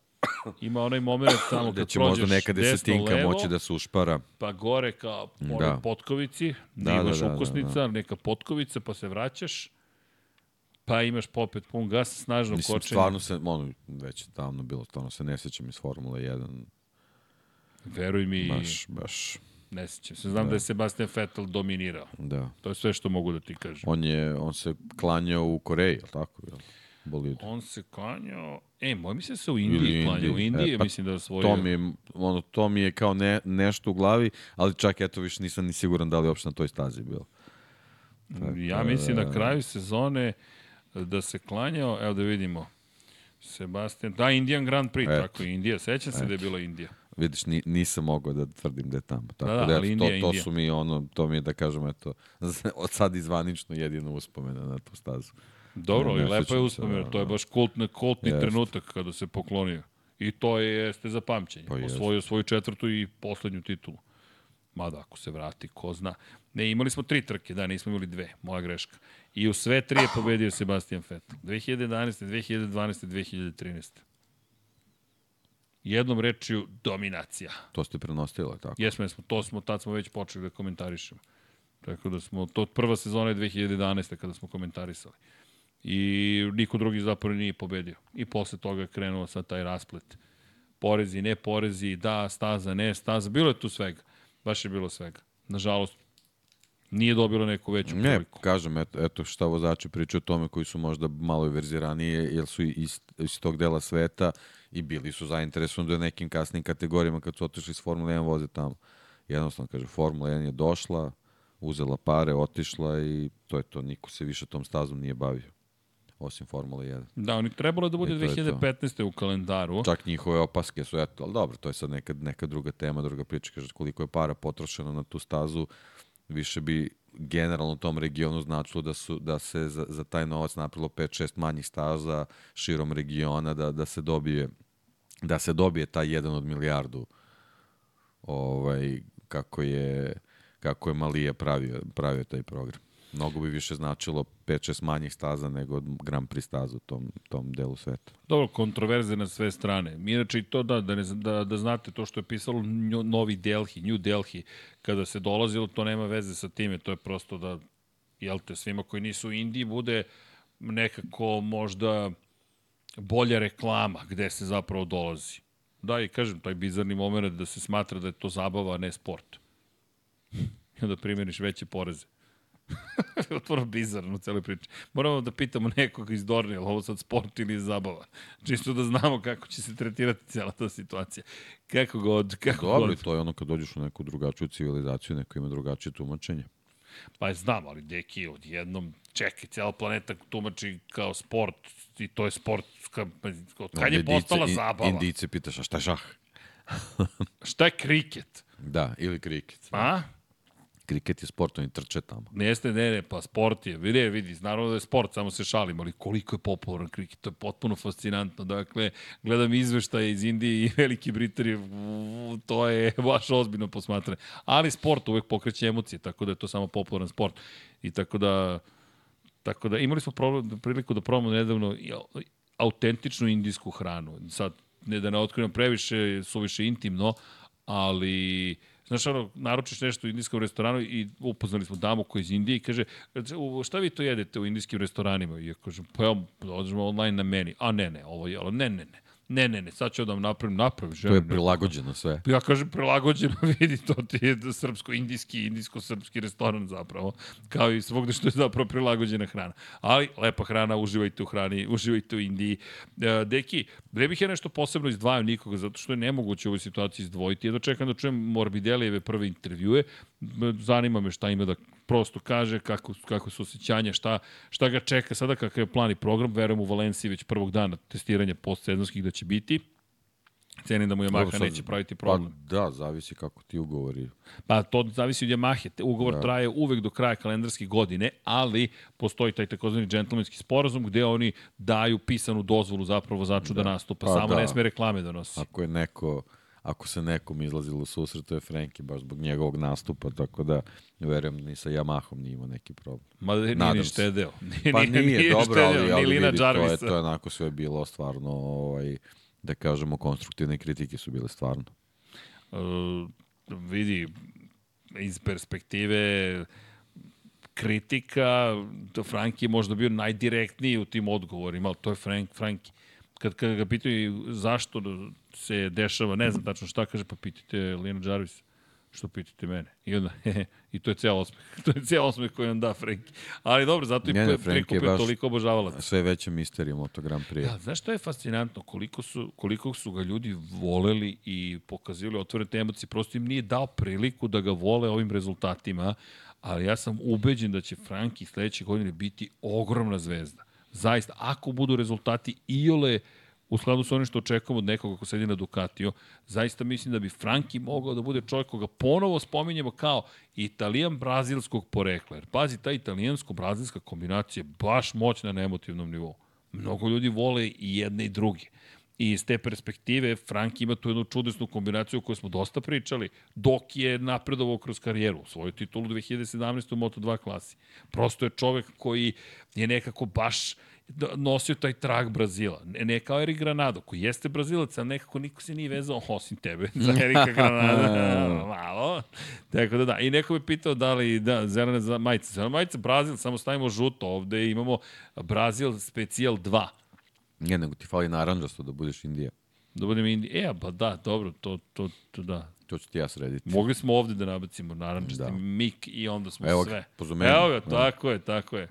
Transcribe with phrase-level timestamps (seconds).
[0.60, 4.20] Ima onaj moment tamo kad će možda neka desetinka levo, moći da se ušpara.
[4.38, 5.80] Pa gore kao da.
[5.82, 7.86] potkovici, da, da, imaš da, da, ukosnica, da, da.
[7.86, 9.70] neka potkovica, pa se vraćaš,
[10.84, 12.88] pa imaš popet pun gas, snažno Mislim, kočenje.
[12.88, 16.64] Stvarno se, ono, već davno bilo, stvarno se ne sećam iz Formule 1.
[17.84, 19.38] Veruj mi, baš, baš.
[19.70, 20.30] Ne sećam se.
[20.30, 20.50] Znam da.
[20.50, 22.06] da je Sebastian Vettel dominirao.
[22.18, 22.50] Da.
[22.60, 23.82] To je sve što mogu da ti kažem.
[23.86, 26.42] On je, on se klanjao u Koreji, je tako?
[26.46, 26.52] Je
[27.06, 27.36] bolidu.
[27.42, 28.60] On se klanjao...
[28.80, 30.34] E, moj mi se se u Indiji klanjao.
[30.34, 31.48] U Indiji e, pa, mislim da je osvojio.
[31.48, 35.20] To mi je, ono, to mi je kao ne, nešto u glavi, ali čak eto
[35.20, 37.26] više nisam ni siguran da li uopšte na toj stazi bilo.
[38.34, 40.32] Tako, ja mislim na kraju sezone
[40.94, 42.66] da se klanjao, evo da vidimo,
[43.40, 46.28] Sebastian, da, Indian Grand Prix, et, tako je Indija, sećam se et.
[46.28, 46.88] da je bila Indija.
[47.16, 49.28] Vidiš, ni, nisam mogao da tvrdim da je tamo.
[49.36, 51.52] Tako da, da, da ali Indija, to, to su mi ono, to mi je da
[51.52, 52.12] kažem, eto,
[52.84, 55.32] od sad izvanično jedino uspomena na tu stazu.
[55.76, 57.28] Dobro, ne, i lepo je uspomena, to je da.
[57.28, 58.40] baš kultni, kultni jest.
[58.40, 59.82] trenutak kada se poklonio.
[60.18, 61.66] I to je, jeste za pamćenje.
[61.68, 63.96] Pa Osvojio svoju četvrtu i poslednju titulu.
[64.74, 66.14] Mada ako se vrati, ko zna.
[66.54, 68.96] Ne, imali smo tri trke, da, nismo imali dve, moja greška.
[69.34, 71.38] I u sve tri je pobedio Sebastian Vettel.
[71.42, 72.26] 2011.
[72.26, 73.06] 2012.
[73.06, 73.90] 2013.
[75.84, 77.50] Jednom rečju, dominacija.
[77.72, 78.74] To ste prenosili, tako?
[78.78, 81.20] Jesmo, jesmo, to smo, tad smo već počeli da komentarišemo.
[81.80, 84.16] Tako da smo, to prva sezona je 2011.
[84.16, 85.14] kada smo komentarisali
[85.88, 87.94] i niko drugi zapravo nije pobedio.
[88.14, 90.18] I posle toga je krenuo sa taj rasplet.
[90.78, 93.30] Porezi, ne porezi, da, staza, ne, staza.
[93.30, 94.02] Bilo je tu svega.
[94.44, 95.20] Baš je bilo svega.
[95.48, 95.94] Nažalost,
[96.90, 98.38] nije dobilo neku veću priliku.
[98.38, 102.46] Ne, kažem, eto, eto šta vozači pričaju o tome koji su možda malo verziranije, jer
[102.46, 104.30] su iz, iz tog dela sveta
[104.70, 108.46] i bili su zainteresovani do nekim kasnim kategorijama kad su otišli iz Formule 1 voze
[108.46, 108.74] tamo.
[109.28, 111.12] Jednostavno, kaže, Formula 1 je došla,
[111.60, 113.82] uzela pare, otišla i to je to.
[113.82, 115.55] Niko se više tom stazom nije bavio
[116.18, 117.02] osim Formula 1.
[117.16, 119.02] Da, oni trebalo da bude 2015.
[119.02, 119.84] u kalendaru.
[119.84, 123.24] Čak njihove opaske su, eto, ali dobro, to je sad neka, neka druga tema, druga
[123.24, 125.66] priča, kaže koliko je para potrošeno na tu stazu,
[126.28, 130.88] više bi generalno tom regionu značilo da su da se za, za taj novac napravilo
[130.88, 132.24] 5-6 manjih staza
[132.55, 134.48] širom regiona da da se dobije
[135.22, 137.06] da se dobije taj jedan od milijardu
[138.22, 140.14] ovaj kako je
[140.60, 142.85] kako je Malija pravio pravio taj program.
[143.12, 147.76] Mnogo bi više značilo 5-6 manjih staza nego Grand Prix staza u tom, tom delu
[147.76, 148.12] sveta.
[148.28, 149.96] Dobro, kontroverze na sve strane.
[149.98, 152.62] Mi inače i to da, da, ne, da, da znate to što je pisalo
[153.04, 154.42] Novi Delhi, New Delhi,
[154.82, 157.58] kada se dolazilo, to nema veze sa time, to je prosto da,
[158.20, 160.02] jel te, svima koji nisu u Indiji bude
[160.60, 162.10] nekako možda
[162.96, 165.40] bolja reklama gde se zapravo dolazi.
[165.82, 168.92] Da, i kažem, taj bizarni moment da se smatra da je to zabava, a ne
[168.92, 169.36] sport.
[170.76, 172.06] I onda primjeriš veće poreze.
[173.36, 174.68] Otvoro bizarno u celoj priči.
[174.93, 178.05] Moramo da pitamo nekog iz Dornija, ovo sad sport ili zabava.
[178.44, 181.24] Čisto da znamo kako će se tretirati cijela ta situacija.
[181.66, 183.02] Kako god, kako Dobro, god.
[183.02, 186.44] to je ono kad dođeš u neku drugačiju civilizaciju, neko ima drugačije tumačenje.
[187.18, 191.56] Pa je znam, ali deki, odjednom, čekaj, cijela planeta tumači kao sport
[191.98, 193.06] i to je sport, ka,
[193.59, 194.90] od kad je postala zabava?
[194.90, 196.02] Indice pitaš, a šta je šah?
[197.51, 198.44] šta je kriket?
[198.59, 199.68] Da, ili kriket.
[199.72, 200.02] A?
[200.86, 202.24] Kriket je sport, oni trče tamo.
[202.34, 205.80] Jeste, ne, ne, pa sport je, vidi, vidi, naravno da je sport, samo se šalim,
[205.80, 208.44] ali koliko je popularan kriket, to je potpuno fascinantno.
[208.44, 208.90] Dakle,
[209.22, 211.58] gledam izveštaje iz Indije i Velike Britanije,
[212.46, 214.16] to je baš ozbiljno posmatranje.
[214.44, 217.34] Ali sport uvek pokreće emocije, tako da je to samo popularan sport.
[217.82, 218.58] I tako da,
[219.42, 221.76] tako da imali smo problem, priliku da probamo nedavno
[222.58, 224.18] autentičnu indijsku hranu.
[224.30, 224.52] Sad,
[224.86, 227.14] ne da ne otkrivam previše, suviše intimno,
[227.66, 228.56] ali
[228.86, 232.56] Znaš, ono, naručiš nešto u indijskom restoranu i upoznali smo damu koja je iz Indije
[232.56, 232.84] i kaže,
[233.64, 235.38] šta vi to jedete u indijskim restoranima?
[235.38, 237.54] I ja kažem, pa ja, održamo online na meni.
[237.58, 239.05] A ne, ne, ovo je, ne, ne, ne.
[239.28, 240.94] Ne, ne, ne, sad ću da vam napravim, napravim.
[240.94, 242.22] Želim, to je prilagođeno sve.
[242.26, 247.12] Ja kažem prilagođeno, vidi, to ti je srpsko-indijski, indijsko-srpski restoran zapravo,
[247.48, 249.52] kao i svogde što je zapravo prilagođena hrana.
[249.80, 252.56] Ali, lepa hrana, uživajte u hrani, uživajte u Indiji.
[253.00, 256.58] E, deki, ne bih ja nešto posebno izdvajao nikoga, zato što je nemoguće u ovoj
[256.58, 257.46] situaciji izdvojiti.
[257.46, 259.82] Jedno čekam da čujem Morbidelijeve prve intervjue,
[260.58, 261.54] zanima me šta ima da
[261.86, 264.18] prosto kaže, kako, kako su osjećanja, šta,
[264.50, 266.32] šta ga čeka sada, kakav je plan i program.
[266.32, 269.60] Verujem u Valenciji već prvog dana testiranja postsezonskih da će biti.
[270.64, 272.32] Cenim da mu Yamaha sad, neće praviti problem.
[272.32, 274.10] Pa da, zavisi kako ti ugovori.
[274.47, 275.82] Pa to zavisi od Yamahe.
[275.82, 276.20] Ugovor da.
[276.20, 281.98] traje uvek do kraja kalendarske godine, ali postoji taj takozvani džentlmenski sporazum gde oni daju
[281.98, 284.06] pisanu dozvolu zapravo začu da, da nastupa.
[284.06, 284.40] Pa, Samo da.
[284.40, 285.40] ne sme reklame da nosi.
[285.40, 286.22] Ako je neko
[286.66, 290.60] ako se nekom izlazilo u susret, to je Frenki, baš zbog njegovog nastupa, tako da
[290.98, 293.09] verujem ni sa Yamahom nije imao neki problem.
[293.20, 294.32] Ma nije Nadam ni štedeo.
[294.51, 297.51] Nije, pa nije, nije dobro, štedeo, ali, ali vidi, to je, to je onako sve
[297.51, 298.97] bilo stvarno, ovaj,
[299.43, 301.64] da kažemo, konstruktivne kritike su bile stvarno.
[302.51, 303.10] Uh,
[303.48, 304.09] vidi,
[304.98, 306.44] iz perspektive
[307.55, 308.55] kritika,
[308.93, 312.72] to Franki je možda bio najdirektniji u tim odgovorima, ali to je Frank, Franki.
[313.18, 314.82] Kad, kad ga pitaju zašto
[315.34, 318.43] se dešava, ne znam tačno šta kaže, pa pitajte Lena Jarvis
[318.97, 319.70] što pitate mene.
[319.84, 321.40] I onda, he, i to je ceo osmeh.
[321.64, 323.12] To je ceo osmeh koji on da Frenki.
[323.43, 325.80] Ali dobro, zato i ne, Frenki je baš toliko obožavala.
[325.80, 327.52] Sve veća misterija Moto Grand Prix.
[327.52, 328.62] Da, znaš što je fascinantno?
[328.62, 332.86] Koliko su, koliko su ga ljudi voleli i pokazivali otvorene emocije.
[332.86, 335.94] Prosto im nije dao priliku da ga vole ovim rezultatima,
[336.40, 340.45] ali ja sam ubeđen da će Franki sledeće godine biti ogromna zvezda.
[340.76, 342.98] Zaista, ako budu rezultati iole
[343.48, 345.92] u skladu sa onim što očekujemo od nekoga ko sedi na Ducatiju,
[346.26, 350.02] zaista mislim da bi Franki mogao da bude čovjek koga ponovo spominjemo kao
[350.36, 352.16] italijan brazilskog porekla.
[352.16, 356.14] Jer pazi, ta italijansko-brazilska kombinacija je baš moćna na emotivnom nivou.
[356.52, 358.44] Mnogo ljudi vole i jedne i druge.
[358.98, 363.09] I iz te perspektive Frank ima tu jednu čudesnu kombinaciju o kojoj smo dosta pričali,
[363.35, 366.73] dok je napredovao kroz karijeru, svoju titulu 2017.
[366.73, 367.56] u Moto2 klasi.
[367.90, 369.12] Prosto je čovek koji
[369.55, 370.55] je nekako baš
[371.16, 372.60] nosio taj trag Brazila.
[372.64, 376.36] Ne, ne kao Erik Granado, koji jeste Brazilac, ali nekako niko se nije vezao osim
[376.36, 378.44] tebe za Erika Granada.
[378.56, 379.02] Malo.
[379.52, 379.98] Tako da da.
[379.98, 382.32] I neko bi pitao da li da, zelena majica.
[382.32, 384.06] Zelena majica Brazil, samo stavimo žuto.
[384.06, 384.78] Ovde imamo
[385.16, 386.66] Brazil specijal 2.
[387.40, 389.30] Ne, nego ti fali naranđasto da budeš Indija.
[389.74, 390.50] Da budem Indija.
[390.50, 392.52] E, pa da, dobro, to, to, to da.
[392.66, 393.48] To ću ti ja srediti.
[393.48, 395.30] Mogli smo ovde da nabacimo naranđasti da.
[395.30, 396.84] mik i onda smo Evo sve.
[397.10, 398.68] Evo ga, tako je, tako je.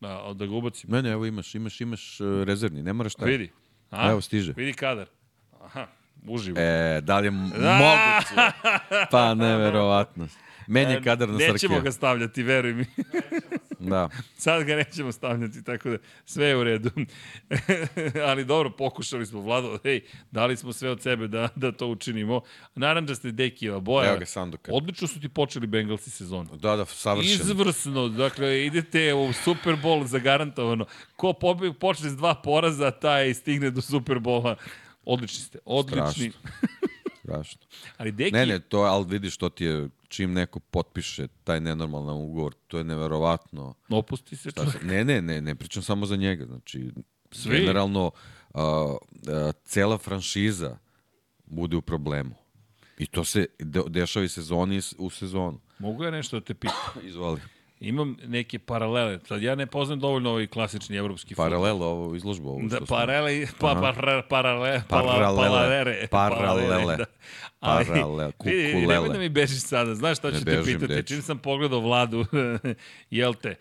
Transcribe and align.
Da, 0.00 0.32
da 0.34 0.46
ga 0.46 0.54
ubacim. 0.54 0.90
Ne, 0.90 1.02
ne, 1.02 1.10
evo 1.10 1.26
imaš, 1.26 1.54
imaš, 1.54 1.80
imaš 1.80 2.20
uh, 2.20 2.42
rezervni, 2.42 2.82
ne 2.82 2.92
moraš 2.92 3.14
taj. 3.14 3.30
Vidi. 3.30 3.50
A? 3.90 4.10
Evo 4.10 4.20
stiže. 4.20 4.52
Vidi 4.56 4.72
kadar. 4.72 5.06
Aha, 5.60 5.86
uživo. 6.26 6.58
E, 6.58 7.00
da 7.00 7.18
li 7.18 7.26
je 7.26 7.30
moguće? 7.80 8.34
Pa, 9.10 9.34
neverovatno. 9.34 10.28
Meni 10.70 10.92
je 10.92 11.02
kadar 11.02 11.28
na 11.28 11.34
Sarkija. 11.38 11.52
Nećemo 11.52 11.80
ga 11.80 11.92
stavljati, 11.92 12.42
veruj 12.42 12.74
mi. 12.74 12.84
Da. 13.78 14.08
Sad 14.44 14.64
ga 14.64 14.76
nećemo 14.76 15.12
stavljati, 15.12 15.64
tako 15.64 15.90
da 15.90 15.98
sve 16.24 16.46
je 16.46 16.56
u 16.56 16.64
redu. 16.64 16.90
Ali 18.28 18.44
dobro, 18.44 18.70
pokušali 18.70 19.26
smo, 19.26 19.40
Vlado, 19.40 19.78
hej, 19.82 20.00
dali 20.30 20.56
smo 20.56 20.72
sve 20.72 20.90
od 20.90 21.02
sebe 21.02 21.28
da, 21.28 21.48
da 21.56 21.72
to 21.72 21.86
učinimo. 21.86 22.40
ste 23.14 23.32
Dekijeva 23.32 23.80
boja. 23.80 24.08
Evo 24.08 24.18
ga 24.18 24.26
Sanduka. 24.26 24.72
Odlično 24.74 25.08
su 25.08 25.20
ti 25.20 25.28
počeli 25.28 25.66
Bengalsi 25.66 26.10
sezonu. 26.10 26.56
Da, 26.56 26.76
da, 26.76 26.84
savršeno. 26.84 27.34
Izvrsno, 27.34 28.08
dakle, 28.08 28.66
idete 28.66 29.14
u 29.14 29.32
Super 29.32 29.74
Bowl 29.74 30.04
zagarantovano. 30.04 30.84
Ko 31.16 31.34
počne 31.80 32.10
s 32.10 32.16
dva 32.16 32.34
poraza, 32.34 32.90
taj 32.90 33.34
stigne 33.34 33.70
do 33.70 33.80
Super 33.80 34.16
Bowla. 34.16 34.54
Odlični 35.04 35.44
ste, 35.44 35.58
odlični. 35.64 36.30
Strašno. 36.30 36.50
Strašno. 37.22 37.60
ali 37.98 38.12
Deki... 38.12 38.32
Ne, 38.32 38.46
ne, 38.46 38.60
to, 38.60 38.78
ali 38.78 39.06
vidiš, 39.08 39.36
to 39.36 39.48
ti 39.48 39.64
je 39.64 39.88
čim 40.10 40.32
neko 40.32 40.60
potpiše 40.60 41.26
taj 41.44 41.60
nenormalan 41.60 42.16
ugovor, 42.16 42.54
to 42.66 42.78
je 42.78 42.84
neverovatno. 42.84 43.74
Opusti 43.88 44.36
se 44.36 44.50
čovjek. 44.50 44.82
Ne, 44.82 45.04
ne, 45.04 45.22
ne, 45.22 45.40
ne 45.40 45.54
pričam 45.54 45.82
samo 45.82 46.06
za 46.06 46.16
njega. 46.16 46.46
Znači, 46.46 46.90
Svi. 47.30 47.58
generalno, 47.58 48.10
a, 48.54 48.96
a, 49.28 49.52
cela 49.64 49.98
franšiza 49.98 50.78
bude 51.46 51.76
u 51.76 51.82
problemu. 51.82 52.34
I 52.98 53.06
to 53.06 53.24
se 53.24 53.46
de, 53.58 53.80
dešava 53.88 54.24
i 54.24 54.28
sezoni 54.28 54.80
u 54.98 55.10
sezonu. 55.10 55.60
Mogu 55.78 56.04
ja 56.04 56.10
nešto 56.10 56.40
da 56.40 56.44
te 56.44 56.54
pitam? 56.54 56.92
Izvoli. 57.08 57.40
Imam 57.80 58.16
neke 58.26 58.58
paralele. 58.58 59.18
Sad 59.24 59.42
ja 59.42 59.54
ne 59.54 59.66
poznam 59.66 60.00
dovoljno 60.00 60.30
ovaj 60.30 60.46
klasični 60.46 60.96
evropski 60.96 61.34
fudbal. 61.34 61.50
Paralele, 61.50 61.86
ovo 61.86 62.16
izložbu. 62.16 62.48
Ovo 62.48 62.68
da, 62.68 62.80
paralele, 62.80 63.46
pa, 63.58 63.74
pa, 63.74 63.92
paralele, 63.92 64.22
paralele, 64.28 64.82
paralele, 64.88 66.06
paralele, 66.10 66.96
da. 66.96 67.04
Ali, 67.60 67.86
paralele, 67.86 68.32
kukulele. 68.38 68.86
Nemoj 68.86 69.08
da 69.08 69.18
mi 69.18 69.28
bežiš 69.28 69.60
sada, 69.60 69.94
znaš 69.94 70.18
šta 70.18 70.32
ću 70.32 70.44
te 70.44 70.62
pitati. 70.64 70.86
Deči. 70.86 71.08
Čim 71.08 71.22
sam 71.22 71.38
pogledao 71.38 71.80
vladu, 71.80 72.24
jel 73.10 73.34
te, 73.34 73.54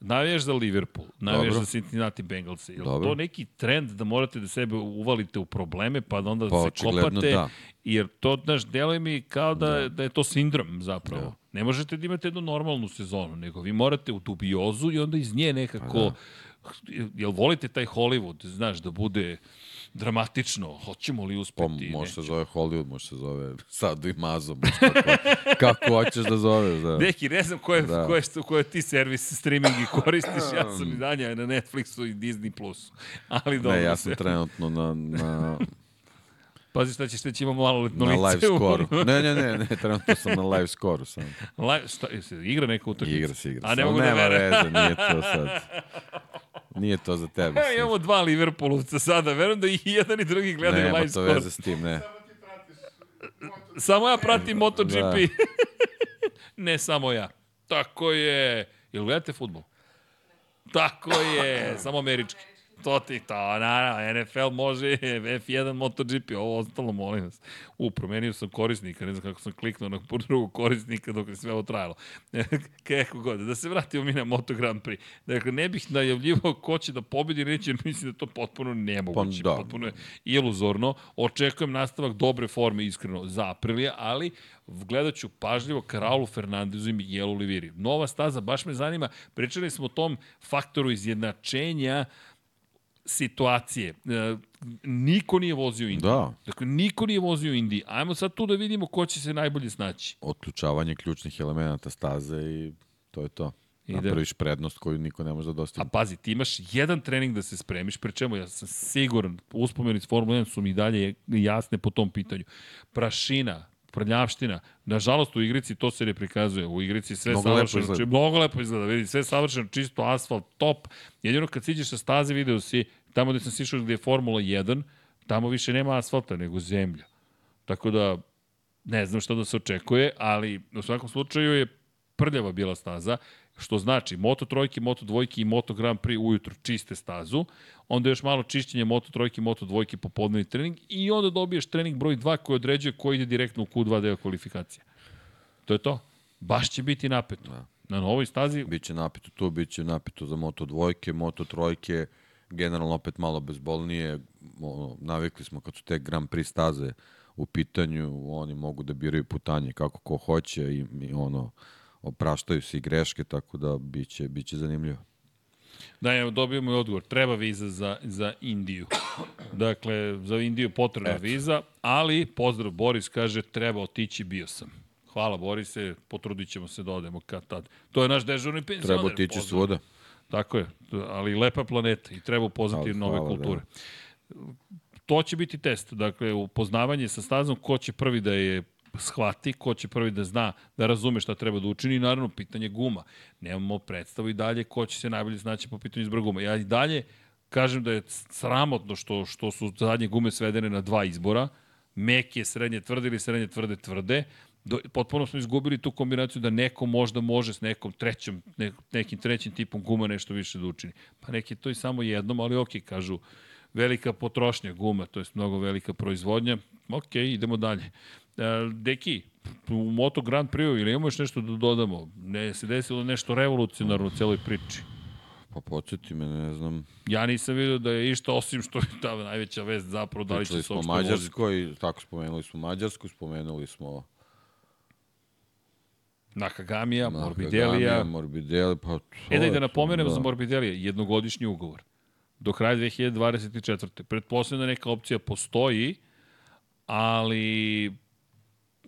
Navijaš 0.00 0.42
za 0.42 0.52
Liverpool, 0.52 1.06
navijaš 1.20 1.54
za 1.54 1.64
Cincinnati 1.64 2.22
Bengals. 2.22 2.68
Je 2.68 2.84
to 2.84 3.14
neki 3.14 3.44
trend 3.44 3.90
da 3.90 4.04
morate 4.04 4.40
da 4.40 4.48
sebe 4.48 4.76
uvalite 4.76 5.38
u 5.38 5.44
probleme, 5.44 6.00
pa 6.00 6.20
da 6.20 6.30
onda 6.30 6.48
pa, 6.48 6.62
se 6.62 6.84
kopate? 6.84 7.30
Da. 7.30 7.48
Jer 7.84 8.08
to, 8.20 8.40
znaš, 8.44 8.66
deluje 8.66 8.98
mi 8.98 9.22
kao 9.22 9.54
da, 9.54 9.70
da. 9.70 9.88
da 9.88 10.02
je 10.02 10.08
to 10.08 10.24
sindrom 10.24 10.82
zapravo. 10.82 11.22
Da. 11.22 11.34
Ne 11.56 11.64
možete 11.64 11.96
da 11.96 12.06
imate 12.06 12.28
jednu 12.28 12.40
normalnu 12.40 12.88
sezonu, 12.88 13.36
nego 13.36 13.60
vi 13.60 13.72
morate 13.72 14.12
u 14.12 14.18
dubiozu 14.20 14.90
i 14.92 14.98
onda 14.98 15.16
iz 15.16 15.34
nje 15.34 15.52
nekako... 15.52 15.92
Pa 15.92 15.98
da 15.98 16.14
Jel 17.14 17.30
volite 17.30 17.68
taj 17.68 17.86
Hollywood, 17.86 18.46
znaš, 18.46 18.78
da 18.78 18.90
bude 18.90 19.36
dramatično, 19.94 20.78
hoćemo 20.84 21.24
li 21.24 21.36
uspeti? 21.36 21.90
Pa, 21.92 21.98
može 21.98 22.12
se 22.12 22.22
zove 22.22 22.44
Hollywood, 22.44 22.86
može 22.86 23.06
se 23.06 23.16
zove 23.16 23.54
Sadu 23.68 24.08
i 24.08 24.12
Mazo, 24.12 24.56
kako, 24.80 25.10
kako 25.60 25.88
hoćeš 25.88 26.24
da 26.24 26.36
zove. 26.36 26.80
Da. 26.80 26.96
Deki, 26.96 27.28
ne 27.28 27.42
znam 27.42 27.58
koje, 27.58 27.82
da. 27.82 28.06
koje, 28.06 28.22
koje 28.46 28.62
ti 28.62 28.82
servis 28.82 29.32
streamingi 29.32 29.86
koristiš, 29.92 30.42
ja 30.56 30.76
sam 30.78 30.88
i 30.92 30.96
danja 30.96 31.34
na 31.34 31.46
Netflixu 31.46 32.10
i 32.10 32.14
Disney 32.14 32.50
Plusu. 32.50 32.92
Ali 33.28 33.58
dobro 33.58 33.78
Ne, 33.78 33.82
ja 33.82 33.96
sam 33.96 34.12
se. 34.12 34.16
trenutno 34.16 34.70
na, 34.70 34.94
na 34.94 35.58
Pazi 36.76 36.94
šta 36.94 37.08
ćeš 37.08 37.22
reći, 37.22 37.44
imamo 37.44 37.62
malo 37.62 37.80
letno 37.82 38.06
Na 38.06 38.12
live 38.28 38.40
skoru. 38.40 38.86
Ne, 39.04 39.22
ne, 39.22 39.34
ne, 39.34 39.58
ne, 39.58 39.66
trenutno 39.66 40.14
sam 40.14 40.32
na 40.32 40.42
live 40.42 40.66
skoru 40.66 41.04
sam. 41.04 41.34
Live, 41.58 41.88
šta, 41.88 42.06
se 42.22 42.36
igra 42.44 42.66
neka 42.66 42.90
utakmica? 42.90 43.18
Igra 43.18 43.34
se, 43.34 43.50
igra 43.50 43.68
A 43.68 43.74
ne 43.74 43.84
mogu 43.84 43.98
da 43.98 44.04
nema 44.04 44.22
vera. 44.26 44.38
veze, 44.38 44.70
nije 44.70 44.94
to 45.12 45.22
sad. 45.22 45.48
Nije 46.74 46.96
to 46.96 47.16
za 47.16 47.26
tebe. 47.26 47.60
E, 47.60 47.76
imamo 47.76 47.98
dva 47.98 48.22
Liverpoolovca 48.22 48.98
sada, 48.98 49.32
verujem 49.32 49.60
da 49.60 49.66
i 49.66 49.78
jedan 49.84 50.20
i 50.20 50.24
drugi 50.24 50.54
gledaju 50.54 50.84
Nema 50.84 50.98
live 50.98 51.06
to 51.06 51.12
skor. 51.12 51.34
veze 51.34 51.50
s 51.50 51.56
tim, 51.56 51.80
ne. 51.80 52.00
Samo 53.78 54.08
ja 54.08 54.16
pratim 54.16 54.56
MotoGP. 54.56 54.92
Da. 54.92 55.14
ne 56.56 56.78
samo 56.78 57.12
ja. 57.12 57.28
Tako 57.66 58.12
je. 58.12 58.68
Jel 58.92 59.04
gledate 59.04 59.32
futbol? 59.32 59.62
Tako 60.72 61.12
je, 61.12 61.74
samo 61.78 61.98
američki. 61.98 62.40
To 62.86 63.00
ti 63.00 63.20
to, 63.26 63.34
naravno, 63.34 64.20
NFL 64.20 64.50
može, 64.50 64.86
F1 64.96 65.72
MotoGP, 65.72 66.30
ovo 66.36 66.58
ostalo, 66.58 66.92
molim 66.92 67.24
vas. 67.24 67.40
U, 67.78 67.90
promenio 67.90 68.32
sam 68.32 68.48
korisnika, 68.48 69.06
ne 69.06 69.14
znam 69.14 69.22
kako 69.22 69.40
sam 69.40 69.52
kliknuo 69.52 69.88
na 69.88 70.00
drugog 70.26 70.52
korisnika 70.52 71.12
dok 71.12 71.28
je 71.28 71.36
sve 71.36 71.52
ovo 71.52 71.62
trajalo. 71.62 71.94
kako 72.88 73.18
god, 73.18 73.40
da 73.40 73.54
se 73.54 73.68
vratimo 73.68 74.04
mi 74.04 74.12
na 74.12 74.24
Moto 74.24 74.54
Grand 74.54 74.82
Prix. 74.82 74.98
Dakle, 75.26 75.52
ne 75.52 75.68
bih 75.68 75.92
najavljivao 75.92 76.54
ko 76.54 76.78
će 76.78 76.92
da 76.92 77.02
pobedi, 77.02 77.44
reći, 77.44 77.70
jer 77.70 77.78
mislim 77.84 78.12
da 78.12 78.18
to 78.18 78.26
potpuno 78.26 78.74
nemoguće, 78.74 79.42
Pa 79.42 79.50
da. 79.50 79.56
potpuno 79.56 79.86
je 79.86 79.92
iluzorno. 80.24 80.94
Očekujem 81.16 81.72
nastavak 81.72 82.12
dobre 82.12 82.48
forme, 82.48 82.84
iskreno, 82.84 83.26
za 83.26 83.50
Aprilija, 83.50 83.94
ali 83.98 84.30
gledat 84.66 85.14
ću 85.14 85.28
pažljivo 85.28 85.82
ka 85.82 85.98
Raulu 85.98 86.26
Fernandezu 86.26 86.90
i 86.90 86.92
Miguelu 86.92 87.32
Oliviri. 87.32 87.72
Nova 87.76 88.06
staza, 88.06 88.40
baš 88.40 88.64
me 88.64 88.74
zanima, 88.74 89.08
pričali 89.34 89.70
smo 89.70 89.84
o 89.84 89.88
tom 89.88 90.16
faktoru 90.40 90.90
izjednačenja 90.90 92.04
situacije. 93.06 93.88
E, 93.88 94.36
niko 94.82 95.38
nije 95.38 95.54
vozio 95.54 95.88
Indiju. 95.88 96.10
Da. 96.10 96.32
Dakle, 96.46 96.66
niko 96.66 97.06
nije 97.06 97.20
vozio 97.20 97.54
Indiji. 97.54 97.82
Ajmo 97.86 98.14
sad 98.14 98.34
tu 98.34 98.46
da 98.46 98.54
vidimo 98.54 98.86
ko 98.86 99.06
će 99.06 99.20
se 99.20 99.34
najbolje 99.34 99.70
snaći. 99.70 100.16
Otključavanje 100.20 100.94
ključnih 100.94 101.40
elemenata 101.40 101.90
staze 101.90 102.36
i 102.36 102.72
to 103.10 103.22
je 103.22 103.28
to. 103.28 103.52
Ide. 103.86 104.00
Napraviš 104.00 104.32
prednost 104.32 104.78
koju 104.78 104.98
niko 104.98 105.24
ne 105.24 105.32
može 105.32 105.46
da 105.46 105.50
A 105.50 105.54
dostigne. 105.54 105.88
pazi, 105.92 106.16
ti 106.16 106.32
imaš 106.32 106.74
jedan 106.74 107.00
trening 107.00 107.34
da 107.34 107.42
se 107.42 107.56
spremiš, 107.56 107.96
pri 107.96 108.12
čemu 108.12 108.36
ja 108.36 108.48
sam 108.48 108.68
siguran, 108.68 109.38
uspomeni 109.52 109.96
iz 109.96 110.06
Formule 110.08 110.38
1 110.40 110.44
su 110.44 110.62
mi 110.62 110.72
dalje 110.72 111.14
jasne 111.26 111.78
po 111.78 111.90
tom 111.90 112.10
pitanju. 112.10 112.44
Prašina, 112.92 113.66
prljavština, 113.90 114.60
nažalost 114.84 115.36
u 115.36 115.42
igrici 115.42 115.74
to 115.74 115.90
se 115.90 116.06
ne 116.06 116.14
prikazuje, 116.14 116.66
u 116.66 116.82
igrici 116.82 117.16
sve 117.16 117.32
Mnogo 117.32 117.48
lepo 117.48 117.56
savršeno, 117.56 117.80
izgleda. 117.82 117.98
či, 118.04 118.06
mnogo 118.06 118.38
lepo 118.38 118.60
izgleda, 118.60 118.84
vidi, 118.86 119.06
sve 119.06 119.24
savršeno, 119.24 119.68
čisto 119.68 120.02
asfalt, 120.02 120.44
top, 120.58 120.88
jedino 121.22 121.46
kad 121.46 121.64
siđeš 121.64 121.88
sa 121.88 121.98
staze 121.98 122.34
video 122.34 122.60
si, 122.60 122.84
tamo 123.16 123.32
gde 123.32 123.40
sam 123.40 123.52
sišao 123.52 123.80
gde 123.80 123.92
je 123.92 123.96
Formula 123.96 124.40
1, 124.40 124.82
tamo 125.26 125.48
više 125.48 125.72
nema 125.72 125.98
asfalta 125.98 126.36
nego 126.36 126.60
zemlja. 126.60 127.04
Tako 127.64 127.90
da, 127.90 128.16
ne 128.84 129.06
znam 129.06 129.20
šta 129.20 129.34
da 129.34 129.44
se 129.44 129.56
očekuje, 129.56 130.10
ali 130.18 130.60
u 130.74 130.82
svakom 130.82 131.08
slučaju 131.08 131.52
je 131.52 131.66
prljava 132.16 132.52
bila 132.52 132.74
staza, 132.74 133.16
što 133.58 133.78
znači 133.78 134.16
Moto 134.16 134.44
trojke, 134.44 134.80
Moto 134.80 135.04
dvojke 135.04 135.40
i 135.40 135.44
Moto 135.44 135.74
Grand 135.74 135.98
Prix 135.98 136.18
ujutru 136.18 136.54
čiste 136.62 136.94
stazu, 136.94 137.44
onda 137.88 138.08
još 138.08 138.22
malo 138.22 138.42
čišćenje 138.42 138.84
Moto 138.84 139.10
trojke, 139.10 139.40
Moto 139.40 139.66
dvojke 139.66 139.96
popodnevni 139.96 140.44
trening 140.44 140.76
i 140.88 141.10
onda 141.10 141.30
dobiješ 141.30 141.66
trening 141.66 141.96
broj 141.96 142.16
2 142.16 142.36
koji 142.36 142.54
određuje 142.54 142.92
koji 142.92 143.16
ide 143.16 143.26
direktno 143.26 143.62
u 143.62 143.66
Q2 143.66 144.00
deo 144.00 144.16
kvalifikacije. 144.16 144.84
To 145.64 145.74
je 145.74 145.78
to. 145.78 145.98
Baš 146.40 146.70
će 146.70 146.82
biti 146.82 147.08
napeto. 147.08 147.50
Da. 147.50 147.64
Na 147.88 148.00
novoj 148.00 148.26
stazi 148.26 148.64
Biće 148.64 148.94
napito 148.94 149.30
tu, 149.34 149.50
biće 149.50 149.84
napito 149.84 150.26
za 150.26 150.36
moto 150.36 150.64
dvojke, 150.64 151.12
moto 151.12 151.44
trojke, 151.44 152.06
generalno 152.50 152.94
opet 152.94 153.18
malo 153.18 153.40
bezbolnije. 153.40 154.18
Ono, 154.60 154.96
navikli 155.00 155.44
smo 155.44 155.60
kad 155.60 155.74
su 155.76 155.84
te 155.84 155.98
Grand 155.98 156.28
Prix 156.28 156.44
staze 156.44 156.92
u 157.36 157.46
pitanju, 157.46 158.30
oni 158.30 158.54
mogu 158.54 158.82
da 158.82 158.94
biraju 158.94 159.24
putanje 159.24 159.72
kako 159.72 159.98
ko 159.98 160.16
hoće 160.16 160.62
i, 160.62 160.84
i 161.00 161.12
ono, 161.12 161.50
opraštaju 162.02 162.62
se 162.62 162.76
i 162.76 162.80
greške, 162.80 163.24
tako 163.24 163.58
da 163.58 163.78
biće, 163.78 164.28
biće 164.28 164.56
zanimljivo. 164.56 164.98
Da, 166.00 166.14
evo, 166.14 166.30
dobijemo 166.30 166.70
i 166.70 166.74
odgovor. 166.74 167.02
Treba 167.02 167.34
viza 167.34 167.68
za, 167.68 167.96
za 168.02 168.32
Indiju. 168.40 168.86
Dakle, 169.52 170.18
za 170.18 170.36
Indiju 170.36 170.70
potrebna 170.70 171.10
Eto. 171.10 171.22
viza, 171.22 171.62
ali, 171.80 172.26
pozdrav, 172.26 172.70
Boris 172.70 173.08
kaže, 173.08 173.42
treba 173.42 173.80
otići, 173.80 174.24
bio 174.24 174.46
sam. 174.46 174.86
Hvala, 175.12 175.36
Borise, 175.36 175.94
potrudit 176.08 176.48
ćemo 176.48 176.68
se 176.68 176.82
da 176.82 176.92
odemo 176.92 177.20
kad 177.20 177.46
tad. 177.46 177.68
To 177.92 178.02
je 178.02 178.08
naš 178.08 178.26
dežurni 178.26 178.62
penzioner. 178.62 178.86
Treba 178.86 179.12
otići 179.12 179.40
svuda. 179.40 179.78
Tako 180.28 180.58
je, 180.58 180.66
ali 181.08 181.34
lepa 181.34 181.64
planeta 181.64 182.14
i 182.14 182.20
treba 182.20 182.44
upoznati 182.44 182.90
Ali, 182.90 182.98
nove 182.98 183.18
hvala, 183.18 183.36
kulture. 183.36 183.60
To 185.06 185.22
će 185.22 185.36
biti 185.36 185.58
test, 185.58 185.94
dakle, 185.94 186.32
upoznavanje 186.32 187.08
sa 187.08 187.22
stazom, 187.22 187.56
ko 187.56 187.78
će 187.78 187.92
prvi 187.92 188.20
da 188.20 188.32
je 188.32 188.62
shvati, 188.98 189.52
ko 189.52 189.74
će 189.74 189.88
prvi 189.88 190.10
da 190.10 190.24
zna, 190.24 190.52
da 190.76 190.86
razume 190.86 191.20
šta 191.20 191.34
treba 191.34 191.60
da 191.60 191.68
učini 191.68 191.98
naravno 191.98 192.28
pitanje 192.28 192.68
guma. 192.68 193.02
Nemamo 193.40 193.78
predstavu 193.78 194.28
i 194.28 194.34
dalje 194.34 194.64
ko 194.64 194.86
će 194.86 195.00
se 195.00 195.10
najbolje 195.10 195.36
znaći 195.36 195.68
po 195.68 195.78
pitanju 195.78 196.02
izbora 196.02 196.22
guma. 196.22 196.42
Ja 196.42 196.56
i 196.56 196.64
dalje 196.64 197.04
kažem 197.48 197.82
da 197.82 197.92
je 197.92 198.02
sramotno 198.06 198.96
što, 198.96 199.24
što 199.24 199.50
su 199.50 199.72
zadnje 199.78 200.06
gume 200.06 200.30
svedene 200.30 200.70
na 200.70 200.80
dva 200.80 201.04
izbora, 201.04 201.48
meke, 201.94 202.44
srednje 202.44 202.80
tvrde 202.80 203.08
ili 203.08 203.20
srednje 203.20 203.46
tvrde 203.46 203.76
tvrde, 203.76 204.24
Do, 204.66 204.78
potpuno 204.92 205.26
smo 205.26 205.38
izgubili 205.38 205.78
tu 205.78 205.90
kombinaciju 205.90 206.42
da 206.42 206.50
neko 206.50 206.86
možda 206.86 207.20
može 207.20 207.54
s 207.54 207.60
nekom 207.60 207.92
trećom, 207.92 208.42
ne, 208.56 208.72
nekim 208.92 209.18
trećim 209.18 209.52
tipom 209.52 209.82
guma 209.82 210.06
nešto 210.06 210.34
više 210.34 210.58
da 210.58 210.66
učini. 210.66 210.92
Pa 211.20 211.32
neki 211.32 211.54
to 211.54 211.70
i 211.70 211.74
samo 211.74 212.02
jednom, 212.02 212.40
ali 212.40 212.56
ok, 212.56 212.68
kažu, 212.84 213.18
velika 213.74 214.12
potrošnja 214.12 214.72
guma, 214.72 215.06
to 215.06 215.20
je 215.20 215.24
mnogo 215.34 215.58
velika 215.58 215.92
proizvodnja. 215.92 216.56
Ok, 216.88 217.14
idemo 217.14 217.56
dalje. 217.56 217.82
E, 218.36 218.42
deki, 218.72 219.22
u 219.68 219.90
Moto 219.90 220.20
Grand 220.20 220.50
Prix 220.50 220.80
ili 220.80 220.90
imamo 220.90 221.06
još 221.06 221.18
nešto 221.18 221.40
da 221.40 221.56
dodamo? 221.56 222.10
Ne 222.16 222.54
se 222.54 222.66
desilo 222.66 223.04
nešto 223.04 223.34
revolucionarno 223.34 224.06
u 224.06 224.10
celoj 224.10 224.38
priči. 224.44 224.82
Pa 225.54 225.60
podsjeti 225.60 226.14
me, 226.14 226.26
ne 226.26 226.54
znam. 226.54 226.86
Ja 227.06 227.26
nisam 227.26 227.54
vidio 227.54 227.78
da 227.78 227.90
je 227.90 228.10
išta 228.10 228.32
osim 228.32 228.62
što 228.62 228.78
je 228.78 228.84
ta 229.02 229.16
najveća 229.16 229.62
vest 229.62 229.86
zapravo 229.86 230.24
da 230.24 230.38
li 230.38 230.46
će 230.46 230.62
se 230.62 230.72
uopšte 230.72 230.74
voziti. 230.74 231.10
Mađarskoj, 231.10 231.74
tako 231.80 232.00
spomenuli 232.00 232.42
smo 232.42 232.60
Mađarsku, 232.60 233.08
spomenuli 233.08 233.66
smo 233.66 234.04
Nakagamija, 236.36 237.10
Nakagamija, 237.10 237.28
Morbidelija. 237.28 238.04
Morbidelija, 238.04 238.76
pa 238.76 238.98
E 239.30 239.38
da 239.38 239.46
i 239.46 239.50
da 239.50 239.60
napomenem 239.60 240.10
za 240.10 240.20
Morbidelija, 240.20 240.72
jednogodišnji 240.72 241.46
ugovor. 241.46 241.82
Do 242.38 242.52
kraja 242.52 242.76
2024. 242.76 244.02
Pretpostavljam 244.02 244.60
da 244.60 244.66
neka 244.66 244.90
opcija 244.90 245.18
postoji, 245.18 245.94
ali 246.86 247.92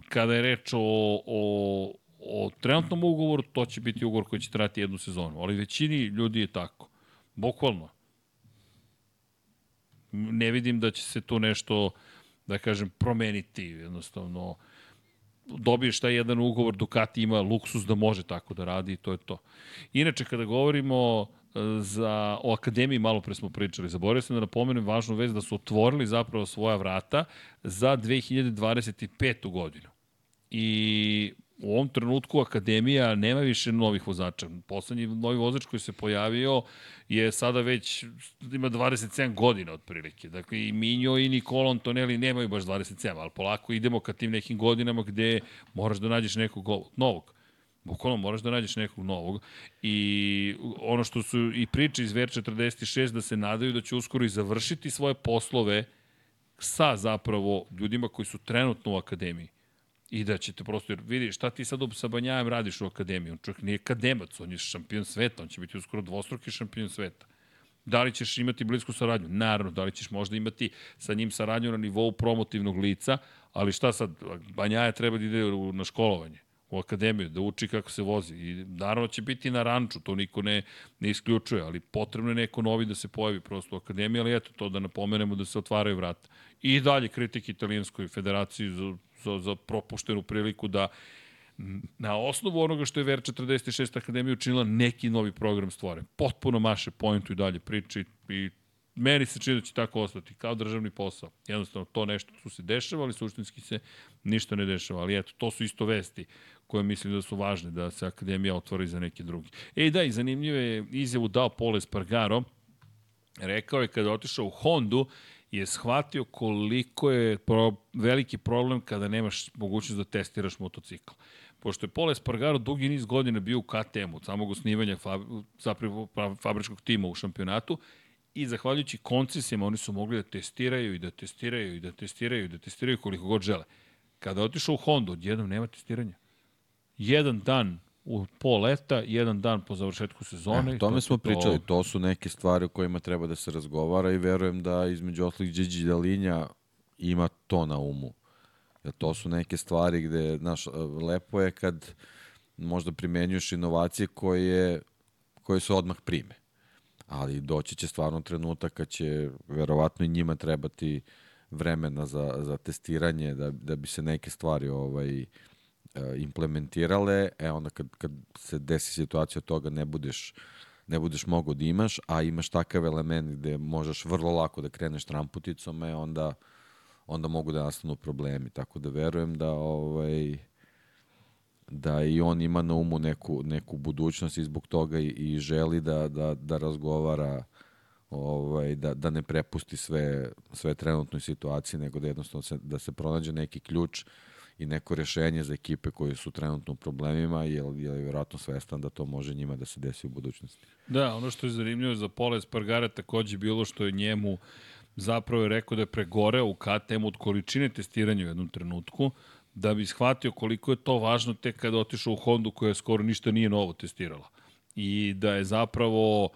kada 0.08 0.34
je 0.34 0.42
reč 0.42 0.72
o, 0.72 0.78
o, 1.26 1.92
o 2.18 2.50
trenutnom 2.60 3.04
ugovoru, 3.04 3.42
to 3.42 3.66
će 3.66 3.80
biti 3.80 4.04
ugovor 4.04 4.28
koji 4.28 4.40
će 4.40 4.50
trati 4.50 4.80
jednu 4.80 4.98
sezonu. 4.98 5.40
Ali 5.40 5.56
većini 5.56 5.96
ljudi 5.96 6.40
je 6.40 6.46
tako. 6.46 6.88
Bukvalno. 7.34 7.88
Ne 10.12 10.50
vidim 10.50 10.80
da 10.80 10.90
će 10.90 11.02
se 11.02 11.20
tu 11.20 11.38
nešto, 11.38 11.90
da 12.46 12.58
kažem, 12.58 12.90
promeniti. 12.98 13.64
Jednostavno, 13.64 14.56
dobiješ 15.48 16.00
taj 16.00 16.14
jedan 16.14 16.38
ugovor, 16.38 16.76
Ducati 16.76 17.22
ima 17.22 17.40
luksus 17.40 17.86
da 17.86 17.94
može 17.94 18.22
tako 18.22 18.54
da 18.54 18.64
radi 18.64 18.92
i 18.92 18.96
to 18.96 19.12
je 19.12 19.18
to. 19.18 19.38
Inače, 19.92 20.24
kada 20.24 20.44
govorimo 20.44 21.26
e, 21.26 21.60
za, 21.80 22.38
o 22.42 22.52
akademiji, 22.52 22.98
malo 22.98 23.20
pre 23.20 23.34
smo 23.34 23.50
pričali, 23.50 23.88
zaboravio 23.88 24.22
sam 24.22 24.36
da 24.36 24.40
napomenem 24.40 24.86
važnu 24.86 25.16
vez 25.16 25.34
da 25.34 25.40
su 25.40 25.54
otvorili 25.54 26.06
zapravo 26.06 26.46
svoja 26.46 26.76
vrata 26.76 27.24
za 27.62 27.96
2025. 27.96 29.50
godinu. 29.50 29.88
I 30.50 31.32
u 31.58 31.74
ovom 31.74 31.88
trenutku 31.88 32.40
Akademija 32.40 33.14
nema 33.14 33.40
više 33.40 33.72
novih 33.72 34.06
vozača. 34.06 34.48
Poslednji 34.66 35.06
novi 35.06 35.36
vozač 35.36 35.66
koji 35.66 35.80
se 35.80 35.92
pojavio 35.92 36.62
je 37.08 37.32
sada 37.32 37.60
već, 37.60 38.04
ima 38.52 38.70
27 38.70 39.34
godina 39.34 39.72
otprilike. 39.72 40.28
Dakle, 40.28 40.68
i 40.68 40.72
Minjo 40.72 41.18
i 41.18 41.28
Nikola 41.28 41.70
Antonelli 41.70 42.18
nemaju 42.18 42.48
baš 42.48 42.62
27, 42.62 43.16
ali 43.16 43.30
polako 43.30 43.72
idemo 43.72 44.00
ka 44.00 44.12
tim 44.12 44.30
nekim 44.30 44.58
godinama 44.58 45.02
gde 45.02 45.40
moraš 45.74 45.98
da 45.98 46.08
nađeš 46.08 46.36
nekog 46.36 46.68
novog. 46.96 47.34
Bukvalno 47.84 48.16
moraš 48.16 48.40
da 48.40 48.50
nađeš 48.50 48.76
nekog 48.76 49.04
novog. 49.04 49.42
I 49.82 50.54
ono 50.80 51.04
što 51.04 51.22
su 51.22 51.52
i 51.54 51.66
priče 51.66 52.02
iz 52.02 52.12
VR46 52.14 53.10
da 53.10 53.20
se 53.20 53.36
nadaju 53.36 53.72
da 53.72 53.80
će 53.80 53.96
uskoro 53.96 54.24
i 54.24 54.28
završiti 54.28 54.90
svoje 54.90 55.14
poslove 55.14 55.84
sa 56.58 56.96
zapravo 56.96 57.66
ljudima 57.78 58.08
koji 58.08 58.26
su 58.26 58.38
trenutno 58.38 58.92
u 58.92 58.96
akademiji. 58.96 59.48
I 60.10 60.24
da 60.24 60.38
ćete 60.38 60.64
prosto, 60.64 60.92
jer 60.92 61.00
vidi, 61.06 61.32
šta 61.32 61.50
ti 61.50 61.64
sad 61.64 61.80
sa 61.94 62.08
Banjajem 62.08 62.48
radiš 62.48 62.80
u 62.80 62.86
akademiji? 62.86 63.32
On 63.32 63.38
čovjek 63.38 63.62
nije 63.62 63.76
akademac, 63.76 64.40
on 64.40 64.52
je 64.52 64.58
šampion 64.58 65.04
sveta, 65.04 65.42
on 65.42 65.48
će 65.48 65.60
biti 65.60 65.78
uskoro 65.78 66.02
dvostruki 66.02 66.50
šampion 66.50 66.88
sveta. 66.88 67.26
Da 67.84 68.02
li 68.02 68.12
ćeš 68.12 68.38
imati 68.38 68.64
blisku 68.64 68.92
saradnju? 68.92 69.28
Naravno, 69.28 69.72
da 69.72 69.84
li 69.84 69.92
ćeš 69.92 70.10
možda 70.10 70.36
imati 70.36 70.70
sa 70.98 71.14
njim 71.14 71.30
saradnju 71.30 71.70
na 71.70 71.76
nivou 71.76 72.12
promotivnog 72.12 72.78
lica, 72.78 73.18
ali 73.52 73.72
šta 73.72 73.92
sad, 73.92 74.10
Banjaja 74.54 74.92
treba 74.92 75.18
da 75.18 75.24
ide 75.24 75.42
na 75.72 75.84
školovanje 75.84 76.38
u 76.70 76.78
akademiju, 76.78 77.28
da 77.28 77.40
uči 77.40 77.68
kako 77.68 77.90
se 77.90 78.02
vozi. 78.02 78.34
I 78.34 78.64
naravno 78.64 79.08
će 79.08 79.22
biti 79.22 79.50
na 79.50 79.62
ranču, 79.62 80.00
to 80.00 80.14
niko 80.14 80.42
ne, 80.42 80.62
ne 81.00 81.10
isključuje, 81.10 81.62
ali 81.62 81.80
potrebno 81.80 82.30
je 82.30 82.34
neko 82.34 82.62
novi 82.62 82.84
da 82.84 82.94
se 82.94 83.08
pojavi 83.08 83.40
prosto 83.40 83.76
u 83.76 83.78
akademiji, 83.78 84.20
ali 84.20 84.36
eto 84.36 84.52
to 84.56 84.68
da 84.68 84.78
napomenemo 84.78 85.34
da 85.34 85.44
se 85.44 85.58
otvaraju 85.58 85.96
vrata. 85.96 86.28
I 86.62 86.80
dalje 86.80 87.08
kritik 87.08 87.48
italijanskoj 87.48 88.08
federaciji 88.08 88.70
za, 88.70 88.96
za, 89.22 89.38
za 89.38 89.54
propuštenu 89.54 90.22
priliku 90.22 90.68
da 90.68 90.88
na 91.98 92.16
osnovu 92.16 92.60
onoga 92.60 92.84
što 92.84 93.00
je 93.00 93.04
Ver 93.04 93.20
46 93.20 93.96
Akademija 93.96 94.32
učinila 94.32 94.64
neki 94.64 95.10
novi 95.10 95.32
program 95.32 95.70
stvoren. 95.70 96.04
Potpuno 96.16 96.58
maše 96.58 96.90
pointu 96.90 97.32
i 97.32 97.36
dalje 97.36 97.58
priči 97.58 98.04
i 98.28 98.50
meni 98.94 99.26
se 99.26 99.40
čini 99.40 99.60
da 99.60 99.66
će 99.66 99.74
tako 99.74 100.00
ostati, 100.00 100.34
kao 100.34 100.54
državni 100.54 100.90
posao. 100.90 101.30
Jednostavno, 101.48 101.84
to 101.84 102.04
nešto 102.04 102.32
tu 102.42 102.48
se 102.48 102.62
dešava, 102.62 103.02
ali 103.02 103.12
suštinski 103.12 103.60
se 103.60 103.78
ništa 104.24 104.56
ne 104.56 104.64
dešava. 104.64 105.00
Ali 105.00 105.18
eto, 105.18 105.32
to 105.38 105.50
su 105.50 105.64
isto 105.64 105.84
vesti 105.84 106.24
koje 106.66 106.82
mislim 106.82 107.12
da 107.12 107.22
su 107.22 107.36
važne, 107.36 107.70
da 107.70 107.90
se 107.90 108.06
Akademija 108.06 108.54
otvori 108.54 108.86
za 108.86 109.00
neki 109.00 109.22
drugi. 109.22 109.50
E 109.76 109.90
da, 109.90 110.02
i 110.02 110.10
zanimljive 110.10 110.58
je 110.58 110.86
izjavu 110.90 111.28
dao 111.28 111.48
Pole 111.48 111.80
Spargaro, 111.80 112.42
rekao 113.40 113.82
je 113.82 113.88
kada 113.88 114.12
otišao 114.12 114.44
u 114.44 114.50
Hondu, 114.50 115.06
je 115.50 115.66
shvatio 115.66 116.24
koliko 116.24 117.10
je 117.10 117.38
pro, 117.38 117.72
veliki 117.94 118.38
problem 118.38 118.80
kada 118.80 119.08
nemaš 119.08 119.54
mogućnost 119.54 119.98
da 119.98 120.04
testiraš 120.04 120.58
motocikl. 120.58 121.14
Pošto 121.60 121.86
je 121.86 121.90
Pole 121.90 122.14
Spargaro 122.14 122.58
dugi 122.58 122.88
niz 122.88 123.06
godina 123.06 123.40
bio 123.40 123.58
u 123.58 123.62
KTM-u, 123.62 124.16
od 124.16 124.24
samog 124.24 124.50
osnivanja 124.50 124.96
zapravo 125.58 126.08
fabričkog 126.42 126.80
tima 126.80 127.08
u 127.08 127.14
šampionatu, 127.14 127.78
i 128.34 128.46
zahvaljujući 128.46 128.98
koncesijama 128.98 129.66
oni 129.66 129.76
su 129.76 129.92
mogli 129.92 130.16
da 130.16 130.22
testiraju 130.22 130.94
i 130.94 130.98
da 130.98 131.10
testiraju 131.10 131.74
i 131.74 131.80
da 131.80 131.92
testiraju 131.92 132.44
i 132.44 132.48
da 132.48 132.58
testiraju 132.58 132.98
koliko 132.98 133.24
god 133.24 133.42
žele. 133.42 133.64
Kada 134.18 134.42
otišao 134.42 134.74
u 134.74 134.78
Honda, 134.78 135.12
odjednom 135.12 135.48
nema 135.48 135.66
testiranja. 135.66 136.14
Jedan 136.96 137.40
dan 137.40 137.80
u 138.08 138.26
pol 138.38 138.60
leta, 138.60 139.02
jedan 139.06 139.40
dan 139.40 139.60
po 139.64 139.74
završetku 139.74 140.24
sezone. 140.24 140.74
E, 140.74 140.78
tome 140.78 140.96
to 140.96 141.00
smo 141.00 141.18
pričali, 141.18 141.60
to 141.66 141.82
su 141.82 141.98
neke 141.98 142.28
stvari 142.28 142.64
o 142.64 142.68
kojima 142.68 143.00
treba 143.00 143.26
da 143.26 143.34
se 143.34 143.50
razgovara 143.50 144.12
i 144.12 144.18
verujem 144.18 144.62
da 144.62 144.86
između 144.86 145.26
oslih 145.26 145.52
Điđi 145.52 145.84
Dalinja 145.84 146.46
ima 146.98 147.28
to 147.46 147.66
na 147.66 147.78
umu. 147.78 148.14
Jer 148.84 148.92
to 148.98 149.14
su 149.14 149.28
neke 149.28 149.56
stvari 149.56 150.00
gde, 150.02 150.38
znaš, 150.38 150.66
lepo 151.02 151.40
je 151.40 151.50
kad 151.50 151.94
možda 152.56 152.92
primenjuješ 152.92 153.52
inovacije 153.52 154.06
koje, 154.06 154.82
koje 155.42 155.60
se 155.60 155.72
odmah 155.72 155.96
prime 156.04 156.38
ali 157.08 157.40
doći 157.40 157.74
će 157.74 157.88
stvarno 157.88 158.20
trenutak 158.20 158.72
kad 158.72 158.88
će 158.88 159.30
verovatno 159.48 160.04
i 160.04 160.08
njima 160.08 160.34
trebati 160.34 161.00
vremena 161.50 162.06
za, 162.06 162.34
za 162.38 162.56
testiranje, 162.56 163.34
da, 163.34 163.50
da 163.50 163.76
bi 163.76 163.88
se 163.88 164.02
neke 164.02 164.30
stvari 164.30 164.68
ovaj, 164.68 165.20
e, 165.20 165.26
implementirale, 166.16 167.28
e 167.38 167.50
onda 167.50 167.70
kad, 167.70 167.88
kad 167.98 168.10
se 168.38 168.58
desi 168.58 168.92
situacija 168.92 169.42
toga 169.42 169.70
ne 169.70 169.84
budeš 169.84 170.34
ne 170.88 170.98
budeš 170.98 171.26
mogao 171.26 171.54
da 171.54 171.64
imaš, 171.64 172.00
a 172.06 172.22
imaš 172.22 172.48
takav 172.48 172.86
element 172.86 173.38
gde 173.38 173.58
možeš 173.58 174.04
vrlo 174.04 174.32
lako 174.32 174.62
da 174.62 174.68
kreneš 174.68 175.04
tramputicom, 175.04 175.82
e 175.82 175.94
onda, 175.94 176.34
onda 177.06 177.28
mogu 177.28 177.52
da 177.52 177.64
nastanu 177.64 177.96
problemi. 177.96 178.50
Tako 178.50 178.78
da 178.78 178.88
verujem 178.88 179.34
da 179.34 179.50
ovaj, 179.50 180.38
da 181.70 182.02
i 182.02 182.20
on 182.20 182.42
ima 182.42 182.62
na 182.62 182.74
umu 182.74 182.98
neku, 182.98 183.42
neku 183.42 183.76
budućnost 183.76 184.38
i 184.38 184.44
zbog 184.44 184.66
toga 184.66 184.98
i, 184.98 185.06
i 185.06 185.38
želi 185.38 185.80
da, 185.80 186.08
da, 186.08 186.34
da 186.34 186.58
razgovara 186.58 187.44
ovaj, 188.10 188.74
da, 188.74 188.94
da 188.94 189.10
ne 189.10 189.22
prepusti 189.22 189.76
sve, 189.76 190.32
sve 190.52 190.74
trenutnoj 190.74 191.20
situaciji, 191.20 191.80
nego 191.80 192.00
da 192.00 192.06
jednostavno 192.06 192.42
se, 192.42 192.58
da 192.62 192.78
se 192.78 192.92
pronađe 192.92 193.32
neki 193.32 193.60
ključ 193.60 194.04
i 194.58 194.66
neko 194.66 194.94
rešenje 194.94 195.42
za 195.42 195.54
ekipe 195.54 195.90
koji 195.90 196.16
su 196.16 196.30
trenutno 196.30 196.72
u 196.72 196.76
problemima, 196.76 197.44
jer 197.44 197.64
je 197.76 197.92
vjerojatno 197.92 198.38
svestan 198.38 198.80
da 198.80 198.90
to 198.90 199.04
može 199.04 199.34
njima 199.34 199.56
da 199.56 199.64
se 199.64 199.80
desi 199.80 200.06
u 200.06 200.10
budućnosti. 200.10 200.66
Da, 200.88 201.14
ono 201.14 201.30
što 201.30 201.46
je 201.46 201.50
zanimljivo 201.50 201.94
za 201.94 202.08
Pola 202.08 202.36
Espargara 202.36 202.88
takođe 202.88 203.38
bilo 203.38 203.64
što 203.64 203.86
je 203.86 203.92
njemu 203.92 204.38
zapravo 204.96 205.42
je 205.42 205.48
rekao 205.48 205.76
da 205.76 205.82
je 205.82 205.86
pregoreo 205.86 206.46
u 206.46 206.54
KTM 206.54 207.04
od 207.04 207.16
količine 207.16 207.68
testiranja 207.68 208.24
u 208.24 208.28
jednom 208.28 208.48
trenutku, 208.48 209.10
da 209.54 209.74
bi 209.74 209.86
shvatio 209.86 210.32
koliko 210.32 210.72
je 210.72 210.76
to 210.76 210.98
važno 210.98 211.34
tek 211.34 211.56
kada 211.56 211.78
otišao 211.78 212.12
u 212.12 212.16
Hondu 212.16 212.50
koja 212.50 212.74
skoro 212.74 213.02
ništa 213.02 213.30
nije 213.30 213.48
novo 213.48 213.72
testirala. 213.72 214.28
I 214.74 215.14
da 215.16 215.34
je 215.34 215.44
zapravo 215.44 216.28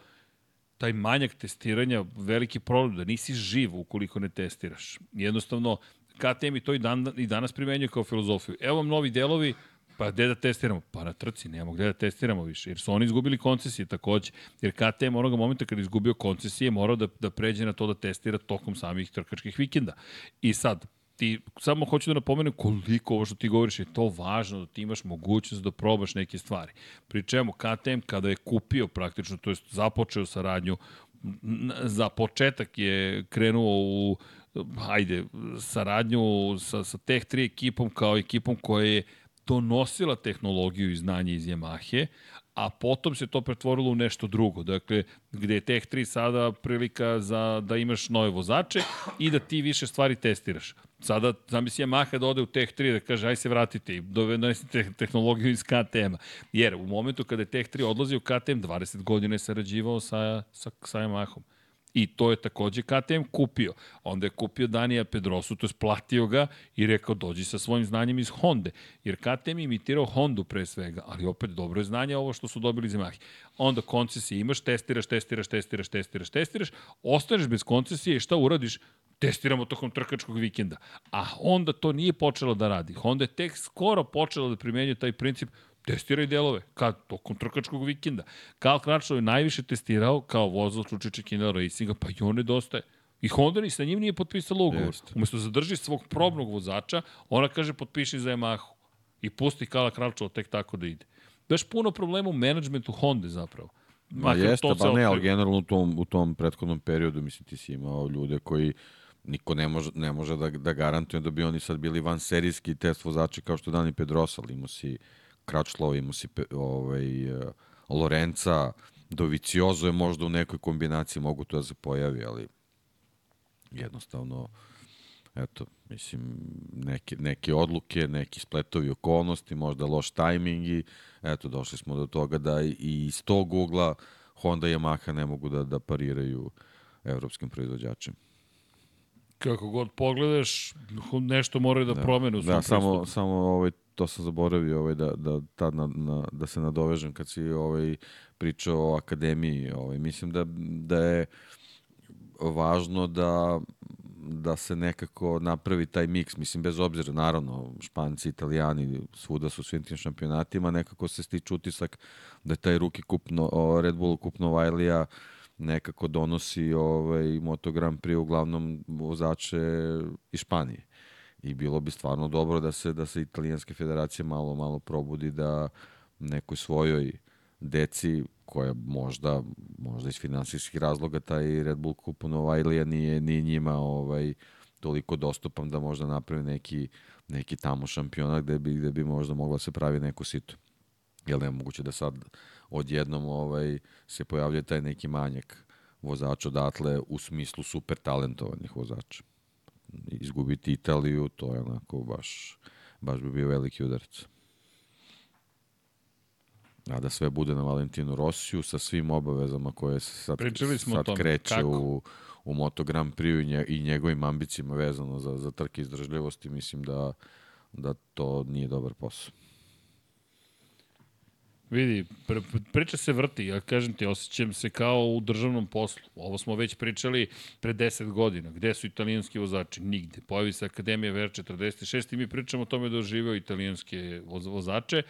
taj 0.78 0.92
manjak 0.92 1.34
testiranja 1.34 2.04
veliki 2.16 2.60
problem, 2.60 2.96
da 2.96 3.04
nisi 3.04 3.34
živ 3.34 3.76
ukoliko 3.76 4.20
ne 4.20 4.28
testiraš. 4.28 4.98
Jednostavno, 5.12 5.76
KTM 6.18 6.56
i 6.56 6.60
to 6.60 6.74
i, 6.74 6.78
dan, 6.78 7.12
i 7.16 7.26
danas 7.26 7.52
primenjuje 7.52 7.88
kao 7.88 8.04
filozofiju. 8.04 8.56
Evo 8.60 8.76
vam 8.76 8.88
novi 8.88 9.10
delovi, 9.10 9.54
pa 9.96 10.10
gde 10.10 10.26
da 10.26 10.34
testiramo? 10.34 10.80
Pa 10.90 11.04
na 11.04 11.12
trci, 11.12 11.48
nemamo 11.48 11.72
gde 11.72 11.84
da 11.84 11.92
testiramo 11.92 12.44
više, 12.44 12.70
jer 12.70 12.78
su 12.78 12.92
oni 12.92 13.04
izgubili 13.04 13.38
koncesije 13.38 13.86
takođe. 13.86 14.32
Jer 14.60 14.72
KTM 14.72 15.16
onoga 15.16 15.36
momenta 15.36 15.64
kada 15.64 15.80
je 15.80 15.82
izgubio 15.82 16.14
koncesije 16.14 16.70
morao 16.70 16.96
da, 16.96 17.06
da 17.20 17.30
pređe 17.30 17.66
na 17.66 17.72
to 17.72 17.86
da 17.86 17.94
testira 17.94 18.38
tokom 18.38 18.74
samih 18.74 19.10
trkačkih 19.10 19.58
vikenda. 19.58 19.92
I 20.40 20.54
sad, 20.54 20.86
ti, 21.16 21.40
samo 21.60 21.84
hoću 21.84 22.10
da 22.10 22.14
napomenem 22.14 22.52
koliko 22.52 23.14
ovo 23.14 23.24
što 23.24 23.34
ti 23.34 23.48
govoriš 23.48 23.78
je 23.78 23.92
to 23.92 24.08
važno 24.08 24.58
da 24.58 24.66
ti 24.66 24.82
imaš 24.82 25.04
mogućnost 25.04 25.64
da 25.64 25.70
probaš 25.70 26.14
neke 26.14 26.38
stvari. 26.38 26.72
Pri 27.08 27.22
čemu 27.22 27.52
KTM 27.52 28.00
kada 28.06 28.28
je 28.28 28.36
kupio 28.36 28.88
praktično, 28.88 29.36
to 29.36 29.50
je 29.50 29.56
započeo 29.70 30.26
saradnju, 30.26 30.76
za 31.82 32.08
početak 32.08 32.78
je 32.78 33.24
krenuo 33.28 33.76
u 33.78 34.16
ajde, 34.88 35.24
saradnju 35.60 36.20
sa, 36.58 36.84
sa 36.84 36.98
Tech 36.98 37.26
3 37.26 37.44
ekipom 37.44 37.90
kao 37.90 38.16
ekipom 38.16 38.56
koja 38.56 38.86
je 38.86 39.02
donosila 39.46 40.16
tehnologiju 40.16 40.90
i 40.90 40.96
znanje 40.96 41.34
iz 41.34 41.46
Yamahe, 41.46 42.06
a 42.54 42.70
potom 42.70 43.14
se 43.14 43.26
to 43.26 43.40
pretvorilo 43.40 43.90
u 43.90 43.94
nešto 43.94 44.26
drugo. 44.26 44.62
Dakle, 44.62 45.02
gde 45.32 45.54
je 45.54 45.60
Tech 45.60 45.86
3 45.86 46.04
sada 46.04 46.52
prilika 46.52 47.20
za 47.20 47.60
da 47.60 47.76
imaš 47.76 48.08
nove 48.08 48.28
vozače 48.28 48.80
i 49.18 49.30
da 49.30 49.38
ti 49.38 49.62
više 49.62 49.86
stvari 49.86 50.16
testiraš. 50.16 50.74
Sada, 51.00 51.32
zamisli 51.48 51.84
Yamaha 51.84 52.18
da 52.18 52.26
ode 52.26 52.42
u 52.42 52.46
Tech 52.46 52.72
3 52.74 52.92
da 52.92 53.00
kaže, 53.00 53.28
aj 53.28 53.36
se 53.36 53.48
vratite 53.48 53.96
i 53.96 54.00
donesite 54.00 54.92
tehnologiju 54.98 55.50
iz 55.50 55.62
KTM-a. 55.62 56.18
Jer 56.52 56.74
u 56.74 56.86
momentu 56.86 57.24
kada 57.24 57.42
je 57.42 57.46
Tech 57.46 57.70
3 57.70 57.84
odlazio 57.84 58.18
u 58.18 58.20
KTM, 58.20 58.60
20 58.60 59.02
godina 59.02 59.34
je 59.34 59.38
sarađivao 59.38 60.00
sa, 60.00 60.42
sa, 60.52 60.70
sa 60.82 60.98
Yamahom. 60.98 61.42
I 61.94 62.06
to 62.06 62.30
je 62.30 62.36
takođe 62.36 62.82
KTM 62.82 63.22
kupio. 63.30 63.72
Onda 64.04 64.26
je 64.26 64.30
kupio 64.30 64.66
Danija 64.66 65.04
Pedrosu, 65.04 65.56
to 65.56 65.66
je 65.66 65.70
platio 65.78 66.26
ga 66.26 66.46
i 66.76 66.86
rekao 66.86 67.14
dođi 67.14 67.44
sa 67.44 67.58
svojim 67.58 67.84
znanjem 67.84 68.18
iz 68.18 68.30
Honda. 68.30 68.70
Jer 69.04 69.16
KTM 69.16 69.58
imitirao 69.58 70.04
Hondu 70.04 70.44
pre 70.44 70.66
svega, 70.66 71.02
ali 71.06 71.26
opet 71.26 71.50
dobro 71.50 71.80
je 71.80 71.84
znanje 71.84 72.16
ovo 72.16 72.32
što 72.32 72.48
su 72.48 72.60
dobili 72.60 72.86
iz 72.86 72.94
Yamaha. 72.94 73.20
Onda 73.58 73.80
koncesije 73.80 74.40
imaš, 74.40 74.60
testiraš, 74.60 75.06
testiraš, 75.06 75.48
testiraš, 75.48 75.88
testiraš, 75.88 76.30
testiraš, 76.30 76.70
ostaneš 77.02 77.46
bez 77.46 77.62
koncesije 77.62 78.16
i 78.16 78.20
šta 78.20 78.36
uradiš? 78.36 78.78
testiramo 79.22 79.64
tokom 79.64 79.90
trkačkog 79.90 80.38
vikenda. 80.38 80.76
A 81.10 81.24
Honda 81.24 81.72
to 81.72 81.92
nije 81.92 82.12
počelo 82.12 82.54
da 82.54 82.68
radi. 82.68 82.92
Honda 82.92 83.24
je 83.24 83.36
tek 83.38 83.56
skoro 83.56 84.04
počela 84.04 84.48
da 84.48 84.56
primenjuje 84.56 84.94
taj 84.94 85.12
princip 85.12 85.48
testiraj 85.86 86.26
delove, 86.26 86.60
kad, 86.74 87.06
tokom 87.06 87.36
trkačkog 87.36 87.84
vikenda. 87.84 88.22
Karl 88.58 88.78
Kračov 88.78 89.16
je 89.16 89.22
najviše 89.22 89.62
testirao 89.62 90.20
kao 90.20 90.48
vozač 90.48 90.92
u 90.92 90.98
Čečekina 90.98 91.50
Racinga, 91.50 91.94
pa 91.94 92.08
i 92.10 92.14
on 92.20 92.36
nedostaje. 92.36 92.82
I 93.20 93.28
Honda 93.28 93.60
ni 93.60 93.70
sa 93.70 93.84
njim 93.84 94.00
nije 94.00 94.12
potpisala 94.12 94.62
ugovor. 94.62 94.94
Umesto 95.14 95.36
da 95.36 95.42
zadrži 95.42 95.76
svog 95.76 96.04
probnog 96.08 96.50
vozača, 96.50 97.02
ona 97.28 97.48
kaže 97.48 97.72
potpiši 97.72 98.18
za 98.18 98.30
Yamahu. 98.30 98.74
I 99.22 99.30
pusti 99.30 99.66
Kala 99.66 99.90
Kračova 99.90 100.28
tek 100.28 100.48
tako 100.48 100.76
da 100.76 100.86
ide. 100.86 101.06
Daš 101.48 101.64
puno 101.64 101.90
problema 101.90 102.28
u 102.28 102.32
menadžmentu 102.32 102.92
Honda 102.92 103.28
zapravo. 103.28 103.68
Ma 104.10 104.34
jeste, 104.34 104.68
pa 104.78 104.92
ne, 104.92 105.04
ali 105.04 105.20
generalno 105.20 105.58
u 105.58 105.62
tom, 105.62 105.98
u 105.98 106.04
tom 106.04 106.34
prethodnom 106.34 106.80
periodu, 106.80 107.22
mislim, 107.22 107.44
ti 107.44 107.56
si 107.56 107.72
imao 107.72 108.08
ljude 108.08 108.38
koji 108.38 108.72
niko 109.24 109.54
ne 109.54 109.68
može, 109.68 109.90
ne 109.94 110.12
može 110.12 110.36
da, 110.36 110.50
da 110.50 110.72
garantuje 110.72 111.20
da 111.20 111.30
bi 111.30 111.42
oni 111.42 111.60
sad 111.60 111.78
bili 111.78 112.00
van 112.00 112.20
serijski 112.20 112.74
test 112.74 113.04
vozači 113.04 113.40
kao 113.40 113.56
što 113.56 113.70
Dani 113.70 113.92
Pedrosa, 113.92 114.42
ali 114.44 114.54
imao 114.54 114.68
si 114.68 114.98
Kračlova, 115.52 115.96
imao 115.96 116.12
si 116.12 116.28
ovaj, 116.50 117.06
Lorenca, 117.88 118.72
Doviciozo 119.10 119.86
je 119.86 119.92
možda 119.92 120.24
u 120.26 120.28
nekoj 120.28 120.58
kombinaciji 120.58 121.22
mogu 121.22 121.44
to 121.44 121.56
da 121.56 121.62
se 121.62 121.74
pojavi, 121.74 122.24
ali 122.24 122.48
jednostavno 123.70 124.48
eto, 125.34 125.66
mislim, 125.88 126.22
neke, 126.72 127.16
neke 127.16 127.54
odluke, 127.54 128.08
neki 128.08 128.40
spletovi 128.40 128.90
okolnosti, 128.90 129.54
možda 129.54 129.86
loš 129.86 130.10
tajming 130.10 130.66
i 130.66 130.84
eto, 131.22 131.48
došli 131.48 131.78
smo 131.78 131.96
do 131.96 132.06
toga 132.06 132.38
da 132.38 132.62
i 132.62 133.06
iz 133.06 133.22
tog 133.24 133.54
ugla 133.54 133.94
Honda 134.34 134.68
i 134.68 134.74
Yamaha 134.74 135.12
ne 135.12 135.26
mogu 135.26 135.48
da, 135.48 135.64
da 135.64 135.78
pariraju 135.78 136.50
evropskim 137.04 137.50
proizvođačima. 137.50 138.16
Kako 139.38 139.68
god 139.68 139.92
pogledaš, 139.92 140.74
nešto 141.12 141.60
moraju 141.60 141.86
da, 141.86 141.94
da 141.94 142.02
promenu 142.02 142.40
Da, 142.40 142.62
samo, 142.62 143.06
samo 143.06 143.32
ovaj, 143.32 143.70
to 143.94 144.06
sam 144.06 144.24
zaboravio 144.24 144.80
ovaj, 144.80 144.94
da, 144.94 145.12
da, 145.16 145.40
tad 145.54 145.74
na, 145.74 145.86
na, 145.86 146.24
da 146.32 146.46
se 146.46 146.60
nadovežem 146.60 147.12
kad 147.12 147.28
si 147.28 147.42
ovaj, 147.42 147.96
pričao 148.38 148.92
o 148.92 148.96
akademiji. 148.96 149.70
Ovaj, 149.72 149.98
mislim 149.98 150.30
da, 150.30 150.44
da 150.86 151.04
je 151.04 151.26
važno 152.40 153.06
da 153.06 153.60
da 154.24 154.56
se 154.56 154.76
nekako 154.76 155.38
napravi 155.38 155.86
taj 155.86 156.06
miks, 156.06 156.36
mislim 156.36 156.62
bez 156.62 156.80
obzira 156.80 157.12
naravno 157.12 157.72
Španci, 157.80 158.28
Italijani, 158.28 159.00
svuda 159.14 159.48
su 159.48 159.62
svim 159.62 159.82
tim 159.82 159.96
šampionatima, 159.96 160.70
nekako 160.70 161.08
se 161.08 161.22
stiče 161.22 161.54
utisak 161.54 161.98
da 162.44 162.52
je 162.52 162.56
taj 162.56 162.78
ruki 162.78 163.02
kupno, 163.02 163.50
Red 163.82 163.94
Bull 163.94 164.16
kupno 164.16 164.52
Vajlija 164.52 165.06
nekako 165.58 166.08
donosi 166.08 166.72
ovaj, 166.72 167.40
Moto 167.40 167.72
Grand 167.72 168.00
Prix 168.00 168.16
uglavnom 168.16 168.84
vozače 168.88 169.60
iz 170.32 170.40
Španije. 170.40 170.86
I 171.42 171.54
bilo 171.54 171.80
bi 171.80 171.90
stvarno 171.90 172.28
dobro 172.28 172.60
da 172.60 172.72
se 172.72 172.92
da 172.92 173.06
se 173.06 173.20
italijanske 173.20 173.74
federacije 173.74 174.24
malo 174.24 174.54
malo 174.54 174.78
probudi 174.78 175.30
da 175.30 175.68
nekoj 176.18 176.56
svojoj 176.56 177.12
deci 177.60 178.24
koja 178.44 178.74
možda 178.86 179.42
možda 179.78 180.08
iz 180.08 180.20
finansijskih 180.20 180.80
razloga 180.80 181.20
taj 181.20 181.62
Red 181.62 181.78
Bull 181.78 181.94
kup 181.94 182.22
Novajlija 182.22 182.84
nije 182.84 183.20
ni 183.20 183.42
njima 183.42 183.74
ovaj 183.74 184.34
toliko 184.80 185.16
dostupan 185.16 185.70
da 185.70 185.80
možda 185.80 186.06
napravi 186.06 186.42
neki 186.42 186.88
neki 187.28 187.56
tamo 187.56 187.86
šampionat 187.86 188.44
gde 188.44 188.58
bi 188.58 188.74
gde 188.74 188.90
bi 188.90 189.04
možda 189.04 189.34
mogla 189.34 189.58
se 189.58 189.70
pravi 189.70 190.00
neko 190.00 190.24
sito. 190.24 190.54
Jel 191.26 191.38
ne 191.40 191.50
moguće 191.50 191.82
da 191.82 191.92
sad 191.92 192.14
odjednom 192.70 193.26
ovaj 193.26 193.78
se 194.06 194.24
pojavlja 194.24 194.62
taj 194.62 194.82
neki 194.82 195.08
manjak 195.08 195.64
vozača 196.02 196.48
odatle 196.48 197.00
u 197.06 197.18
smislu 197.18 197.64
super 197.64 197.96
talentovanih 197.96 198.76
vozača. 198.76 199.22
Izgubiti 200.06 200.72
Italiju, 200.72 201.28
to 201.28 201.54
je 201.54 201.60
onako 201.60 201.98
baš, 201.98 202.58
baš 203.00 203.20
bi 203.20 203.30
bio 203.30 203.48
veliki 203.48 203.84
udarac. 203.84 204.26
A 206.90 207.00
da 207.00 207.10
sve 207.10 207.30
bude 207.30 207.54
na 207.54 207.62
Valentinu 207.62 208.14
Rosiju 208.14 208.62
sa 208.62 208.78
svim 208.78 209.10
obavezama 209.10 209.72
koje 209.72 210.00
se 210.00 210.12
sad, 210.24 210.38
Pričali 210.38 210.78
smo 210.78 210.94
sad 210.94 211.04
tome. 211.04 211.16
kreće 211.16 211.54
Kako? 211.54 211.68
u, 211.78 212.02
u 212.44 212.54
Moto 212.54 212.84
Grand 212.84 213.14
Prix 213.14 213.64
i 213.68 213.82
njegovim 213.82 214.24
ambicijama 214.24 214.74
vezano 214.74 215.18
za, 215.18 215.36
za 215.36 215.50
trke 215.50 215.80
izdržljivosti, 215.80 216.48
mislim 216.48 216.82
da, 216.82 217.12
da 217.72 217.94
to 218.14 218.44
nije 218.48 218.68
dobar 218.68 218.94
posao. 218.94 219.41
Vidi, 221.72 222.04
pr 222.26 222.40
priča 222.72 222.96
se 222.96 223.12
vrti, 223.12 223.46
ja 223.46 223.60
kažem 223.60 223.92
ti, 223.92 224.06
osjećam 224.06 224.52
se 224.52 224.70
kao 224.70 225.06
u 225.06 225.20
državnom 225.20 225.66
poslu. 225.66 226.02
Ovo 226.16 226.38
smo 226.38 226.54
već 226.54 226.74
pričali 226.74 227.26
pre 227.60 227.74
10 227.74 228.12
godina. 228.12 228.50
Gde 228.50 228.74
su 228.74 228.86
italijanski 228.86 229.38
vozači? 229.38 229.80
Nigde. 229.80 230.20
Pojavi 230.28 230.52
se 230.52 230.64
Akademija 230.64 231.12
VR46 231.12 232.14
i 232.14 232.16
mi 232.16 232.26
pričamo 232.26 232.62
o 232.62 232.66
tome 232.66 232.88
da 232.88 232.98
oživeo 232.98 233.34
italijanske 233.34 234.20
voz 234.24 234.46
vozače. 234.46 235.02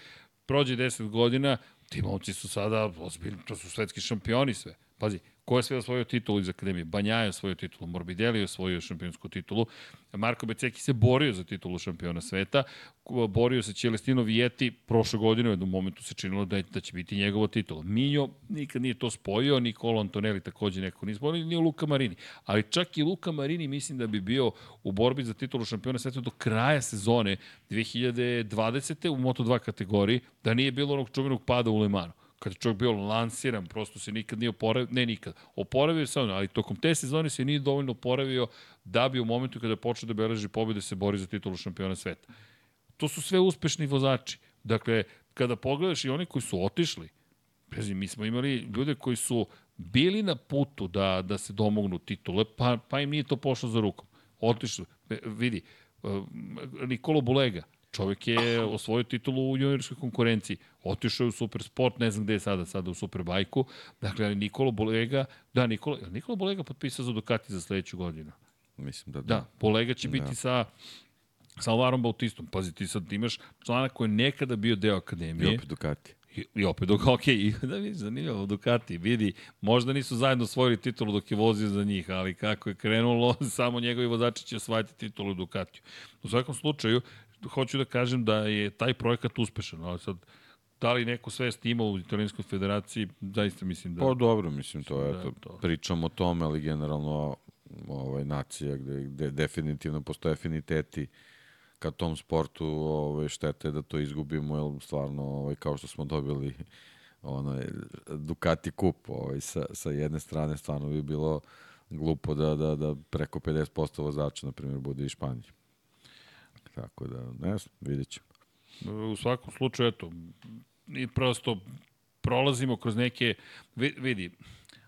Prođe 0.46 0.76
10 0.76 1.08
godina, 1.08 1.56
ti 1.88 2.02
momci 2.02 2.32
su 2.32 2.48
sada 2.48 2.92
ozbiljni, 2.98 3.38
to 3.46 3.56
su 3.56 3.70
svetski 3.70 4.00
šampioni 4.00 4.54
sve. 4.54 4.74
Pazi, 4.98 5.18
ko 5.44 5.56
je 5.56 5.62
sve 5.62 5.76
osvojio 5.76 6.04
titulu 6.04 6.40
iz 6.40 6.48
Akademije? 6.48 6.84
Banja 6.84 7.16
je 7.16 7.28
osvojio 7.28 7.54
titulu, 7.54 7.90
Morbidelli 7.90 8.38
je 8.38 8.44
osvojio 8.44 8.80
šampionsku 8.80 9.28
titulu, 9.28 9.66
Marko 10.12 10.46
Beceki 10.46 10.80
se 10.80 10.92
borio 10.92 11.32
za 11.32 11.44
titulu 11.44 11.78
šampiona 11.78 12.20
sveta, 12.20 12.62
borio 13.28 13.62
se 13.62 13.72
Celestino 13.72 14.22
Vieti 14.22 14.70
prošle 14.70 15.18
godine, 15.18 15.48
u 15.48 15.52
jednom 15.52 15.70
momentu 15.70 16.02
se 16.02 16.14
činilo 16.14 16.44
da, 16.44 16.56
je, 16.56 16.62
da 16.62 16.80
će 16.80 16.92
biti 16.92 17.16
njegova 17.16 17.46
titula. 17.46 17.82
Minjo 17.82 18.28
nikad 18.48 18.82
nije 18.82 18.94
to 18.94 19.10
spojio, 19.10 19.60
Nikolo 19.60 20.00
Antonelli 20.00 20.40
takođe 20.40 20.80
neko 20.80 21.06
nije 21.06 21.16
spojio, 21.16 21.44
ni 21.44 21.56
Luka 21.56 21.86
Marini. 21.86 22.16
Ali 22.44 22.62
čak 22.70 22.98
i 22.98 23.02
Luka 23.02 23.32
Marini 23.32 23.68
mislim 23.68 23.98
da 23.98 24.06
bi 24.06 24.20
bio 24.20 24.50
u 24.82 24.92
borbi 24.92 25.24
za 25.24 25.34
titulu 25.34 25.64
šampiona 25.64 25.98
sveta 25.98 26.20
do 26.20 26.30
kraja 26.30 26.82
sezone 26.82 27.36
2020. 27.70 29.08
u 29.08 29.16
Moto2 29.16 29.58
kategoriji, 29.58 30.20
da 30.44 30.54
nije 30.54 30.72
bilo 30.72 30.94
onog 30.94 31.10
čuvenog 31.10 31.44
pada 31.44 31.70
u 31.70 31.78
Lemanu 31.78 32.12
kada 32.42 32.54
je 32.54 32.58
čovjek 32.58 32.78
bio 32.78 32.92
lansiran, 32.92 33.66
prosto 33.66 33.98
se 33.98 34.12
nikad 34.12 34.38
nije 34.38 34.50
oporavio, 34.50 34.88
ne 34.90 35.06
nikad, 35.06 35.34
oporavio 35.56 36.06
se 36.06 36.20
on, 36.20 36.30
ali 36.30 36.48
tokom 36.48 36.76
te 36.76 36.94
sezone 36.94 37.30
se 37.30 37.44
nije 37.44 37.58
dovoljno 37.58 37.92
oporavio 37.92 38.46
da 38.84 39.08
bi 39.08 39.20
u 39.20 39.24
momentu 39.24 39.60
kada 39.60 39.76
počeo 39.76 40.06
da 40.06 40.14
beleži 40.14 40.48
pobjede 40.48 40.80
se 40.80 40.94
bori 40.94 41.18
za 41.18 41.26
titulu 41.26 41.56
šampiona 41.56 41.96
sveta. 41.96 42.32
To 42.96 43.08
su 43.08 43.22
sve 43.22 43.38
uspešni 43.38 43.86
vozači. 43.86 44.38
Dakle, 44.64 45.04
kada 45.34 45.56
pogledaš 45.56 46.04
i 46.04 46.10
oni 46.10 46.26
koji 46.26 46.42
su 46.42 46.64
otišli, 46.64 47.08
Prezi, 47.72 47.94
mi 47.94 48.08
smo 48.08 48.24
imali 48.24 48.56
ljude 48.56 48.94
koji 48.94 49.16
su 49.16 49.46
bili 49.76 50.22
na 50.22 50.36
putu 50.36 50.88
da, 50.88 51.22
da 51.22 51.38
se 51.38 51.52
domognu 51.52 51.98
titule, 51.98 52.44
pa, 52.56 52.76
pa 52.88 53.00
im 53.00 53.10
nije 53.10 53.24
to 53.24 53.36
pošlo 53.36 53.68
za 53.68 53.80
rukom. 53.80 54.06
Otišli. 54.40 54.84
E, 55.10 55.18
vidi, 55.24 55.62
e, 56.02 56.08
Nikolo 56.86 57.20
Bulega, 57.20 57.62
Čovjek 57.92 58.28
je 58.28 58.60
osvojio 58.60 59.02
titulu 59.02 59.50
u 59.50 59.56
juniorskoj 59.56 59.96
konkurenciji. 60.00 60.56
Otišao 60.84 61.24
je 61.24 61.28
u 61.28 61.32
Supersport, 61.32 61.98
ne 61.98 62.10
znam 62.10 62.24
gde 62.24 62.32
je 62.32 62.40
sada, 62.40 62.66
sada 62.66 62.90
u 62.90 62.94
Superbajku. 62.94 63.64
Dakle, 64.00 64.34
Nikolo 64.34 64.70
Bolega, 64.70 65.24
da, 65.54 65.66
Nikolo, 65.66 65.98
Nikolo 66.10 66.36
Bolega 66.36 66.62
potpisao 66.62 67.04
za 67.04 67.12
Ducati 67.12 67.52
za 67.52 67.60
sledeću 67.60 67.96
godinu. 67.96 68.32
Mislim 68.76 69.12
da 69.12 69.20
da. 69.20 69.34
Da, 69.34 69.48
Bolega 69.60 69.94
će 69.94 70.08
da. 70.08 70.12
biti 70.12 70.34
sa 70.34 70.64
sa 71.60 71.70
Alvarom 71.70 72.02
Bautistom. 72.02 72.46
Pazi, 72.46 72.72
ti 72.72 72.86
sad 72.86 73.12
imaš 73.12 73.38
člana 73.64 73.88
koji 73.88 74.08
je 74.08 74.12
nekada 74.12 74.56
bio 74.56 74.76
deo 74.76 74.96
akademije. 74.96 75.52
I 75.52 75.56
opet 75.56 75.68
Ducati. 75.68 76.14
I, 76.36 76.44
i 76.54 76.64
opet 76.64 76.88
dok, 76.88 77.06
ok, 77.06 77.28
i, 77.28 77.54
da 77.62 77.76
vidi, 77.76 77.94
zanimljivo, 77.94 78.46
Ducati, 78.46 78.98
vidi, 78.98 79.32
možda 79.60 79.92
nisu 79.92 80.16
zajedno 80.16 80.44
osvojili 80.44 80.76
titulu 80.76 81.12
dok 81.12 81.30
je 81.30 81.36
vozio 81.36 81.68
za 81.68 81.84
njih, 81.84 82.10
ali 82.10 82.34
kako 82.34 82.68
je 82.68 82.74
krenulo, 82.74 83.36
samo 83.56 83.80
njegovi 83.80 84.06
vozači 84.06 84.44
će 84.44 84.56
osvajati 84.56 84.94
titulu 84.94 85.34
Ducatiju. 85.34 85.82
U 86.22 86.28
svakom 86.28 86.54
slučaju, 86.54 87.00
hoću 87.48 87.78
da 87.78 87.84
kažem 87.84 88.24
da 88.24 88.36
je 88.36 88.70
taj 88.70 88.94
projekat 88.94 89.38
uspešan, 89.38 89.84
ali 89.84 89.98
sad, 89.98 90.16
da 90.80 90.92
li 90.92 91.04
neko 91.04 91.30
svest 91.30 91.66
ima 91.66 91.84
u 91.84 91.98
italijanskoj 91.98 92.42
federaciji, 92.42 93.08
zaista 93.20 93.64
mislim 93.64 93.94
da... 93.94 94.00
Pa 94.00 94.14
dobro, 94.14 94.50
mislim, 94.50 94.84
to 94.84 95.02
je, 95.04 95.12
da, 95.12 95.30
to, 95.40 95.58
pričamo 95.62 96.06
o 96.06 96.08
tome, 96.08 96.44
ali 96.44 96.60
generalno 96.60 97.36
ovaj, 97.88 98.24
nacija 98.24 98.76
gde, 98.76 99.04
gde 99.04 99.30
definitivno 99.30 100.00
postoje 100.00 100.32
afiniteti 100.32 101.06
ka 101.78 101.90
tom 101.90 102.16
sportu, 102.16 102.66
ovaj, 102.66 103.28
štete 103.28 103.70
da 103.70 103.82
to 103.82 103.98
izgubimo, 103.98 104.56
jer 104.56 104.82
stvarno, 104.82 105.22
ovaj, 105.22 105.54
kao 105.54 105.76
što 105.76 105.86
smo 105.86 106.04
dobili 106.04 106.54
onaj, 107.22 107.66
Ducati 108.08 108.70
kup 108.70 109.08
ovaj, 109.08 109.40
sa, 109.40 109.66
sa 109.72 109.90
jedne 109.90 110.20
strane, 110.20 110.56
stvarno 110.56 110.88
bi 110.88 111.02
bilo 111.02 111.40
glupo 111.90 112.34
da, 112.34 112.54
da, 112.54 112.76
da 112.76 112.94
preko 113.10 113.38
50% 113.38 114.02
vozača, 114.02 114.46
na 114.46 114.52
primjer, 114.52 114.78
bude 114.78 115.04
i 115.04 115.08
Španiji. 115.08 115.50
Tako 116.74 117.06
da, 117.06 117.48
ne 117.48 117.58
znam, 117.58 117.74
vidjet 117.80 118.08
ćemo. 118.08 118.26
U 119.12 119.16
svakom 119.16 119.54
slučaju, 119.56 119.88
eto, 119.88 120.12
i 120.88 121.06
prosto 121.06 121.60
prolazimo 122.20 122.76
kroz 122.76 122.96
neke, 122.96 123.34
vidi, 123.76 124.30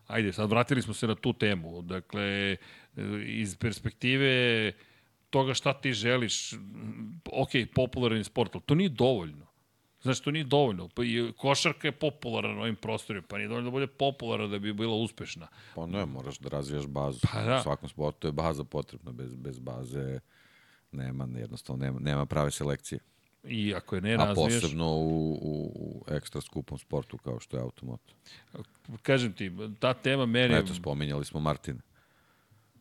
ajde, 0.06 0.32
sad 0.32 0.50
vratili 0.50 0.82
smo 0.82 0.94
se 0.94 1.06
na 1.06 1.14
tu 1.14 1.32
temu, 1.32 1.82
dakle, 1.82 2.56
iz 3.26 3.56
perspektive 3.56 4.72
toga 5.30 5.54
šta 5.54 5.80
ti 5.80 5.92
želiš, 5.92 6.52
ok, 7.32 7.50
popularan 7.74 8.24
sport, 8.24 8.54
ali 8.54 8.62
to 8.66 8.74
nije 8.74 8.88
dovoljno. 8.88 9.46
Znaš, 10.02 10.20
to 10.20 10.30
nije 10.30 10.44
dovoljno. 10.44 10.88
Pa 10.88 11.04
i 11.04 11.32
košarka 11.36 11.88
je 11.88 11.92
popularna 11.92 12.54
na 12.54 12.60
ovim 12.60 12.76
prostorima, 12.76 13.26
pa 13.28 13.38
nije 13.38 13.48
dovoljno 13.48 13.70
da 13.70 13.70
bude 13.70 13.86
popularna 13.86 14.46
da 14.46 14.58
bi 14.58 14.72
bila 14.72 14.94
uspešna. 14.94 15.48
Pa 15.74 15.86
ne, 15.86 16.06
moraš 16.06 16.38
da 16.38 16.48
razvijaš 16.48 16.86
bazu. 16.86 17.20
Pa 17.32 17.42
da. 17.42 17.58
U 17.58 17.62
svakom 17.62 17.88
sportu 17.88 18.28
je 18.28 18.32
baza 18.32 18.64
potrebna, 18.64 19.12
bez, 19.12 19.34
bez 19.34 19.58
baze 19.58 20.20
nema, 20.94 21.28
jednostavno 21.38 21.84
nema, 21.84 22.00
nema 22.00 22.26
prave 22.26 22.50
selekcije. 22.50 22.98
I 23.44 23.74
ako 23.74 23.94
je 23.94 24.00
ne 24.00 24.16
razviješ... 24.16 24.56
A 24.56 24.60
posebno 24.60 24.94
u, 24.94 25.32
u, 25.32 25.72
u 25.74 26.04
ekstra 26.08 26.40
skupom 26.40 26.78
sportu 26.78 27.18
kao 27.18 27.40
što 27.40 27.56
je 27.56 27.62
automoto. 27.62 28.14
Kažem 29.02 29.32
ti, 29.32 29.52
ta 29.78 29.94
tema 29.94 30.26
meni... 30.26 30.54
Eto, 30.54 30.74
spominjali 30.74 31.24
smo 31.24 31.40
Martina. 31.40 31.80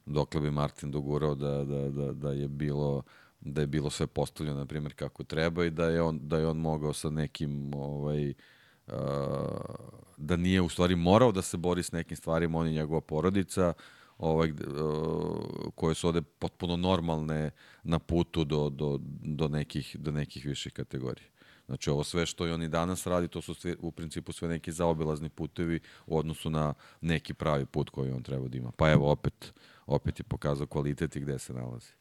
Dokle 0.05 0.41
bi 0.41 0.51
Martin 0.51 0.91
dogurao 0.91 1.35
da, 1.35 1.63
da, 1.63 1.89
da, 1.89 2.13
da 2.13 2.31
je 2.31 2.47
bilo 2.47 3.03
da 3.45 3.61
je 3.61 3.67
bilo 3.67 3.89
sve 3.89 4.07
postavljeno 4.07 4.59
na 4.59 4.65
primjer 4.65 4.93
kako 4.93 5.23
treba 5.23 5.65
i 5.65 5.69
da 5.69 5.85
je 5.85 6.01
on 6.01 6.19
da 6.27 6.37
je 6.37 6.47
on 6.47 6.57
mogao 6.57 6.93
sa 6.93 7.09
nekim 7.09 7.73
ovaj 7.73 8.33
uh, 8.87 8.93
da 10.17 10.35
nije 10.35 10.61
u 10.61 10.69
stvari 10.69 10.95
morao 10.95 11.31
da 11.31 11.41
se 11.41 11.57
bori 11.57 11.83
s 11.83 11.91
nekim 11.91 12.17
stvarima 12.17 12.57
on 12.57 12.67
i 12.67 12.73
njegova 12.73 13.01
porodica 13.01 13.73
ovaj, 14.17 14.51
uh, 14.51 14.57
koje 15.75 15.95
su 15.95 16.07
ovde 16.07 16.21
potpuno 16.21 16.75
normalne 16.75 17.51
na 17.83 17.99
putu 17.99 18.43
do, 18.43 18.69
do, 18.69 18.99
do, 19.21 19.47
nekih, 19.47 19.95
do 19.99 20.11
nekih 20.11 20.45
viših 20.45 20.73
kategorija. 20.73 21.27
Znači 21.65 21.89
ovo 21.89 22.03
sve 22.03 22.25
što 22.25 22.47
i 22.47 22.51
oni 22.51 22.67
danas 22.67 23.07
radi, 23.07 23.27
to 23.27 23.41
su 23.41 23.53
sve, 23.53 23.75
u 23.79 23.91
principu 23.91 24.31
sve 24.31 24.47
neki 24.47 24.71
zaobilazni 24.71 25.29
putevi 25.29 25.79
u 26.05 26.17
odnosu 26.17 26.49
na 26.49 26.73
neki 27.01 27.33
pravi 27.33 27.65
put 27.65 27.89
koji 27.89 28.11
on 28.11 28.23
treba 28.23 28.47
da 28.47 28.57
ima. 28.57 28.71
Pa 28.71 28.91
evo 28.91 29.11
opet, 29.11 29.53
opet 29.85 30.19
je 30.19 30.23
pokazao 30.23 30.67
kvalitet 30.67 31.15
i 31.15 31.19
gde 31.19 31.39
se 31.39 31.53
nalazi. 31.53 31.91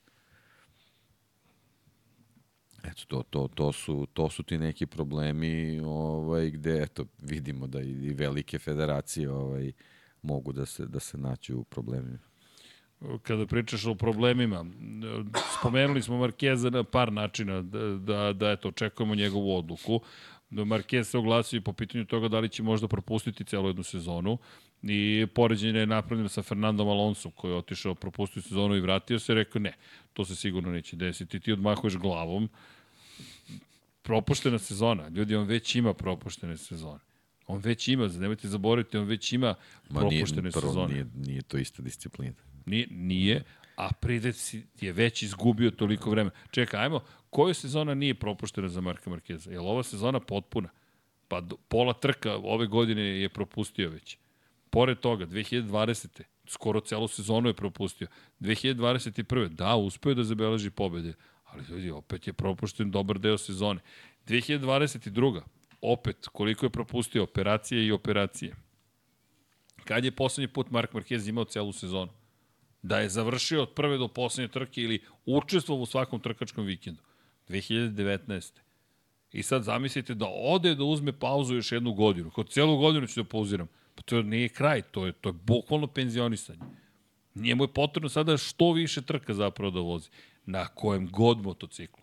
Eto, 2.84 3.02
to, 3.08 3.22
to, 3.30 3.48
to, 3.54 3.72
su, 3.72 4.06
to 4.12 4.30
su 4.30 4.42
ti 4.42 4.58
neki 4.58 4.86
problemi 4.86 5.80
ovaj, 5.80 6.50
gde 6.50 6.82
eto, 6.82 7.06
vidimo 7.18 7.66
da 7.66 7.80
i, 7.80 7.90
i 7.90 8.12
velike 8.12 8.58
federacije 8.58 9.30
ovaj, 9.30 9.72
mogu 10.22 10.52
da 10.52 10.66
se, 10.66 10.86
da 10.86 11.00
se 11.00 11.18
naći 11.18 11.54
u 11.54 11.64
problemima. 11.64 12.18
kada 13.22 13.46
pričaš 13.46 13.86
o 13.86 13.94
problemima, 13.94 14.66
spomenuli 15.58 16.02
smo 16.02 16.18
Markeza 16.18 16.70
na 16.70 16.84
par 16.84 17.12
načina 17.12 17.62
da, 17.62 17.78
da, 17.78 18.32
da 18.32 18.50
eto, 18.50 18.68
očekujemo 18.68 19.14
njegovu 19.14 19.56
odluku. 19.56 20.00
Marquez 20.50 21.04
se 21.04 21.18
oglasio 21.18 21.60
po 21.60 21.72
pitanju 21.72 22.04
toga 22.04 22.28
da 22.28 22.38
li 22.40 22.48
će 22.48 22.62
možda 22.62 22.88
propustiti 22.88 23.44
celu 23.44 23.68
jednu 23.68 23.82
sezonu 23.82 24.38
i 24.82 25.26
poređenje 25.34 25.78
je 25.78 25.86
napravljeno 25.86 26.28
sa 26.28 26.42
Fernandom 26.42 26.88
Alonso 26.88 27.30
koji 27.30 27.52
je 27.52 27.56
otišao, 27.56 27.94
propustio 27.94 28.42
sezonu 28.42 28.76
i 28.76 28.80
vratio 28.80 29.18
se, 29.18 29.34
rekao 29.34 29.60
ne, 29.60 29.72
to 30.12 30.24
se 30.24 30.36
sigurno 30.36 30.72
neće 30.72 30.96
desiti, 30.96 31.40
ti 31.40 31.52
odmahuješ 31.52 31.96
glavom, 31.96 32.48
propuštena 34.02 34.58
sezona, 34.58 35.08
ljudi, 35.08 35.36
on 35.36 35.46
već 35.46 35.74
ima 35.74 35.94
propuštene 35.94 36.56
sezone. 36.56 37.00
On 37.46 37.58
već 37.58 37.88
ima, 37.88 38.08
nemojte 38.08 38.48
zaboraviti, 38.48 38.96
on 38.96 39.04
već 39.04 39.32
ima 39.32 39.54
propuštene 39.88 40.42
Ma 40.42 40.48
nije, 40.48 40.52
sezone. 40.52 40.94
Nije, 40.94 41.06
nije 41.14 41.42
to 41.42 41.58
ista 41.58 41.82
disciplina. 41.82 42.34
Nije, 42.66 42.86
nije 42.90 43.42
a 43.76 43.92
Pridec 43.92 44.54
je 44.80 44.92
već 44.92 45.22
izgubio 45.22 45.70
toliko 45.70 46.10
vremena. 46.10 46.36
Čekaj, 46.50 46.80
ajmo, 46.80 47.00
koja 47.30 47.54
sezona 47.54 47.94
nije 47.94 48.14
propuštena 48.14 48.68
za 48.68 48.80
Marka 48.80 49.10
Markeza? 49.10 49.50
Je 49.50 49.60
li 49.60 49.66
ova 49.66 49.82
sezona 49.82 50.20
potpuna? 50.20 50.68
Pa 51.28 51.40
do, 51.40 51.56
pola 51.68 51.92
trka 51.92 52.36
ove 52.36 52.66
godine 52.66 53.02
je 53.02 53.28
propustio 53.28 53.90
već. 53.90 54.18
Pored 54.70 55.00
toga, 55.00 55.26
2020. 55.26 56.22
skoro 56.46 56.80
celu 56.80 57.08
sezonu 57.08 57.48
je 57.48 57.54
propustio. 57.54 58.08
2021. 58.40 59.48
da, 59.48 59.76
uspeo 59.76 60.14
da 60.14 60.24
zabeleži 60.24 60.70
pobede, 60.70 61.14
ali 61.44 61.64
ljudi, 61.68 61.90
opet 61.90 62.26
je 62.26 62.32
propušten 62.32 62.90
dobar 62.90 63.18
deo 63.18 63.38
sezone. 63.38 63.80
2022. 64.26 65.40
opet, 65.82 66.28
koliko 66.28 66.66
je 66.66 66.70
propustio 66.70 67.22
operacije 67.22 67.86
i 67.86 67.92
operacije. 67.92 68.54
Kad 69.84 70.04
je 70.04 70.10
poslednji 70.10 70.48
put 70.48 70.70
Mark 70.70 70.92
Marquez 70.92 71.28
imao 71.28 71.44
celu 71.44 71.72
sezonu? 71.72 72.12
Da 72.82 72.98
je 72.98 73.08
završio 73.08 73.62
od 73.62 73.70
prve 73.74 73.98
do 73.98 74.08
poslednje 74.08 74.48
trke 74.48 74.82
ili 74.82 75.02
učestvovao 75.26 75.82
u 75.82 75.86
svakom 75.86 76.20
trkačkom 76.20 76.64
vikendu. 76.64 77.02
2019. 77.48 78.52
I 79.32 79.42
sad 79.42 79.62
zamislite 79.62 80.14
da 80.14 80.26
ode 80.28 80.74
da 80.74 80.84
uzme 80.84 81.12
pauzu 81.12 81.54
još 81.54 81.72
jednu 81.72 81.92
godinu. 81.92 82.30
Kod 82.30 82.50
celu 82.50 82.76
godinu 82.76 83.06
ću 83.06 83.22
da 83.22 83.28
pauziram. 83.28 83.68
Pa 83.94 84.02
to 84.02 84.22
nije 84.22 84.48
kraj, 84.48 84.82
to 84.82 85.06
je, 85.06 85.12
to 85.12 85.28
je 85.28 85.32
bukvalno 85.32 85.86
penzionisanje. 85.86 86.60
Njemu 87.34 87.64
je 87.64 87.72
potrebno 87.72 88.08
sada 88.08 88.36
što 88.36 88.72
više 88.72 89.02
trka 89.02 89.34
zapravo 89.34 89.70
da 89.70 89.80
vozi. 89.80 90.08
Na 90.46 90.66
kojem 90.66 91.10
god 91.10 91.42
motociklu. 91.42 92.02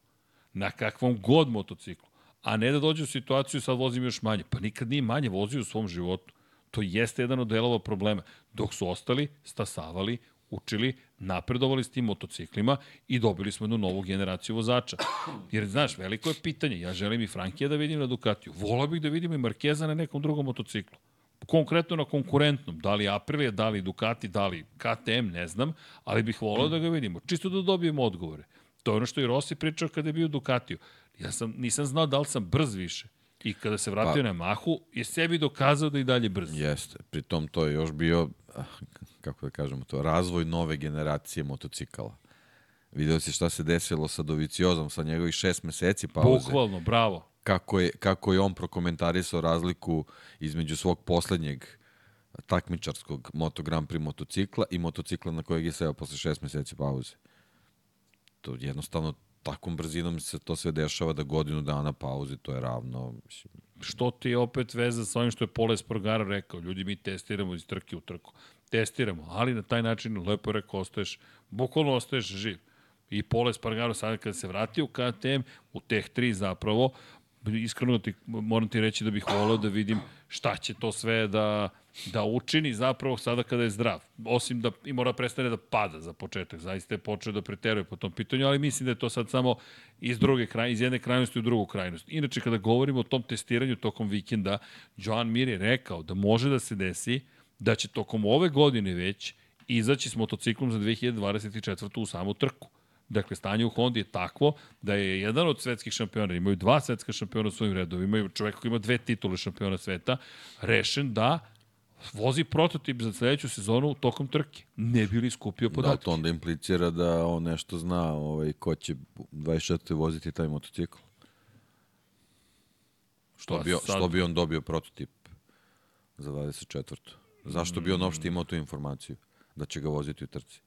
Na 0.53 0.71
kakvom 0.71 1.21
god 1.21 1.49
motociklu. 1.49 2.08
A 2.41 2.57
ne 2.57 2.71
da 2.71 2.79
dođe 2.79 3.03
u 3.03 3.07
situaciju 3.07 3.61
sad 3.61 3.77
vozim 3.77 4.03
još 4.03 4.21
manje. 4.21 4.43
Pa 4.49 4.59
nikad 4.59 4.89
nije 4.89 5.01
manje 5.01 5.29
vozio 5.29 5.61
u 5.61 5.63
svom 5.63 5.87
životu. 5.87 6.33
To 6.71 6.81
jeste 6.81 7.21
jedan 7.21 7.39
od 7.39 7.47
delova 7.47 7.79
problema. 7.79 8.21
Dok 8.53 8.73
su 8.73 8.89
ostali, 8.89 9.27
stasavali, 9.43 10.17
učili, 10.49 10.95
napredovali 11.17 11.83
s 11.83 11.91
tim 11.91 12.05
motociklima 12.05 12.77
i 13.07 13.19
dobili 13.19 13.51
smo 13.51 13.63
jednu 13.63 13.77
novu 13.77 14.01
generaciju 14.01 14.55
vozača. 14.55 14.97
Jer, 15.51 15.65
znaš, 15.65 15.97
veliko 15.97 16.29
je 16.29 16.35
pitanje. 16.43 16.79
Ja 16.79 16.93
želim 16.93 17.21
i 17.21 17.27
Frankija 17.27 17.67
da 17.67 17.75
vidim 17.75 17.99
na 17.99 18.05
Ducatiju. 18.05 18.53
Volao 18.55 18.87
bih 18.87 19.01
da 19.01 19.09
vidim 19.09 19.33
i 19.33 19.37
Markeza 19.37 19.87
na 19.87 19.93
nekom 19.93 20.21
drugom 20.21 20.45
motociklu. 20.45 20.97
Konkretno 21.45 21.95
na 21.95 22.05
konkurentnom. 22.05 22.79
Da 22.79 22.95
li 22.95 23.07
Aprilia, 23.07 23.51
da 23.51 23.69
li 23.69 23.81
Ducati, 23.81 24.27
da 24.27 24.47
li 24.47 24.65
KTM, 24.77 25.27
ne 25.31 25.47
znam, 25.47 25.73
ali 26.03 26.23
bih 26.23 26.41
volao 26.41 26.67
da 26.69 26.79
ga 26.79 26.89
vidimo. 26.89 27.19
Čisto 27.25 27.49
da 27.49 27.61
dobijemo 27.61 28.03
odgovore. 28.03 28.43
To 28.83 28.91
je 28.91 28.97
ono 28.97 29.05
što 29.05 29.21
i 29.21 29.27
Rossi 29.27 29.55
pričao 29.55 29.89
kada 29.89 30.09
je 30.09 30.13
bio 30.13 30.27
Ducatiju. 30.27 30.77
Ja 31.19 31.31
sam, 31.31 31.53
nisam 31.57 31.85
znao 31.85 32.05
da 32.05 32.19
li 32.19 32.25
sam 32.25 32.45
brz 32.45 32.75
više. 32.75 33.07
I 33.43 33.53
kada 33.53 33.77
se 33.77 33.91
vratio 33.91 34.23
pa, 34.23 34.27
na 34.27 34.33
Mahu, 34.33 34.79
je 34.93 35.03
sebi 35.03 35.37
dokazao 35.37 35.89
da 35.89 35.99
i 35.99 36.03
dalje 36.03 36.29
brz. 36.29 36.59
Jeste. 36.59 36.99
Pritom 37.09 37.47
to 37.47 37.65
je 37.65 37.73
još 37.73 37.91
bio, 37.91 38.29
ah, 38.55 38.63
kako 39.21 39.45
da 39.45 39.49
kažemo 39.49 39.85
to, 39.85 40.01
razvoj 40.01 40.45
nove 40.45 40.77
generacije 40.77 41.43
motocikala. 41.43 42.17
Video 42.91 43.19
si 43.19 43.31
šta 43.31 43.49
se 43.49 43.63
desilo 43.63 44.07
sa 44.07 44.23
Doviciozom, 44.23 44.89
sa 44.89 45.03
njegovih 45.03 45.33
šest 45.33 45.63
meseci 45.63 46.07
pauze. 46.07 46.45
Bukvalno, 46.45 46.79
bravo. 46.79 47.29
Kako 47.43 47.79
je, 47.79 47.91
kako 47.91 48.33
je 48.33 48.39
on 48.39 48.53
prokomentarisao 48.53 49.41
razliku 49.41 50.05
između 50.39 50.77
svog 50.77 51.03
poslednjeg 51.03 51.65
takmičarskog 52.45 53.31
Moto 53.33 53.63
Grand 53.63 53.87
Prix 53.87 53.99
motocikla 53.99 54.65
i 54.71 54.77
motocikla 54.79 55.31
na 55.31 55.43
kojeg 55.43 55.65
je 55.65 55.71
seo 55.71 55.93
posle 55.93 56.17
šest 56.17 56.41
meseci 56.41 56.75
pauze. 56.75 57.15
To 58.41 58.55
jednostavno 58.59 59.13
takvom 59.43 59.77
brzinom 59.77 60.19
se 60.19 60.39
to 60.39 60.55
sve 60.55 60.71
dešava 60.71 61.13
da 61.13 61.23
godinu 61.23 61.61
dana 61.61 61.93
pauze, 61.93 62.37
to 62.37 62.53
je 62.53 62.61
ravno. 62.61 63.13
Mislim. 63.25 63.53
Što 63.81 64.11
ti 64.11 64.29
je 64.29 64.37
opet 64.37 64.73
veza 64.73 65.05
sa 65.05 65.19
ovim 65.19 65.31
što 65.31 65.43
je 65.43 65.47
Pole 65.47 65.77
Spargaro 65.77 66.23
rekao, 66.23 66.59
ljudi 66.59 66.83
mi 66.83 66.95
testiramo 66.95 67.55
iz 67.55 67.65
trke 67.65 67.95
u 67.95 68.01
trku. 68.01 68.33
Testiramo, 68.69 69.25
ali 69.29 69.53
na 69.53 69.61
taj 69.61 69.83
način 69.83 70.27
lepo 70.27 70.51
rekao, 70.51 70.79
ostaješ, 70.79 71.19
bukvalno 71.49 71.93
ostaješ 71.93 72.25
živ. 72.25 72.57
I 73.09 73.23
Pole 73.23 73.53
Spargaro 73.53 73.93
sada 73.93 74.17
kada 74.17 74.33
se 74.33 74.47
vratio 74.47 74.83
u 74.83 74.87
KTM, 74.87 75.41
u 75.73 75.79
Teh 75.79 76.09
3 76.15 76.31
zapravo, 76.31 76.91
iskreno 77.45 77.99
ti, 77.99 78.13
moram 78.25 78.69
ti 78.69 78.81
reći 78.81 79.03
da 79.03 79.11
bih 79.11 79.25
volao 79.27 79.57
da 79.57 79.67
vidim 79.67 79.99
šta 80.29 80.55
će 80.57 80.73
to 80.73 80.91
sve 80.91 81.27
da, 81.27 81.69
da 82.13 82.23
učini 82.23 82.73
zapravo 82.73 83.17
sada 83.17 83.43
kada 83.43 83.63
je 83.63 83.69
zdrav. 83.69 83.99
Osim 84.25 84.61
da 84.61 84.71
i 84.85 84.93
mora 84.93 85.13
prestane 85.13 85.49
da 85.49 85.57
pada 85.57 85.99
za 85.99 86.13
početak. 86.13 86.59
Zaista 86.59 86.93
je 86.93 86.99
počeo 86.99 87.33
da 87.33 87.41
preteruje 87.41 87.83
po 87.83 87.95
tom 87.95 88.11
pitanju, 88.11 88.47
ali 88.47 88.59
mislim 88.59 88.85
da 88.85 88.91
je 88.91 88.99
to 88.99 89.09
sad 89.09 89.29
samo 89.29 89.55
iz 90.01 90.19
druge 90.19 90.45
kraj, 90.45 90.71
iz 90.71 90.81
jedne 90.81 90.99
krajnosti 90.99 91.39
u 91.39 91.41
drugu 91.41 91.65
krajnost. 91.65 92.05
Inače, 92.07 92.41
kada 92.41 92.57
govorimo 92.57 92.99
o 92.99 93.03
tom 93.03 93.23
testiranju 93.23 93.75
tokom 93.75 94.09
vikenda, 94.09 94.57
Joan 94.97 95.31
Mir 95.31 95.47
je 95.47 95.57
rekao 95.57 96.03
da 96.03 96.13
može 96.13 96.49
da 96.49 96.59
se 96.59 96.75
desi 96.75 97.21
da 97.59 97.75
će 97.75 97.87
tokom 97.87 98.25
ove 98.25 98.49
godine 98.49 98.93
već 98.93 99.33
izaći 99.67 100.09
s 100.09 100.15
motociklom 100.15 100.71
za 100.71 100.79
2024. 100.79 102.01
u 102.01 102.05
samu 102.05 102.33
trku. 102.33 102.69
Dakle, 103.09 103.35
stanje 103.35 103.65
u 103.65 103.69
Hondi 103.69 103.99
je 103.99 104.03
takvo 104.03 104.53
da 104.81 104.93
je 104.93 105.21
jedan 105.21 105.47
od 105.47 105.61
svetskih 105.61 105.93
šampiona, 105.93 106.33
imaju 106.33 106.55
dva 106.55 106.79
svetska 106.81 107.11
šampiona 107.11 107.47
u 107.47 107.51
svojim 107.51 107.73
redovima, 107.73 108.17
imaju 108.17 108.29
čovek 108.29 108.55
koji 108.55 108.69
ima 108.69 108.77
dve 108.77 108.97
titule 108.97 109.37
šampiona 109.37 109.77
sveta, 109.77 110.17
rešen 110.61 111.13
da 111.13 111.39
vozi 112.13 112.43
prototip 112.43 113.01
za 113.01 113.13
sledeću 113.13 113.49
sezonu 113.49 113.93
tokom 113.93 114.27
trke. 114.27 114.63
Ne 114.75 115.07
bi 115.07 115.19
li 115.19 115.29
skupio 115.29 115.69
podatke. 115.69 115.97
Da, 115.97 116.03
to 116.03 116.11
onda 116.11 116.29
implicira 116.29 116.89
da 116.89 117.25
on 117.25 117.43
nešto 117.43 117.77
zna 117.77 118.13
ovaj, 118.13 118.53
ko 118.53 118.75
će 118.75 118.95
24. 119.31 119.93
voziti 119.93 120.31
taj 120.31 120.47
motocikl. 120.47 120.97
Što, 123.37 123.57
pa 123.57 123.63
bi, 123.63 123.71
sad... 123.71 123.95
što 123.95 124.07
bi 124.07 124.21
on 124.21 124.33
dobio 124.33 124.61
prototip 124.61 125.09
za 126.17 126.31
24. 126.31 126.95
Zašto 127.45 127.81
bi 127.81 127.91
on 127.91 128.01
uopšte 128.01 128.27
imao 128.27 128.43
tu 128.43 128.55
informaciju 128.55 129.15
da 129.55 129.65
će 129.65 129.81
ga 129.81 129.89
voziti 129.89 130.23
u 130.23 130.27
trci? 130.27 130.61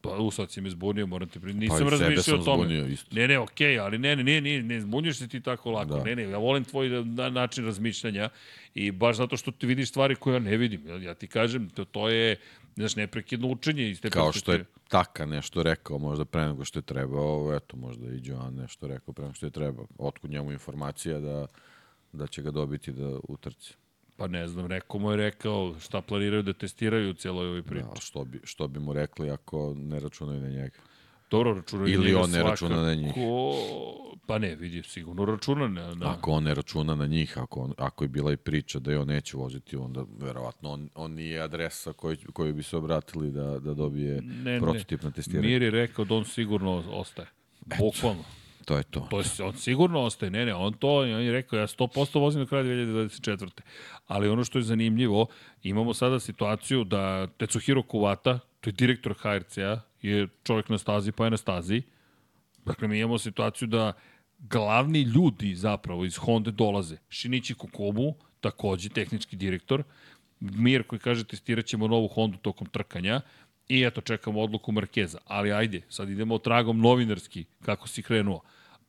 Pa, 0.00 0.10
u 0.10 0.30
sad 0.30 0.50
si 0.50 0.60
me 0.60 0.70
zbunio, 0.70 1.06
moram 1.06 1.28
te 1.28 1.40
priznati. 1.40 1.64
Nisam 1.66 1.84
pa 1.84 1.90
razmišljao 1.90 2.40
o 2.40 2.44
tome. 2.44 2.64
Zbunio, 2.64 2.86
isto. 2.86 3.14
Ne, 3.14 3.28
ne, 3.28 3.38
okej, 3.38 3.66
okay, 3.66 3.82
ali 3.82 3.98
ne, 3.98 4.16
ne, 4.16 4.24
ne, 4.24 4.40
ne, 4.40 4.62
ne 4.62 4.80
zbunjuješ 4.80 5.18
se 5.18 5.28
ti 5.28 5.40
tako 5.40 5.70
lako. 5.70 5.96
Da. 5.96 6.04
Ne, 6.04 6.16
ne, 6.16 6.22
ja 6.22 6.38
volim 6.38 6.64
tvoj 6.64 6.88
da, 7.04 7.30
način 7.30 7.64
razmišljanja 7.64 8.28
i 8.74 8.92
baš 8.92 9.16
zato 9.16 9.36
što 9.36 9.50
ti 9.50 9.66
vidiš 9.66 9.88
stvari 9.88 10.14
koje 10.14 10.34
ja 10.34 10.38
ne 10.38 10.56
vidim. 10.56 10.86
Ja, 10.86 10.96
ja 10.96 11.14
ti 11.14 11.26
kažem, 11.26 11.68
to, 11.68 11.84
to 11.84 12.08
je, 12.08 12.36
znaš, 12.76 12.96
neprekidno 12.96 13.48
učenje. 13.48 13.90
Iz 13.90 14.00
te 14.00 14.10
Kao 14.10 14.32
što 14.32 14.52
je 14.52 14.64
Taka 14.88 15.26
nešto 15.26 15.62
rekao 15.62 15.98
možda 15.98 16.24
pre 16.24 16.46
nego 16.46 16.64
što 16.64 16.78
je 16.78 16.82
trebao, 16.82 17.54
eto, 17.56 17.76
možda 17.76 18.06
i 18.06 18.20
Joan 18.22 18.54
nešto 18.54 18.86
rekao 18.86 19.14
pre 19.14 19.24
nego 19.24 19.34
što 19.34 19.46
je 19.46 19.50
trebao. 19.50 19.86
Otkud 19.98 20.30
njemu 20.30 20.52
informacija 20.52 21.20
da, 21.20 21.46
da 22.12 22.26
će 22.26 22.42
ga 22.42 22.50
dobiti 22.50 22.92
da 22.92 23.18
utrci. 23.28 23.74
Pa 24.18 24.26
ne 24.26 24.48
znam, 24.48 24.66
rekao 24.66 25.00
mu 25.00 25.10
je 25.10 25.16
rekao 25.16 25.74
šta 25.80 26.00
planiraju 26.00 26.42
da 26.42 26.52
testiraju 26.52 27.10
u 27.10 27.14
cijeloj 27.14 27.46
ovoj 27.46 27.62
priči. 27.62 27.84
Da, 27.94 28.00
što, 28.00 28.24
bi, 28.24 28.40
što 28.44 28.68
bi 28.68 28.80
mu 28.80 28.92
rekli 28.92 29.30
ako 29.30 29.74
ne 29.76 30.00
računaju 30.00 30.40
na 30.40 30.48
njega? 30.48 30.78
Dobro, 31.30 31.54
računaju 31.54 31.94
Ili 31.94 32.14
on 32.14 32.30
ne 32.30 32.42
računa 32.42 32.82
na 32.82 32.94
njih. 32.94 33.12
Pa 34.26 34.38
ne, 34.38 34.56
vidi, 34.56 34.82
sigurno 34.82 35.24
računa 35.24 35.68
na... 35.68 35.94
na... 35.94 36.10
Ako 36.10 36.30
on 36.30 36.44
ne 36.44 36.54
računa 36.54 36.94
na 36.94 37.06
njih, 37.06 37.38
ako, 37.38 37.60
on, 37.60 37.72
ako 37.78 38.04
je 38.04 38.08
bila 38.08 38.32
i 38.32 38.36
priča 38.36 38.78
da 38.78 38.92
je 38.92 38.98
on 38.98 39.08
neće 39.08 39.36
voziti, 39.36 39.76
onda 39.76 40.04
verovatno 40.20 40.70
on, 40.70 40.88
on 40.94 41.12
nije 41.12 41.40
adresa 41.40 41.92
koju, 41.92 42.16
koju 42.32 42.54
bi 42.54 42.62
se 42.62 42.76
obratili 42.76 43.30
da, 43.30 43.58
da 43.58 43.74
dobije 43.74 44.20
ne, 44.22 44.60
prototip 44.60 45.02
ne. 45.02 45.08
na 45.08 45.14
testiranje. 45.14 45.48
Mir 45.48 45.62
je 45.62 45.70
rekao 45.70 46.04
da 46.04 46.14
on 46.14 46.24
sigurno 46.24 46.84
ostaje. 46.90 47.28
Bukvalno. 47.78 48.24
To 48.68 48.76
je 48.76 48.84
to. 48.84 49.00
To 49.10 49.20
je, 49.20 49.24
on 49.44 49.56
sigurno 49.56 50.00
ostaje. 50.00 50.30
Ne, 50.30 50.44
ne, 50.44 50.54
on 50.54 50.72
to, 50.72 50.96
on 50.96 51.08
je 51.08 51.32
rekao, 51.32 51.58
ja 51.58 51.66
100% 51.66 52.20
vozim 52.20 52.40
do 52.40 52.46
kraja 52.46 52.64
2024. 52.64 53.48
Ali 54.06 54.28
ono 54.28 54.44
što 54.44 54.58
je 54.58 54.62
zanimljivo, 54.62 55.26
imamo 55.62 55.94
sada 55.94 56.20
situaciju 56.20 56.84
da 56.84 57.26
Tetsuhiro 57.26 57.82
Kuvata, 57.82 58.38
to 58.60 58.70
je 58.70 58.74
direktor 58.74 59.14
HRC-a, 59.14 59.80
je 60.02 60.28
čovjek 60.44 60.68
na 60.68 60.78
stazi, 60.78 61.12
pa 61.12 61.24
je 61.24 61.30
na 61.30 61.36
stazi. 61.36 61.82
Dakle, 62.64 62.88
mi 62.88 62.98
imamo 62.98 63.18
situaciju 63.18 63.68
da 63.68 63.92
glavni 64.38 65.02
ljudi 65.02 65.54
zapravo 65.54 66.04
iz 66.04 66.16
Honda 66.16 66.50
dolaze. 66.50 66.96
Shinichi 67.10 67.54
Kokobu, 67.54 68.14
takođe 68.40 68.88
tehnički 68.88 69.36
direktor, 69.36 69.82
Mir 70.40 70.82
koji 70.82 70.98
kaže 70.98 71.24
testirat 71.24 71.64
ćemo 71.64 71.88
novu 71.88 72.08
Hondu 72.08 72.38
tokom 72.38 72.66
trkanja, 72.66 73.20
I 73.68 73.82
eto, 73.84 74.00
čekamo 74.00 74.40
odluku 74.40 74.72
Markeza. 74.72 75.18
Ali 75.26 75.52
ajde, 75.52 75.82
sad 75.88 76.08
idemo 76.08 76.38
tragom 76.38 76.80
novinarski, 76.80 77.44
kako 77.62 77.88
si 77.88 78.02
krenuo. 78.02 78.40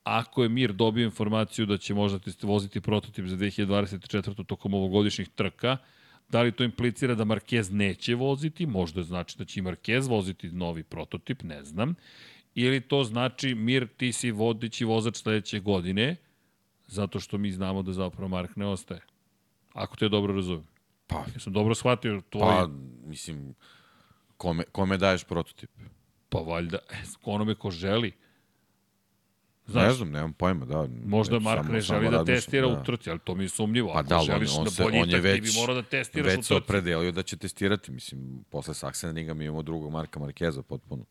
Ako 0.03 0.43
je 0.43 0.49
Mir 0.49 0.73
dobio 0.73 1.05
informaciju 1.05 1.65
da 1.65 1.77
će 1.77 1.93
možda 1.93 2.19
voziti 2.41 2.81
prototip 2.81 3.25
za 3.25 3.35
2024. 3.35 4.45
tokom 4.45 4.73
ovogodišnjih 4.73 5.29
trka, 5.29 5.77
Da 6.29 6.41
li 6.41 6.51
to 6.51 6.63
implicira 6.63 7.15
da 7.15 7.25
Marquez 7.25 7.71
neće 7.71 8.15
voziti? 8.15 8.65
Možda 8.65 9.03
znači 9.03 9.37
da 9.37 9.45
će 9.45 9.59
i 9.59 9.63
Marquez 9.63 10.09
voziti 10.09 10.51
novi 10.51 10.83
prototip, 10.83 11.43
ne 11.43 11.63
znam. 11.63 11.95
Ili 12.55 12.81
to 12.81 13.03
znači, 13.03 13.55
Mir, 13.55 13.87
ti 13.97 14.11
si 14.13 14.31
vodići 14.31 14.85
vozač 14.85 15.17
sledeće 15.17 15.59
godine, 15.59 16.15
zato 16.87 17.19
što 17.19 17.37
mi 17.37 17.51
znamo 17.51 17.81
da 17.81 17.93
zapravo 17.93 18.27
Mark 18.27 18.55
ne 18.55 18.65
ostaje. 18.65 19.01
Ako 19.73 19.95
te 19.95 20.09
dobro 20.09 20.35
razumem. 20.35 20.67
Pa, 21.07 21.25
Ja 21.33 21.39
sam 21.39 21.53
dobro 21.53 21.75
shvatio 21.75 22.21
tvoj... 22.29 22.41
pa 22.41 22.67
mislim, 23.05 23.53
kome, 24.37 24.63
kome 24.71 24.97
daješ 24.97 25.23
prototip? 25.23 25.69
pa 26.29 26.39
valjda, 26.39 26.77
e, 26.89 26.95
onome 27.23 27.55
ko 27.55 27.71
želi. 27.71 28.11
Znaš, 29.71 29.87
ne 29.87 29.93
znam, 29.93 30.11
nemam 30.11 30.33
pojma, 30.33 30.65
da. 30.65 30.87
Možda 31.05 31.35
Eto, 31.35 31.43
Mark 31.43 31.61
samo- 31.61 31.73
ne 31.73 31.81
želi 31.81 32.09
da 32.09 32.25
testira 32.25 32.67
u 32.67 32.83
trci, 32.83 33.09
ali 33.09 33.19
to 33.19 33.35
mi 33.35 33.43
je 33.43 33.49
sumnjivo. 33.49 33.93
Pa 33.93 33.99
Ako 33.99 34.09
da, 34.09 34.19
želiš 34.19 34.51
on, 34.51 34.57
on, 34.57 34.63
da 34.63 34.71
se, 34.71 34.83
on 34.83 35.09
je 35.09 35.21
već, 35.21 35.57
morao 35.57 35.75
da 35.75 35.81
testiraš 35.81 36.35
već 36.35 36.45
se 36.45 36.55
opredelio 36.55 37.11
da 37.11 37.23
će 37.23 37.37
testirati. 37.37 37.91
Mislim, 37.91 38.43
posle 38.49 38.73
Saksena 38.73 39.33
mi 39.33 39.45
imamo 39.45 39.61
drugog 39.61 39.91
Marka 39.91 40.19
Markeza 40.19 40.61
potpuno. 40.61 41.05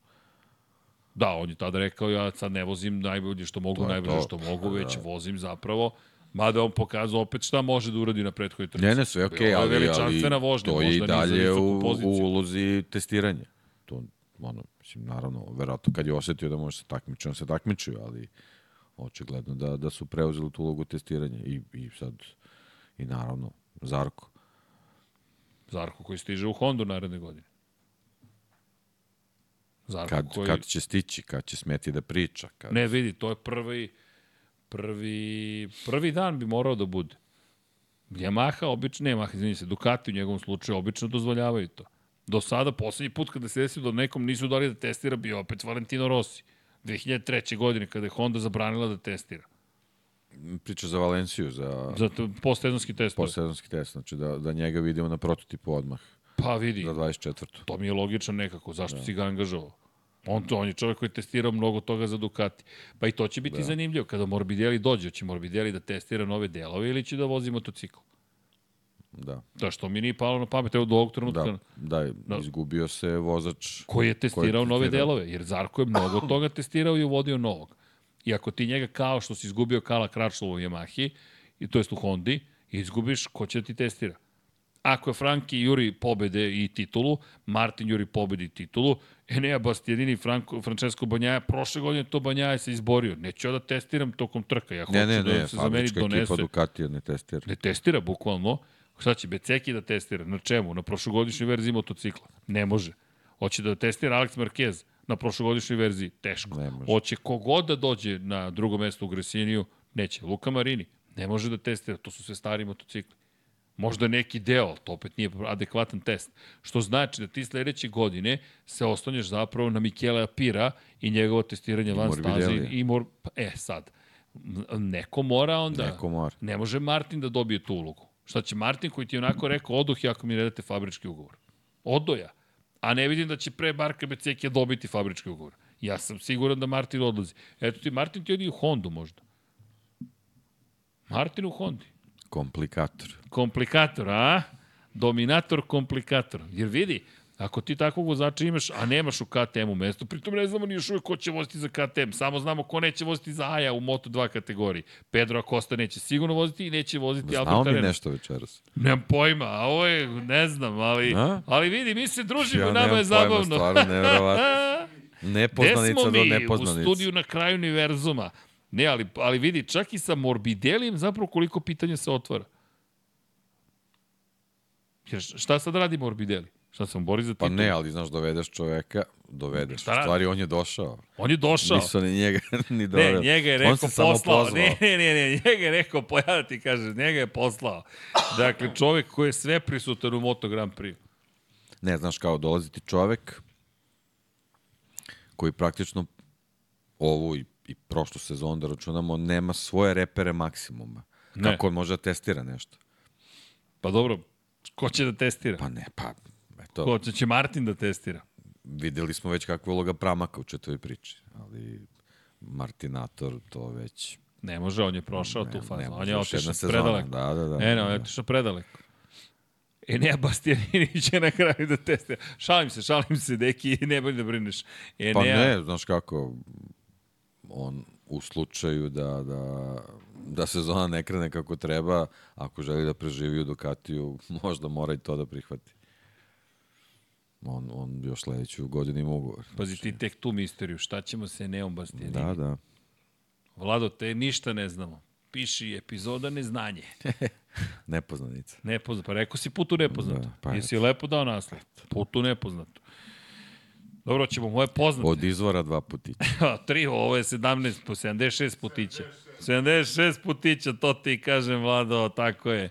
Da, 1.15 1.29
on 1.29 1.49
je 1.49 1.55
tada 1.55 1.79
rekao, 1.79 2.11
ja 2.11 2.31
sad 2.31 2.53
ne 2.53 2.65
vozim 2.65 3.01
najbolje 3.01 3.47
što 3.47 3.61
mogu, 3.61 3.77
To 3.77 3.83
je 3.83 3.89
najbrže 3.89 4.17
to. 4.17 4.23
što 4.23 4.39
mogu, 4.39 4.63
Pa 4.63 4.75
već 4.75 4.97
da. 4.97 5.03
vozim 5.03 5.39
zapravo 5.39 5.91
Mada 6.33 6.63
on 6.63 6.71
pokazao 6.71 7.21
opet 7.21 7.43
šta 7.43 7.63
može 7.63 7.93
da 7.93 7.99
uradi 7.99 8.23
na 8.23 8.31
prethodnoj 8.31 8.67
trci. 8.69 8.85
Ne, 8.85 8.95
ne, 8.95 9.05
sve 9.05 9.25
okej, 9.25 9.49
je 9.49 9.55
ali, 9.55 9.89
ali 9.89 10.39
vožnja, 10.41 10.73
to 10.73 10.83
je 10.83 10.97
i 10.97 11.01
dalje 11.01 11.53
u, 11.53 11.79
u 12.05 12.09
ulozi 12.09 12.83
testiranja. 12.91 13.45
To, 13.85 14.03
ono, 14.41 14.63
mislim, 14.89 15.05
naravno, 15.05 15.47
verovatno 15.53 15.93
kad 15.93 16.07
je 16.07 16.15
osetio 16.15 16.49
da 16.49 16.57
može 16.57 16.79
se 16.79 16.85
takmiči, 16.85 17.29
on 17.29 17.35
se 17.35 17.47
takmičio, 17.47 18.01
ali 18.05 18.29
očigledno 18.97 19.55
da, 19.55 19.77
da 19.77 19.91
su 19.91 20.07
preuzeli 20.07 20.51
tu 20.51 20.63
ulogu 20.63 20.85
testiranja 20.85 21.39
i, 21.39 21.61
i 21.73 21.91
sad, 21.99 22.15
i 22.99 23.05
naravno, 23.05 23.51
Zarko. 23.83 24.31
Zarko 25.71 26.05
koji 26.05 26.19
stiže 26.19 26.47
u 26.47 26.53
Hondu 26.53 26.85
naredne 26.85 27.19
godine. 27.19 27.47
Zarko 29.87 30.09
Kad, 30.09 30.29
koji... 30.35 30.47
kad 30.47 30.65
će 30.65 30.81
stići, 30.81 31.23
kad 31.23 31.45
će 31.45 31.57
smeti 31.57 31.93
da 31.93 32.03
priča. 32.03 32.49
Kad... 32.59 32.73
Ne, 32.73 32.87
vidi, 32.87 33.13
to 33.13 33.29
je 33.29 33.37
prvi, 33.37 33.95
prvi, 34.69 35.69
prvi 35.87 36.13
dan 36.13 36.39
bi 36.39 36.47
morao 36.47 36.75
da 36.75 36.87
bude. 36.87 37.17
Yamaha 38.11 38.67
obično, 38.67 39.05
ne 39.05 39.17
Yamaha, 39.17 39.35
izvini 39.35 39.55
se, 39.55 39.67
Ducati 39.67 40.11
u 40.11 40.15
njegovom 40.15 40.39
slučaju 40.39 40.79
obično 40.79 41.09
dozvoljavaju 41.09 41.69
to. 41.69 41.85
Do 42.29 42.41
sada, 42.41 42.73
poslednji 42.73 43.11
put 43.11 43.31
kada 43.31 43.49
se 43.49 43.61
desilo 43.61 43.91
da 43.91 43.97
nekom 43.97 44.25
nisu 44.25 44.49
dali 44.49 44.69
da 44.69 44.75
testira, 44.75 45.17
bio 45.17 45.39
opet 45.39 45.65
Valentino 45.65 46.09
Rossi. 46.09 46.43
2003. 46.85 47.57
godine 47.57 47.87
kada 47.87 48.07
je 48.07 48.11
Honda 48.11 48.39
zabranila 48.39 48.87
da 48.87 48.97
testira. 48.97 49.45
Priča 50.65 50.87
za 50.87 50.99
Valenciju, 50.99 51.51
za 51.51 51.95
Za 51.97 52.11
postsezonski 52.43 52.95
test. 52.97 53.17
posledonski 53.17 53.69
test, 53.69 53.93
znači 53.93 54.17
da, 54.17 54.39
da 54.39 54.53
njega 54.53 54.81
vidimo 54.81 55.09
na 55.09 55.17
prototipu 55.17 55.75
odmah, 55.75 56.01
Pa 56.37 56.57
vidi, 56.57 56.83
za 56.85 56.95
24. 56.95 57.45
to 57.65 57.77
mi 57.79 57.87
je 57.87 57.93
logično 57.93 58.35
nekako. 58.35 58.73
Zašto 58.73 58.97
da. 58.99 59.05
si 59.05 59.13
ga 59.13 59.25
angažovao? 59.25 59.73
On, 60.27 60.43
to, 60.47 60.57
on 60.57 60.67
je 60.69 60.73
čovjek 60.73 60.99
koji 60.99 61.09
je 61.09 61.13
testirao 61.13 61.53
mnogo 61.53 61.81
toga 61.81 62.07
za 62.07 62.17
Ducati. 62.17 62.65
Pa 62.99 63.09
i 63.09 63.13
to 63.13 63.29
će 63.29 63.41
biti 63.41 63.57
da. 63.57 63.63
zanimljivo. 63.63 64.05
Kada 64.05 64.27
Morbidelli 64.27 64.79
dođe, 64.79 65.11
će 65.11 65.25
Morbidelli 65.25 65.73
da 65.73 65.81
testira 65.81 66.25
nove 66.25 66.49
delove 66.49 66.91
ili 66.91 67.05
će 67.05 67.17
da 67.17 67.25
vozi 67.25 67.51
motocikl? 67.51 67.99
Da, 69.13 69.43
Da, 69.55 69.71
što 69.71 69.89
mi 69.89 70.01
nije 70.01 70.15
palo 70.15 70.39
na 70.39 70.47
pamet, 70.47 70.75
evo 70.75 70.85
do 70.85 70.95
ovog 70.95 71.13
trenutka. 71.13 71.45
da, 71.45 71.59
da, 71.77 72.13
da, 72.27 72.39
izgubio 72.39 72.89
se 72.89 73.17
vozač 73.17 73.83
Koji 73.87 74.09
je 74.09 74.15
testirao 74.15 74.65
nove 74.65 74.87
testirao. 74.87 75.07
delove, 75.07 75.31
jer 75.31 75.43
Zarko 75.43 75.83
je 75.83 75.87
mnogo 75.87 76.21
toga 76.21 76.49
testirao 76.49 76.97
i 76.97 77.05
uvodio 77.05 77.39
novog. 77.39 77.77
I 78.25 78.35
ako 78.35 78.51
ti 78.51 78.67
njega 78.67 78.87
kao 78.87 79.21
što 79.21 79.35
si 79.35 79.47
izgubio 79.47 79.81
Kala 79.81 80.09
Kračlova 80.09 80.55
u 80.55 80.59
Yamahi, 80.59 81.11
i 81.61 81.67
to 81.67 81.79
jest 81.79 81.93
u 81.93 81.97
Hondi, 81.97 82.41
izgubiš, 82.71 83.27
ko 83.27 83.47
će 83.47 83.61
da 83.61 83.67
ti 83.67 83.75
testira? 83.75 84.15
Ako 84.83 85.11
je 85.11 85.15
Franki 85.15 85.61
juri 85.61 85.93
pobede 85.93 86.65
i 86.65 86.69
titulu, 86.69 87.19
Martin 87.47 87.89
juri 87.89 88.07
pobede 88.07 88.45
i 88.45 88.49
titulu, 88.49 88.97
Enea 89.29 89.59
Bastianini 89.59 90.13
i 90.13 90.17
Franco, 90.17 90.63
Francesco 90.63 91.07
Banjaja, 91.07 91.41
prošle 91.41 91.81
godine 91.81 92.05
to 92.05 92.21
Banjaja 92.21 92.59
se 92.59 92.73
izborio. 92.73 93.17
Neću 93.17 93.49
ja 93.49 93.53
da 93.53 93.61
testiram 93.61 94.13
tokom 94.13 94.43
trka, 94.43 94.75
ja 94.75 94.85
hoću 94.85 94.99
Ne, 94.99 95.07
ne, 95.07 95.23
da 95.23 95.33
ne, 95.33 95.49
se 95.49 95.57
za 95.57 95.69
meni 95.69 95.89
fabrička 95.89 96.17
ekipa. 96.19 96.37
Ducatija 96.37 96.89
ne 96.89 97.01
testira. 97.01 97.43
Ne 97.47 97.57
testira, 97.57 98.01
bukvalno. 98.01 98.59
Šta 98.99 99.15
će 99.15 99.29
Beceki 99.29 99.73
da 99.73 99.81
testira? 99.81 100.25
Na 100.25 100.39
čemu? 100.39 100.75
Na 100.75 100.83
prošlogodišnjoj 100.83 101.47
verziji 101.47 101.73
motocikla? 101.73 102.27
Ne 102.47 102.67
može. 102.67 102.93
Hoće 103.39 103.63
da 103.63 103.75
testira 103.75 104.17
Alex 104.17 104.39
Marquez 104.39 104.85
na 105.07 105.17
prošlogodišnjoj 105.17 105.77
verziji? 105.77 106.11
Teško. 106.11 106.61
Ne 106.61 106.71
može. 106.71 106.93
Hoće 106.93 107.17
kogod 107.17 107.67
da 107.67 107.77
dođe 107.77 108.19
na 108.19 108.51
drugo 108.51 108.79
mesto 108.79 109.05
u 109.05 109.09
Gresiniju? 109.09 109.65
Neće. 109.95 110.27
Luka 110.27 110.51
Marini? 110.51 110.87
Ne 111.17 111.27
može 111.27 111.51
da 111.51 111.57
testira. 111.57 111.97
To 111.97 112.11
su 112.11 112.23
sve 112.23 112.35
stari 112.35 112.65
motocikli. 112.65 113.17
Možda 113.77 114.09
neki 114.09 114.39
deo, 114.41 114.67
ali 114.67 114.79
to 114.85 114.93
opet 114.93 115.17
nije 115.17 115.31
adekvatan 115.47 116.01
test. 116.01 116.31
Što 116.63 116.81
znači 116.81 117.21
da 117.21 117.27
ti 117.27 117.45
sledeće 117.45 117.89
godine 117.89 118.39
se 118.67 118.85
oslonješ 118.85 119.27
zapravo 119.27 119.71
na 119.71 119.81
Mikela 119.81 120.27
Pira 120.27 120.71
i 121.01 121.11
njegovo 121.11 121.43
testiranje 121.43 121.93
van 121.93 122.13
staze. 122.13 122.29
Morbidelija. 122.29 122.71
I 122.71 122.85
mor... 122.85 123.05
pa, 123.23 123.31
E, 123.37 123.51
sad, 123.55 123.91
neko 124.79 125.23
mora 125.23 125.59
onda... 125.59 125.87
Neko 125.87 126.09
mora. 126.09 126.37
Ne 126.41 126.57
može 126.57 126.81
Martin 126.81 127.21
da 127.21 127.29
dobije 127.29 127.63
tu 127.63 127.75
ulogu. 127.75 128.08
Šta 128.29 128.43
će 128.43 128.57
Martin 128.57 128.91
koji 128.91 129.07
ti 129.07 129.17
je 129.17 129.19
onako 129.19 129.49
rekao 129.49 129.77
odoh 129.77 129.99
ako 130.05 130.27
mi 130.27 130.37
ne 130.37 130.43
date 130.43 130.63
fabrički 130.63 131.09
ugovor. 131.09 131.37
Odoja. 131.85 132.29
A 132.81 132.95
ne 132.95 133.09
vidim 133.09 133.29
da 133.29 133.37
će 133.37 133.51
pre 133.51 133.73
Marka 133.73 134.07
Becekija 134.07 134.51
dobiti 134.51 134.89
fabrički 134.89 135.31
ugovor. 135.31 135.55
Ja 135.81 135.99
sam 135.99 136.19
siguran 136.21 136.61
da 136.61 136.67
Martin 136.67 137.03
odlazi. 137.03 137.35
Eto 137.61 137.81
ti, 137.81 137.91
Martin 137.91 138.25
ti 138.25 138.33
odi 138.33 138.49
u 138.49 138.53
Hondu 138.53 138.91
možda. 138.91 139.23
Martin 141.09 141.45
u 141.45 141.51
Hondi. 141.51 141.87
Komplikator. 142.29 143.17
Komplikator, 143.29 144.09
a? 144.09 144.43
Dominator, 144.95 145.67
komplikator. 145.67 146.43
Jer 146.53 146.69
vidi, 146.69 147.05
ako 147.39 147.61
ti 147.61 147.77
takvog 147.77 148.07
vozača 148.07 148.45
imaš, 148.45 148.71
a 148.71 148.87
nemaš 148.87 149.21
u 149.21 149.27
KTM-u 149.27 149.75
mesto, 149.75 150.05
pritom 150.05 150.35
ne 150.35 150.47
znamo 150.47 150.67
ni 150.67 150.75
još 150.75 150.91
uvijek 150.91 151.03
ko 151.03 151.17
će 151.17 151.31
voziti 151.31 151.59
za 151.59 151.69
KTM, 151.69 152.11
samo 152.13 152.39
znamo 152.41 152.63
ko 152.63 152.81
neće 152.81 153.05
voziti 153.05 153.33
za 153.33 153.51
Aja 153.53 153.73
u 153.73 153.81
Moto2 153.81 154.29
kategoriji. 154.29 154.83
Pedro 155.11 155.39
Acosta 155.39 155.77
neće 155.77 156.01
sigurno 156.01 156.35
voziti 156.35 156.67
i 156.67 156.71
neće 156.71 156.99
voziti 156.99 157.29
Znao 157.29 157.45
Albert 157.47 157.65
mi 157.67 157.71
Arena. 157.71 157.89
nešto 157.89 158.11
večeras. 158.11 158.63
Nemam 158.75 159.05
pojma, 159.09 159.45
a 159.45 159.67
ovo 159.67 159.87
je, 159.87 160.07
ne 160.09 160.49
znam, 160.49 160.79
ali, 160.79 161.15
A? 161.17 161.43
ali 161.47 161.69
vidi, 161.69 161.95
mi 161.95 162.09
se 162.09 162.23
družimo 162.23 162.65
Ja 162.65 162.73
nama 162.73 162.87
nemam 162.87 162.99
je 162.99 163.05
pojma, 163.05 163.23
zabavno. 163.23 163.45
stvarno 163.57 163.95
nevjerovatno. 163.95 164.45
Gde 165.23 165.31
Nepoznanica 165.31 166.01
smo 166.01 166.11
do 166.11 166.25
mi? 166.25 166.47
U 166.47 166.83
studiju 166.83 167.13
na 167.13 167.23
kraju 167.23 167.55
univerzuma. 167.55 168.31
Ne, 168.71 168.87
ali, 168.87 169.07
ali 169.17 169.39
vidi, 169.39 169.63
čak 169.63 169.93
i 169.93 169.99
sa 169.99 170.15
Morbidelijem 170.15 170.99
zapravo 170.99 171.27
koliko 171.27 171.61
pitanja 171.61 171.97
se 171.97 172.11
otvara. 172.11 172.45
Jer 175.11 175.23
šta 175.23 175.59
sad 175.59 175.75
radi 175.75 175.99
Morbidelli? 175.99 176.58
Šta 176.79 176.87
sam 176.87 177.05
bori 177.05 177.23
za 177.23 177.35
Pa 177.35 177.47
titul? 177.47 177.57
ne, 177.57 177.71
ali 177.71 177.91
znaš, 177.91 178.09
dovedeš 178.09 178.51
čoveka, 178.51 179.03
dovedeš. 179.29 179.81
Šta 179.83 179.93
U 179.93 180.03
stvari, 180.03 180.27
on 180.27 180.39
je 180.39 180.47
došao. 180.47 180.99
On 181.17 181.31
je 181.31 181.37
došao. 181.37 181.77
Nisu 181.77 182.01
ni 182.01 182.13
njega 182.13 182.39
ni 182.69 182.77
Ne, 182.77 182.87
doveli. 182.87 183.27
njega 183.27 183.51
je 183.51 183.59
rekao 183.59 183.89
poslao. 183.97 184.51
Ne, 184.51 184.77
ne, 184.81 184.99
ne, 184.99 185.15
ne, 185.15 185.31
njega 185.31 185.65
je 185.65 185.71
rekao, 185.71 186.03
pa 186.03 186.19
ja 186.19 186.25
da 186.27 186.43
ti 186.43 186.61
kažem, 186.61 186.89
njega 186.89 187.19
je 187.19 187.27
poslao. 187.27 187.83
Dakle, 188.37 188.75
čovek 188.75 189.09
koji 189.09 189.29
je 189.29 189.33
sve 189.33 189.61
prisutan 189.61 190.15
u 190.15 190.21
Moto 190.21 190.49
Grand 190.49 190.73
Prix. 190.75 190.95
Ne, 191.83 191.97
znaš, 191.97 192.19
kao 192.19 192.39
dolazi 192.39 192.71
ti 192.71 192.81
čovek 192.87 193.43
koji 195.37 195.53
praktično 195.53 196.07
ovu 196.99 197.37
i, 197.37 197.45
i 197.67 197.75
prošlu 197.75 198.19
sezonu 198.19 198.57
da 198.57 198.67
računamo, 198.67 199.17
nema 199.17 199.53
svoje 199.53 199.95
repere 199.95 200.33
maksimuma. 200.33 201.03
Ne. 201.35 201.51
Kako 201.51 201.67
on 201.67 201.73
može 201.73 201.93
da 201.93 202.03
testira 202.03 202.43
nešto? 202.43 202.79
Pa 203.81 203.91
dobro, 203.91 204.19
ko 204.75 204.89
će 204.89 205.05
da 205.05 205.13
testira? 205.13 205.57
Pa 205.59 205.69
ne, 205.69 205.85
pa 205.95 206.15
eto, 206.63 206.85
Ko 206.85 206.99
će, 206.99 207.27
Martin 207.27 207.65
da 207.65 207.75
testira? 207.75 208.21
videli 208.65 209.15
smo 209.15 209.31
već 209.31 209.45
kakva 209.45 209.71
je 209.71 209.75
uloga 209.75 209.95
Pramaka 209.95 210.41
u 210.41 210.45
četvroj 210.45 210.79
priči, 210.79 211.23
ali 211.35 211.87
Martinator 212.41 213.41
to 213.49 213.69
već 213.69 214.19
Ne 214.43 214.61
može, 214.61 214.83
on 214.83 214.95
je 214.95 215.03
prošao 215.03 215.45
ne, 215.45 215.51
tu 215.51 215.61
fazu. 215.61 215.81
ne 215.81 215.89
on 215.89 216.09
je 216.09 216.17
otišao 216.17 216.71
predaleko. 216.71 217.09
Da, 217.09 217.35
da, 217.35 217.45
da. 217.49 217.55
E, 217.65 217.75
ne, 217.75 217.83
on 217.83 217.91
je 217.91 218.01
otišao 218.01 218.25
predaleko. 218.25 218.79
E, 219.89 219.99
ne, 219.99 220.17
Bastianini 220.17 221.01
će 221.01 221.21
na 221.21 221.31
kraju 221.31 221.67
da 221.69 221.77
testira. 221.77 222.21
Šalim 222.39 222.71
se, 222.71 222.83
šalim 222.83 223.17
se, 223.17 223.37
deki, 223.37 223.79
ne 223.81 224.01
boj 224.01 224.13
da 224.13 224.25
brineš. 224.25 224.65
E, 224.99 225.13
Pa 225.13 225.23
ne, 225.23 225.63
znaš 225.63 225.85
kako, 225.85 226.33
on 227.49 227.85
u 228.07 228.21
slučaju 228.21 228.89
da, 228.89 229.23
da, 229.23 229.77
da 230.27 230.47
sezona 230.47 230.87
ne 230.87 231.03
krene 231.03 231.31
kako 231.31 231.57
treba, 231.57 232.07
ako 232.35 232.63
želi 232.63 232.85
da 232.85 232.95
preživi 232.95 233.41
u 233.41 233.45
Ducatiju, 233.45 234.19
možda 234.43 234.69
mora 234.69 234.95
i 234.95 234.99
to 234.99 235.17
da 235.17 235.27
prihvati. 235.27 235.73
On, 237.45 237.69
on 237.73 238.01
još 238.05 238.21
sledeću 238.21 238.69
godinu 238.69 238.99
ima 238.99 239.11
ugovor. 239.11 239.45
Pazi 239.57 239.77
ti 239.77 239.99
tek 239.99 240.17
tu 240.21 240.33
misteriju, 240.33 240.79
šta 240.79 241.01
ćemo 241.01 241.29
se 241.29 241.49
Neom 241.49 241.75
Bastianini? 241.75 242.13
Da, 242.13 242.35
da. 242.35 242.57
Vlado, 243.57 243.89
te 243.89 244.15
ništa 244.15 244.53
ne 244.53 244.69
znamo. 244.69 245.03
Piši 245.31 245.75
epizoda 245.75 246.31
neznanje. 246.31 246.83
Nepoznanica. 247.87 248.57
Nepoznato. 248.63 249.07
Pa 249.07 249.13
rekao 249.13 249.37
si 249.37 249.51
putu 249.51 249.77
nepoznato. 249.77 250.21
Da, 250.21 250.33
pa 250.41 250.55
Jesi 250.55 250.79
lepo 250.79 251.07
dao 251.07 251.25
naslov. 251.25 251.61
Putu 251.89 252.23
nepoznato. 252.23 252.81
Dobro, 254.05 254.27
ćemo 254.27 254.49
moje 254.49 254.67
poznate. 254.67 255.09
Od 255.09 255.25
izvora 255.25 255.63
dva 255.63 255.81
putića. 255.81 256.25
Tri, 256.67 256.87
ovo 256.87 257.17
je 257.17 257.23
17, 257.23 257.75
po 257.87 257.95
76 257.95 258.61
putića. 258.61 259.03
76 259.41 260.23
putića, 260.23 260.73
to 260.73 260.95
ti 260.95 261.21
kažem, 261.21 261.63
Vlado, 261.63 262.09
tako 262.09 262.51
je. 262.51 262.71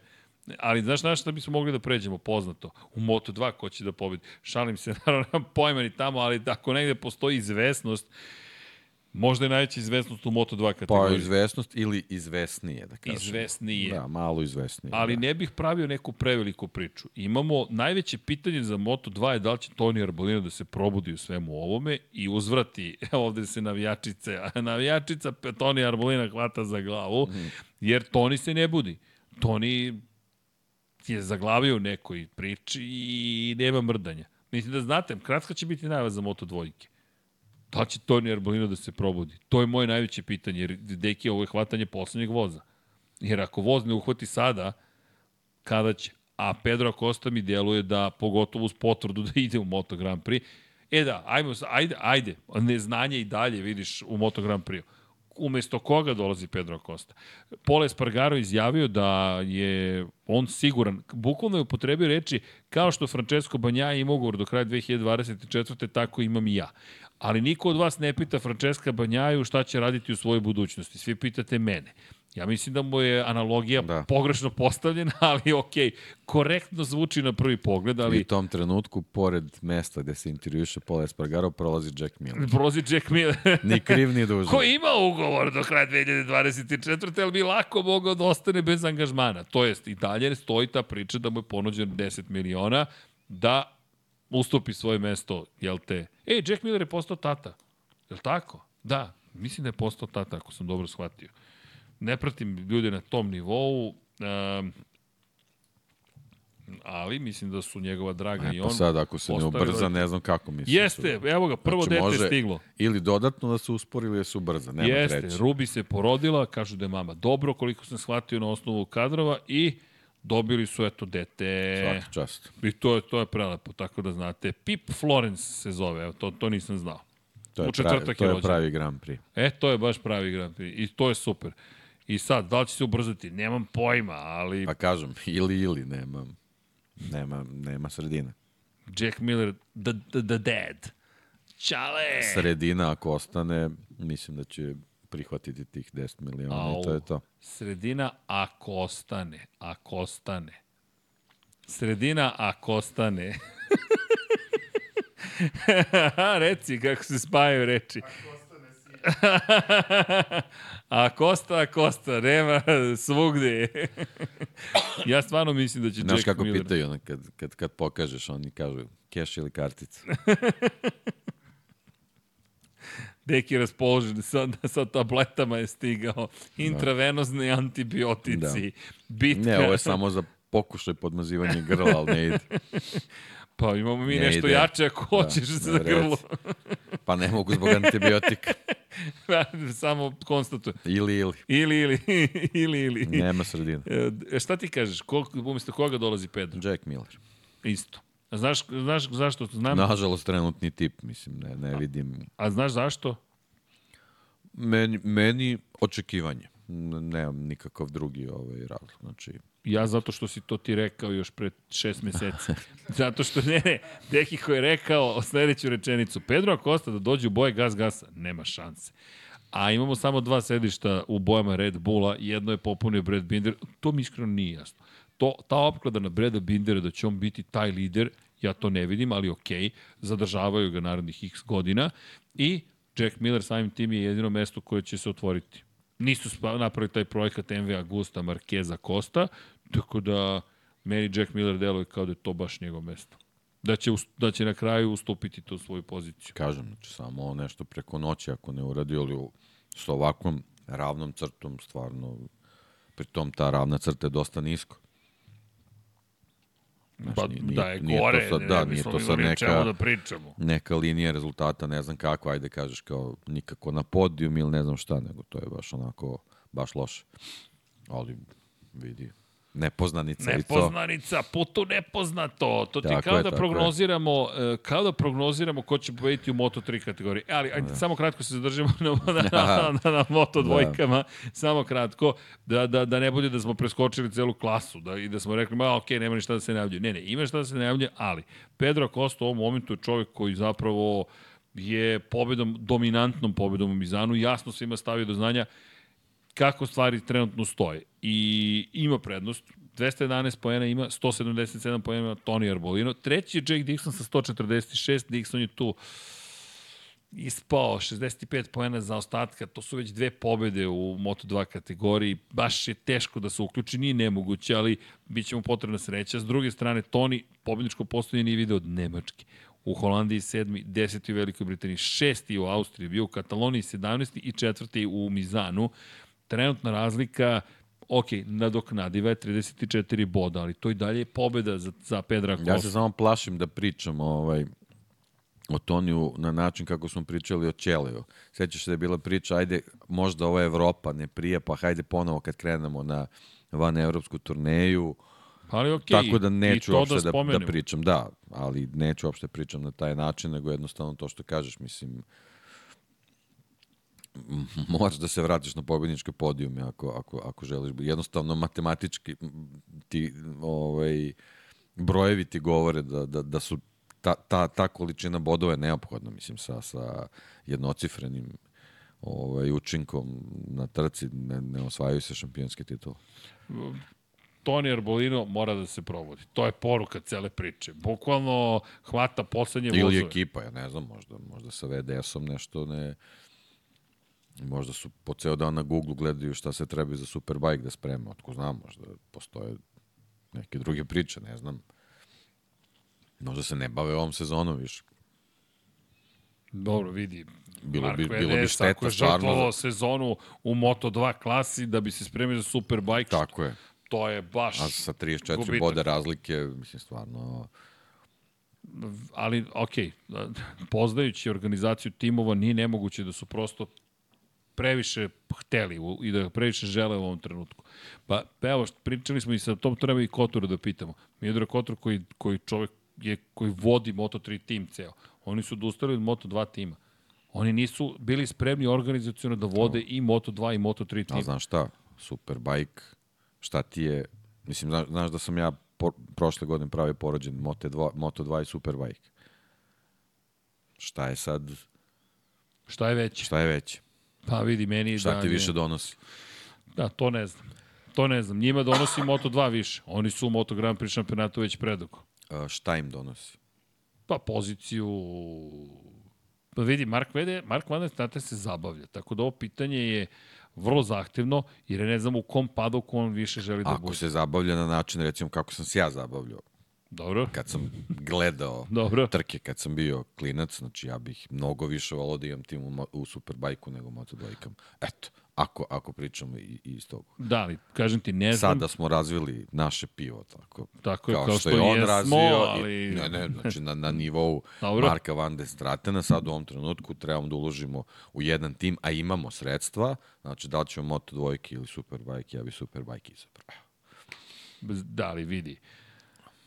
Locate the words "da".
1.71-1.79, 3.83-3.91, 12.85-12.97, 13.93-14.07, 15.15-15.19, 19.39-19.51, 20.41-20.49, 34.73-34.81, 37.71-37.85, 38.67-38.75, 47.84-48.09, 49.23-49.31, 51.03-51.23, 58.88-59.39, 72.73-72.81, 73.81-74.03, 88.15-88.23, 91.18-91.30, 93.27-93.77, 98.84-99.14, 99.64-99.68, 107.51-107.61, 113.49-113.57, 114.17-114.23, 116.75-116.85, 124.01-124.11, 132.49-132.59, 144.38-144.43, 165.84-165.91, 178.71-178.77, 185.01-185.07, 185.47-185.71, 216.91-216.99, 226.80-226.91, 239.99-240.41, 242.05-242.11, 243.63-243.75, 244.17-244.31, 257.55-257.63, 258.47-258.65, 259.63-259.73, 273.23-273.31, 274.83-274.91, 277.67-277.75, 280.95-281.29, 282.45-282.67, 282.67-282.85, 282.85-282.99, 283.29-283.39, 284.79-284.97, 285.09-285.19, 286.33-286.39, 287.37-287.45, 313.19-313.30, 333.37-333.47, 338.71-338.73, 346.19-346.29, 346.71-346.77, 346.95-347.11, 347.11-347.39, 347.39-347.45, 347.81-348.09, 354.95-355.07, 362.81-363.06, 363.06-363.22, 363.22-363.39, 375.53-375.65, 387.64-387.69, 401.65-401.81, 413.03-413.11, 416.11-416.29, 420.47-420.57, 429.35-429.45, 435.11-435.19, 445.13-445.21, 446.75-446.89, 459.15-459.23, 463.63-463.69, 472.18-472.27, 477.18-477.38, 487.27-487.35, 490.47-490.59, 494.84-495.07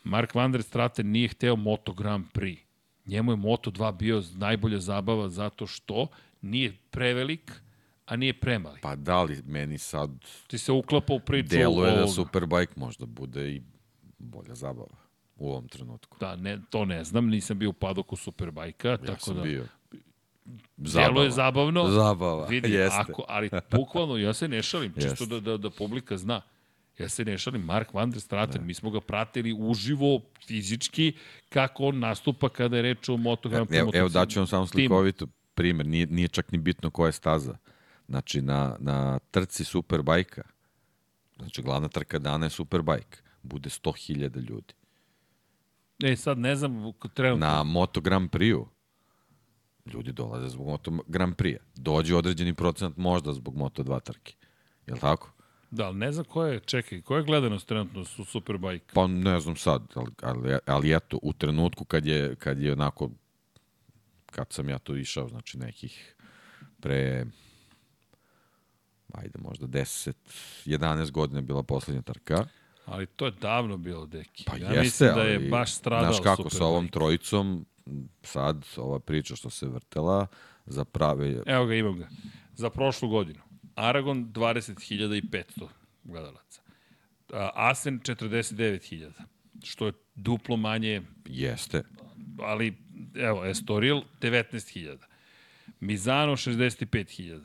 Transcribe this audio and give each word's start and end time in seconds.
Mark 0.04 0.34
Van 0.34 0.52
der 0.52 0.62
Straten 0.62 1.10
nije 1.10 1.28
hteo 1.28 1.56
Moto 1.56 1.92
Grand 1.92 2.24
Prix. 2.34 2.58
Njemu 3.06 3.32
je 3.32 3.36
Moto 3.36 3.70
2 3.70 3.92
bio 3.96 4.22
najbolja 4.34 4.80
zabava 4.80 5.28
zato 5.28 5.66
što 5.66 6.06
nije 6.40 6.76
prevelik, 6.90 7.52
a 8.06 8.16
nije 8.16 8.40
premali. 8.40 8.80
Pa 8.82 8.96
da 8.96 9.22
li 9.22 9.42
meni 9.46 9.78
sad 9.78 10.10
Ti 10.46 10.58
se 10.58 10.72
uklapa 10.72 11.12
u 11.14 11.20
priču 11.20 11.48
deluje 11.48 11.90
da 11.90 11.96
ovoga. 11.96 12.12
Superbike 12.12 12.72
možda 12.76 13.06
bude 13.06 13.50
i 13.50 13.62
bolja 14.18 14.54
zabava 14.54 14.96
u 15.36 15.50
ovom 15.50 15.68
trenutku. 15.68 16.16
Da, 16.20 16.36
ne, 16.36 16.58
to 16.70 16.84
ne 16.84 17.04
znam, 17.04 17.26
nisam 17.28 17.58
bio 17.58 17.70
u 17.70 17.72
padoku 17.72 18.16
Superbajka, 18.16 18.88
Ja 18.88 18.96
tako 18.96 19.20
sam 19.20 19.36
da... 19.36 19.42
bio. 19.42 19.66
Delo 20.76 21.22
je 21.22 21.30
zabavno. 21.30 21.90
Zabava, 21.90 22.46
Vidi, 22.46 22.72
jeste. 22.72 22.98
ako, 22.98 23.24
ali 23.28 23.50
bukvalno, 23.70 24.16
ja 24.16 24.32
se 24.32 24.48
ne 24.48 24.62
šalim, 24.62 24.94
čisto 25.00 25.26
da, 25.26 25.40
da, 25.40 25.56
da 25.56 25.70
publika 25.70 26.16
zna. 26.16 26.40
Ja 27.00 27.08
se 27.08 27.24
ne 27.24 27.38
šalim, 27.38 27.62
Mark 27.62 27.94
Van 27.94 28.10
der 28.10 28.20
Straten, 28.20 28.66
mi 28.66 28.74
smo 28.74 28.90
ga 28.90 29.00
pratili 29.00 29.52
uživo, 29.58 30.20
fizički, 30.46 31.12
kako 31.48 31.84
on 31.84 31.98
nastupa 31.98 32.48
kada 32.48 32.76
je 32.76 32.82
reč 32.82 33.08
o 33.08 33.16
Moto 33.16 33.48
Grand 33.48 33.68
Prix. 33.68 33.78
Evo, 33.78 33.90
evo 33.94 34.08
daću 34.08 34.40
vam 34.40 34.46
samo 34.46 34.66
slikovito 34.66 35.26
primer, 35.54 35.86
nije, 35.86 36.06
nije 36.06 36.28
čak 36.28 36.52
ni 36.52 36.58
bitno 36.58 36.90
koja 36.90 37.08
je 37.08 37.12
staza. 37.12 37.56
Znači, 38.08 38.42
na, 38.42 38.76
na 38.78 39.18
trci 39.30 39.64
Superbajka, 39.64 40.42
znači 41.36 41.62
glavna 41.62 41.88
trka 41.88 42.18
dana 42.18 42.46
je 42.46 42.50
Superbike, 42.50 43.18
bude 43.42 43.68
100.000 43.68 44.48
ljudi. 44.48 44.74
E, 46.02 46.16
sad 46.16 46.38
ne 46.38 46.56
znam, 46.56 46.92
trenutno. 47.14 47.46
Na 47.46 47.62
Moto 47.62 48.00
Grand 48.00 48.30
Prix-u 48.30 48.68
ljudi 49.92 50.12
dolaze 50.12 50.48
zbog 50.48 50.66
Moto 50.66 50.98
Grand 51.06 51.34
Prix-a. 51.34 51.64
Dođe 51.74 52.16
određeni 52.16 52.54
procenat 52.54 52.96
možda 52.96 53.32
zbog 53.32 53.56
Moto 53.56 53.82
2 53.82 54.00
trke. 54.00 54.34
Je 54.86 54.94
li 54.94 55.00
tako? 55.00 55.32
Da, 55.70 55.86
ali 55.86 55.98
ne 55.98 56.12
znam 56.12 56.24
ko 56.24 56.44
je, 56.44 56.60
čekaj, 56.60 57.02
ko 57.02 57.16
je 57.16 57.22
gledanost 57.22 57.66
trenutno 57.66 58.04
su 58.04 58.24
Superbike? 58.24 58.94
Pa 58.94 59.06
ne 59.06 59.40
znam 59.40 59.56
sad, 59.56 59.82
ali, 59.94 60.10
ali, 60.22 60.58
ali 60.66 60.96
eto, 60.96 61.18
u 61.22 61.32
trenutku 61.32 61.84
kad 61.84 62.06
je, 62.06 62.34
kad 62.36 62.58
je 62.58 62.72
onako, 62.72 63.10
kad 64.26 64.52
sam 64.52 64.68
ja 64.68 64.78
to 64.78 64.96
išao, 64.96 65.28
znači 65.28 65.58
nekih 65.58 66.14
pre, 66.80 67.24
ajde 69.12 69.38
možda 69.38 69.66
10, 69.66 70.12
11 70.66 71.10
godina 71.10 71.40
bila 71.40 71.62
poslednja 71.62 72.02
trka. 72.02 72.44
Ali 72.86 73.06
to 73.06 73.26
je 73.26 73.32
davno 73.40 73.76
bilo, 73.76 74.06
deki. 74.06 74.44
Pa 74.46 74.56
ja 74.56 74.68
jeste, 74.68 74.80
mislim 74.80 75.14
da 75.14 75.22
je 75.22 75.36
ali, 75.36 75.48
baš 75.48 75.74
stradao 75.74 76.12
Znaš 76.12 76.22
kako, 76.22 76.36
Superbike. 76.36 76.56
sa 76.56 76.64
ovom 76.64 76.88
trojicom, 76.88 77.66
sad 78.22 78.66
ova 78.76 78.98
priča 78.98 79.36
što 79.36 79.50
se 79.50 79.66
vrtela, 79.66 80.26
za 80.66 80.84
prave, 80.84 81.42
Evo 81.46 81.66
ga, 81.66 81.74
imam 81.74 81.98
ga. 81.98 82.08
Za 82.54 82.70
prošlu 82.70 83.08
godinu. 83.08 83.40
Aragon 83.80 84.32
20.500 84.32 85.68
gledalaca. 86.04 86.62
Asen 87.54 88.00
49.000. 88.00 89.10
Što 89.64 89.86
je 89.86 89.92
duplo 90.14 90.56
manje, 90.56 91.02
jeste, 91.26 91.82
ali 92.42 92.76
evo, 93.14 93.44
Estoril 93.44 94.00
19.000. 94.20 94.96
Mizano 95.80 96.32
65.000. 96.32 97.40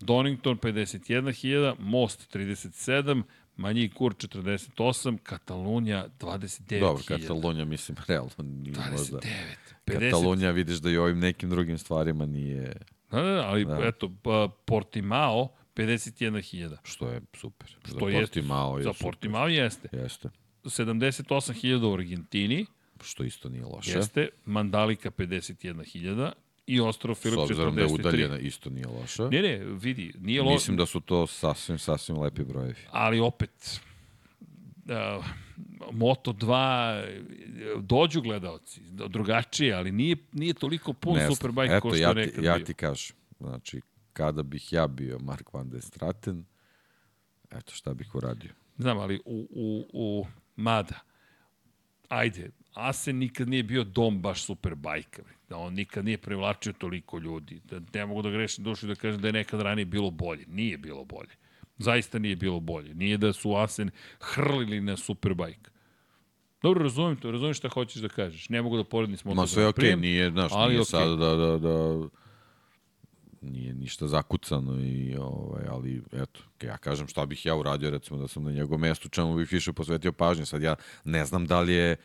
Donington 0.00 0.58
51.000, 0.58 1.74
Most 1.78 2.36
37, 2.36 3.22
Manji 3.56 3.88
Kur 3.88 4.14
48, 4.14 5.18
Katalunja 5.22 6.06
29.000. 6.20 6.80
Dobro, 6.80 7.02
Katalunja, 7.08 7.64
mislim, 7.64 7.96
realno 8.08 8.30
nije 8.38 8.74
29. 8.74 8.90
možda. 8.90 9.18
50. 9.86 10.10
Katalunja 10.10 10.50
vidiš 10.50 10.76
da 10.76 10.90
i 10.90 10.96
ovim 10.96 11.18
nekim 11.18 11.50
drugim 11.50 11.78
stvarima 11.78 12.26
nije, 12.26 12.76
Da, 13.10 13.22
da, 13.22 13.32
da, 13.32 13.46
ali 13.46 13.64
Da. 13.64 13.74
da. 13.74 13.86
eto, 13.86 14.12
pa, 14.22 14.48
Portimao 14.64 15.48
51.000. 15.76 16.76
što 16.82 17.08
je 17.08 17.20
super. 17.36 17.68
Što 17.68 17.90
za 17.90 17.98
Portimao 17.98 18.78
je 18.78 18.84
Za. 18.84 18.92
Portimao 19.00 19.48
jeste. 19.48 19.88
Jeste. 19.92 20.28
78.000 20.64 21.84
u 21.90 21.94
Argentini, 21.94 22.66
Što 23.02 23.24
isto 23.24 23.48
nije 23.48 23.64
loše. 23.64 23.90
jeste. 23.98 24.28
Mandalika 24.44 25.10
51.000 25.10 26.32
i 26.66 26.80
Ostrov 26.80 27.14
S 27.14 27.22
Filip 27.22 27.38
43. 27.38 27.42
obzirom 27.42 27.74
da 27.74 27.80
je 27.80 27.86
udaljena, 27.86 28.38
isto 28.38 28.70
nije 28.70 28.86
loše. 28.86 29.22
Ne, 29.22 29.42
ne, 29.42 29.58
vidi, 29.64 30.12
nije 30.18 30.42
loše. 30.42 30.54
Mislim 30.54 30.76
da 30.76 30.86
su 30.86 31.00
to 31.00 31.26
sasvim, 31.26 31.78
sasvim 31.78 32.18
lepi 32.18 32.44
brojevi. 32.44 32.74
ali 32.90 33.20
opet 33.20 33.80
uh, 35.18 35.24
Moto 35.92 36.32
2 36.32 37.82
dođu 37.82 38.20
gledaoci 38.20 38.80
drugačije, 39.08 39.74
ali 39.74 39.92
nije, 39.92 40.16
nije 40.32 40.54
toliko 40.54 40.92
pun. 40.92 41.18
Superbike 41.34 41.74
Eto, 41.74 41.80
kao 41.80 41.90
što 41.90 42.02
ja 42.02 42.14
ti, 42.14 42.20
nekad 42.20 42.44
ja 42.44 42.56
bio. 42.56 42.64
ti 42.66 42.74
kažem, 42.74 43.16
znači, 43.40 43.80
kada 44.14 44.42
bih 44.42 44.72
ja 44.72 44.86
bio 44.86 45.18
Mark 45.18 45.54
Van 45.54 45.70
der 45.70 45.82
Straten, 45.82 46.44
eto 47.50 47.72
šta 47.72 47.94
bih 47.94 48.14
uradio. 48.14 48.50
Znam, 48.78 48.98
ali 48.98 49.20
u, 49.24 49.48
u, 49.50 49.86
u 49.92 50.26
Mada, 50.56 51.00
ajde, 52.08 52.50
Asen 52.74 53.18
nikad 53.18 53.48
nije 53.48 53.62
bio 53.62 53.84
dom 53.84 54.22
baš 54.22 54.44
Superbike. 54.44 55.22
Da 55.48 55.56
on 55.56 55.74
nikad 55.74 56.04
nije 56.04 56.18
privlačio 56.18 56.72
toliko 56.72 57.18
ljudi. 57.18 57.60
Da 57.64 57.80
ne 57.94 58.06
mogu 58.06 58.22
da 58.22 58.30
grešim 58.30 58.64
dušu 58.64 58.86
da 58.86 58.94
kažem 58.94 59.20
da 59.20 59.28
je 59.28 59.32
nekad 59.32 59.60
ranije 59.60 59.84
bilo 59.84 60.10
bolje. 60.10 60.44
Nije 60.46 60.78
bilo 60.78 61.04
bolje. 61.04 61.30
Zaista 61.78 62.18
nije 62.18 62.36
bilo 62.36 62.60
bolje. 62.60 62.94
Nije 62.94 63.16
da 63.16 63.32
su 63.32 63.54
Asen 63.54 63.90
hrlili 64.20 64.80
na 64.80 64.96
Superbike. 64.96 65.70
Dobro, 66.62 66.82
razumem 66.82 67.16
to, 67.16 67.30
razumem 67.30 67.54
šta 67.54 67.68
hoćeš 67.68 68.02
da 68.02 68.08
kažeš. 68.08 68.48
Ne 68.48 68.62
mogu 68.62 68.76
da 68.76 68.84
poredim 68.84 69.16
s 69.16 69.24
Moto 69.24 69.34
Ma 69.34 69.46
sve 69.46 69.66
okej, 69.66 69.84
Prix-em, 69.84 70.00
nije, 70.00 70.30
znaš, 70.30 70.52
ali 70.54 70.68
nije 70.68 70.80
okej. 70.80 70.90
sad 70.90 71.18
da, 71.18 71.34
da, 71.34 71.58
da, 71.58 72.08
nije 73.44 73.74
ništa 73.74 74.08
zakucano 74.08 74.80
i 74.80 75.16
ovaj 75.16 75.62
ali 75.68 76.02
eto 76.12 76.40
ja 76.62 76.76
kažem 76.76 77.08
šta 77.08 77.26
bih 77.26 77.46
ja 77.46 77.54
uradio 77.56 77.90
recimo 77.90 78.18
da 78.18 78.28
sam 78.28 78.44
na 78.44 78.52
njegovom 78.52 78.80
mestu 78.80 79.08
čemu 79.08 79.36
bih 79.36 79.52
više 79.52 79.72
posvetio 79.72 80.12
pažnje 80.12 80.46
sad 80.46 80.62
ja 80.62 80.74
ne 81.04 81.24
znam 81.24 81.46
da 81.46 81.60
li 81.60 81.72
je 81.72 81.96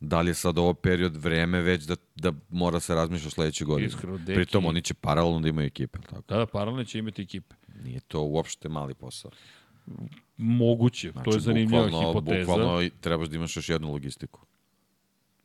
da 0.00 0.20
li 0.20 0.30
je 0.30 0.34
sad 0.34 0.58
ovo 0.58 0.74
period 0.74 1.16
vreme 1.16 1.60
već 1.60 1.84
da, 1.84 1.96
da 2.16 2.32
mora 2.50 2.80
se 2.80 2.94
razmišlja 2.94 3.30
sledeće 3.30 3.64
godine. 3.64 3.88
Iskreno, 3.88 4.18
deki- 4.18 4.34
Pritom 4.34 4.66
oni 4.66 4.82
će 4.82 4.94
paralelno 4.94 5.40
da 5.40 5.48
imaju 5.48 5.66
ekipe, 5.66 5.98
tako? 6.00 6.22
Da, 6.28 6.36
da, 6.36 6.46
paralelno 6.46 6.84
će 6.84 6.98
imati 6.98 7.22
ekipe. 7.22 7.54
Nije 7.84 8.00
to 8.00 8.22
uopšte 8.22 8.68
mali 8.68 8.94
posao. 8.94 9.30
Moguće, 10.36 11.10
znači, 11.10 11.24
to 11.24 11.36
je 11.36 11.40
zanimljiva 11.40 11.84
bukvalno, 11.84 12.08
hipoteza. 12.08 12.46
Bukvalno 12.46 12.88
trebaš 13.00 13.28
da 13.28 13.36
imaš 13.36 13.56
još 13.56 13.68
jednu 13.68 13.92
logistiku. 13.92 14.40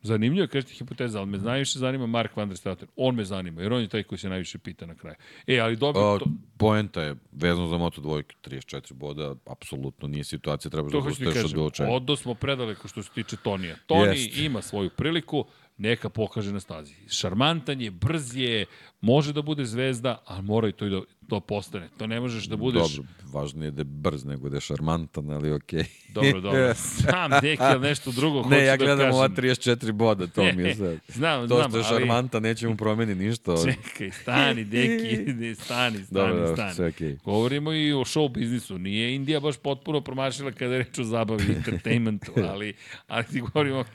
Zanimljivo 0.08 0.48
kažete 0.48 0.74
hipoteza, 0.74 1.20
ali 1.20 1.28
me 1.30 1.38
najviše 1.38 1.80
zanima 1.80 2.06
Mark 2.08 2.36
van 2.36 2.50
der 2.50 2.58
Straten. 2.58 2.88
On 2.96 3.16
me 3.16 3.26
zanima, 3.26 3.62
jer 3.62 3.74
on 3.74 3.82
je 3.82 3.88
taj 3.88 4.04
koji 4.04 4.20
se 4.20 4.30
najviše 4.30 4.58
pita 4.58 4.86
na 4.86 4.96
kraju. 4.96 5.16
E, 5.48 5.60
ali 5.60 5.76
dobro, 5.76 6.02
A, 6.02 6.20
to, 6.20 6.26
poenta 6.58 7.02
je 7.02 7.16
vezano 7.32 7.68
za 7.68 7.78
Moto 7.78 8.02
dvojke, 8.02 8.36
34 8.44 8.94
boda, 8.94 9.36
apsolutno 9.46 10.08
nije 10.08 10.24
situacija, 10.24 10.72
trebaš 10.72 10.92
da 10.92 10.98
to 10.98 11.02
ti 11.02 11.08
odustaješ 11.08 11.46
od 11.46 11.54
bilo 11.54 11.70
čega. 11.70 11.90
Odo 11.90 12.16
smo 12.16 12.34
predaleko 12.34 12.88
što 12.88 13.04
se 13.04 13.10
tiče 13.12 13.38
Tonija. 13.44 13.76
Toni 13.86 14.22
Jest. 14.22 14.38
ima 14.38 14.62
svoju 14.62 14.90
priliku, 14.90 15.46
neka 15.78 16.10
pokaže 16.10 16.54
na 16.54 16.60
stazi. 16.60 16.94
Šarmantan 17.10 17.82
je, 17.82 17.92
brz 17.92 18.36
je, 18.36 18.66
može 19.02 19.34
da 19.34 19.42
bude 19.42 19.66
zvezda, 19.66 20.22
ali 20.26 20.44
mora 20.44 20.68
i 20.68 20.72
to 20.72 20.86
i 20.86 20.90
da 20.90 21.02
to 21.28 21.40
postane. 21.40 21.90
To 21.98 22.08
ne 22.08 22.20
možeš 22.20 22.44
da 22.46 22.56
budeš... 22.56 22.92
Dobro, 22.92 23.12
važno 23.32 23.66
je 23.66 23.72
da 23.72 23.80
je 23.80 23.86
brz 23.86 24.26
nego 24.26 24.50
da 24.50 24.58
je 24.58 24.62
šarmantan, 24.62 25.32
ali 25.32 25.52
okej. 25.52 25.84
Dobro, 26.10 26.42
dobro. 26.42 26.74
Znam, 26.98 27.32
deki, 27.42 27.62
ali 27.62 27.80
nešto 27.82 28.12
drugo 28.12 28.38
hoću 28.38 28.50
Ne, 28.56 28.60
ja 28.60 28.72
da 28.72 28.78
gledam 28.78 28.98
kažem. 29.00 29.14
ova 29.14 29.30
34 29.30 29.92
boda, 29.92 30.28
to 30.28 30.44
mi 30.46 30.64
je 30.64 30.76
sad. 30.78 30.98
Znam, 31.08 31.42
To 31.42 31.56
znam, 31.56 31.70
što 31.70 31.78
je 31.78 31.84
ali- 31.84 31.94
šarmantan 31.96 32.44
neće 32.44 32.68
mu 32.68 32.78
promeni 32.78 33.16
ništa. 33.18 33.56
Čekaj, 33.58 34.12
stani, 34.12 34.64
deki, 34.66 34.94
ne, 35.18 35.56
stani, 35.56 35.98
stani, 35.98 36.06
Dobro, 36.12 36.34
dobro, 36.36 36.54
stani. 36.56 36.74
sve 36.74 36.88
okej. 36.88 37.18
Govorimo 37.18 37.74
i 37.74 37.94
o 37.94 38.00
show 38.00 38.30
biznisu. 38.30 38.78
Nije 38.78 39.16
Indija 39.16 39.40
baš 39.40 39.58
potpuno 39.58 40.02
promašila 40.02 40.52
kada 40.52 40.74
je 40.74 40.80
reč 40.80 41.00
o 41.00 41.04
zabavi 41.04 41.44
i 41.44 41.52
entertainmentu, 41.52 42.32
ali, 42.44 42.74
ali 43.08 43.24
ti 43.26 43.42
govorimo, 43.42 43.80
ok, 43.80 43.88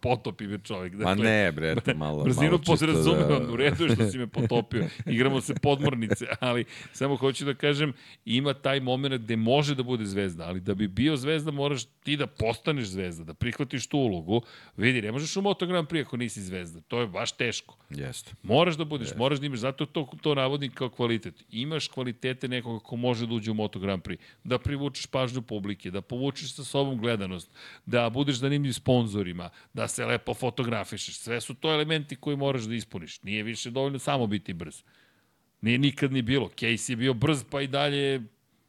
potopi 0.00 0.46
me 0.46 0.58
čovjek. 0.58 0.92
Ma 0.94 1.14
ne, 1.14 1.52
bre, 1.52 1.70
eto, 1.70 1.94
malo, 1.96 2.24
Brzinu 2.24 2.46
malo 2.46 2.58
čisto 2.58 2.72
podrazumevam, 2.76 3.46
da... 3.46 3.52
u 3.52 3.56
redu 3.56 3.84
je 3.84 3.90
što 3.90 4.10
si 4.10 4.18
me 4.18 4.26
potopio. 4.26 4.84
Igramo 5.06 5.40
se 5.40 5.54
podmornice, 5.54 6.26
ali 6.40 6.64
samo 6.92 7.16
hoću 7.16 7.44
da 7.44 7.54
kažem, 7.54 7.92
ima 8.24 8.54
taj 8.54 8.80
moment 8.80 9.14
gde 9.14 9.36
može 9.36 9.74
da 9.74 9.82
bude 9.82 10.04
zvezda, 10.04 10.44
ali 10.44 10.60
da 10.60 10.74
bi 10.74 10.88
bio 10.88 11.16
zvezda 11.16 11.50
moraš 11.50 11.84
ti 11.84 12.16
da 12.16 12.26
postaneš 12.26 12.88
zvezda, 12.88 13.24
da 13.24 13.34
prihvatiš 13.34 13.86
tu 13.86 13.98
ulogu. 13.98 14.42
Vidi, 14.76 15.02
ne 15.02 15.12
možeš 15.12 15.36
u 15.36 15.42
Moto 15.42 15.66
Grand 15.66 15.88
Prix 15.88 16.06
ako 16.06 16.16
nisi 16.16 16.42
zvezda. 16.42 16.80
To 16.80 17.00
je 17.00 17.06
baš 17.06 17.32
teško. 17.32 17.76
Jeste. 17.90 18.32
Moraš 18.42 18.76
da 18.76 18.84
budeš, 18.84 19.08
moraš 19.16 19.38
da 19.40 19.46
imaš, 19.46 19.58
zato 19.58 19.86
to, 19.86 20.08
to 20.22 20.34
navodim 20.34 20.70
kao 20.70 20.88
kvalitet. 20.88 21.44
Imaš 21.50 21.88
kvalitete 21.88 22.48
nekoga 22.48 22.84
ko 22.84 22.96
može 22.96 23.26
da 23.26 23.34
uđe 23.34 23.50
u 23.50 23.54
Moto 23.54 23.78
Grand 23.78 24.02
Prix, 24.02 24.18
da 24.44 24.58
privučeš 24.58 25.06
pažnju 25.06 25.42
publike, 25.42 25.90
da 25.90 26.00
povučeš 26.00 26.54
sa 26.54 26.64
sobom 26.64 26.98
gledanost, 26.98 27.50
da 27.86 28.10
budeš 28.10 28.36
zanimljiv 28.36 28.72
sponzorima, 28.72 29.50
da 29.72 29.88
se 29.88 30.06
lepo 30.06 30.34
fotografišeš. 30.34 31.18
Sve 31.18 31.40
su 31.40 31.54
to 31.54 31.72
elementi 31.72 32.16
koji 32.16 32.36
moraš 32.36 32.62
da 32.62 32.74
ispuniš. 32.74 33.22
Nije 33.22 33.42
više 33.42 33.70
dovoljno 33.70 33.98
samo 33.98 34.26
biti 34.26 34.52
brz. 34.52 34.82
Nije 35.60 35.78
nikad 35.78 36.12
ni 36.12 36.22
bilo. 36.22 36.48
Case 36.50 36.92
je 36.92 36.96
bio 36.96 37.14
brz, 37.14 37.44
pa 37.50 37.60
i 37.60 37.66
dalje 37.66 38.22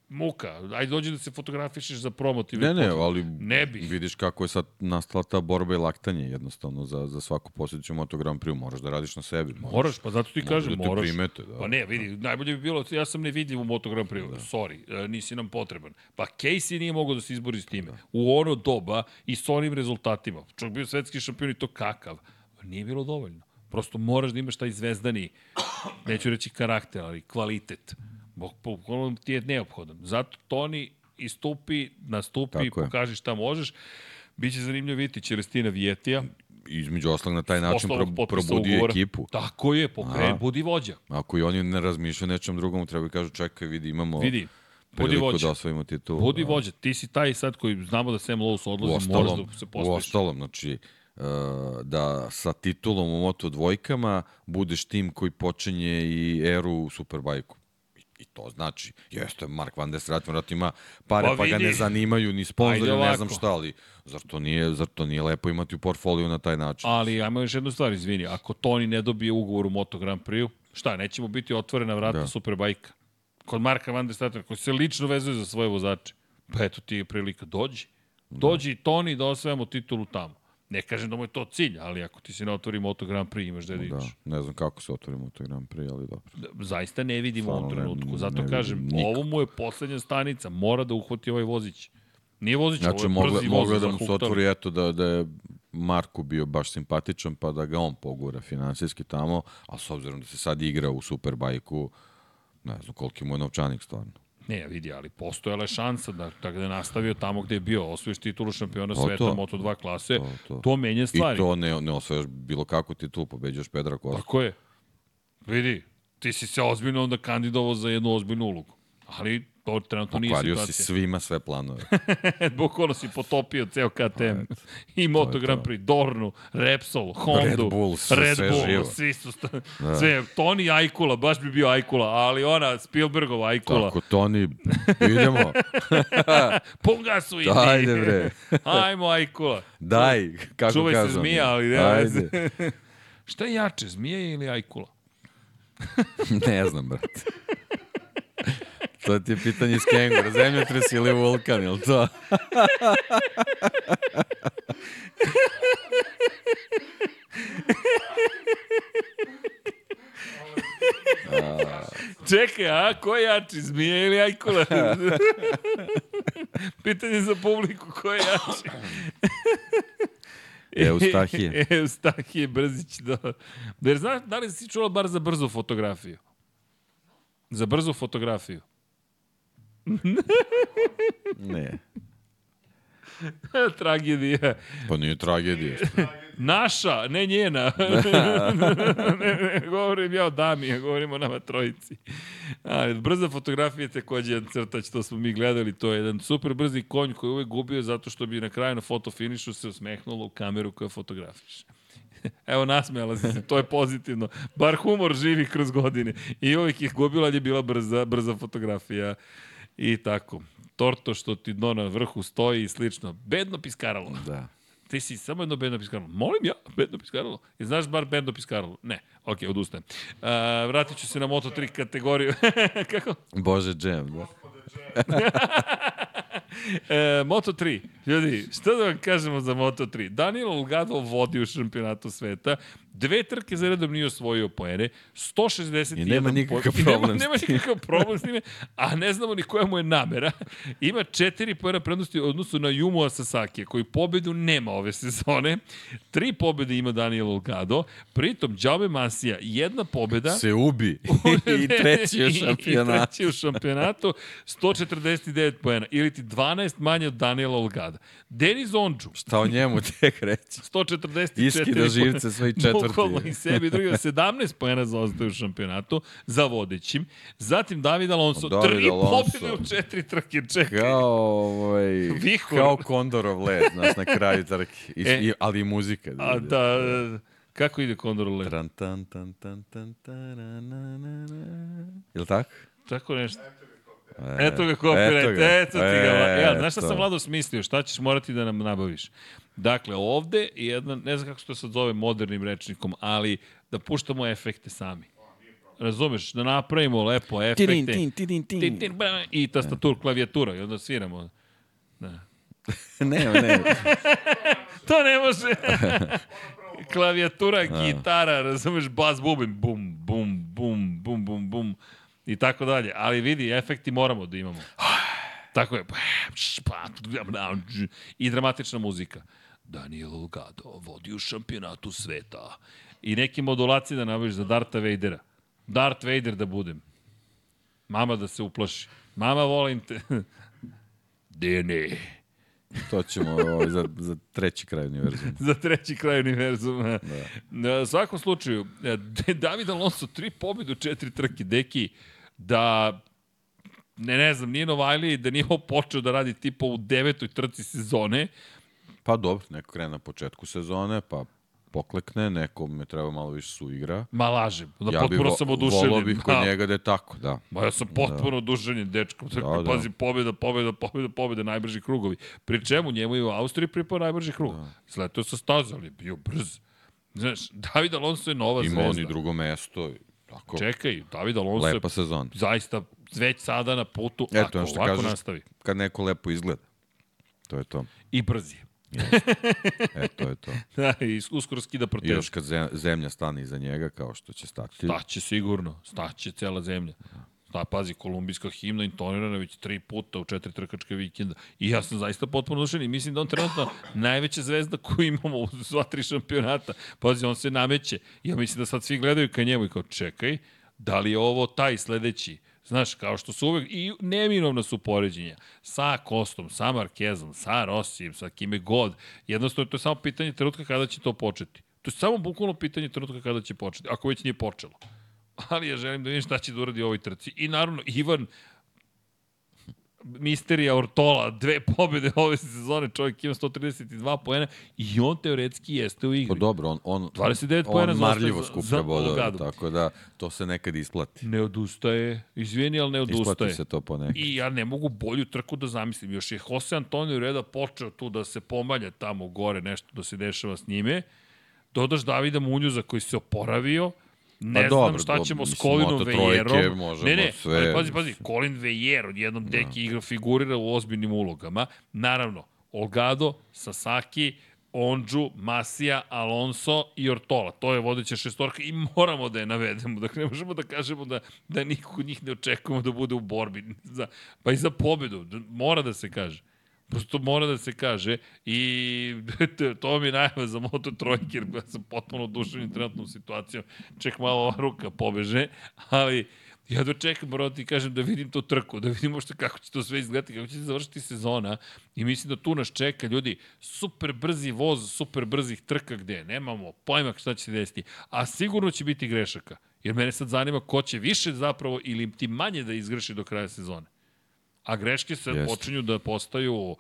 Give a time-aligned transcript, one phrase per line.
[0.10, 0.48] muka.
[0.74, 3.80] Ajde dođi da se fotografišeš za promotivne Ne, ne, ali Ne bi.
[3.80, 8.18] vidiš kako je sad nastala ta borba i laktanje jednostavno za, za svaku posljedicu Moto
[8.18, 8.54] Grand Prix.
[8.56, 9.54] Moraš da radiš na sebi.
[9.54, 11.04] Moraš, Moraš, pa zato ti kažem, da moraš.
[11.04, 11.58] primete, da.
[11.58, 14.36] Pa ne, vidi, najbolje bi bilo, ja sam nevidljiv u Moto Grand Prix, da.
[14.38, 15.94] sorry, e, nisi nam potreban.
[16.16, 17.88] Pa Casey nije mogao da se izbori s time.
[17.88, 17.98] Da.
[18.12, 20.44] U ono doba i s onim rezultatima.
[20.56, 22.18] Čak bio svetski šampion i to kakav.
[22.64, 23.42] Nije bilo dovoljno.
[23.72, 25.30] Prosto moraš da imaš taj zvezdani,
[26.06, 27.96] neću reći karakter, ali kvalitet.
[28.36, 28.78] Bog po
[29.24, 29.98] ti je neophodan.
[30.02, 33.74] Zato Toni istupi, nastupi, Tako pokaži šta možeš.
[34.38, 36.24] Biće zanimljivo vidjeti Celestina Vijetija,
[36.68, 38.92] Između ostalog na taj način pro, probudio ugovora.
[38.92, 39.28] ekipu.
[39.32, 40.36] Tako je, pokren, A.
[40.36, 40.96] budi vođa.
[41.10, 44.48] Ako i oni ne razmišljaju nečem drugom, treba kažu čekaj, vidi, imamo Vidi,
[44.92, 45.48] budi priliku vođa.
[45.48, 46.20] da osvojimo titul.
[46.20, 46.50] Budi Da.
[46.50, 46.72] vođa.
[46.72, 49.68] Ti si taj sad koji znamo da Sam Lowe's U odlazi, moraš da se u
[49.68, 50.06] postojiš.
[50.06, 50.78] ostalom, znači,
[51.84, 57.58] da sa titulom u Moto dvojkama budeš tim koji počinje i eru u Superbajku.
[57.96, 60.72] I, I to znači, jeste, Mark Van der Straten vrat ima
[61.08, 63.74] pare, Pa pa, ga ne zanimaju ni sponzori, ne znam šta, ali
[64.06, 66.90] zar to, nije, zar to nije lepo imati u portfoliju na taj način?
[66.90, 68.26] Ali, ajmo još jednu stvar, izvini.
[68.26, 72.20] Ako Toni ne dobije ugovor u Moto Grand Prix, šta, nećemo biti otvorena vrata da.
[72.20, 72.28] Da.
[72.28, 72.92] Superbajka.
[73.46, 76.14] Kod Marka Van der Staten, koji se lično vezuje za svoje vozače.
[76.54, 77.88] Pa eto ti je prilika, dođi.
[78.30, 78.82] Dođi da.
[78.84, 80.41] Toni da osvajamo titulu tamo.
[80.72, 83.30] Ne kažem da mu je to cilj, ali ako ti se ne otvori Moto Grand
[83.30, 84.04] Prix, imaš da da, ideš.
[84.26, 86.32] ne znam kako se otvorimo to Grand Prix, ali dobro.
[86.62, 88.12] zaista ne vidim u ovom Stvarno ne- trenutku.
[88.12, 89.10] ne Zato vidim kažem, nikako.
[89.10, 91.90] ovo mu je poslednja stanica, mora da uhvati ovaj vozić.
[92.40, 95.06] Nije vozić, Znači, ovo je brzi mogla voz da mu se otvori, eto, da, da
[95.06, 95.26] je
[95.74, 100.26] Marku bio baš simpatičan, pa da ga on pogura finansijski tamo, a s obzirom da
[100.26, 101.90] se sad igra u Superbajku,
[102.64, 104.12] ne znam koliki mu je novčanik stvarno.
[104.48, 108.18] Ne, vidi, ali postojala je šansa da, da je nastavio tamo gde je bio, osvojiš
[108.18, 109.34] titulu šampiona To, sveta to.
[109.34, 110.78] Moto2 klase, to, To, to.
[110.78, 111.36] menja stvari.
[111.36, 114.22] I to ne, ne osvajaš bilo kakvu titul, pobeđaš Pedra Kosta.
[114.22, 114.54] Tako je.
[115.46, 115.84] Vidi,
[116.20, 118.74] ti si se ozbiljno onda kandidovao za jednu ozbiljnu ulogu.
[119.08, 120.74] Ali to trenutno nije Pokvario situacija.
[120.74, 121.84] si svima sve planove.
[122.58, 124.40] Bukvalno si potopio ceo KTM.
[124.96, 125.62] I Moto Grand.
[125.62, 128.86] Prix, Dornu, Repsol, Hondu, Red Bull, sve- Red sve Bull, živo.
[128.86, 129.48] svi su, sta,
[130.00, 134.50] sve, Toni Ajkula, baš bi bio Ajkula, ali ona, Spielbergova Ajkula, Tako, Toni,
[135.02, 135.52] idemo.
[136.84, 137.50] pun gasu idi.
[137.58, 138.30] Ajde, bre.
[138.64, 139.62] Ajmo Ajkula.
[139.80, 141.20] Daj, kako Čuvaj se kažu oni.
[141.22, 142.50] zmija, ali nema Ajde.
[143.26, 144.88] Šta je jače, zmije ili Ajkula?
[146.48, 147.22] ne znam, brate.
[149.06, 150.32] To ti je pitanje iz kengura.
[150.32, 152.08] Zemljotres ili vulkan, ili to?
[162.30, 164.66] Čekaj, a ko je jači, zmije ili Ajkula?
[166.84, 168.70] Pitanje za publiku, ko je jači?
[170.88, 171.66] Eustahije.
[171.80, 173.18] Eustahije Brzić, da.
[173.82, 176.18] Jer znaš, da li si čula bar za brzu fotografiju?
[177.50, 178.62] Za brzu fotografiju.
[181.40, 181.78] Ne.
[183.78, 184.54] Tragedija.
[184.90, 185.78] Pa nije tragedija.
[186.38, 187.72] Naša, ne njena.
[189.20, 191.96] ne, ne, govorim ja o dami, ja govorim o nama trojici.
[192.64, 196.54] Ali, brza fotografija je takođe jedan crtač, to smo mi gledali, to je jedan super
[196.54, 200.26] brzi konj koji je uvek gubio zato što bi na kraju na fotofinišu se usmehnulo
[200.26, 201.66] u kameru koja fotografiše.
[202.54, 204.28] Evo, nasmejala si se, to je pozitivno.
[204.56, 206.14] Bar humor živi kroz godine.
[206.42, 209.16] I uvijek ih gubila, ali je bila brza, brza fotografija.
[209.82, 210.42] I tako.
[210.76, 213.14] Torto što ti dno na vrhu stoji i slično.
[213.14, 214.12] Bedno piskaralo.
[214.26, 214.48] Da.
[214.88, 216.10] Ti si samo jedno bedno piskaralo.
[216.14, 217.40] Molim ja, bedno piskaralo.
[217.60, 218.78] I znaš bar bedno piskaralo?
[218.82, 219.00] Ne.
[219.26, 219.84] Ok, odustajem.
[220.12, 220.28] Uh,
[220.68, 222.34] vratit ću se na Moto3 kategoriju.
[222.92, 223.16] Kako?
[223.36, 224.28] Bože džem, da.
[226.90, 227.80] E, Moto3.
[228.08, 230.10] Ljudi, šta da vam kažemo za Moto3?
[230.10, 232.56] Daniel Olgado vodi u šampionatu sveta.
[232.94, 234.90] Dve trke za redom nije osvojio poene.
[235.16, 236.74] 161 I nema nikakav.
[236.80, 238.42] I problem nema, s nema nikakav problem s time,
[238.76, 240.32] a ne znamo ni koja mu je namera.
[240.82, 245.58] Ima četiri poena prednosti u odnosu na Yumu Sasaki, koji pobedu nema ove sezone.
[246.12, 247.84] Tri pobede ima Daniel Olgado.
[248.14, 250.30] Pritom, Jaume Masija, jedna pobeda.
[250.32, 251.00] Se ubi.
[251.64, 253.06] I treći u I šampionatu.
[253.06, 254.14] treći u šampionatu,
[254.46, 257.98] 149 poena, ili ti 12 manje od Daniela Olgada.
[258.30, 260.62] Denis Ondžu, Šta o njemu tek reći?
[260.62, 262.88] 144 Iskida živce svoj četvrti.
[262.88, 267.06] Bukvalno i sebi drugi 17 poena zaostaje u šampionatu za vodećim.
[267.38, 270.42] Zatim David Alonso, David tri pobjede u četiri trke.
[270.54, 270.80] Čekaj.
[270.80, 271.92] Kao, ovaj,
[272.22, 272.60] Vihor.
[272.60, 274.94] kao kondorov let, znaš, na kraju trke.
[274.96, 275.34] I, E.
[275.40, 276.12] ali i muzika.
[276.20, 276.78] A da,
[277.54, 278.50] kako ide Condor Let?
[278.50, 281.28] Tran, tan, tan, tan, tan, taranana.
[282.14, 282.50] Jel tako?
[282.90, 283.42] Tako nešto.
[283.42, 283.61] E,
[284.40, 285.46] Eto ga copyright, ga.
[285.52, 286.12] eto, ti ga.
[286.28, 287.64] E, Ja, znaš šta sam Vlado smislio?
[287.64, 289.12] Šta ćeš morati da nam nabaviš?
[289.56, 293.38] Dakle, ovde je jedna, ne znam kako se to sad zove modernim rečnikom, ali
[293.72, 295.06] da puštamo efekte sami.
[295.80, 296.34] Razumeš?
[296.34, 297.66] Da napravimo lepo efekte.
[297.66, 298.60] Tirin, tin, tirin, tin.
[298.62, 300.56] Tin, tin, bra, I tastatur, klavijatura.
[300.56, 301.30] I onda sviramo.
[302.00, 302.20] Da.
[303.00, 303.60] ne, ne.
[304.88, 305.56] To ne može.
[306.94, 311.76] Klavijatura, gitara, razumeš, bas, bubin, bum, bum, bum, bum, bum, bum,
[312.32, 312.92] i tako dalje.
[312.96, 314.60] Ali vidi, efekti moramo da imamo.
[315.54, 315.86] Tako je.
[318.18, 319.22] I dramatična muzika.
[319.64, 322.58] Daniel Olgado vodi u šampionatu sveta.
[323.02, 325.20] I neke modulacije da nabaviš za Darta Vadera.
[325.68, 326.82] Darth Vader da budem.
[327.88, 328.88] Mama da se uplaši.
[329.16, 330.00] Mama, volim te.
[331.42, 331.96] DNA.
[332.90, 335.32] To ćemo ovaj, za, za treći kraj univerzuma.
[335.48, 337.00] za treći kraj univerzuma.
[337.52, 337.82] Da.
[337.82, 338.98] U svakom slučaju, e,
[339.34, 341.90] David Alonso, tri pobjede u četiri trke, deki,
[342.42, 343.00] da
[343.98, 348.28] ne, ne znam, nije Novajli, da nije počeo da radi tipa u devetoj trci sezone,
[349.04, 351.26] Pa dobro, neko krene na početku sezone, pa
[351.72, 354.06] poklekne, nekom je treba malo više suigra.
[354.12, 355.90] ma lažem, da Ja potpuno vo, sam oduševljen.
[355.90, 356.42] volao bih kod Da.
[356.42, 357.40] njega da je tako, da.
[357.52, 358.38] Ma ja sam potpuno da.
[358.38, 359.26] oduševljen, dečko.
[359.26, 359.64] Da, Da, da.
[359.64, 362.16] Pazi, pobjeda, pobjeda, pobjeda, pobjeda, najbrži krugovi.
[362.46, 364.54] Pri čemu njemu je u Austriji pripao najbrži krug.
[364.54, 364.66] Da.
[364.88, 366.60] Sletao sa staza, ali je bio brz.
[367.14, 369.02] Znaš, David Alonso je nova Ima on zvezda.
[369.02, 369.92] i drugo mesto.
[370.52, 372.30] I Tako, Čekaj, David Alonso je lepa sezona.
[372.34, 372.82] zaista
[373.14, 375.42] već sada na putu, Eto, ako što ovako kažeš- nastavi.
[375.64, 376.62] Kad neko lepo izgleda.
[377.48, 377.86] To je to.
[378.12, 378.66] I brz je.
[379.96, 380.52] E, to je to.
[380.76, 382.14] Da, i uskoro skida I protezu.
[382.14, 384.76] još kad ze- zemlja stane iza njega, kao što će stati.
[384.78, 386.94] Staće sigurno, staće cela zemlja.
[387.54, 391.36] Da, pazi, kolumbijska himna intonirana već tri puta u četiri trkačke vikenda.
[391.60, 395.38] I ja sam zaista potpuno dušen i mislim da on trenutno najveća zvezda koju imamo
[395.38, 396.74] u sva tri šampionata.
[397.00, 398.00] Pazi, on se nameće.
[398.24, 400.38] Ja mislim da sad svi gledaju ka njemu i kao, čekaj,
[400.78, 402.38] da li je ovo taj sledeći?
[402.66, 408.14] Znaš, kao što su uvek, i neminovna su poređenja, sa Kostom, sa Markezom, sa Rosijem,
[408.14, 408.94] sa kime god.
[409.28, 411.62] Jednostavno, to je samo pitanje trenutka kada će to početi.
[411.82, 414.74] To je samo bukvalno pitanje trenutka kada će početi, ako već nije počelo.
[415.50, 417.34] Ali ja želim da vidim šta će da uradi u ovoj trci.
[417.36, 418.28] I naravno, Ivan,
[420.04, 424.48] Misterija Ortola, dve pobede ove sezone, čovjek ima 132 poena
[424.78, 426.28] i on teoretski jeste u igri.
[426.28, 430.76] Pa dobro, on, on, 29 on poena marljivo skuplja bodove, tako da to se nekad
[430.76, 431.28] isplati.
[431.28, 433.22] Ne odustaje, izvini, ali ne odustaje.
[433.32, 434.18] Isplati se to ponekad.
[434.18, 436.14] I ja ne mogu bolju trku da zamislim.
[436.14, 440.18] Još je Jose Antonio Reda počeo tu da se pomalja tamo gore, nešto da se
[440.18, 441.02] dešava s njime.
[441.74, 443.92] Dodaš Davida Munjuza koji se oporavio,
[444.42, 446.58] Ne Pa znam dobro, šta do- ćemo s Colinom Vejerom.
[447.06, 451.66] Ne, ne, sve- ali pazi, pazi, Colin Vejer odjednom deki igra figurira u ozbiljnim ulogama.
[451.94, 454.36] Naravno, Olgado, Sasaki,
[454.74, 457.52] Onđu, Masija, Alonso i Ortola.
[457.52, 460.00] To je vodeća šestorka i moramo da je navedemo.
[460.00, 463.20] Dakle, ne možemo da kažemo da, da nikog od njih ne očekujemo da bude u
[463.20, 463.64] borbi.
[463.84, 464.08] Za,
[464.44, 465.26] pa i za pobedu.
[465.50, 466.42] Mora da se kaže.
[466.92, 469.16] Prosto mora da se kaže i
[469.82, 473.64] to vam je najava za Moto Trojke, jer ja sam potpuno oduševljen trenutnom situacijom.
[474.00, 475.48] Ček malo ova ruka pobeže,
[475.90, 476.28] ali
[476.70, 479.84] ja dočekam, da ti kažem da vidim to trku, da vidimo što, kako će to
[479.84, 481.58] sve izgledati, kako će se završiti sezona
[481.96, 486.72] i mislim da tu nas čeka, ljudi, super brzi voz, super brzih trka gde nemamo
[486.72, 490.82] pojma šta će se desiti, a sigurno će biti grešaka, jer mene sad zanima ko
[490.82, 493.91] će više zapravo ili ti manje da izgreši do kraja sezone.
[494.64, 495.46] A greške se Jeste.
[495.56, 496.76] počinju da postaju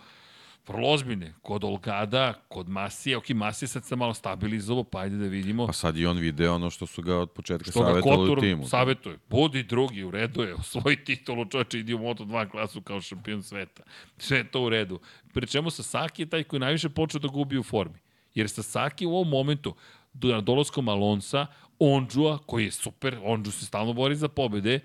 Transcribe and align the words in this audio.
vrlo 0.68 0.90
ozbiljne. 0.90 1.34
Kod 1.42 1.64
Olgada, 1.64 2.34
kod 2.48 2.70
Masije, 2.70 3.18
ok, 3.18 3.30
Masije 3.30 3.68
sad 3.68 3.86
se 3.86 3.96
malo 3.96 4.14
stabilizovao, 4.14 4.84
pa 4.84 5.00
ajde 5.00 5.18
da 5.18 5.26
vidimo. 5.26 5.68
Pa 5.68 5.74
sad 5.74 5.98
i 5.98 6.06
on 6.06 6.18
video 6.18 6.56
ono 6.56 6.70
što 6.70 6.88
su 6.88 7.02
ga 7.02 7.18
od 7.18 7.32
početka 7.32 7.72
Što 7.72 7.80
ga 7.80 7.86
savjetovali 7.88 8.32
u 8.32 8.36
timu. 8.36 8.68
savjetuje. 8.68 9.18
Budi 9.30 9.64
drugi, 9.64 10.04
u 10.04 10.12
redu 10.12 10.42
je. 10.44 10.54
Osvoji 10.56 11.04
titulu, 11.04 11.46
čovječe, 11.46 11.80
idi 11.80 11.94
u 11.94 12.00
Moto2 12.00 12.50
klasu 12.50 12.82
kao 12.82 13.02
šampion 13.02 13.44
sveta. 13.44 13.84
Sve 14.18 14.38
je 14.38 14.52
to 14.52 14.62
u 14.64 14.70
redu. 14.70 15.00
Pri 15.34 15.48
čemu 15.48 15.70
Sasaki 15.70 16.22
je 16.22 16.30
taj 16.30 16.44
koji 16.44 16.60
najviše 16.60 16.90
počeo 16.90 17.20
da 17.20 17.28
gubi 17.28 17.58
u 17.58 17.64
formi. 17.64 18.00
Jer 18.34 18.50
Sasaki 18.50 19.06
u 19.06 19.14
ovom 19.16 19.30
momentu, 19.30 19.76
na 20.14 20.42
dolaskom 20.42 20.88
Alonsa, 20.88 21.48
Ondžua, 21.80 22.38
koji 22.38 22.66
je 22.66 22.72
super, 22.72 23.18
Ondžu 23.24 23.52
se 23.52 23.66
stalno 23.66 23.94
bori 23.94 24.16
za 24.16 24.28
pobede, 24.28 24.80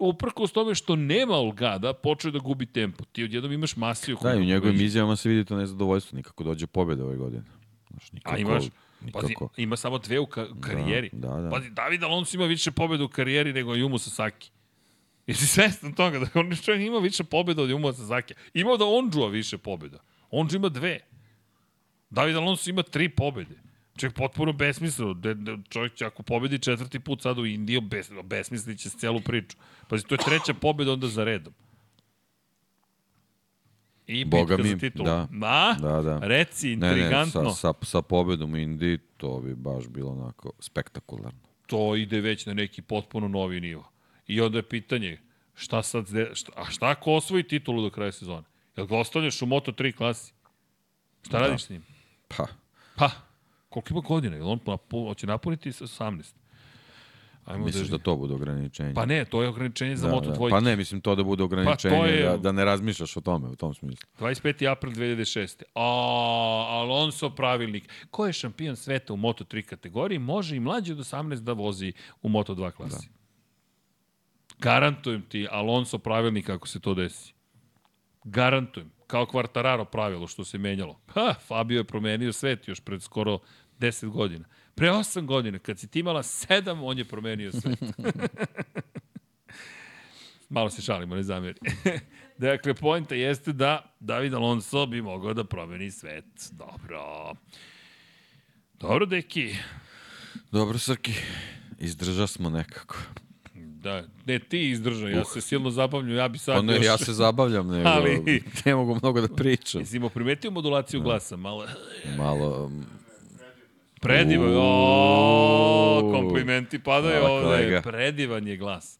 uprkos 0.00 0.52
tome 0.52 0.74
što 0.74 0.96
nema 0.96 1.34
Olgada, 1.34 1.92
počeo 1.92 2.30
da 2.30 2.38
gubi 2.38 2.66
tempo. 2.66 3.04
Ti 3.04 3.24
odjednom 3.24 3.52
imaš 3.52 3.76
Masiju. 3.76 4.16
Da, 4.22 4.34
i 4.34 4.38
u 4.40 4.44
njegovim 4.44 4.80
izjavama 4.80 5.16
se 5.16 5.28
vidi 5.28 5.44
to 5.44 5.56
nezadovoljstvo. 5.56 6.16
Nikako 6.16 6.44
dođe 6.44 6.66
pobjeda 6.66 7.04
ove 7.04 7.16
godine. 7.16 7.42
Znaš, 7.90 8.12
nikako, 8.12 8.34
A 8.34 8.38
imaš, 8.38 8.64
pazi, 9.12 9.26
nikako. 9.26 9.48
ima 9.56 9.76
samo 9.76 9.98
dve 9.98 10.18
u 10.18 10.26
ka 10.26 10.46
karijeri. 10.60 11.10
Da, 11.12 11.28
da, 11.28 11.40
da. 11.40 11.50
Pazi, 11.50 11.70
David 11.70 12.02
Alonso 12.02 12.36
ima 12.36 12.46
više 12.46 12.70
pobjeda 12.70 13.04
u 13.04 13.08
karijeri 13.08 13.52
nego 13.52 13.74
Jumu 13.74 13.98
Sasaki. 13.98 14.50
Jesi 15.26 15.46
svestan 15.46 15.92
toga 15.92 16.18
da 16.18 16.26
on 16.34 16.56
čovjek 16.56 16.86
ima 16.86 16.98
više 16.98 17.24
pobjeda 17.24 17.62
od 17.62 17.70
Jumu 17.70 17.92
Sasaki? 17.92 18.34
Imao 18.54 18.76
da 18.76 18.84
Ondžua 18.84 19.28
više 19.28 19.58
pobjeda. 19.58 19.98
Ondžu 20.30 20.56
ima 20.56 20.68
dve. 20.68 21.00
David 22.10 22.36
Alonso 22.36 22.70
ima 22.70 22.82
tri 22.82 23.08
pobjede. 23.08 23.69
Čovjek 23.96 24.14
potpuno 24.14 24.52
besmisleno. 24.52 25.14
De, 25.14 25.34
de, 25.34 25.58
čovjek 25.68 25.94
će 25.94 26.06
ako 26.06 26.22
pobedi 26.22 26.58
četvrti 26.58 27.00
put 27.00 27.22
sad 27.22 27.38
u 27.38 27.46
Indiju, 27.46 27.80
bes, 27.80 28.10
besmislit 28.24 28.78
će 28.78 28.90
celu 28.90 29.20
priču. 29.20 29.56
Pazi, 29.88 30.04
to 30.04 30.14
je 30.14 30.18
treća 30.18 30.54
pobjeda 30.54 30.92
onda 30.92 31.06
za 31.08 31.24
redom. 31.24 31.52
I 34.06 34.24
Boga 34.24 34.56
bitka 34.56 34.62
mi, 34.64 34.68
za 34.70 34.78
titulu. 34.78 35.04
da. 35.04 35.28
Na? 35.30 35.76
Da, 35.80 36.02
da. 36.02 36.18
Reci, 36.18 36.66
Ne, 36.68 36.76
ne, 36.78 36.92
intrigantno. 36.92 37.50
sa, 37.50 37.72
sa, 37.72 37.84
sa 37.84 38.02
pobedom 38.02 38.52
u 38.52 38.56
Indiji 38.56 38.98
to 39.16 39.40
bi 39.40 39.54
baš 39.54 39.88
bilo 39.88 40.10
onako 40.12 40.52
spektakularno. 40.60 41.40
to 41.66 41.96
ide 41.96 42.20
već 42.20 42.46
na 42.46 42.54
neki 42.54 42.82
potpuno 42.82 43.28
novi 43.28 43.60
nivo. 43.60 43.90
I 44.26 44.40
onda 44.40 44.58
je 44.58 44.62
pitanje, 44.62 45.18
šta 45.54 45.82
sad, 45.82 46.06
šta, 46.34 46.52
a 46.56 46.64
šta 46.64 46.88
ako 46.88 47.12
osvoji 47.12 47.42
titulu 47.42 47.82
do 47.82 47.90
kraja 47.90 48.12
sezone? 48.12 48.46
Jel 48.76 48.86
ga 48.86 48.96
ostavljaš 48.98 49.42
u 49.42 49.46
Moto3 49.46 49.92
klasi? 49.92 50.32
Šta 51.22 51.38
da. 51.38 51.46
radiš 51.46 51.64
s 51.64 51.70
njim? 51.70 51.82
Pa, 52.28 52.46
Pa, 52.96 53.10
koliko 53.70 53.88
ima 53.90 54.00
godina? 54.00 54.36
Jel 54.36 54.48
on 54.48 54.58
napu, 54.66 55.04
hoće 55.04 55.26
napuniti 55.26 55.72
sa 55.72 55.84
18? 55.84 56.34
Ajmo 57.44 57.64
misliš 57.64 57.88
da, 57.88 57.96
da 57.96 58.02
to 58.02 58.16
bude 58.16 58.34
ograničenje? 58.34 58.94
Pa 58.94 59.06
ne, 59.06 59.24
to 59.24 59.42
je 59.42 59.48
ograničenje 59.48 59.96
za 59.96 60.06
da, 60.06 60.14
Moto 60.14 60.28
da. 60.28 60.34
dvojke. 60.34 60.50
Pa 60.50 60.60
ne, 60.60 60.76
mislim 60.76 61.00
to 61.00 61.14
da 61.14 61.22
bude 61.24 61.42
ograničenje, 61.42 61.96
Pa 61.96 62.06
je- 62.06 62.22
da, 62.22 62.36
da 62.36 62.52
ne 62.52 62.64
razmišljaš 62.64 63.16
o 63.16 63.20
tome, 63.20 63.48
u 63.48 63.56
tom 63.56 63.74
smislu. 63.74 64.08
25. 64.18 64.66
april 64.66 64.92
2006. 64.92 65.62
A, 65.74 65.80
Alonso 66.70 67.30
pravilnik. 67.30 67.88
Ko 68.10 68.26
je 68.26 68.32
šampion 68.32 68.76
sveta 68.76 69.12
u 69.12 69.16
Moto3 69.16 69.62
kategoriji, 69.62 70.18
može 70.18 70.56
i 70.56 70.60
mlađi 70.60 70.92
od 70.92 70.98
18 70.98 71.34
da 71.36 71.52
vozi 71.52 71.92
u 72.22 72.28
Moto2 72.28 72.70
klasi. 72.70 73.08
Da. 73.08 73.14
Garantujem 74.60 75.22
ti 75.22 75.46
Alonso 75.50 75.98
pravilnik 75.98 76.48
ako 76.48 76.68
se 76.68 76.80
to 76.80 76.94
desi. 76.94 77.32
Garantujem. 78.24 78.90
Kao 79.06 79.26
Quartararo 79.26 79.84
pravilo 79.84 80.26
što 80.26 80.44
se 80.44 80.58
menjalo. 80.58 81.00
Ha, 81.06 81.34
Fabio 81.40 81.78
je 81.78 81.84
promenio 81.84 82.32
svet 82.32 82.68
još 82.68 82.80
pred 82.80 83.02
skoro 83.02 83.38
10 83.80 84.08
godina. 84.08 84.44
Pre 84.74 84.90
8 84.90 85.26
godina, 85.26 85.58
kad 85.58 85.78
si 85.78 85.88
ti 85.88 86.00
imala 86.00 86.22
7, 86.22 86.80
on 86.82 86.98
je 86.98 87.04
promenio 87.04 87.52
svet. 87.52 87.78
Malo 90.48 90.70
se 90.70 90.82
šalimo, 90.82 91.14
ne 91.14 91.22
zamjeri. 91.22 91.58
dakle, 92.38 92.74
pojenta 92.74 93.14
jeste 93.14 93.52
da 93.52 93.94
David 94.00 94.34
Alonso 94.34 94.86
bi 94.86 95.02
mogao 95.02 95.34
da 95.34 95.44
promeni 95.44 95.90
svet. 95.90 96.24
Dobro. 96.50 97.32
Dobro, 98.80 99.06
deki. 99.06 99.54
Dobro, 100.52 100.78
Srki, 100.78 101.12
izdrža 101.78 102.26
smo 102.26 102.50
nekako. 102.50 102.96
Da, 103.54 104.02
ne, 104.26 104.38
ti 104.38 104.70
izdržaj, 104.70 105.12
ja 105.12 105.24
se 105.24 105.40
silno 105.40 105.70
zabavljam, 105.70 106.16
ja 106.16 106.28
bi 106.28 106.38
sad 106.38 106.56
Pa 106.56 106.62
ne, 106.62 106.76
još... 106.76 106.84
ja 106.84 106.98
se 106.98 107.12
zabavljam, 107.12 107.68
nego 107.68 107.88
Ali- 107.94 108.42
ne 108.64 108.74
mogu 108.74 108.94
mnogo 109.02 109.20
da 109.20 109.34
pričam. 109.34 109.80
Jesi 109.80 109.96
imao 109.96 110.08
primetio 110.08 110.50
modulaciju 110.50 111.00
glasa? 111.00 111.36
Malo... 111.36 111.66
Malo, 112.16 112.70
Predivan, 114.00 114.54
o, 114.56 116.10
komplimenti 116.12 116.78
padaju 116.78 117.20
Hvala, 117.20 117.34
ovde. 117.34 117.46
kolega. 117.46 117.82
Predivan 117.82 118.48
je 118.48 118.56
glas. 118.56 118.98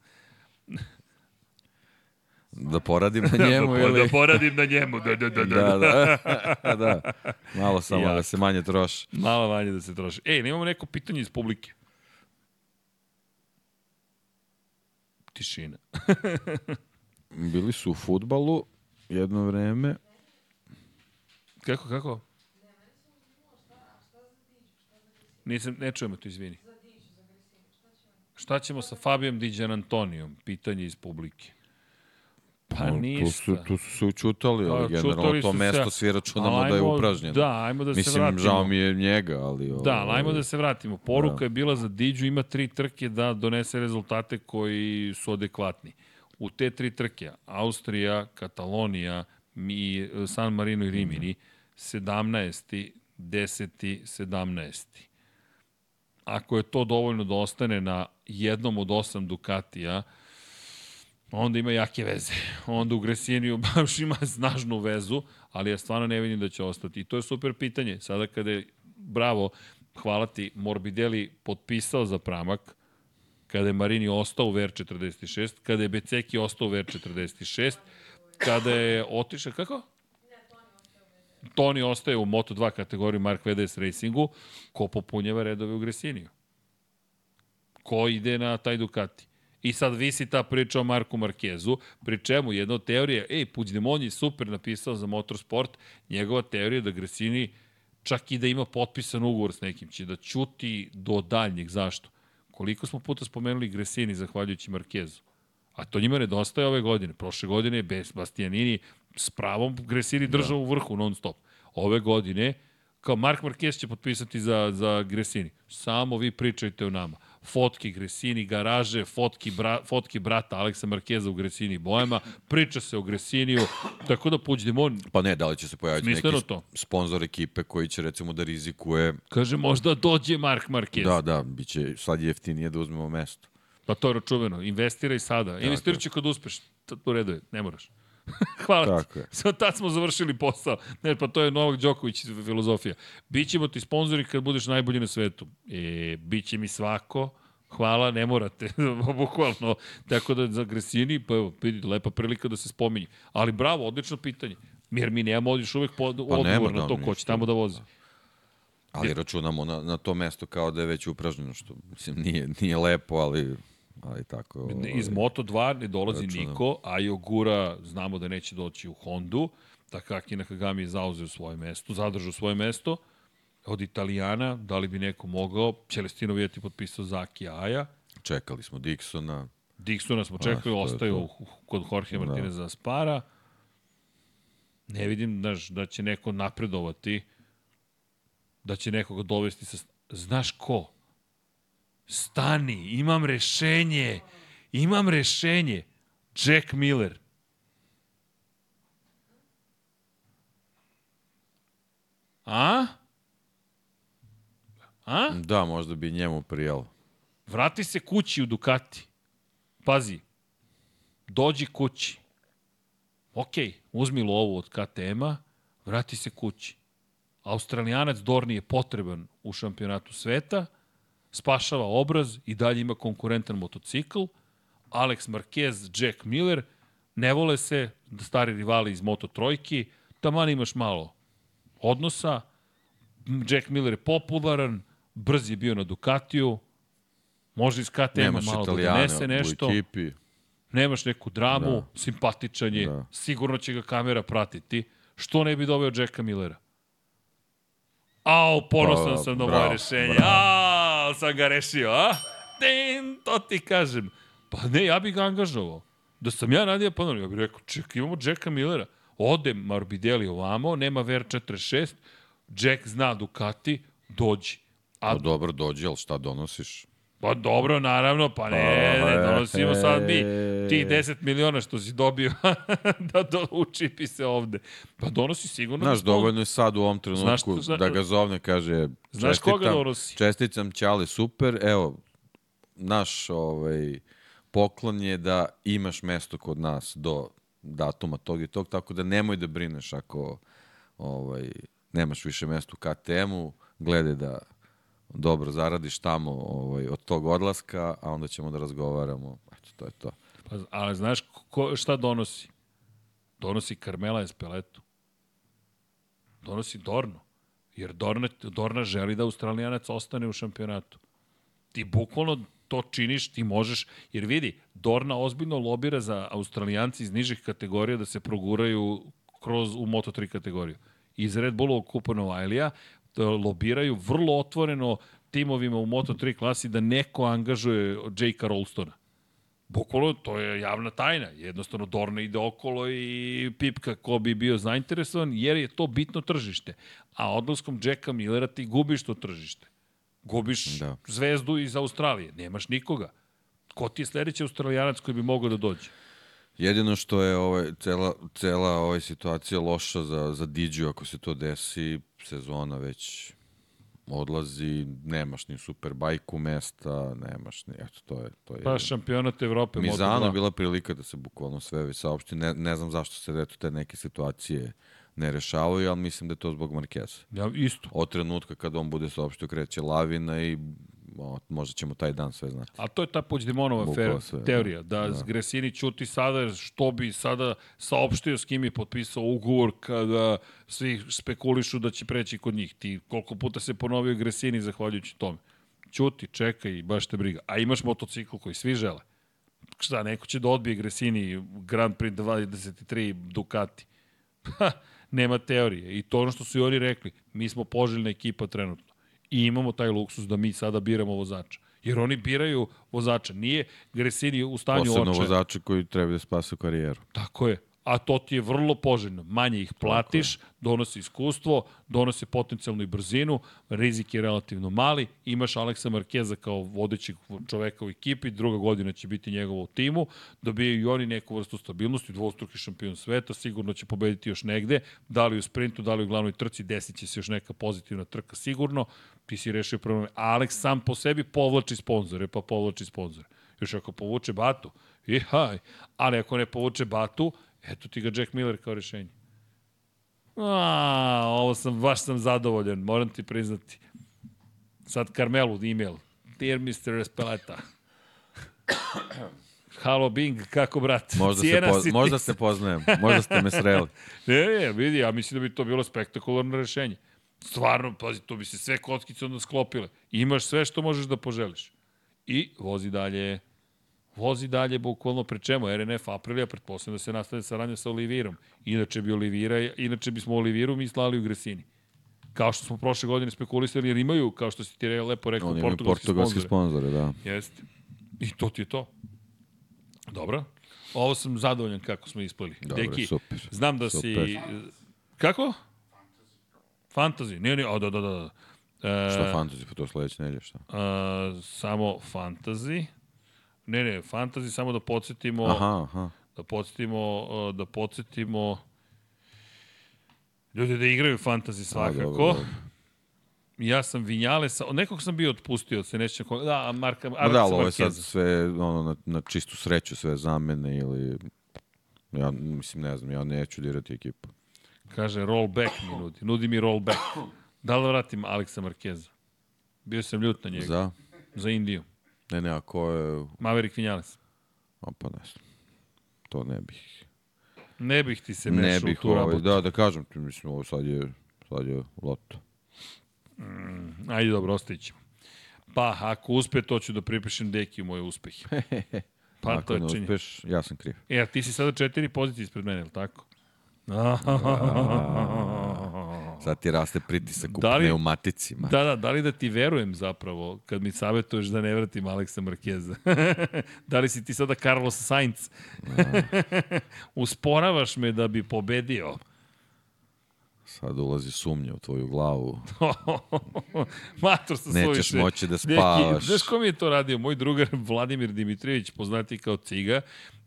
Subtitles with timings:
[2.53, 4.03] da poradim na njemu da, ili...
[4.03, 5.79] da poradim na njemu, da, da, da, da.
[5.79, 6.19] Da,
[6.65, 7.01] da, da.
[7.61, 8.15] Malo samo Jako.
[8.15, 9.09] da se manje troši.
[9.13, 10.21] Malo manje da se troši.
[10.25, 11.73] Ej, nemamo neko pitanje iz publike.
[15.33, 15.77] Tišina.
[17.53, 18.65] Bili su u futbalu
[19.09, 19.97] jedno vreme.
[21.61, 22.21] Kako, kako?
[25.51, 26.57] Nisam, ne čujemo to, izvini.
[28.35, 30.37] Šta ćemo sa Fabijom Diđan Antonijom?
[30.45, 31.53] Pitanje iz publike.
[32.69, 33.31] Pa Tu ništa.
[33.33, 36.73] su, tu su se učutali, ali generalno čutali to mesto se, svi računamo da je
[36.73, 37.35] ajmo- upražnjeno.
[37.35, 38.39] Da, ajmo da se Mislim, vratimo.
[38.39, 39.67] žao mi je njega, ali...
[39.67, 40.97] Da, ovaj, ali ajmo da se vratimo.
[40.97, 41.45] Poruka da.
[41.45, 45.93] je bila za Diđu, ima tri trke da donese rezultate koji su adekvatni.
[46.39, 51.35] U te tri trke, Austrija, Katalonija, mi, San Marino i Rimini,
[51.77, 52.91] 17.
[53.19, 53.69] 10.
[54.03, 54.87] 17.
[56.25, 60.03] Ako je to dovoljno da ostane na jednom od osam Ducatija,
[61.33, 62.33] onda ima jake veze.
[62.67, 67.01] Onda u Gresiniju baš ima snažnu vezu, ali ja stvarno ne vidim da će ostati.
[67.01, 68.01] I to je super pitanje.
[68.01, 68.67] Sada kada je,
[68.97, 69.51] bravo,
[69.97, 72.75] hvala ti, Morbidelli potpisao za pramak,
[73.47, 77.77] kada je Marini ostao u VR46, kada je Beceki ostao u VR46,
[78.39, 79.83] kada je otišao, kako?
[81.55, 84.29] Toni ostaje u Moto2 kategoriji Mark VDS Racingu,
[84.73, 86.29] ko popunjava redove u Gresiniju?
[87.83, 89.27] Ko ide na taj Ducati?
[89.63, 94.03] I sad visi ta priča o Marku Markezu, pri čemu jedna od teorija, ej, Puđdemon
[94.03, 95.79] je super napisao za motorsport,
[96.09, 97.51] njegova teorija da Gresini
[98.03, 101.69] čak i da ima potpisan ugovor s nekim, će da ćuti do daljnjeg.
[101.69, 102.11] Zašto?
[102.51, 105.21] Koliko smo puta spomenuli Gresini zahvaljujući Markezu?
[105.73, 107.15] A to njima nedostaje ove godine.
[107.15, 108.79] Prošle godine je Bastianini
[109.17, 110.65] s pravom Gresini držao da.
[110.65, 111.37] u vrhu non stop.
[111.75, 112.55] Ove godine,
[113.01, 115.51] kao Mark Marquez će potpisati za, za Gresini.
[115.69, 121.35] Samo vi pričajte o nama fotki Gresini garaže, fotki, bra, fotki brata Aleksa Markeza u
[121.35, 123.61] Gresini bojama, priča se o Gresiniju,
[124.09, 124.39] tako da
[124.77, 125.01] on...
[125.13, 126.63] Pa ne, da li će se pojaviti neki to.
[126.75, 129.15] sponsor ekipe koji će recimo da rizikuje...
[129.29, 131.05] Kaže, možda dođe Mark Marquez.
[131.05, 133.49] Da, da, bit će sad jeftinije da uzmemo mesto.
[133.87, 135.61] Pa to je račuveno, investiraj sada.
[135.61, 136.61] Investiraj će kad uspeš,
[137.05, 137.91] to redu je, ne moraš.
[138.67, 139.19] Hvala Tako ti.
[139.19, 139.27] Je.
[139.31, 140.77] Sad tad smo završili posao.
[141.03, 142.95] Ne, pa to je Novak Đoković filozofija.
[143.29, 145.47] Bićemo ti sponzori kad budeš najbolji na svetu.
[145.71, 147.31] E, biće mi svako.
[147.69, 148.69] Hvala, ne morate,
[149.19, 149.75] bukvalno.
[150.09, 153.07] Tako da za Gresini, pa evo, vidite, lepa prilika da se spominje.
[153.33, 154.57] Ali bravo, odlično pitanje.
[154.91, 157.81] Jer mi nemamo još uvek pod, pa odgovor na to ko će tamo da vozi.
[158.93, 162.77] Ali računamo na, na to mesto kao da je već upražnjeno, što mislim, nije, nije
[162.77, 163.57] lepo, ali
[164.03, 164.61] ali tako...
[164.61, 166.49] Ovaj, Iz Moto2 ne dolazi računam.
[166.49, 169.49] niko, a Jogura znamo da neće doći u Hondu,
[169.91, 172.97] Takaki Nakagami je zauzeo svoje mesto, zadržao svoje mesto.
[173.67, 177.87] Od Italijana, da li bi neko mogao, Celestino Vijeti potpisao Zaki Aja.
[178.23, 179.47] Čekali smo Dixona.
[179.79, 181.29] Dixona smo čekali, ah, ostaju
[181.67, 182.25] kod Jorge da.
[182.25, 182.69] Martineza da.
[182.69, 183.21] Spara.
[184.89, 187.23] Ne vidim znaš, da će neko napredovati,
[188.65, 189.85] da će nekoga dovesti sa...
[190.11, 190.91] Znaš ko?
[192.11, 194.21] Stani, imam rešenje.
[194.73, 195.85] Imam rešenje.
[196.45, 197.19] Jack Miller.
[202.45, 202.87] A?
[205.05, 205.31] A?
[205.31, 206.91] Da, možda bi njemu prijalo.
[207.47, 209.07] Vrati se kući u Ducati.
[209.85, 210.21] Pazi.
[211.29, 212.19] Dođi kući.
[213.35, 213.55] Ok,
[213.93, 215.37] uzmi lovu od KTM-a,
[215.85, 216.77] vrati se kući.
[217.43, 220.67] Australijanac Dorni je potreban u šampionatu sveta,
[221.31, 224.25] spašava obraz i dalje ima konkurentan motocikl.
[224.91, 226.63] Alex Marquez, Jack Miller,
[227.15, 229.85] ne vole se stari rivali iz Moto Trojki,
[230.21, 231.15] taman imaš malo
[231.81, 232.41] odnosa.
[233.49, 234.83] Jack Miller je popularan,
[235.15, 236.59] brz je bio na Ducatiju,
[237.55, 239.67] može iz KTM malo da donese nešto.
[239.67, 240.11] U ekipi.
[240.73, 241.87] Nemaš neku dramu, da.
[241.95, 243.07] simpatičan je, da.
[243.11, 244.85] sigurno će ga kamera pratiti.
[245.17, 246.57] Što ne bi doveo Jacka Millera?
[248.23, 250.15] Ao, ponosan pa, sam na moje rešenje.
[250.19, 250.70] Bravo
[251.11, 252.15] ali sam ga rešio, a?
[252.61, 254.11] Ten, to ti kažem.
[254.51, 255.83] Pa ne, ja bih ga angažovao.
[256.21, 258.87] Da sam ja radio pa ja bih rekao, ček, imamo Jacka Millera.
[259.19, 261.95] Ode Morbidelli ovamo, nema VR46,
[262.49, 264.59] Jack zna Ducati, dođi.
[265.01, 266.87] A, pa dobro, dođi, ali šta donosiš?
[267.21, 270.17] Pa dobro, naravno, pa ne, pa, ne donosimo sad mi
[270.69, 272.33] ti 10 miliona što si dobio
[273.13, 274.59] da do, učipi se ovde.
[274.97, 275.85] Pa donosi sigurno.
[275.85, 280.17] Znaš, dovoljno je sad u ovom trenutku Znaš, da ga zovne, kaže Znaš koga donosi?
[280.17, 281.97] Česticam Ćale, super, evo,
[282.75, 284.01] naš ovaj,
[284.51, 287.29] poklon je da imaš mesto kod nas do
[287.63, 290.39] datuma tog i tog, tako da nemoj da brineš ako
[290.99, 291.51] ovaj,
[291.93, 294.39] nemaš više mesto u KTM-u, gledaj da
[295.15, 299.39] dobro zaradiš tamo ovaj, od tog odlaska, a onda ćemo da razgovaramo.
[299.53, 300.11] Eto, to je to.
[300.51, 302.49] Pa, ali znaš ko, šta donosi?
[303.39, 304.83] Donosi Carmela Espeletu.
[306.43, 307.21] Donosi Dorno.
[307.77, 310.99] Jer Dorna, Dorna želi da Australijanac ostane u šampionatu.
[311.73, 317.43] Ti bukvalno to činiš, ti možeš, jer vidi, Dorna ozbiljno lobira za Australijanci iz nižih
[317.43, 319.03] kategorija da se proguraju
[319.43, 320.77] kroz u Moto3 kategoriju.
[321.17, 322.71] Iz Red Bullovog kupa Novajlija
[323.17, 324.97] lobiraju vrlo otvoreno
[325.31, 328.49] timovima u Moto3 klasi da neko angažuje J.K.
[328.49, 328.93] Rolstona.
[329.69, 331.27] Bukvalo, to je javna tajna.
[331.27, 336.75] Jednostavno, Dorna ide okolo i pipka ko bi bio zainteresovan, jer je to bitno tržište.
[337.15, 339.67] A odlaskom Jacka Millera ti gubiš to tržište.
[340.23, 340.97] Gubiš da.
[341.07, 342.33] zvezdu iz Australije.
[342.33, 343.13] Nemaš nikoga.
[343.75, 345.91] Ko ti je sledeći australijanac koji bi mogao da dođe?
[346.61, 351.35] Jedino što je ovaj, cela, cela ovaj situacija loša za, za Diđu ako se to
[351.35, 353.33] desi, sezona već
[354.07, 358.31] odlazi, nemaš ni Superbajku mesta, nemaš ni, eto, to je...
[358.45, 359.81] To je pa šampionat Evrope.
[359.81, 363.33] Mizano je bila prilika da se bukvalno sve već saopšti, ne, ne znam zašto se
[363.33, 364.73] eto te neke situacije
[365.17, 367.19] ne rešavaju, ali mislim da je to zbog Markeza.
[367.31, 367.89] Ja, isto.
[367.93, 370.59] Od trenutka kada on bude saopštio kreće lavina i
[371.49, 372.73] možda ćemo taj dan sve znati.
[372.77, 375.23] A to je ta Puigdemonova fer, sve, teorija, da, da.
[375.27, 380.37] Gresini čuti sada što bi sada saopštio s kim je potpisao ugovor kada
[380.69, 382.75] svi spekulišu da će preći kod njih.
[382.75, 385.39] Ti koliko puta se ponovio Gresini zahvaljujući tome.
[385.91, 387.41] Čuti, čekaj, baš te briga.
[387.47, 389.01] A imaš motocikl koji svi žele.
[389.79, 393.87] Šta, neko će da odbije Gresini Grand Prix 23 Ducati.
[395.11, 395.99] Nema teorije.
[395.99, 398.90] I to ono što su i oni rekli, mi smo poželjna ekipa trenutno.
[399.31, 401.61] I imamo taj luksus da mi sada biramo vozača.
[401.83, 403.33] Jer oni biraju vozača.
[403.33, 405.11] Nije Gresini u stanju Posebno oče.
[405.11, 407.01] Posebno vozače koji treba da spasu karijeru.
[407.13, 407.59] Tako je
[407.91, 409.23] a to ti je vrlo poželjno.
[409.23, 415.91] Manje ih platiš, donosi iskustvo, donosi potencijalnu i brzinu, rizik je relativno mali, imaš Aleksa
[415.91, 417.17] Markeza kao vodećeg
[417.49, 420.07] čoveka u ekipi, druga godina će biti njegovo u timu,
[420.43, 425.27] dobijaju i oni neku vrstu stabilnosti, dvostruki šampion sveta, sigurno će pobediti još negde, da
[425.27, 428.37] li u sprintu, da li u glavnoj trci, desit će se još neka pozitivna trka
[428.37, 428.85] sigurno,
[429.27, 430.07] ti si rešio problem.
[430.15, 433.29] Aleks sam po sebi povlači sponzore, pa povlači sponzore.
[433.61, 434.71] Još ako povuče batu,
[435.07, 435.59] i haj,
[435.97, 439.09] ali ako ne povuče batu, Eto ti ga Jack Miller kao rešenje.
[440.37, 443.79] A, ovo sam, baš sam zadovoljan, moram ti priznati.
[444.87, 445.97] Sad Carmelu e-mail.
[446.39, 447.01] Dear Mr.
[447.01, 447.59] Espeleta.
[449.83, 451.15] Halo Bing, kako brat?
[451.15, 453.89] Možda, Cijena se, po, možda se poznajem, možda ste me sreli.
[454.27, 456.97] ne, ne, vidi, ja mislim da bi to bilo spektakularno rešenje.
[457.41, 459.89] Stvarno, pazi, to bi se sve kockice onda sklopile.
[460.11, 461.73] Imaš sve što možeš da poželiš.
[462.27, 463.41] I vozi dalje
[464.21, 468.37] vozi dalje bukvalno pre čemu RNF Aprilija, pretpostavljam da se nastavlja saradnja sa Olivirom.
[468.65, 471.65] Inače bi Olivira, inače bismo Oliviru mi slali u Gresini.
[472.33, 475.61] Kao što smo prošle godine spekulisali, jer imaju, kao što si ti lepo rekao, Oni
[475.61, 476.91] portugalski, portugalski sponzore.
[476.91, 477.13] da.
[477.25, 477.63] Jeste.
[478.21, 478.87] I to ti je to.
[480.13, 480.45] Dobro.
[480.95, 482.55] Ovo sam zadovoljan kako smo ispali.
[482.63, 483.49] Dobro, Deki, super.
[483.51, 484.27] Znam da super.
[484.27, 484.39] si...
[485.17, 485.53] Kako?
[486.95, 487.39] Fantasy.
[487.41, 488.31] Ne, ne, o, da, da, da.
[488.83, 490.59] E, šta fantasy, pa to sledeće nedelje, šta?
[490.59, 492.85] E, samo fantasy.
[493.71, 495.45] Ne, ne, fantasy samo da podsjetimo...
[495.45, 496.11] Aha, aha.
[496.37, 498.59] Da podsjetimo, uh, da podsjetimo
[500.55, 502.01] ljudi da igraju fantasy svakako.
[502.01, 502.45] A, dobro, dobro.
[503.59, 507.73] Ja sam Vinjalesa, nekog sam bio otpustio, se neće da, Marka, Ma da, ovo je
[507.73, 511.19] sad sve ono, na, na čistu sreću, sve zamene ili,
[512.13, 514.29] ja mislim, ne znam, ja neću dirati ekipu.
[514.95, 516.99] Kaže, rollback mi nudi, nudi mi rollback.
[517.63, 519.11] Da li vratim Aleksa Markeza?
[519.85, 520.67] Bio sam ljut na njega.
[520.67, 520.91] Za?
[521.35, 521.83] Za Indiju.
[522.31, 523.27] Ne, ne, a ko je...
[523.39, 524.19] Maverick Vinales.
[524.81, 525.45] A pa ne znam.
[526.29, 527.05] To ne bih.
[527.79, 529.41] Ne bih ti se mešao u tu ovaj, rabotu.
[529.41, 531.13] Da, da kažem ti, mislim, ovo sad je,
[531.49, 532.41] sad je loto.
[533.39, 534.99] Mm, ajde, dobro, ostavit ćemo.
[535.75, 538.63] Pa, ako uspe, to ću da pripišem deki u moje uspehe.
[539.41, 540.03] Pa, ako to je ne činje.
[540.03, 540.95] uspeš, ja sam kriv.
[541.09, 543.25] E, a ti si sada četiri pozicije ispred mene, je li tako?
[546.45, 548.69] Sad ti raste pritisak u da li, pneumaticima.
[548.69, 552.41] Da, da, da li da ti verujem zapravo kad mi savjetuješ da ne vratim Aleksa
[552.41, 552.95] Markeza?
[553.87, 555.51] da li si ti sada Carlos Sainz?
[557.15, 559.17] Usporavaš me da bi pobedio.
[560.65, 562.61] Sad ulazi sumnja u tvoju glavu.
[564.23, 565.19] Mator sa Nećeš suviše.
[565.19, 566.25] moći da spavaš.
[566.25, 567.19] Znaš ko mi je to radio?
[567.19, 570.01] Moj drugar Vladimir Dimitrijević, poznati kao Ciga,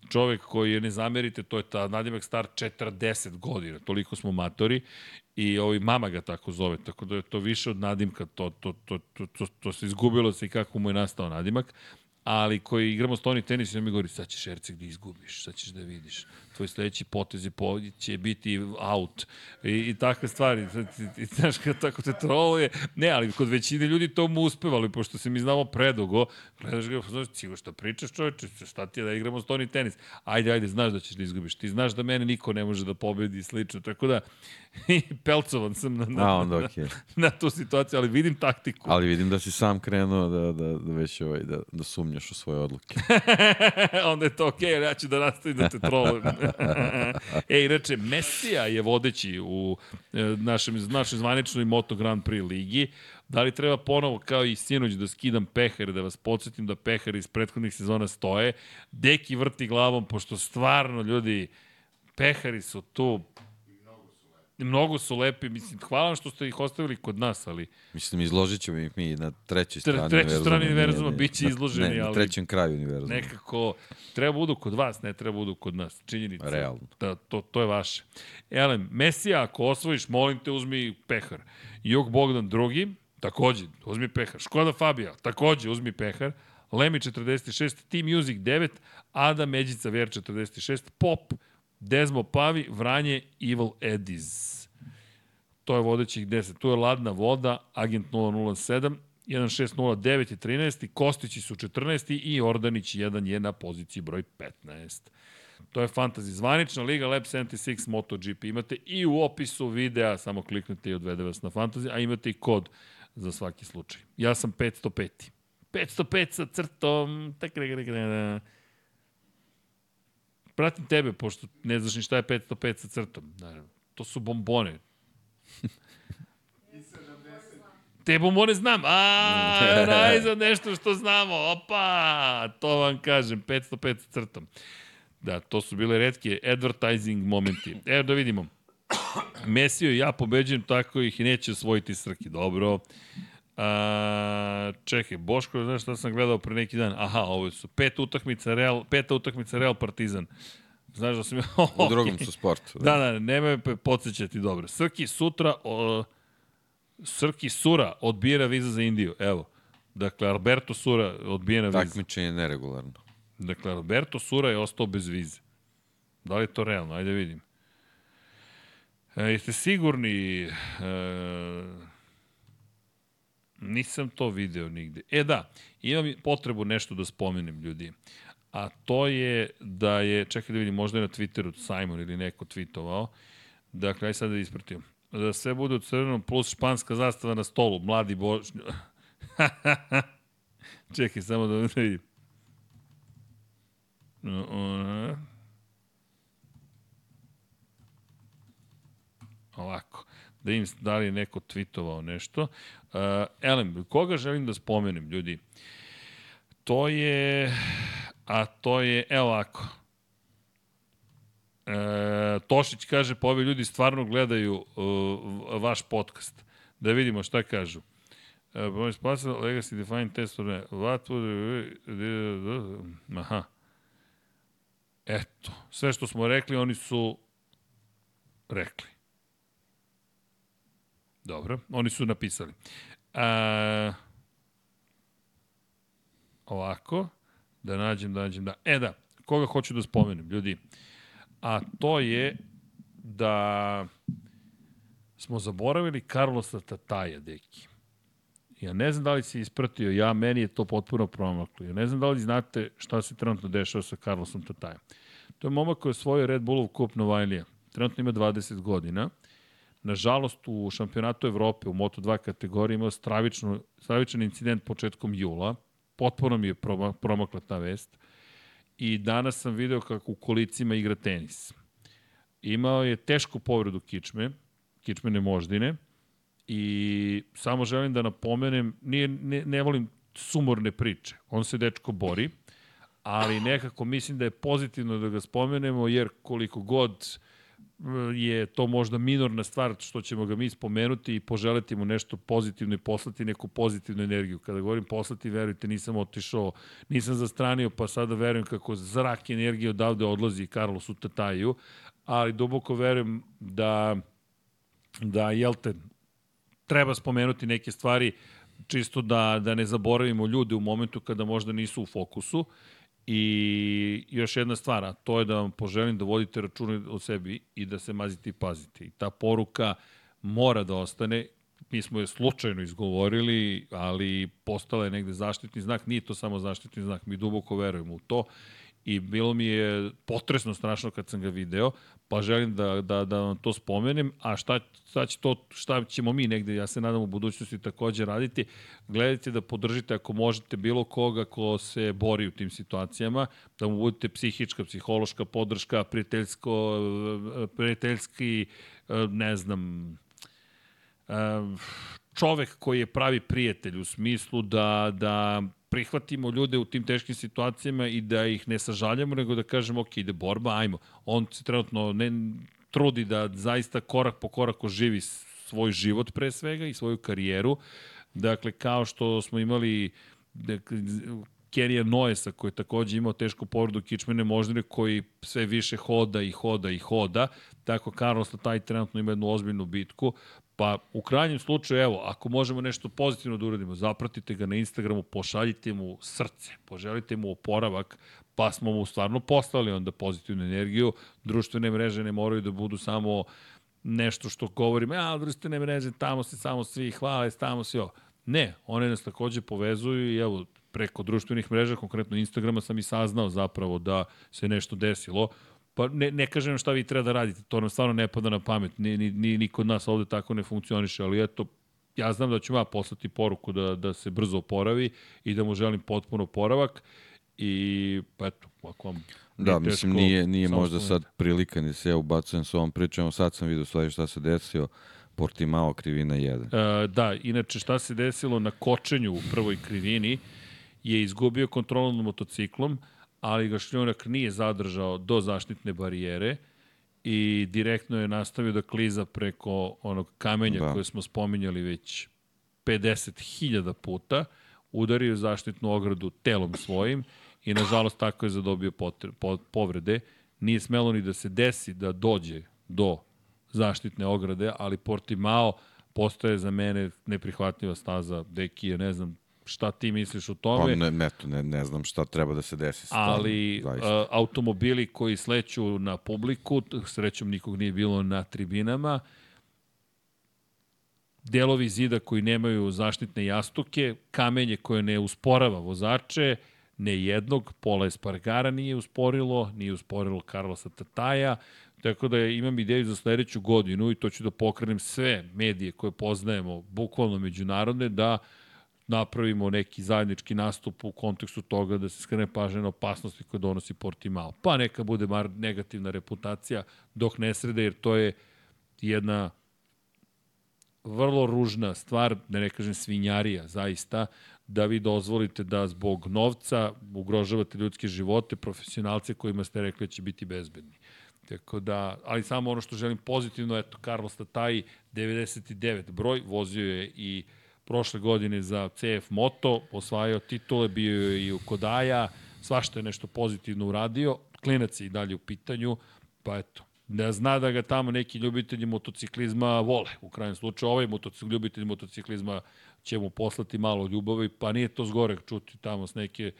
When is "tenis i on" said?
13.41-13.83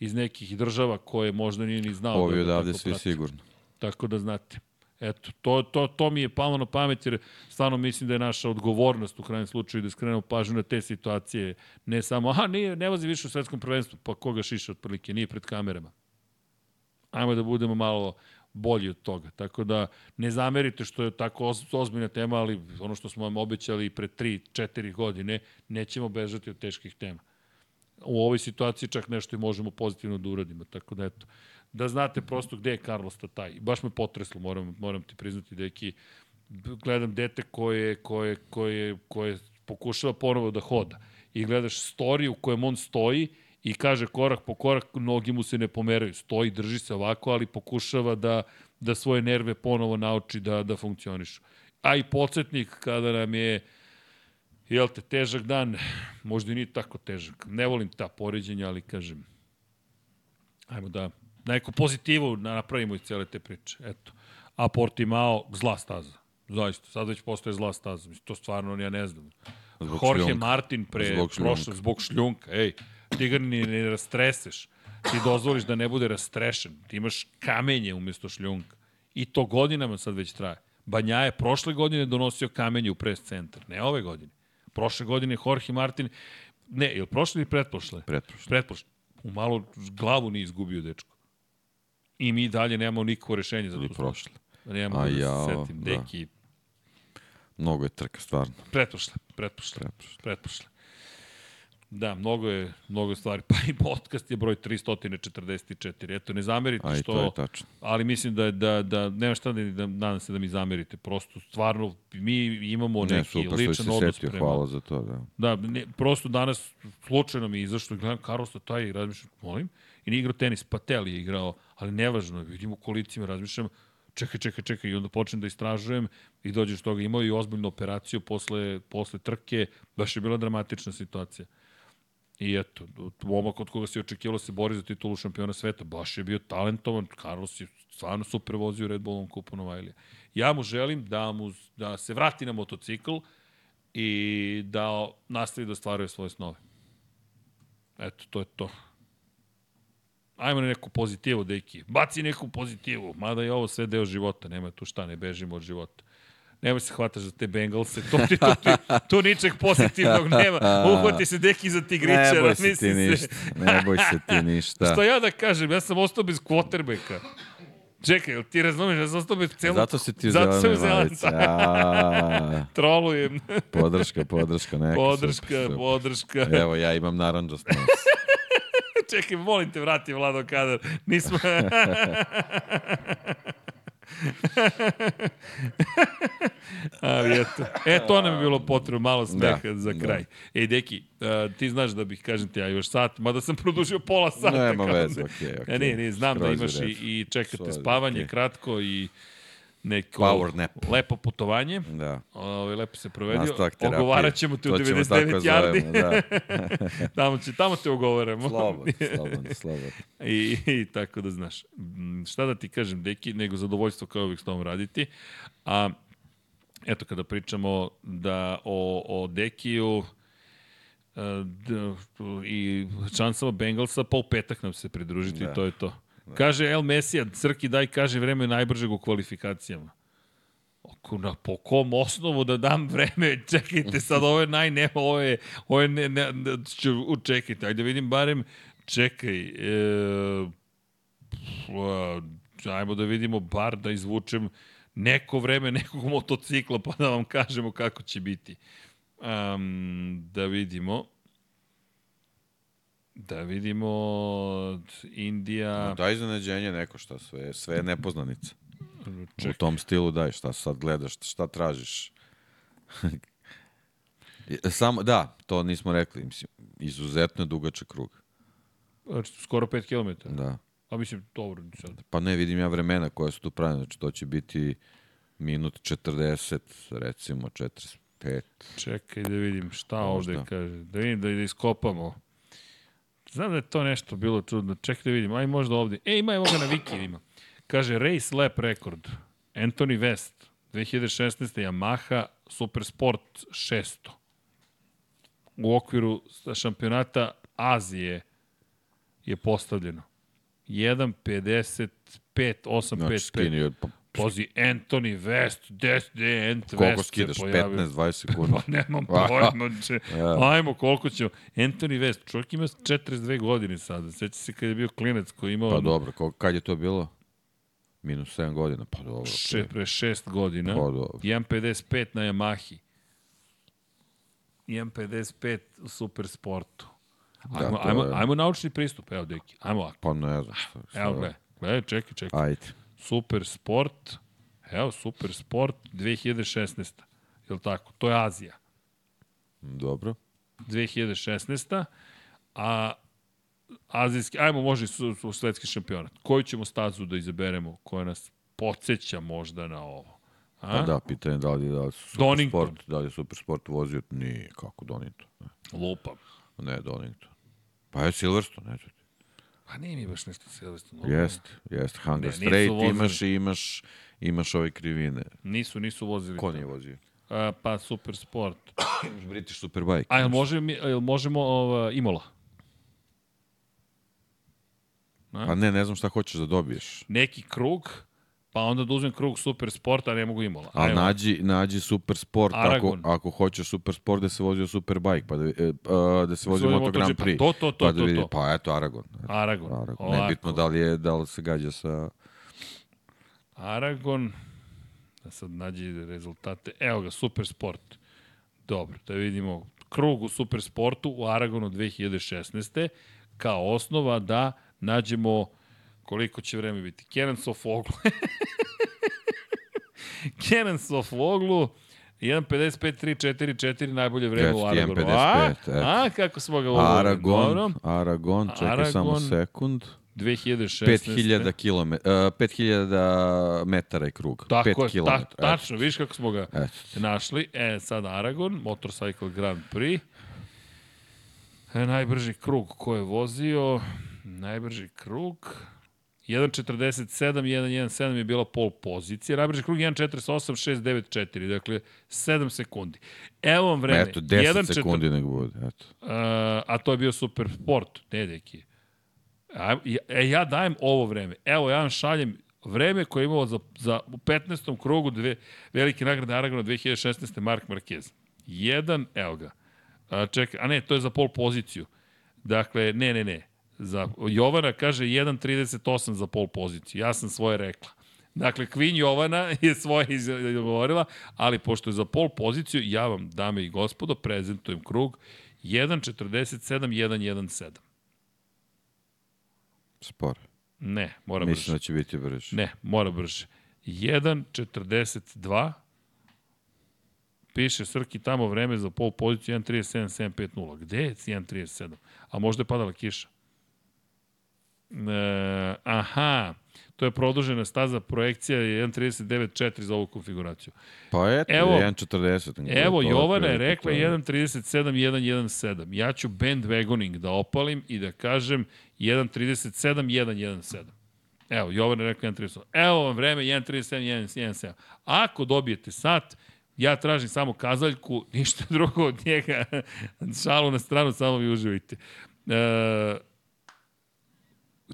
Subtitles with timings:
[0.00, 2.22] iz nekih država koje možda nije ni znao.
[2.22, 3.02] Ovi da odavde svi prati.
[3.02, 3.38] sigurno.
[3.78, 4.58] Tako da znate.
[5.00, 8.50] Eto, to, to, to mi je palo na pamet jer stvarno mislim da je naša
[8.50, 11.54] odgovornost u krajnjem slučaju da skrenemo pažnju na te situacije.
[11.86, 15.26] Ne samo, aha, nije, ne vozi više u svetskom prvenstvu, pa koga šiša otprilike, nije
[15.26, 15.92] pred kamerama.
[17.10, 18.14] Ajmo da budemo malo
[18.52, 19.30] bolji od toga.
[19.30, 23.90] Tako da ne zamerite što je tako ozbiljna tema, ali ono što smo vam obećali
[23.90, 25.38] pre 3-4 godine,
[25.68, 27.20] nećemo bežati od teških tema.
[28.04, 30.64] U ovoj situaciji čak nešto i možemo pozitivno da uradimo.
[30.64, 31.26] Tako da eto,
[31.72, 33.60] da znate prosto gde je Carlos Tataj.
[33.60, 35.92] Baš me potreslo, moram, moram ti priznati, deki,
[36.82, 40.98] gledam dete koje, koje, koje, koje pokušava ponovo da hoda
[41.34, 43.28] i gledaš storiju u kojem on stoji
[43.62, 46.14] i kaže korak po korak, nogi mu se ne pomeraju.
[46.14, 48.42] Stoji, drži se ovako, ali pokušava da,
[48.80, 51.42] da svoje nerve ponovo nauči da, da funkcionišu.
[51.82, 53.60] A i podsjetnik kada nam je
[54.68, 55.76] jel te, težak dan,
[56.22, 57.46] možda i nije tako težak.
[57.48, 59.24] Ne volim ta poređenja, ali kažem,
[60.68, 61.10] ajmo da
[61.52, 63.76] neku pozitivu da napravimo iz cele te priče.
[63.84, 64.12] Eto.
[64.56, 66.18] A Portimao, zla staza.
[66.48, 68.10] Zaista, sad već postoje zla staza.
[68.24, 69.30] To stvarno ja ne znam.
[69.80, 70.46] Zbog Jorge šljunka.
[70.46, 72.50] Martin pre zbog prošlog, zbog šljunka.
[72.52, 72.72] Ej,
[73.18, 74.68] ti ga ni ne rastreseš.
[75.02, 76.76] Ti dozvoliš da ne bude rastrešen.
[76.88, 78.76] Ti imaš kamenje umesto šljunka.
[79.14, 80.56] I to godinama sad već traje.
[80.86, 84.32] Banja je prošle godine donosio kamenje u pres centar, ne ove godine.
[84.72, 86.08] Prošle godine Jorge Martin,
[86.68, 88.02] ne, je li prošle ili pretprošle?
[88.06, 88.48] Pretprošle.
[88.48, 88.88] Pretprošle.
[89.22, 91.16] U malo glavu nije izgubio dečko.
[92.20, 93.84] I mi dalje nemamo nikakvo rešenje za to.
[93.84, 94.32] I prošle.
[94.64, 95.80] Nemamo da se setim.
[95.80, 95.90] Da.
[95.90, 96.26] Deki.
[97.56, 98.52] Mnogo je trka, stvarno.
[98.70, 99.86] Pretprošle, pretprošle.
[100.22, 100.66] pretprošle.
[101.90, 103.42] Da, mnogo je, mnogo stvari.
[103.48, 106.16] Pa i podcast je broj 344.
[106.16, 107.12] Eto, ne zamerite A, što...
[107.12, 107.66] to je tačno.
[107.80, 110.96] Ali mislim da, da, da nema šta da, da, nadam se da mi zamerite.
[110.96, 114.46] Prosto, stvarno, mi imamo ne, neki super, ličan odnos setio, prema...
[114.46, 115.20] Hvala za to, da.
[115.38, 116.70] Da, ne, prosto danas
[117.06, 119.68] slučajno mi je izašlo gledam Karosta taj razmišljam, molim,
[120.04, 123.68] i nije igrao tenis, Patel je igrao, ali nevažno, vidim u kolicima, razmišljam,
[124.14, 126.08] čekaj, čekaj, čekaj, i onda počnem da istražujem
[126.42, 131.46] i dođeš toga, imao i ozbiljnu operaciju posle, posle trke, baš je bila dramatična situacija.
[132.38, 132.86] I eto,
[133.22, 136.38] momak od koga se očekivalo da se bori za titulu šampiona sveta, baš je bio
[136.38, 139.94] talentovan, Carlos je stvarno super vozio Red Bullom kupu Novajlija.
[140.34, 143.18] Ja mu želim da, mu, da se vrati na motocikl
[143.94, 146.56] i da nastavi da stvaruje svoje snove.
[147.98, 148.70] Eto, to je to.
[150.40, 151.84] Ajmo na neku pozitivu, deki.
[151.88, 153.14] Baci neku pozitivu.
[153.18, 156.02] Mada je ovo sve deo života, nema tu šta, ne bežimo od života.
[156.62, 158.70] nemoj se hvataš za te Bengalse, to ti, to ti,
[159.08, 160.58] tu ničeg pozitivnog nema.
[160.92, 164.92] Uhvati se deki za tigrića, ne boj se ti ništa, ne boj se ti ništa.
[164.92, 167.18] Šta ja da kažem, ja sam ostao bez quarterbacka.
[168.02, 169.76] Čekaj, ti razumiješ, ja sam ostao bez celog...
[169.76, 171.26] Zato si ti u zelenoj majici.
[172.72, 173.40] Trolujem.
[173.70, 174.96] podrška, podrška, neka.
[175.02, 175.76] Podrška, super, super.
[175.76, 176.46] podrška.
[176.52, 178.09] Evo, ja imam naranđast nos.
[179.10, 180.78] Čekaj, molim te, vrati Vlado Kadar.
[181.06, 181.38] Nismo...
[187.00, 187.64] Ali eto.
[187.86, 190.00] E, to nam je bilo potrebno, malo smeha da, za da.
[190.00, 190.18] kraj.
[190.18, 190.60] Da.
[190.60, 193.98] Ej, Deki, uh, ti znaš da bih, kažem ti, ja još sat, mada sam produžio
[193.98, 194.68] pola sata.
[194.68, 195.74] Nema veze, okej, okej.
[195.74, 195.80] Okay.
[195.80, 198.26] Ne, ne, znam Skroz da imaš i, i čekate spavanje okay.
[198.26, 199.08] kratko i
[199.82, 200.70] neko Power nap.
[200.90, 201.80] lepo putovanje.
[201.80, 202.20] Da.
[202.32, 203.40] Ovo, lepo se provedio.
[203.40, 204.00] Nastavak terapije.
[204.00, 205.92] Ogovarat ćemo te u 99 yardi.
[205.92, 207.08] Da.
[207.22, 208.48] tamo, će, tamo te ogovaramo.
[208.48, 209.90] Slobodno, slobodno, slobodno.
[210.20, 211.64] I, I tako da znaš.
[212.26, 215.06] Šta da ti kažem, Deki, nego zadovoljstvo kao uvijek s tom raditi.
[215.64, 215.90] A,
[216.86, 220.04] eto, kada pričamo da o, o Dekiju,
[222.44, 222.86] i
[223.16, 225.50] šansama Bengalsa, pa u petak nam se pridružiti da.
[225.50, 225.92] i to je to.
[226.34, 229.90] Kaže El Mesija, Crki daj kaže vreme najbržeg u kvalifikacijama.
[230.82, 233.42] Oko, na, po kom osnovu da dam vreme?
[233.50, 236.56] Čekajte, sad ovo je najne, ovo je, ovo je ne, ne, ne
[237.24, 238.44] čekajte, ajde vidim barem,
[238.84, 240.46] čekaj, e,
[242.64, 244.48] ajmo da vidimo bar da izvučem
[244.94, 248.56] neko vreme nekog motocikla pa da vam kažemo kako će biti.
[249.18, 251.04] Um, da vidimo.
[253.28, 253.90] Da vidimo
[255.02, 255.88] Indija...
[255.88, 258.54] No, daj iznenađenje neko šta, sve, sve je nepoznanica.
[259.36, 259.50] Čekaj.
[259.50, 262.12] U tom stilu daj, šta sad gledaš, šta tražiš.
[264.70, 268.22] Samo, da, to nismo rekli, mislim, izuzetno dugačak krug.
[269.06, 270.36] Znači, skoro 5 km.
[270.36, 270.58] Da.
[270.90, 271.62] A mislim, dobro.
[271.80, 272.02] Sad.
[272.10, 274.74] Pa ne, vidim ja vremena koja su tu pravene, znači to će biti
[275.38, 276.58] minut 40,
[276.90, 278.40] recimo 45.
[278.76, 280.32] Čekaj da vidim šta Možda.
[280.32, 280.84] ovde kaže.
[280.84, 282.14] Da vidim da, da iskopamo.
[283.30, 284.74] Znam da je to nešto bilo čudno.
[284.74, 285.32] Čekaj da vidim.
[285.32, 285.98] Aj možda ovde.
[286.04, 287.20] E, ima evo ga na Wiki ima.
[287.66, 289.08] Kaže Race Lap rekord.
[289.54, 290.32] Anthony West.
[290.72, 291.60] 2016.
[291.60, 294.10] Yamaha Super Sport 600.
[295.56, 296.22] U okviru
[296.54, 298.20] šampionata Azije
[299.24, 300.02] je postavljeno.
[300.68, 301.88] 1.55,
[302.36, 302.96] 8.55.
[302.96, 308.52] Znači, Pozi, Anthony West, des, de, Ant koliko West Koliko skidaš, 15-20 sekundi?
[308.56, 309.70] pa nemam pojma,
[310.18, 310.50] ja.
[310.50, 311.30] ajmo, koliko ćemo.
[311.56, 315.70] Anthony West, čovjek ima 42 godine sada, seća se kad je bio klinec koji imao...
[315.70, 317.08] Pa dobro, kad je to bilo?
[318.02, 319.26] Minus 7 godina, pa dobro.
[319.26, 320.74] Še, pre 6 godina.
[320.74, 321.18] Pa dobro.
[321.22, 322.78] 1.55 na Yamahi.
[324.66, 326.86] 1.55 u super sportu.
[327.44, 328.14] Da, ajmo, ajmo, je...
[328.14, 329.96] ajmo naučni pristup, evo deki, ajmo ovako.
[330.00, 330.56] Pa ne znam.
[330.94, 332.40] Evo gledaj, gledaj, čekaj, čekaj.
[332.42, 332.79] Ajde.
[333.00, 334.16] Super Sport,
[334.70, 336.92] evo, Super Sport 2016.
[337.48, 337.92] Je li tako?
[337.98, 338.56] To je Azija.
[339.60, 340.14] Dobro.
[340.58, 341.84] 2016.
[342.54, 342.92] A
[343.88, 346.12] azijski, ajmo može su, su svetski šampionat.
[346.22, 350.18] Koju ćemo stazu da izaberemo koja nas podsjeća možda na ovo?
[350.60, 350.68] A?
[350.68, 352.66] Pa da, pitanje da li, da li su super Donington.
[352.66, 355.26] sport, da li super sport vozio, nije, kako Donington.
[355.40, 355.46] Ne.
[355.72, 356.14] Lupam.
[356.58, 357.28] Ne, Donington.
[357.90, 358.99] Pa je Silverstone, neću ti.
[359.70, 361.14] Pa nije mi baš nešto Silverstone.
[361.14, 361.40] Jest,
[361.70, 361.96] jest.
[361.96, 363.82] Hunger ne, Straight imaš i imaš,
[364.20, 365.22] imaš ove krivine.
[365.42, 366.38] Nisu, nisu vozili.
[366.38, 366.96] Ko nije vozio?
[367.28, 368.58] A, pa Super Sport.
[369.28, 370.06] British Superbike.
[370.08, 372.22] A jel, može, jel možemo uh, Imola?
[375.32, 375.46] A?
[375.46, 377.04] Pa ne, ne znam šta hoćeš da dobiješ.
[377.08, 377.90] Neki krug,
[378.52, 380.70] pa onda da uzmem krug super sporta, a ne mogu Imola.
[380.74, 385.26] A nađi, nađi super sport, ako, ako hoćeš super sport da se vozi super bike,
[385.26, 385.72] pa da, e,
[386.26, 387.38] da se vozi Moto Grand Prix.
[387.38, 388.28] Pa to, to, to, pa, da vidi, to, to.
[388.28, 389.04] pa eto, Aragon.
[389.24, 389.72] Eto, Aragon.
[389.72, 390.10] Aragon.
[390.10, 392.08] Nebitno da li, je, da li se gađa sa...
[393.54, 394.32] Aragon,
[395.24, 396.72] da sad nađi rezultate.
[396.80, 397.98] Evo ga, super sport.
[398.68, 402.88] Dobro, da vidimo krug u super sportu u Aragonu 2016.
[403.36, 405.46] kao osnova da nađemo
[406.10, 407.04] koliko će vreme biti.
[407.04, 407.92] Kenan Sofoglu.
[410.48, 411.68] Kenan Sofoglu,
[412.20, 415.04] 1.55.3.4.4 najbolje vreme u Aragonu.
[415.08, 416.98] A, a, kako smo ga ugovorili.
[416.98, 419.84] Aragon, Aragon, čekaj Aragon, samo sekund.
[420.16, 420.86] 2016.
[420.86, 424.46] 5000 km, uh, 5000 metara je krug.
[424.48, 427.00] Tako 5 je, ta, tačno, vidiš kako smo ga Eto.
[427.00, 427.48] našli.
[427.52, 430.00] E, sad Aragon, Motorcycle Grand Prix.
[431.74, 433.80] E, najbrži krug ko je vozio,
[434.24, 435.56] najbrži krug,
[436.30, 439.36] 1.47, 1.17 je bila pol pozicija.
[439.36, 441.48] Najbrži krug 1.48, 6.94.
[441.48, 442.98] Dakle, 7 sekundi.
[443.42, 444.00] Evo vam vreme.
[444.00, 445.10] Eto, 10 1, sekundi 4...
[445.10, 445.58] nek bude.
[445.66, 445.84] Eto.
[446.00, 446.08] Uh,
[446.66, 448.00] a to je bio super sport.
[448.12, 448.62] Ne, deki.
[449.54, 451.34] A, ja, e, ja dajem ovo vreme.
[451.44, 454.78] Evo, ja vam šaljem vreme koje je imao za, za u 15.
[454.78, 455.36] krugu dve,
[455.72, 457.40] velike nagrade Aragona 2016.
[457.40, 458.12] Mark Marquez.
[458.46, 459.50] Jedan, evo ga.
[460.10, 461.86] A, čekaj, a ne, to je za pol poziciju.
[462.44, 463.49] Dakle, ne, ne, ne.
[463.82, 467.00] Za, Jovana kaže 1.38 za pol poziciju.
[467.00, 467.88] Ja sam svoje rekla.
[468.34, 471.04] Dakle, Queen Jovana je svoje izgovorila,
[471.36, 475.18] ali pošto je za pol poziciju, ja vam, dame i gospodo, prezentujem krug
[475.64, 477.70] 1.47.117.
[480.00, 480.38] Spor.
[480.78, 481.72] Ne, mora Mislim brže.
[481.72, 482.56] da će biti brže.
[482.56, 483.46] Ne, mora brže.
[483.86, 485.72] 1.42
[487.54, 490.78] piše Srki tamo vreme za pol poziciju 1.37.750.
[490.78, 491.90] Gde je 1.37?
[492.30, 493.28] A možda je padala kiša.
[494.90, 494.94] E,
[495.84, 496.54] aha,
[496.96, 500.72] to je produžena staza, projekcija je 1.39.4 za ovu konfiguraciju.
[501.10, 502.84] Pa eto, Evo- 1.40.
[502.86, 503.98] Evo, Jovana je rekla to.
[503.98, 505.86] 1.37.117.
[505.90, 508.66] Ja ću bandwagoning da opalim i da kažem
[508.98, 510.84] 1.37.117.
[511.48, 512.60] Evo, Jovana je rekla 1.37.
[512.72, 514.72] Evo vam vreme 1.37.117.
[515.04, 516.36] Ako dobijete sat,
[516.76, 519.64] ja tražim samo kazaljku, ništa drugo od njega.
[520.42, 521.96] Šalu na stranu, samo vi uživajte.
[522.46, 523.18] E,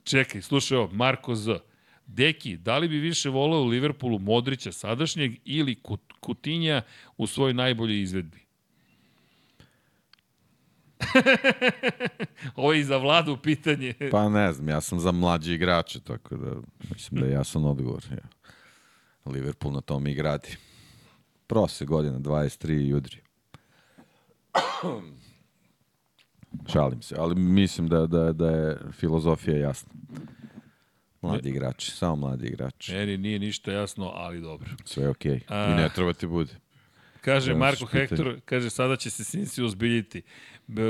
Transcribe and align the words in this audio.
čekaj, 0.05 0.43
slušaj 0.43 0.79
ovo, 0.79 0.93
Marko 0.93 1.35
Z. 1.35 1.59
Deki, 2.07 2.57
da 2.57 2.79
li 2.79 2.89
bi 2.89 2.99
više 2.99 3.29
voleo 3.31 3.61
u 3.61 3.67
Liverpoolu 3.67 4.19
Modrića 4.19 4.73
sadašnjeg 4.73 5.33
ili 5.45 5.77
Kut- 5.83 6.13
Kutinja 6.21 6.83
u 7.17 7.27
svojoj 7.27 7.55
najboljoj 7.55 8.03
izvedbi? 8.03 8.47
Ovo 12.57 12.73
je 12.73 12.81
i 12.81 12.85
za 12.85 12.97
vladu 12.97 13.37
pitanje. 13.37 13.95
Pa 14.13 14.29
ne 14.29 14.53
znam, 14.53 14.69
ja 14.69 14.81
sam 14.81 15.01
za 15.01 15.13
mlađi 15.13 15.55
igrače, 15.55 16.01
tako 16.01 16.37
da 16.37 16.53
mislim 16.91 17.21
da 17.21 17.27
je 17.27 17.33
jasan 17.33 17.65
odgovor. 17.65 18.05
Ja. 18.11 18.29
Liverpool 19.33 19.75
na 19.75 19.81
tom 19.81 20.07
i 20.07 20.15
gradi. 20.15 20.57
Prose 21.47 21.85
godina, 21.85 22.19
23 22.19 22.89
i 22.89 22.95
udri. 22.95 23.21
Šalim 26.67 27.03
se, 27.03 27.15
ali 27.19 27.35
mislim 27.35 27.89
da, 27.89 28.07
da, 28.07 28.33
da 28.33 28.51
je 28.51 28.77
filozofija 28.93 29.57
jasna. 29.59 29.93
Mladi 31.23 31.49
igrači, 31.49 31.91
samo 31.91 32.17
mladi 32.17 32.47
igrači. 32.47 32.93
Meni 32.93 33.17
nije 33.17 33.39
ništa 33.39 33.73
jasno, 33.73 34.07
ali 34.07 34.41
dobro. 34.41 34.69
Sve 34.85 35.03
je 35.03 35.09
okej. 35.09 35.41
A- 35.49 35.65
I 35.67 35.75
ne 35.75 35.89
treba 35.89 36.13
ti 36.13 36.27
bude. 36.27 36.53
Kaže 37.21 37.51
Evo, 37.51 37.59
Marko 37.61 37.87
pitanje. 37.87 38.01
Hektor, 38.01 38.41
kaže 38.45 38.71
sada 38.71 38.97
će 38.97 39.11
se 39.11 39.25
Sinsi 39.25 39.63
uzbiljiti. 39.63 40.23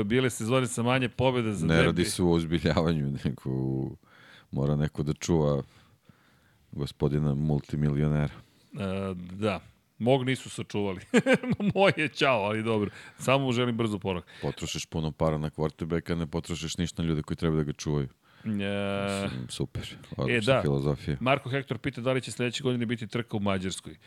Bile 0.05 0.29
sezone 0.29 0.67
sa 0.67 0.83
manje 0.83 1.09
pobjeda 1.09 1.53
za 1.53 1.65
Ne 1.65 1.73
derbi. 1.73 1.85
radi 1.87 2.05
se 2.05 2.23
o 2.23 2.27
uzbiljavanju, 2.27 3.13
nego 3.25 3.49
u- 3.49 3.97
mora 4.51 4.75
neko 4.75 5.03
da 5.03 5.13
čuva 5.13 5.63
gospodina 6.71 7.33
multimilionera. 7.33 8.33
E, 8.73 8.77
da, 9.31 9.59
mog 9.97 10.25
nisu 10.25 10.49
sačuvali. 10.49 11.01
Moj 11.75 11.91
je 11.97 12.07
čao, 12.07 12.41
ali 12.41 12.63
dobro. 12.63 12.89
Samo 13.19 13.45
mu 13.45 13.51
želim 13.51 13.77
brzo 13.77 13.99
porak. 13.99 14.25
Potrošiš 14.41 14.85
puno 14.85 15.11
para 15.11 15.37
na 15.37 15.49
quarterbacka, 15.49 16.15
ne 16.15 16.27
potrošiš 16.27 16.77
ništa 16.77 17.01
na 17.01 17.09
ljude 17.09 17.21
koji 17.21 17.37
treba 17.37 17.55
da 17.55 17.63
ga 17.63 17.73
čuvaju. 17.73 18.07
E, 18.45 19.29
Super. 19.49 19.95
Odlična 20.17 20.53
da. 20.53 20.61
filozofija. 20.61 21.17
Marko 21.19 21.49
Hektor 21.49 21.77
pita 21.77 22.01
da 22.01 22.11
li 22.11 22.21
će 22.21 22.31
sledeće 22.31 22.63
godine 22.63 22.85
biti 22.85 23.07
trka 23.07 23.37
u 23.37 23.39
Mađarskoj. 23.39 23.93
E, 23.93 23.97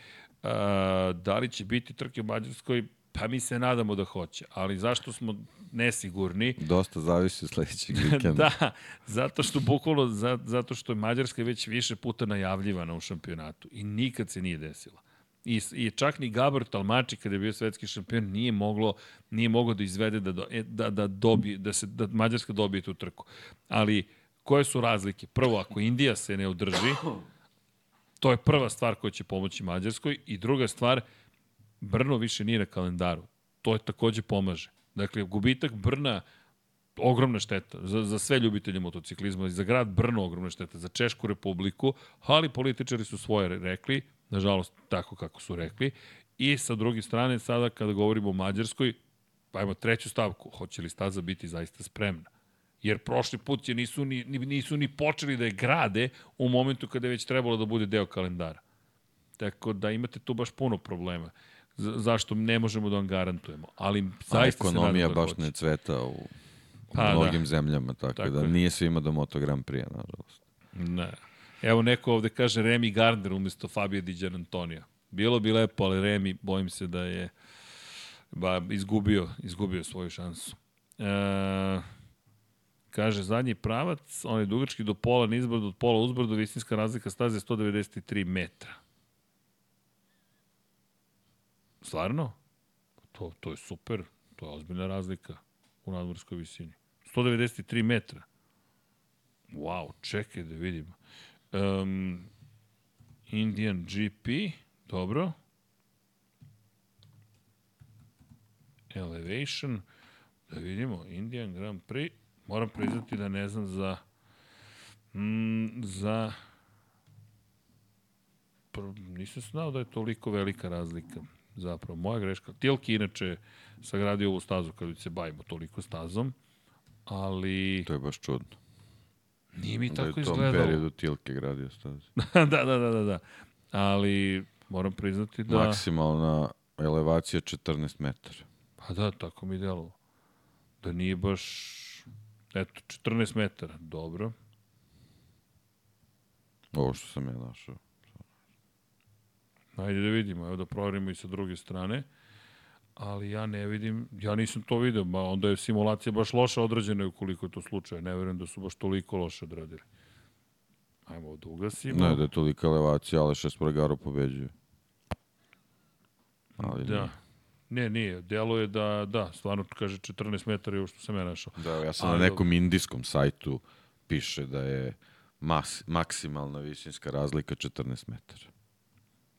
da 1.13 1.37
li 1.39 1.49
će 1.49 1.65
biti 1.65 1.93
trke 1.93 2.21
u 2.21 2.23
Mađarskoj? 2.23 2.87
Pa 3.11 3.27
mi 3.27 3.39
se 3.39 3.59
nadamo 3.59 3.95
da 3.95 4.03
hoće. 4.03 4.45
Ali 4.49 4.77
zašto 4.77 5.13
smo 5.13 5.35
nesigurni? 5.71 6.53
Dosta 6.59 6.99
zavisi 6.99 7.45
od 7.45 7.51
sledećeg 7.51 7.97
vikenda. 8.03 8.31
da, 8.31 8.71
zato 9.05 9.43
što 9.43 9.59
bukvalno, 9.59 10.07
za, 10.07 10.39
zato 10.45 10.75
što 10.75 10.91
je 10.91 10.95
Mađarska 10.95 11.43
već 11.43 11.67
više 11.67 11.95
puta 11.95 12.25
najavljivana 12.25 12.93
u 12.93 12.99
šampionatu 12.99 13.67
i 13.71 13.83
nikad 13.83 14.29
se 14.29 14.41
nije 14.41 14.57
desila. 14.57 15.01
I, 15.45 15.61
i 15.71 15.91
čak 15.91 16.19
ni 16.19 16.29
Gabor 16.29 16.63
Talmači 16.63 17.15
kada 17.15 17.35
je 17.35 17.39
bio 17.39 17.53
svetski 17.53 17.87
šampion 17.87 18.23
nije 18.23 18.51
moglo 18.51 18.93
nije 19.29 19.49
moglo 19.49 19.73
da 19.73 19.83
izvede 19.83 20.19
da 20.19 20.31
do, 20.31 20.45
e, 20.51 20.63
da 20.63 20.89
da 20.89 21.07
dobije 21.07 21.57
da 21.57 21.73
se 21.73 21.85
da 21.85 22.07
Mađarska 22.07 22.53
dobije 22.53 22.81
tu 22.81 22.93
trku. 22.93 23.25
Ali 23.67 24.07
koje 24.43 24.63
su 24.63 24.81
razlike? 24.81 25.27
Prvo 25.27 25.57
ako 25.57 25.79
Indija 25.79 26.15
se 26.15 26.37
ne 26.37 26.47
održi, 26.47 26.93
to 28.19 28.31
je 28.31 28.37
prva 28.37 28.69
stvar 28.69 28.95
koja 28.95 29.11
će 29.11 29.23
pomoći 29.23 29.63
Mađarskoj 29.63 30.17
i 30.25 30.37
druga 30.37 30.67
stvar 30.67 31.01
Brno 31.81 32.17
više 32.17 32.43
nije 32.43 32.59
na 32.59 32.65
kalendaru. 32.65 33.23
To 33.61 33.73
je 33.73 33.79
takođe 33.79 34.21
pomaže. 34.21 34.69
Dakle, 34.95 35.23
gubitak 35.23 35.73
Brna 35.73 36.21
ogromna 36.97 37.39
šteta 37.39 37.77
za, 37.83 38.03
za 38.03 38.19
sve 38.19 38.39
ljubitelje 38.39 38.79
motociklizma 38.79 39.45
i 39.45 39.49
za 39.49 39.63
grad 39.63 39.87
Brno 39.87 40.23
ogromna 40.23 40.49
šteta, 40.49 40.77
za 40.77 40.87
Češku 40.87 41.27
republiku, 41.27 41.93
ali 42.19 42.49
političari 42.49 43.05
su 43.05 43.17
svoje 43.17 43.47
rekli, 43.47 44.01
nažalost 44.31 44.73
tako 44.89 45.15
kako 45.15 45.41
su 45.41 45.55
rekli, 45.55 45.91
i 46.37 46.57
sa 46.57 46.75
druge 46.75 47.01
strane 47.01 47.39
sada 47.39 47.69
kada 47.69 47.93
govorimo 47.93 48.29
o 48.29 48.33
Mađarskoj, 48.33 48.93
pa 49.51 49.59
ajmo 49.59 49.73
treću 49.73 50.09
stavku, 50.09 50.49
hoće 50.49 50.81
li 50.81 50.89
staza 50.89 51.21
biti 51.21 51.47
zaista 51.47 51.83
spremna? 51.83 52.29
Jer 52.81 52.97
prošli 52.97 53.37
put 53.39 53.69
je 53.69 53.75
nisu 53.75 54.05
ni, 54.05 54.23
ni, 54.23 54.39
nisu 54.39 54.77
ni 54.77 54.87
počeli 54.87 55.37
da 55.37 55.45
je 55.45 55.51
grade 55.51 56.09
u 56.37 56.49
momentu 56.49 56.87
kada 56.87 57.07
je 57.07 57.11
već 57.11 57.25
trebalo 57.25 57.57
da 57.57 57.65
bude 57.65 57.85
deo 57.85 58.05
kalendara. 58.05 58.59
Tako 59.37 59.73
da 59.73 59.91
imate 59.91 60.19
tu 60.19 60.33
baš 60.33 60.51
puno 60.51 60.77
problema. 60.77 61.29
Z 61.77 61.91
zašto 61.97 62.35
ne 62.35 62.59
možemo 62.59 62.89
da 62.89 62.95
vam 62.95 63.07
garantujemo. 63.07 63.67
Ali 63.75 63.99
A 63.99 64.03
zaista 64.27 64.63
se 64.63 64.69
ekonomija 64.69 65.07
nadam 65.07 65.15
da 65.15 65.21
baš 65.21 65.29
hoće. 65.29 65.41
ne 65.41 65.51
cveta 65.51 66.01
u, 66.01 66.09
u 66.09 66.93
Pa, 66.95 67.03
da. 67.03 67.11
mnogim 67.11 67.45
zemljama, 67.45 67.93
tako, 67.93 68.13
Tako 68.13 68.29
da 68.29 68.41
je. 68.41 68.47
nije 68.47 68.69
svima 68.69 68.99
do 68.99 69.11
Moto 69.11 69.39
Grand 69.39 69.65
Prix, 69.65 69.83
nažalost. 69.91 70.41
Ne. 70.73 71.11
Evo 71.61 71.81
neko 71.81 72.13
ovde 72.13 72.29
kaže 72.29 72.61
Remy 72.61 72.93
Gardner 72.93 73.33
umesto 73.33 73.67
Fabio 73.67 74.01
Di 74.01 74.25
Antonija. 74.25 74.85
Bilo 75.11 75.39
bi 75.39 75.51
lepo, 75.51 75.83
ali 75.83 76.01
Remy, 76.01 76.37
bojim 76.41 76.69
se 76.69 76.87
da 76.87 77.03
je 77.03 77.29
ba, 78.31 78.61
izgubio, 78.69 79.29
izgubio 79.43 79.83
svoju 79.83 80.09
šansu. 80.09 80.55
E, 80.97 81.81
kaže, 82.89 83.23
zadnji 83.23 83.55
pravac, 83.55 84.25
on 84.25 84.39
je 84.39 84.45
dugački 84.45 84.83
do 84.83 84.93
pola, 84.93 85.27
nizbrdo, 85.27 85.67
od 85.67 85.77
pola 85.77 85.99
uzbrdo, 85.99 86.35
visinska 86.35 86.75
razlika 86.75 87.09
staze 87.09 87.39
193 87.39 88.25
metra. 88.25 88.73
Stvarno? 91.81 92.33
To, 93.11 93.31
to 93.39 93.51
je 93.51 93.57
super, 93.57 94.03
to 94.35 94.45
je 94.45 94.51
ozbiljna 94.51 94.87
razlika 94.87 95.37
u 95.85 95.91
nadmorskoj 95.91 96.37
visini. 96.37 96.73
193 97.15 97.83
metra. 97.83 98.21
Wow, 99.51 99.91
čekaj 100.01 100.43
da 100.43 100.55
vidimo. 100.55 100.93
Um, 101.51 102.19
Indian 103.31 103.85
GP, 103.85 104.51
dobro. 104.87 105.31
Elevation, 108.95 109.81
da 110.49 110.59
vidimo, 110.59 111.05
Indian 111.05 111.53
Grand 111.53 111.81
Prix. 111.87 112.13
Moram 112.47 112.69
priznati 112.69 113.17
da 113.17 113.27
ne 113.29 113.47
znam 113.47 113.67
za 113.67 113.97
mm, 115.13 115.83
za 115.83 116.33
pr- 118.73 119.17
nisam 119.17 119.41
znao 119.41 119.71
da 119.71 119.79
je 119.79 119.85
toliko 119.91 120.31
velika 120.31 120.69
razlika. 120.69 121.21
Zapravo, 121.55 121.95
moja 121.95 122.19
greška. 122.19 122.53
Tilki 122.59 122.93
inače 122.95 123.37
sagradio 123.83 124.29
ovu 124.29 124.39
stazu 124.39 124.73
kada 124.73 124.95
se 124.95 125.09
bavimo 125.09 125.43
toliko 125.43 125.81
stazom, 125.81 126.33
ali 127.05 127.83
To 127.87 127.93
je 127.93 127.99
baš 127.99 128.19
čudno. 128.19 128.60
Nije 129.57 129.79
mi 129.79 129.89
Da 129.89 130.01
je 130.01 130.07
tako 130.07 130.19
u 130.19 130.23
tom 130.23 130.33
izgledalo. 130.33 130.63
periodu 130.65 130.89
Tilke 130.89 131.33
gradio 131.33 131.69
stazu. 131.69 132.07
da, 132.33 132.45
da, 132.45 132.65
da, 132.65 132.89
da, 132.91 133.03
da. 133.03 133.19
Ali 133.71 134.45
moram 134.69 134.91
priznati 134.91 135.43
da... 135.43 135.57
Maksimalna 135.57 136.49
elevacija 136.77 137.41
14 137.41 137.95
metara. 137.99 138.45
Pa 138.75 138.93
da, 138.93 139.11
tako 139.11 139.45
mi 139.45 139.57
delo. 139.57 139.91
Da 140.83 140.91
nije 140.91 141.15
baš... 141.15 141.43
Eto, 142.53 142.81
14 142.87 143.37
metara. 143.37 143.77
Dobro. 143.79 144.31
Ovo 146.75 146.93
što 146.93 147.07
sam 147.07 147.27
ja 147.27 147.33
našao. 147.33 147.75
Ajde 149.75 150.01
da 150.01 150.07
vidimo. 150.07 150.47
Evo 150.47 150.55
da 150.55 150.65
proverimo 150.65 151.09
i 151.09 151.15
sa 151.15 151.27
druge 151.27 151.55
strane. 151.55 152.03
Ali 152.93 153.31
ja 153.31 153.45
ne 153.45 153.67
vidim, 153.67 154.07
ja 154.11 154.35
nisam 154.35 154.61
to 154.61 154.77
video, 154.77 155.03
ma 155.03 155.23
onda 155.23 155.49
je 155.49 155.57
simulacija 155.57 156.13
baš 156.13 156.33
loša 156.33 156.61
odrađena 156.61 157.07
ukoliko 157.07 157.45
je 157.45 157.51
to 157.51 157.61
slučaj. 157.61 158.01
Ne 158.01 158.15
verujem 158.15 158.37
da 158.37 158.47
su 158.47 158.61
baš 158.61 158.75
toliko 158.75 159.17
loše 159.17 159.45
odradili. 159.45 159.81
Ajmo 161.05 161.37
da 161.37 161.49
ugasimo. 161.49 162.09
Ne, 162.09 162.15
da 162.15 162.21
je 162.21 162.29
tolika 162.29 162.67
elevacija, 162.67 163.23
ali 163.23 163.35
Šespargaro 163.35 163.95
pobeđuje. 163.95 164.49
Ali 166.57 166.85
Da. 166.85 166.93
nije. 166.93 167.09
Ne, 167.69 167.89
nije. 167.89 168.21
Delo 168.21 168.57
je 168.57 168.67
da, 168.67 169.05
da, 169.09 169.31
stvarno 169.33 169.65
kaže 169.79 169.97
14 169.97 170.47
metara 170.47 170.77
je 170.77 170.79
ovo 170.79 170.87
što 170.87 170.99
sam 170.99 171.15
ja 171.15 171.23
našao. 171.23 171.53
Da, 171.63 171.75
ja 171.75 171.93
sam 171.93 172.09
Ali 172.09 172.19
na 172.19 172.25
nekom 172.25 172.53
indijskom 172.53 173.03
sajtu 173.03 173.59
piše 174.07 174.45
da 174.45 174.61
je 174.61 174.97
mas, 175.39 175.83
maksimalna 175.87 176.59
visinska 176.59 177.09
razlika 177.09 177.55
14 177.55 178.09
metara. 178.09 178.51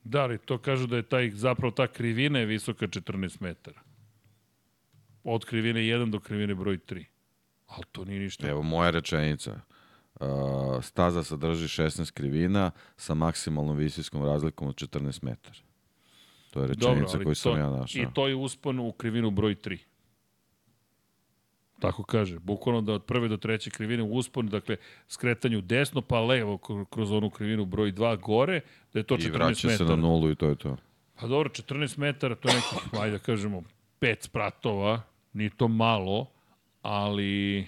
Da, 0.05 0.23
ali 0.23 0.39
to 0.39 0.59
kažu 0.59 0.87
da 0.87 0.97
je 0.97 1.03
taj, 1.03 1.31
zapravo 1.31 1.71
ta 1.71 1.87
krivina 1.87 2.39
je 2.39 2.47
visoka 2.47 2.87
14 2.87 3.43
metara. 3.43 3.81
Od 5.25 5.45
krivine 5.45 5.81
1 5.81 6.11
do 6.11 6.21
krivine 6.21 6.55
broj 6.55 6.79
3. 6.79 7.05
Ali 7.67 7.85
to 7.93 8.05
nije 8.05 8.21
ništa. 8.21 8.49
Evo 8.49 8.63
moja 8.63 8.91
rečenica. 8.91 9.61
Uh, 10.21 10.85
staza 10.85 11.25
sadrži 11.25 11.83
16 11.83 12.13
krivina 12.13 12.71
sa 12.97 13.15
maksimalnom 13.15 13.77
visinskom 13.77 14.25
razlikom 14.25 14.69
od 14.69 14.75
14 14.75 15.25
metara. 15.25 15.59
To 16.51 16.61
je 16.61 16.69
rečenica 16.69 17.19
koju 17.25 17.35
sam 17.35 17.53
to, 17.53 17.59
ja 17.59 17.71
našao. 17.71 18.03
I 18.03 18.07
to 18.15 18.29
je 18.29 18.35
uspon 18.35 18.79
u 18.79 18.93
krivinu 18.93 19.31
broj 19.31 19.55
3. 19.55 19.79
Tako 21.83 22.03
kaže. 22.03 22.39
Bukvalno 22.39 22.81
da 22.81 22.93
od 22.93 23.05
prve 23.05 23.29
do 23.29 23.37
treće 23.37 23.71
krivine 23.71 24.03
uspon, 24.03 24.47
dakle, 24.47 24.77
skretanju 25.09 25.61
desno 25.61 26.03
pa 26.03 26.21
levo 26.21 26.57
kro- 26.57 26.85
kroz 26.91 27.13
onu 27.13 27.31
krivinu 27.31 27.65
broj 27.65 27.93
2 27.93 28.21
gore, 28.21 28.61
da 28.93 28.99
je 28.99 29.03
to 29.03 29.15
I 29.15 29.19
14 29.19 29.33
vraća 29.33 29.69
metara. 29.69 29.89
se 29.89 29.97
na 29.97 29.97
nulu 29.97 30.31
i 30.31 30.35
to 30.35 30.49
je 30.49 30.55
to. 30.55 30.77
Pa 31.21 31.27
dobro, 31.27 31.51
14 31.51 31.99
metara, 31.99 32.35
to 32.35 32.49
je 32.49 32.55
nekih, 32.55 33.01
ajde 33.01 33.19
da 33.19 33.25
kažemo, 33.25 33.63
5 34.01 34.17
spratova, 34.21 35.03
ni 35.33 35.51
to 35.51 35.69
malo, 35.69 36.27
ali 36.83 37.67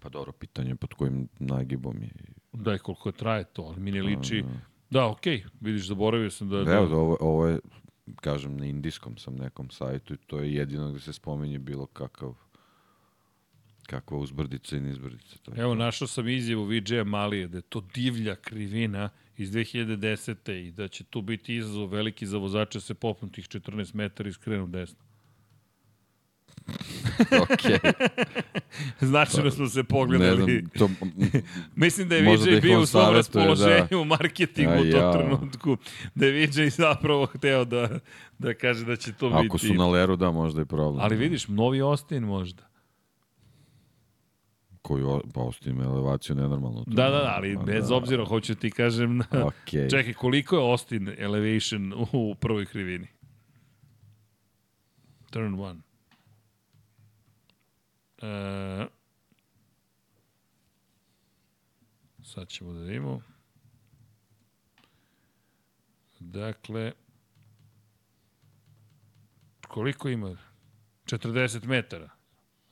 Pa 0.00 0.08
dobro, 0.08 0.32
pitanje 0.32 0.74
pod 0.74 0.94
kojim 0.94 1.28
nagibom 1.38 2.02
je. 2.02 2.10
daj 2.52 2.78
koliko 2.78 3.12
traje 3.12 3.44
to, 3.44 3.62
ali 3.62 3.80
mi 3.80 3.92
ne 3.92 4.02
liči. 4.02 4.44
Da, 4.90 5.06
okej, 5.06 5.38
okay, 5.38 5.48
vidiš, 5.60 5.86
zaboravio 5.86 6.30
sam 6.30 6.48
da... 6.48 6.56
Evo, 6.56 6.86
da, 6.86 6.96
ovo, 6.96 7.16
ovo 7.20 7.46
je, 7.46 7.58
kažem, 8.16 8.56
na 8.56 8.66
indijskom 8.66 9.16
sam 9.16 9.36
nekom 9.36 9.70
sajtu 9.70 10.14
i 10.14 10.16
to 10.16 10.38
je 10.38 10.54
jedino 10.54 10.90
gde 10.90 11.00
se 11.00 11.12
spominje 11.12 11.58
bilo 11.58 11.86
kakav 11.86 12.34
kakva 13.86 14.18
uzbrdica 14.18 14.76
i 14.76 14.80
nizbrdica. 14.80 15.36
To 15.42 15.52
Evo, 15.56 15.70
to. 15.70 15.74
našao 15.74 16.08
sam 16.08 16.28
izjavu 16.28 16.64
VJ 16.64 17.02
Malije 17.04 17.48
da 17.48 17.58
je 17.58 17.62
to 17.62 17.80
divlja 17.94 18.36
krivina 18.36 19.10
iz 19.36 19.50
2010. 19.52 20.52
i 20.52 20.70
da 20.70 20.88
će 20.88 21.04
tu 21.04 21.22
biti 21.22 21.56
izazov 21.56 21.86
veliki 21.86 22.26
za 22.26 22.38
vozače 22.38 22.78
da 22.78 22.80
se 22.80 22.94
popnu 22.94 23.28
tih 23.28 23.48
14 23.48 23.94
metara 23.94 24.28
i 24.28 24.32
skrenu 24.32 24.66
desno. 24.66 25.04
Okej. 27.42 27.78
Značajno 29.00 29.50
smo 29.50 29.66
se 29.66 29.78
Ne 29.78 29.84
pogledali. 29.84 30.64
znam, 30.76 30.94
to, 30.96 31.06
Mislim 31.84 32.08
da 32.08 32.16
je 32.16 32.22
Možda 32.22 32.50
da 32.50 32.60
bio 32.60 32.80
u 32.80 32.86
svom 32.86 33.04
da. 33.04 33.10
raspoloženju 33.12 34.00
u 34.00 34.04
marketingu 34.04 34.72
A 34.72 34.80
u 34.80 34.90
tom 34.90 35.00
ja. 35.00 35.12
trenutku. 35.12 35.76
Da 36.14 36.26
je 36.26 36.46
VJ 36.46 36.68
zapravo 36.68 37.26
hteo 37.26 37.64
da, 37.64 37.98
da 38.38 38.54
kaže 38.54 38.84
da 38.84 38.96
će 38.96 39.12
to 39.12 39.30
biti... 39.30 39.46
ako 39.46 39.58
su 39.58 39.74
na 39.74 39.88
leru, 39.88 40.16
da, 40.16 40.30
možda 40.30 40.60
je 40.60 40.66
problem. 40.66 41.04
Ali 41.04 41.16
vidiš, 41.16 41.48
novi 41.48 41.80
Austin 41.80 42.22
možda. 42.22 42.73
Koji, 44.84 45.04
o- 45.04 45.22
pa 45.34 45.40
ima 45.66 45.84
elevaciju 45.84 46.36
nenormalno. 46.36 46.84
Da, 46.86 47.02
da, 47.04 47.10
da, 47.10 47.32
ali 47.36 47.54
Ma 47.54 47.62
bez 47.62 47.88
da. 47.88 47.94
obzira, 47.94 48.24
hoću 48.24 48.54
ti 48.54 48.70
kažem, 48.70 49.16
na, 49.16 49.46
Okej. 49.46 49.90
čekaj, 49.90 50.12
koliko 50.12 50.56
je 50.56 50.62
Austin 50.62 51.14
elevation 51.18 51.92
u 52.12 52.34
prvoj 52.34 52.66
krivini? 52.66 53.06
Turn 55.30 55.60
one. 55.60 55.80
E, 58.22 58.86
sad 62.24 62.48
ćemo 62.48 62.72
da 62.72 62.80
vidimo. 62.80 63.20
Dakle, 66.20 66.92
koliko 69.68 70.08
ima? 70.08 70.36
40 71.04 71.66
metara. 71.66 72.10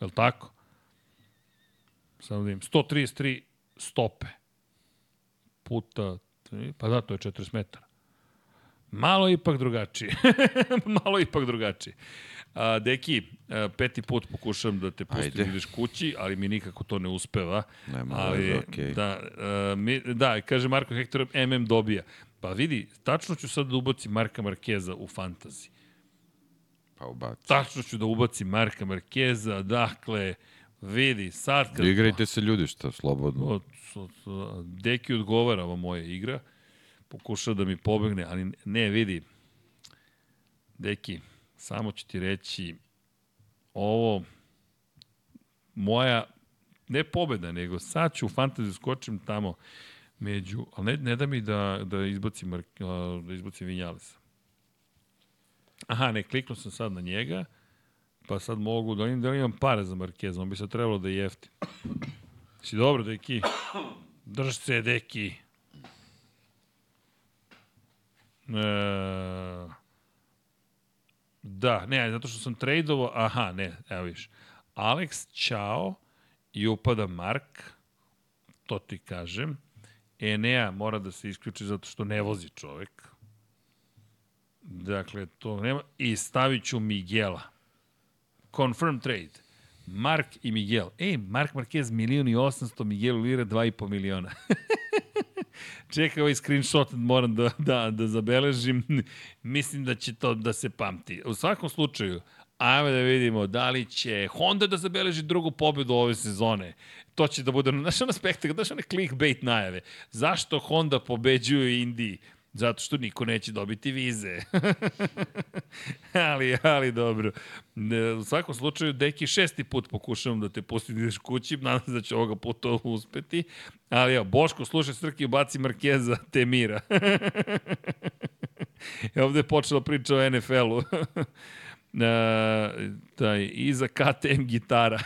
Je 0.00 0.05
li 0.05 0.10
tako? 0.10 0.51
Samo 2.23 2.41
da 2.41 2.47
vidim. 2.47 2.60
133 2.60 3.41
stope. 3.76 4.26
Puta, 5.62 6.18
pa 6.78 6.89
da, 6.89 7.01
to 7.01 7.15
je 7.15 7.18
40 7.18 7.55
metara. 7.55 7.86
Malo 8.91 9.28
ipak 9.28 9.59
drugačije. 9.59 10.15
Malo 11.05 11.20
ipak 11.20 11.44
drugačije. 11.44 11.94
A, 12.55 12.78
deki, 12.78 13.23
a, 13.49 13.68
peti 13.76 14.02
put 14.02 14.26
pokušavam 14.31 14.81
da 14.81 14.91
te 14.91 15.05
pustim 15.05 15.25
Ajde. 15.25 15.44
da 15.44 15.51
ideš 15.51 15.65
kući, 15.65 16.15
ali 16.18 16.36
mi 16.36 16.49
nikako 16.49 16.84
to 16.84 16.99
ne 16.99 17.09
uspeva. 17.09 17.62
Nema 17.86 18.15
ali, 18.18 18.39
veze, 18.39 18.59
okej. 18.59 18.92
da, 18.94 19.20
a, 19.39 19.75
mi, 19.76 20.01
da, 20.01 20.41
kaže 20.41 20.68
Marko 20.68 20.94
Hektor, 20.94 21.26
MM 21.34 21.67
dobija. 21.67 22.02
Pa 22.41 22.52
vidi, 22.52 22.89
tačno 23.02 23.34
ću 23.34 23.49
sad 23.49 23.67
da 23.67 23.76
ubacim 23.76 24.12
Marka 24.12 24.42
Markeza 24.42 24.94
u 24.94 25.09
fantazi. 25.09 25.70
Pa 26.99 27.07
ubaci. 27.07 27.49
Tačno 27.49 27.83
ću 27.83 27.99
da 27.99 28.05
ubacim 28.05 28.49
Marka 28.49 28.84
Markeza, 28.84 29.62
dakle, 29.62 30.34
vidi, 30.83 31.31
sad 31.31 31.77
kad... 31.77 31.86
Igrajte 31.86 32.27
se 32.27 32.41
ljudi, 32.41 32.67
šta, 32.67 32.93
slobodno. 32.93 33.44
Od, 33.44 33.62
od, 33.94 34.11
od, 34.25 34.67
Deki 34.67 35.15
odgovara 35.15 35.65
ova 35.65 35.77
moja 35.77 36.02
igra. 36.02 36.41
Pokušao 37.09 37.55
da 37.55 37.65
mi 37.65 37.77
pobegne, 37.77 38.25
ali 38.25 38.52
ne, 38.65 38.89
vidi. 38.89 39.23
Deki, 40.78 41.20
samo 41.57 41.93
ću 41.93 42.07
ti 42.07 42.20
reći 42.20 42.77
ovo 43.75 44.23
moja 45.75 46.25
ne 46.89 47.05
pobeda, 47.05 47.52
nego 47.52 47.78
sad 47.78 48.15
ću 48.15 48.27
u 48.27 48.28
fantaziju 48.28 48.75
skočim 48.75 49.19
tamo 49.19 49.55
među, 50.19 50.67
ali 50.77 50.85
ne, 50.86 50.97
ne 50.97 51.17
da 51.17 51.27
mi 51.27 51.41
da, 51.41 51.81
da 51.85 52.07
izbacim, 52.07 52.62
da 53.27 53.35
izbacim 53.35 53.67
Vinjalesa. 53.67 54.19
Aha, 55.86 56.12
ne, 56.12 56.23
kliknuo 56.23 56.57
sam 56.57 56.70
sad 56.70 56.93
na 56.93 57.01
njega, 57.01 57.44
pa 58.28 58.39
sad 58.39 58.59
mogu 58.59 58.94
da 58.94 59.05
vidim 59.05 59.20
da 59.20 59.34
imam 59.34 59.52
pare 59.52 59.84
za 59.84 59.94
Markeza, 59.94 60.42
on 60.42 60.51
bi 60.51 60.57
sad 60.57 60.70
trebalo 60.70 60.99
da 60.99 61.09
je 61.09 61.17
jeftin. 61.17 61.51
Si 62.62 62.76
dobro, 62.76 63.02
deki? 63.02 63.41
Drž 64.25 64.57
se, 64.57 64.83
deki. 64.83 65.33
E, 68.49 68.62
da, 71.42 71.86
ne, 71.86 72.10
zato 72.10 72.28
što 72.28 72.39
sam 72.39 72.55
tradeovao, 72.55 73.10
aha, 73.15 73.52
ne, 73.52 73.76
evo 73.89 74.02
viš. 74.02 74.31
Alex, 74.75 75.26
čao, 75.33 75.94
i 76.52 76.68
upada 76.68 77.07
Mark, 77.07 77.62
to 78.67 78.78
ti 78.78 78.99
kažem. 78.99 79.59
Enea 80.18 80.70
mora 80.70 80.99
da 80.99 81.10
se 81.10 81.28
isključi 81.28 81.65
zato 81.65 81.89
što 81.89 82.05
ne 82.05 82.23
vozi 82.23 82.49
čovek. 82.49 83.09
Dakle, 84.62 85.26
to 85.26 85.60
nema. 85.60 85.81
I 85.99 86.17
stavit 86.17 86.65
ću 86.65 86.81
Miguela. 86.81 87.42
Confirm 88.56 89.00
trade. 89.00 89.42
Mark 89.86 90.26
i 90.42 90.52
Miguel. 90.52 90.90
Ej, 90.98 91.16
Mark 91.16 91.55
Marquez 91.55 91.90
milion 91.90 92.28
i 92.28 92.34
800, 92.34 92.84
Miguel 92.84 93.20
Lira 93.20 93.44
2,5 93.44 93.89
miliona. 93.89 94.31
Čekaj, 95.94 96.20
ovaj 96.20 96.34
screenshot 96.34 96.89
moram 96.92 97.34
da, 97.34 97.50
da, 97.58 97.90
da 97.90 98.06
zabeležim. 98.06 98.82
Mislim 99.42 99.84
da 99.84 99.94
će 99.94 100.14
to 100.14 100.34
da 100.34 100.52
se 100.52 100.70
pamti. 100.70 101.22
U 101.24 101.34
svakom 101.34 101.68
slučaju, 101.68 102.20
ajmo 102.58 102.90
da 102.90 102.97
vidimo 102.97 103.47
da 103.47 103.70
li 103.70 103.84
će 103.84 104.28
Honda 104.31 104.66
da 104.66 104.76
zabeleži 104.76 105.22
drugu 105.22 105.50
pobedu 105.50 105.94
ove 105.94 106.14
sezone. 106.14 106.74
To 107.14 107.26
će 107.26 107.42
da 107.42 107.52
bude, 107.52 107.70
znaš 107.70 108.00
ono 108.02 108.12
spektakl, 108.12 108.55
znaš 108.55 108.70
one 108.70 108.82
clickbait 108.82 109.42
najave. 109.42 109.81
Zašto 110.10 110.58
Honda 110.58 111.00
pobeđuje 111.00 111.82
Indiji? 111.82 112.18
Zato 112.52 112.82
što 112.82 112.97
niko 112.97 113.24
neće 113.24 113.52
dobiti 113.52 113.92
vize. 113.92 114.39
ali, 116.32 116.56
ali 116.62 116.92
dobro. 116.92 117.32
U 118.20 118.24
svakom 118.24 118.55
slučaju, 118.55 118.92
deki 118.92 119.26
šesti 119.26 119.64
put 119.64 119.89
pokušavam 119.89 120.40
da 120.40 120.48
te 120.48 120.62
pustim 120.62 121.10
kući, 121.22 121.56
nadam 121.56 121.86
se 121.86 121.92
da 121.92 122.00
će 122.00 122.16
ovoga 122.16 122.36
puta 122.36 122.68
uspeti. 122.82 123.42
Ali 123.89 124.14
evo, 124.14 124.24
Boško, 124.24 124.64
slušaj 124.64 124.94
Srki, 124.94 125.26
baci 125.26 125.58
Markeza 125.58 126.16
Temira. 126.31 126.81
I 129.16 129.20
ovde 129.20 129.39
je 129.39 129.48
počela 129.48 129.81
priča 129.81 130.16
o 130.16 130.31
NFL-u. 130.31 130.82
E, 131.94 132.70
taj, 133.14 133.50
iza 133.52 133.89
KTM 133.89 134.42
gitara. 134.42 134.98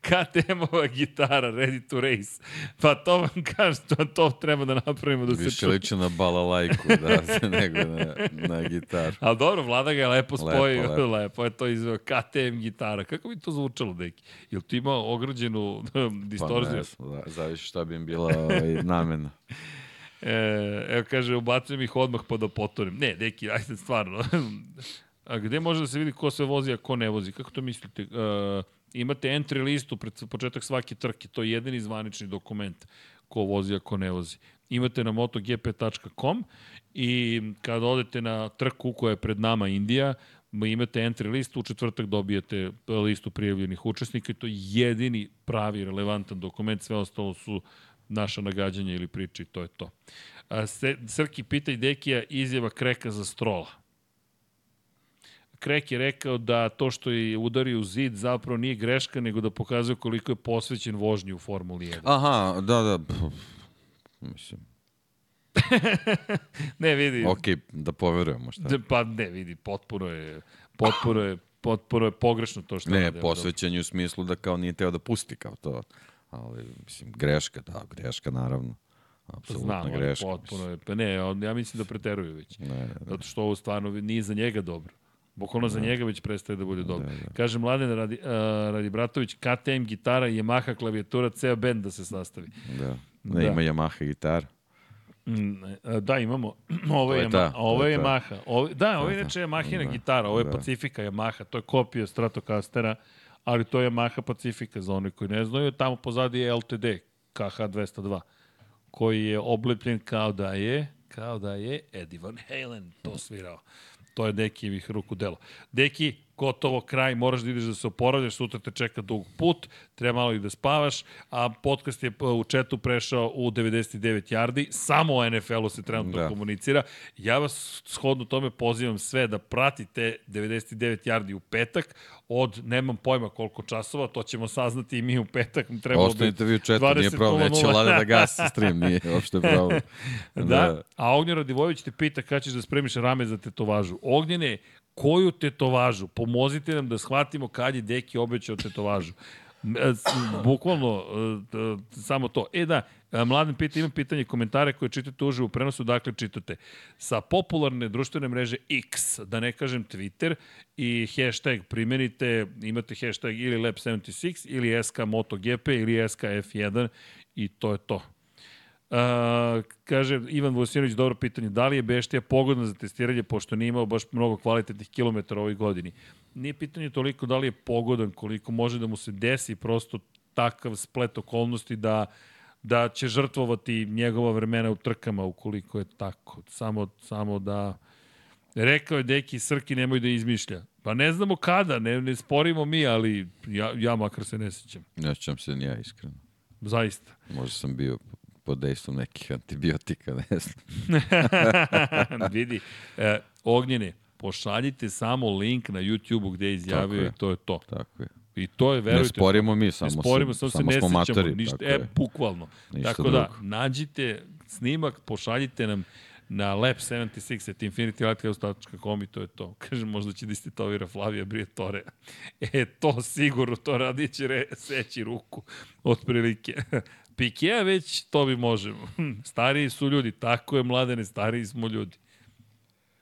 KTM-ova 0.00 0.86
gitara, 0.86 1.50
ready 1.50 1.88
to 1.88 2.00
race. 2.00 2.42
Pa 2.80 2.94
to 2.94 3.18
vam 3.18 3.44
kažem, 3.56 3.84
to, 3.88 4.04
to 4.04 4.30
treba 4.30 4.64
da 4.64 4.74
napravimo 4.74 5.26
da 5.26 5.36
se 5.36 5.44
Više 5.44 5.66
liči 5.66 5.96
na 5.96 6.08
balalajku, 6.08 6.88
da, 6.88 7.48
nego 7.58 7.78
na, 7.78 8.14
na 8.32 8.62
gitaru. 8.68 9.16
Ali 9.20 9.36
dobro, 9.36 9.62
Vlada 9.62 9.92
ga 9.92 10.00
je 10.00 10.08
lepo 10.08 10.36
spojio. 10.36 10.82
Lepo, 10.82 10.92
lepo. 10.92 11.06
lepo 11.16 11.44
je 11.44 11.50
to 11.50 11.66
izveo. 11.66 11.98
KTM 11.98 12.60
gitara. 12.60 13.04
Kako 13.04 13.28
bi 13.28 13.40
to 13.40 13.50
zvučalo, 13.50 13.94
deki? 13.94 14.22
Jel 14.50 14.60
ti 14.60 14.76
imao 14.76 15.14
ograđenu 15.14 15.82
Pa 15.92 16.00
distorziju? 16.24 16.76
ne, 16.76 16.82
znam, 16.82 17.10
da, 17.10 17.22
zavisi 17.26 17.64
šta 17.64 17.84
bi 17.84 17.94
im 17.94 18.06
bila 18.06 18.38
ovaj, 18.38 18.82
namena. 18.82 19.30
E, 20.22 20.86
evo 20.88 21.04
kaže, 21.10 21.36
ubacujem 21.36 21.82
ih 21.82 21.96
odmah 21.96 22.20
pa 22.28 22.36
da 22.36 22.48
potorim. 22.48 22.96
Ne, 22.98 23.14
deki, 23.14 23.50
ajde 23.50 23.76
stvarno. 23.76 24.24
A 25.24 25.38
gde 25.38 25.60
može 25.60 25.80
da 25.80 25.86
se 25.86 25.98
vidi 25.98 26.12
ko 26.12 26.30
se 26.30 26.44
vozi, 26.44 26.72
a 26.72 26.76
ko 26.76 26.96
ne 26.96 27.08
vozi? 27.08 27.32
Kako 27.32 27.50
to 27.50 27.62
mislite? 27.62 28.02
E, 28.02 28.62
imate 29.00 29.28
entry 29.28 29.62
listu 29.62 29.96
pred 29.96 30.22
početak 30.28 30.64
svake 30.64 30.94
trke, 30.94 31.28
to 31.28 31.42
je 31.42 31.50
jedini 31.50 31.80
zvanični 31.80 32.26
dokument 32.26 32.86
ko 33.28 33.42
vozi, 33.44 33.74
a 33.74 33.80
ko 33.80 33.96
ne 33.96 34.10
vozi. 34.10 34.38
Imate 34.68 35.04
na 35.04 35.12
motogp.com 35.12 36.44
i 36.94 37.42
kad 37.62 37.82
odete 37.82 38.20
na 38.22 38.48
trku 38.48 38.92
koja 38.92 39.10
je 39.10 39.16
pred 39.16 39.40
nama 39.40 39.68
Indija, 39.68 40.14
imate 40.52 41.00
entry 41.00 41.30
list, 41.30 41.56
u 41.56 41.62
četvrtak 41.62 42.06
dobijete 42.06 42.70
listu 42.88 43.30
prijavljenih 43.30 43.86
učesnika 43.86 44.32
i 44.32 44.34
to 44.34 44.46
je 44.46 44.54
jedini 44.56 45.28
pravi 45.44 45.84
relevantan 45.84 46.40
dokument, 46.40 46.82
sve 46.82 46.96
ostalo 46.96 47.34
su 47.34 47.62
naša 48.08 48.40
nagađanja 48.40 48.94
ili 48.94 49.06
priče 49.06 49.42
i 49.42 49.46
to 49.46 49.62
je 49.62 49.68
to. 49.68 49.90
A, 50.48 50.66
Srki 51.06 51.42
pita 51.42 51.72
i 51.72 51.76
Dekija 51.76 52.22
izjava 52.30 52.70
Kreka 52.70 53.10
za 53.10 53.24
Strola. 53.24 53.85
Krek 55.66 55.92
je 55.92 55.98
rekao 55.98 56.38
da 56.38 56.68
to 56.68 56.90
što 56.90 57.10
je 57.10 57.38
udario 57.38 57.80
u 57.80 57.84
zid 57.84 58.14
zapravo 58.14 58.56
nije 58.56 58.74
greška, 58.74 59.20
nego 59.20 59.40
da 59.40 59.50
pokazuje 59.50 59.96
koliko 59.96 60.32
je 60.32 60.36
posvećen 60.36 60.96
vožnji 60.96 61.32
u 61.32 61.38
Formuli 61.38 61.86
1. 61.86 62.00
Aha, 62.04 62.60
da, 62.60 62.82
da. 62.82 62.98
Mislim, 64.20 64.60
ne, 66.78 66.94
vidi. 66.94 67.24
Ok, 67.26 67.40
da 67.72 67.92
poverujemo 67.92 68.52
šta. 68.52 68.78
Pa 68.88 69.04
ne, 69.04 69.30
vidi, 69.30 69.54
potpuno 69.56 70.06
je, 70.06 70.40
potpuno 70.76 71.20
je, 71.20 71.36
potpuno 71.60 72.06
je 72.06 72.12
pogrešno 72.12 72.62
to 72.62 72.78
što... 72.78 72.90
Ne, 72.90 73.20
posvećenju 73.20 73.80
u 73.80 73.84
smislu 73.84 74.24
da 74.24 74.34
kao 74.34 74.56
nije 74.56 74.72
teo 74.72 74.90
da 74.90 74.98
pusti 74.98 75.36
kao 75.36 75.56
to. 75.56 75.82
Ali, 76.30 76.64
mislim, 76.84 77.12
greška, 77.12 77.60
da, 77.60 77.82
greška 77.96 78.30
naravno. 78.30 78.74
Apsolutna 79.26 79.82
Znam, 79.82 79.92
greška. 79.96 80.26
potpuno 80.26 80.70
je. 80.70 80.76
Pa 80.76 80.94
ne, 80.94 81.12
ja 81.42 81.54
mislim 81.54 81.82
da 81.82 81.84
preteruju 81.84 82.34
već. 82.34 82.58
Ne, 82.58 82.68
ne. 82.68 82.88
Zato 83.00 83.22
što 83.22 83.42
ovo 83.42 83.56
stvarno 83.56 83.90
nije 83.90 84.22
za 84.22 84.34
njega 84.34 84.62
dobro. 84.62 84.94
Bukvalno 85.36 85.68
za 85.68 85.80
njega 85.80 86.04
već 86.04 86.20
prestaje 86.20 86.56
da 86.56 86.64
bude 86.64 86.82
dobro. 86.82 87.06
Da, 87.06 87.12
da. 87.12 87.32
Kaže 87.34 87.58
Mladen 87.58 87.94
Radi, 87.94 88.18
uh, 88.22 88.28
Radi 88.74 88.90
Bratović, 88.90 89.34
KTM 89.34 89.84
gitara, 89.84 90.26
Yamaha 90.26 90.74
klavijatura, 90.74 91.30
ceo 91.30 91.56
bend 91.56 91.84
da 91.84 91.90
se 91.90 92.04
sastavi. 92.04 92.48
Da, 92.78 92.96
ne 93.24 93.40
da. 93.40 93.46
ima 93.46 93.62
Yamaha 93.62 94.04
gitara. 94.06 94.46
Mm, 95.26 95.64
e, 95.64 96.00
da, 96.00 96.18
imamo. 96.18 96.54
Ovo 96.90 97.14
je, 97.14 97.22
je, 97.22 97.30
ta, 97.30 97.52
ovo 97.56 97.84
je 97.84 97.98
Yamaha. 97.98 98.36
Ovo, 98.46 98.68
da, 98.68 99.00
ovo 99.00 99.10
je 99.10 99.20
inače 99.20 99.40
Yamahina 99.40 99.84
da, 99.84 99.92
gitara, 99.92 100.28
ovo 100.28 100.38
je 100.38 100.44
da. 100.44 100.50
Pacifica 100.50 101.02
Yamaha, 101.02 101.44
to 101.44 101.58
je 101.58 101.62
kopija 101.62 102.06
Stratocastera, 102.06 102.94
ali 103.44 103.64
to 103.64 103.80
je 103.80 103.90
Yamaha 103.90 104.22
Pacifica 104.22 104.80
za 104.80 104.94
one 104.94 105.10
koji 105.10 105.28
ne 105.28 105.44
znaju. 105.44 105.70
Tamo 105.70 105.96
pozadi 105.96 106.38
je 106.38 106.54
LTD 106.54 106.84
KH202, 107.34 108.20
koji 108.90 109.24
je 109.24 109.38
oblepljen 109.38 109.98
kao 109.98 110.32
da 110.32 110.52
je 110.52 110.96
kao 111.08 111.38
da 111.38 111.54
je 111.54 111.80
Eddie 111.92 112.18
Van 112.18 112.38
Halen 112.48 112.92
to 113.02 113.18
svirao. 113.18 113.58
To 114.16 114.26
je 114.26 114.32
Dekijevih 114.32 114.90
ruku 114.90 115.14
delo. 115.14 115.36
Deki, 115.72 116.14
gotovo 116.36 116.80
kraj, 116.80 117.14
moraš 117.14 117.40
da 117.40 117.50
ideš 117.50 117.64
da 117.64 117.74
se 117.74 117.86
oporavljaš, 117.86 118.34
sutra 118.34 118.60
te 118.60 118.70
čeka 118.70 119.02
dug 119.02 119.26
put, 119.36 119.68
treba 119.94 120.20
malo 120.20 120.32
i 120.32 120.38
da 120.38 120.50
spavaš, 120.50 121.04
a 121.30 121.50
podcast 121.62 122.02
je 122.02 122.12
u 122.20 122.44
četu 122.44 122.78
prešao 122.78 123.32
u 123.34 123.50
99 123.50 124.32
yardi, 124.34 124.66
samo 124.70 125.14
o 125.14 125.30
NFL-u 125.30 125.68
se 125.68 125.82
trenutno 125.82 126.22
da. 126.22 126.28
komunicira. 126.28 126.82
Ja 127.16 127.38
vas 127.38 127.82
shodno 127.86 128.24
tome 128.24 128.50
pozivam 128.50 128.98
sve 128.98 129.26
da 129.26 129.38
pratite 129.38 130.16
99 130.26 131.08
yardi 131.08 131.34
u 131.34 131.40
petak, 131.40 131.94
od 132.28 132.60
nemam 132.64 132.96
pojma 132.96 133.28
koliko 133.28 133.62
časova, 133.62 134.06
to 134.06 134.22
ćemo 134.22 134.48
saznati 134.48 134.98
i 134.98 135.02
mi 135.02 135.18
u 135.18 135.24
petak. 135.24 135.66
Treba 135.82 136.02
Ostanite 136.02 136.44
vi 136.44 136.54
u 136.54 136.58
četu, 136.58 136.84
nije 136.96 137.10
problem, 137.10 137.52
neće 137.52 137.66
vlada 137.66 137.90
da 137.90 138.04
gasi 138.04 138.42
stream, 138.50 138.78
nije 138.78 139.00
uopšte 139.14 139.40
problem. 139.40 139.80
da. 140.34 140.44
da, 140.44 140.82
a 140.96 141.16
Ognjen 141.16 141.36
Radivojević 141.36 141.82
te 141.82 141.90
pita 141.90 142.22
kada 142.22 142.40
ćeš 142.40 142.52
da 142.52 142.62
spremiš 142.62 142.94
rame 142.94 143.26
za 143.26 143.38
tetovažu. 143.38 143.98
Ognjene, 144.02 144.58
koju 144.96 145.30
tetovažu? 145.30 146.08
Pomozite 146.08 146.74
nam 146.74 146.88
da 146.88 146.98
shvatimo 146.98 147.48
kad 147.48 147.74
je 147.74 147.82
Deki 147.82 148.18
obećao 148.18 148.56
tetovažu. 148.56 149.12
E, 149.64 149.92
bukvalno, 150.44 151.04
e, 151.54 152.00
samo 152.00 152.28
to. 152.28 152.46
E 152.52 152.66
da, 152.66 152.82
e, 153.12 153.24
Mladen 153.24 153.54
pita, 153.54 153.78
imam 153.78 153.90
pitanje, 153.90 154.24
komentare 154.24 154.72
koje 154.72 154.88
čitate 154.88 155.24
uživo 155.24 155.46
u 155.46 155.48
prenosu, 155.48 155.84
dakle 155.84 156.12
čitate. 156.16 156.56
Sa 156.98 157.20
popularne 157.20 157.88
društvene 157.88 158.28
mreže 158.28 158.56
X, 158.68 159.18
da 159.18 159.40
ne 159.40 159.52
kažem 159.52 159.84
Twitter, 159.84 160.34
i 160.76 161.06
hashtag 161.16 161.62
primenite, 161.68 162.46
imate 162.62 162.94
hashtag 162.94 163.40
ili 163.40 163.56
Lab76, 163.56 164.46
ili 164.48 164.84
SK 164.84 164.98
MotoGP, 164.98 165.68
ili 165.68 166.08
SK 166.08 166.22
F1, 166.22 166.88
i 167.34 167.48
to 167.48 167.72
je 167.72 167.78
to. 167.78 168.02
Uh, 168.90 169.64
kaže 169.84 170.20
Ivan 170.28 170.54
Vosinović, 170.54 170.92
dobro 170.92 171.14
pitanje, 171.14 171.48
da 171.48 171.68
li 171.68 171.76
je 171.76 171.82
Beštija 171.82 172.20
pogodna 172.20 172.66
za 172.66 172.74
testiranje, 172.74 173.22
pošto 173.22 173.56
nije 173.56 173.68
imao 173.68 173.86
baš 173.86 174.02
mnogo 174.12 174.36
kvalitetnih 174.36 174.88
kilometara 174.88 175.40
ovoj 175.40 175.54
godini? 175.54 175.92
Nije 176.34 176.54
pitanje 176.54 176.90
toliko 176.90 177.26
da 177.26 177.38
li 177.38 177.46
je 177.46 177.52
pogodan, 177.52 178.10
koliko 178.10 178.52
može 178.52 178.78
da 178.78 178.86
mu 178.86 178.96
se 178.96 179.12
desi 179.12 179.56
prosto 179.56 179.98
takav 180.34 180.76
splet 180.76 181.18
okolnosti 181.18 181.76
da 181.76 182.06
da 182.66 182.88
će 182.88 183.08
žrtvovati 183.08 183.84
njegova 183.84 184.32
vremena 184.32 184.70
u 184.70 184.76
trkama 184.76 185.24
ukoliko 185.24 185.78
je 185.78 185.84
tako. 185.96 186.42
Samo, 186.48 186.88
samo 187.00 187.38
da... 187.38 187.78
Rekao 188.54 188.98
je 188.98 189.02
Deki, 189.02 189.38
Srki 189.38 189.74
nemoj 189.74 190.00
da 190.00 190.08
izmišlja. 190.08 190.62
Pa 190.82 190.94
ne 190.94 191.12
znamo 191.12 191.36
kada, 191.36 191.78
ne, 191.78 192.00
ne 192.00 192.16
sporimo 192.16 192.64
mi, 192.64 192.86
ali 192.86 193.28
ja, 193.46 193.72
ja 193.76 193.96
makar 193.96 194.24
se 194.24 194.38
ne 194.38 194.50
sećam. 194.50 194.84
Ne 194.96 195.14
sećam 195.14 195.38
se 195.38 195.56
ni 195.56 195.64
ja 195.64 195.78
iskreno. 195.78 196.14
Zaista. 196.60 197.12
Možda 197.30 197.50
sam 197.50 197.76
bio 197.76 197.98
pod 198.46 198.58
dejstvom 198.58 198.96
nekih 198.96 199.32
antibiotika, 199.32 200.14
ne 200.14 200.38
znam. 200.38 201.00
Vidi, 202.32 202.60
e, 202.96 203.18
Ognjene, 203.44 203.92
pošaljite 204.16 204.90
samo 204.90 205.38
link 205.38 205.68
na 205.68 205.80
YouTube-u 205.80 206.30
gde 206.30 206.46
je 206.46 206.54
izjavio 206.54 207.06
i 207.06 207.12
to 207.18 207.30
je 207.30 207.36
to. 207.36 207.60
Tako 207.70 208.02
je. 208.02 208.08
I 208.36 208.46
to 208.46 208.74
je, 208.74 208.80
verujte... 208.80 209.02
Ne 209.02 209.08
sporimo 209.08 209.54
mi, 209.54 209.72
samo, 209.72 209.90
ne 209.96 210.02
sporimo, 210.02 210.34
samo, 210.34 210.50
samo 210.50 210.70
se 210.72 210.74
ne 210.74 210.80
smo 210.80 210.88
materi. 210.88 211.34
Ništa, 211.34 211.56
e, 211.60 211.78
bukvalno. 211.94 212.48
Ništa 212.72 212.88
tako 212.88 213.02
da, 213.02 213.10
drugo. 213.10 213.34
da, 213.40 213.58
nađite 213.58 214.22
snimak, 214.46 215.00
pošaljite 215.00 215.66
nam 215.66 215.84
na 216.28 216.54
lab76 216.56 217.50
at 217.50 217.62
infinitylighthouse.com 217.62 219.02
i 219.02 219.06
to 219.06 219.20
je 219.20 219.26
to. 219.26 219.54
Kažem, 219.68 219.88
možda 219.88 220.12
će 220.12 220.26
da 220.26 220.32
istitovira 220.32 220.86
Flavija 220.86 221.24
Briatore. 221.24 221.82
E, 222.52 222.64
to 222.64 223.02
sigurno, 223.02 223.56
to 223.56 223.78
radit 223.78 224.12
će 224.12 224.26
re, 224.26 224.44
seći 224.52 225.04
ruku, 225.04 225.42
otprilike. 225.84 226.54
Pikea 227.16 227.62
već, 227.62 228.02
to 228.02 228.26
bi 228.26 228.36
možemo. 228.36 228.86
Hm, 228.96 229.12
stariji 229.24 229.70
su 229.70 229.88
ljudi, 229.88 230.12
tako 230.12 230.56
je 230.56 230.62
mladene, 230.62 231.04
stariji 231.04 231.46
smo 231.46 231.68
ljudi. 231.68 231.96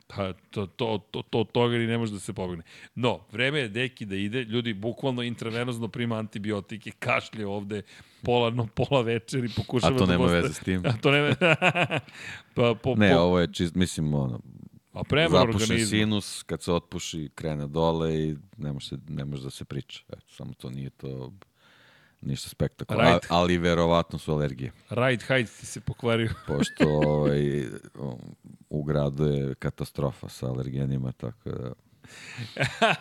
Pa, 0.07 0.33
to, 0.51 0.67
to, 0.67 0.99
to, 1.11 1.23
to, 1.23 1.45
toga 1.45 1.79
ni 1.79 1.87
ne 1.87 1.99
može 1.99 2.13
da 2.13 2.19
se 2.19 2.33
pobegne. 2.33 2.65
No, 2.95 3.21
vreme 3.33 3.59
je 3.59 3.69
deki 3.69 4.05
da 4.05 4.17
ide, 4.17 4.45
ljudi 4.45 4.75
bukvalno 4.75 5.23
intravenozno 5.23 5.89
prima 5.89 6.17
antibiotike, 6.17 6.91
kašlje 6.99 7.47
ovde, 7.47 7.83
pola, 8.23 8.51
no, 8.51 8.67
pola 8.77 9.03
večeri, 9.03 9.49
pokušava 9.57 9.99
da... 9.99 10.05
A 10.05 10.07
to 10.07 10.13
nema 10.13 10.27
veze 10.27 10.55
s 10.55 10.59
tim. 10.59 10.83
A 10.87 10.93
to 10.93 11.11
nema... 11.11 11.35
pa, 12.55 12.75
po, 12.83 12.95
ne, 12.95 13.13
po... 13.13 13.19
ovo 13.19 13.39
je 13.41 13.53
čist, 13.53 13.75
mislim, 13.75 14.15
ono, 14.15 14.41
A 14.93 15.05
prema 15.05 15.39
Zapuše 15.39 15.87
sinus, 15.87 16.43
kad 16.43 16.63
se 16.63 16.73
otpuši, 16.73 17.31
krene 17.35 17.67
dole 17.67 18.15
i 18.19 18.37
ne 18.57 18.73
može, 18.73 18.97
ne 19.09 19.25
može 19.25 19.43
da 19.43 19.51
se 19.51 19.65
priča. 19.65 20.03
Eto, 20.09 20.27
samo 20.29 20.55
to 20.55 20.71
nije 20.71 20.91
to 20.91 21.33
Ništa 22.27 22.49
spektakularno, 22.49 23.13
right. 23.13 23.27
ali 23.29 23.59
verovatno 23.59 24.19
su 24.19 24.33
alergije. 24.33 24.73
Right 24.91 25.27
height 25.27 25.61
ti 25.61 25.67
se 25.67 25.81
pokvario. 25.81 26.31
Pošto 26.47 26.89
ovaj, 26.89 27.65
u 28.71 28.83
gradu 28.83 29.25
je 29.25 29.55
katastrofa 29.55 30.29
sa 30.29 30.47
alergenima, 30.47 31.13
tako 31.13 31.51
da... 31.51 31.73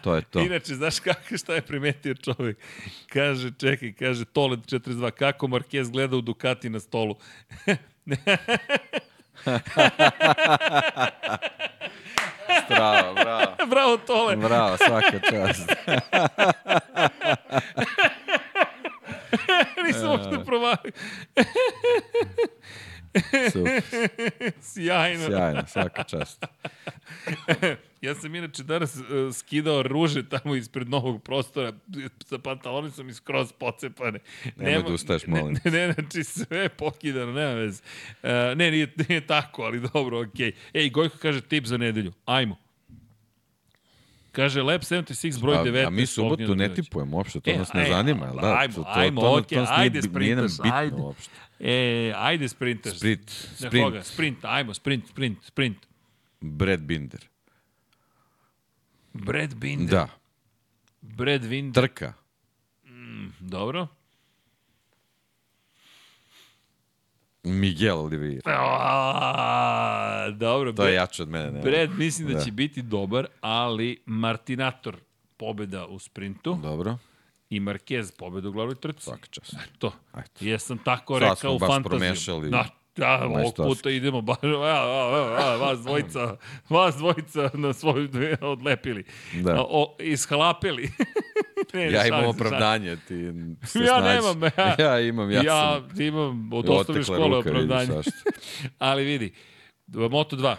To 0.04 0.16
je 0.16 0.22
to. 0.22 0.40
Inače, 0.46 0.76
znaš 0.76 1.00
kako, 1.00 1.38
šta 1.38 1.56
je 1.56 1.62
primetio 1.62 2.16
čovjek? 2.16 2.58
Kaže, 3.08 3.52
čekaj, 3.58 3.94
kaže, 3.94 4.26
Tolet 4.26 4.60
42, 4.60 5.12
kako 5.12 5.48
Marquez 5.48 5.92
gleda 5.92 6.18
u 6.18 6.22
Ducati 6.22 6.70
na 6.70 6.80
stolu? 6.80 7.16
Bravo, 12.70 13.14
bravo. 13.14 13.56
bravo, 13.68 13.98
Tole. 13.98 14.36
Bravo, 14.36 14.78
svaka 14.78 15.20
čast. 15.30 15.70
Nisam 19.88 20.10
uopšte 20.10 20.44
provalio. 20.46 20.92
Sjajno. 24.62 25.26
Sjajno, 25.26 25.64
svaka 25.68 26.04
čast. 26.04 26.46
ja 28.02 28.16
sam 28.16 28.36
inače 28.36 28.64
danas 28.64 28.96
uh, 28.96 29.34
skidao 29.34 29.84
ruže 29.84 30.30
tamo 30.30 30.56
ispred 30.56 30.90
novog 30.90 31.24
prostora, 31.24 31.74
sa 32.26 32.38
pantaloni 32.38 32.92
sam 32.92 33.10
i 33.10 33.14
skroz 33.14 33.52
pocepane. 33.52 34.20
Nema, 34.56 34.88
da 34.88 34.94
ustaješ, 34.94 35.28
molim. 35.28 35.58
Ne, 35.66 35.72
ne, 35.72 35.94
znači 35.94 36.24
sve 36.24 36.70
pokidano, 36.70 37.32
nema 37.32 37.54
vez. 37.54 37.82
Uh, 38.24 38.30
ne, 38.56 38.72
nije, 38.72 38.94
nije 39.10 39.28
tako, 39.28 39.64
ali 39.64 39.80
dobro, 39.94 40.22
okej. 40.22 40.52
Okay. 40.52 40.54
Ej, 40.74 40.90
Gojko 40.90 41.18
kaže 41.18 41.42
tip 41.42 41.66
za 41.66 41.78
nedelju. 41.78 42.14
Ajmo. 42.26 42.63
Kaže 44.34 44.66
Lab 44.66 44.82
76 44.82 45.38
broj 45.38 45.62
19. 45.70 45.86
A, 45.86 45.88
a 45.88 45.94
mi 45.94 46.06
subotu 46.10 46.56
ne 46.58 46.66
tipujemo 46.74 47.18
uopšte, 47.22 47.38
to 47.40 47.52
e, 47.54 47.58
nas 47.62 47.70
ne 47.70 47.86
aj, 47.86 47.90
zanima, 47.94 48.26
jel 48.32 48.40
da? 48.42 48.54
Ajmo, 48.66 48.74
to, 48.82 48.86
ajmo, 48.90 49.22
to, 49.22 49.28
okay, 49.38 49.66
ajde 49.70 50.02
sprintaš, 50.02 50.58
ajde. 50.74 51.02
Uopšte. 51.02 51.38
E, 51.62 51.76
ajde 52.18 52.50
sprintaš. 52.50 52.98
Sprint, 52.98 53.30
sprint. 53.30 53.86
Koga? 53.86 54.04
Sprint, 54.04 54.46
ajmo, 54.46 54.74
sprint, 54.74 55.08
sprint, 55.14 55.38
sprint. 55.46 55.86
Brad 56.42 56.82
Binder. 56.82 57.22
Brad 59.14 59.54
Binder? 59.56 59.94
Da. 59.94 60.08
Brad 61.02 61.46
Binder. 61.46 61.84
Trka. 61.84 62.14
Mm, 62.90 63.30
dobro. 63.40 63.88
Miguel 67.44 68.00
Oliveira. 68.00 68.42
A, 68.46 70.30
dobro. 70.32 70.74
To 70.74 70.86
je 70.86 70.94
jače 70.94 71.24
od 71.24 71.30
mene. 71.30 71.52
Ne? 71.52 71.62
Brad 71.62 71.90
mislim 71.92 72.28
da, 72.28 72.34
Da. 72.34 72.40
će 72.40 72.52
biti 72.52 72.82
dobar, 72.82 73.28
ali 73.42 74.02
Martinator 74.06 74.96
pobeda 75.38 75.86
u 75.86 76.00
sprintu 76.00 76.58
Dobro, 76.62 76.98
i 77.50 77.60
Marquez 77.60 78.18
pobeda 78.18 78.50
u 78.50 78.52
glavnoj 78.52 78.76
trci. 78.76 79.02
svaka 79.04 79.28
čast. 79.28 79.56
To. 79.78 79.92
Eto. 80.18 80.46
Jesam 80.46 80.78
tako 80.78 81.14
Sad 81.14 81.22
rekao 81.22 81.36
smo 81.36 81.52
u 81.52 81.60
baš 81.60 81.68
fantaziju. 81.68 81.90
promešali 82.00 82.50
Da, 82.50 82.66
da, 82.96 83.26
ovog 83.26 83.54
puta 83.56 83.90
idemo 83.90 84.22
baš, 84.22 84.38
evo, 84.44 84.66
evo, 84.68 85.38
evo, 85.40 85.58
vas 85.58 85.80
dvojica, 85.80 86.38
vas 86.70 86.96
dvojica 86.96 87.50
na 87.54 87.74
svoju 87.74 88.10
odlepili. 88.42 89.04
Da. 89.34 89.52
A, 89.52 89.66
O, 89.70 89.96
ishalapili. 90.00 90.84
ne, 91.74 91.92
Ja 91.92 92.08
imam 92.08 92.26
opravdanje, 92.26 92.98
ti 92.98 93.16
se 93.64 93.80
Ja 93.80 94.00
snađi. 94.00 94.16
nemam, 94.16 94.42
ja- 94.58 94.76
ja 94.86 95.00
imam, 95.00 95.32
ja, 95.32 95.38
Ja, 95.38 95.82
sam... 95.82 96.02
imam 96.02 96.54
od 96.54 96.70
osnovne 96.70 97.04
škole 97.04 97.20
ruka, 97.28 97.38
opravdanje. 97.40 97.92
Ali 98.80 99.04
vidi, 99.04 99.34
Moto2, 99.88 100.56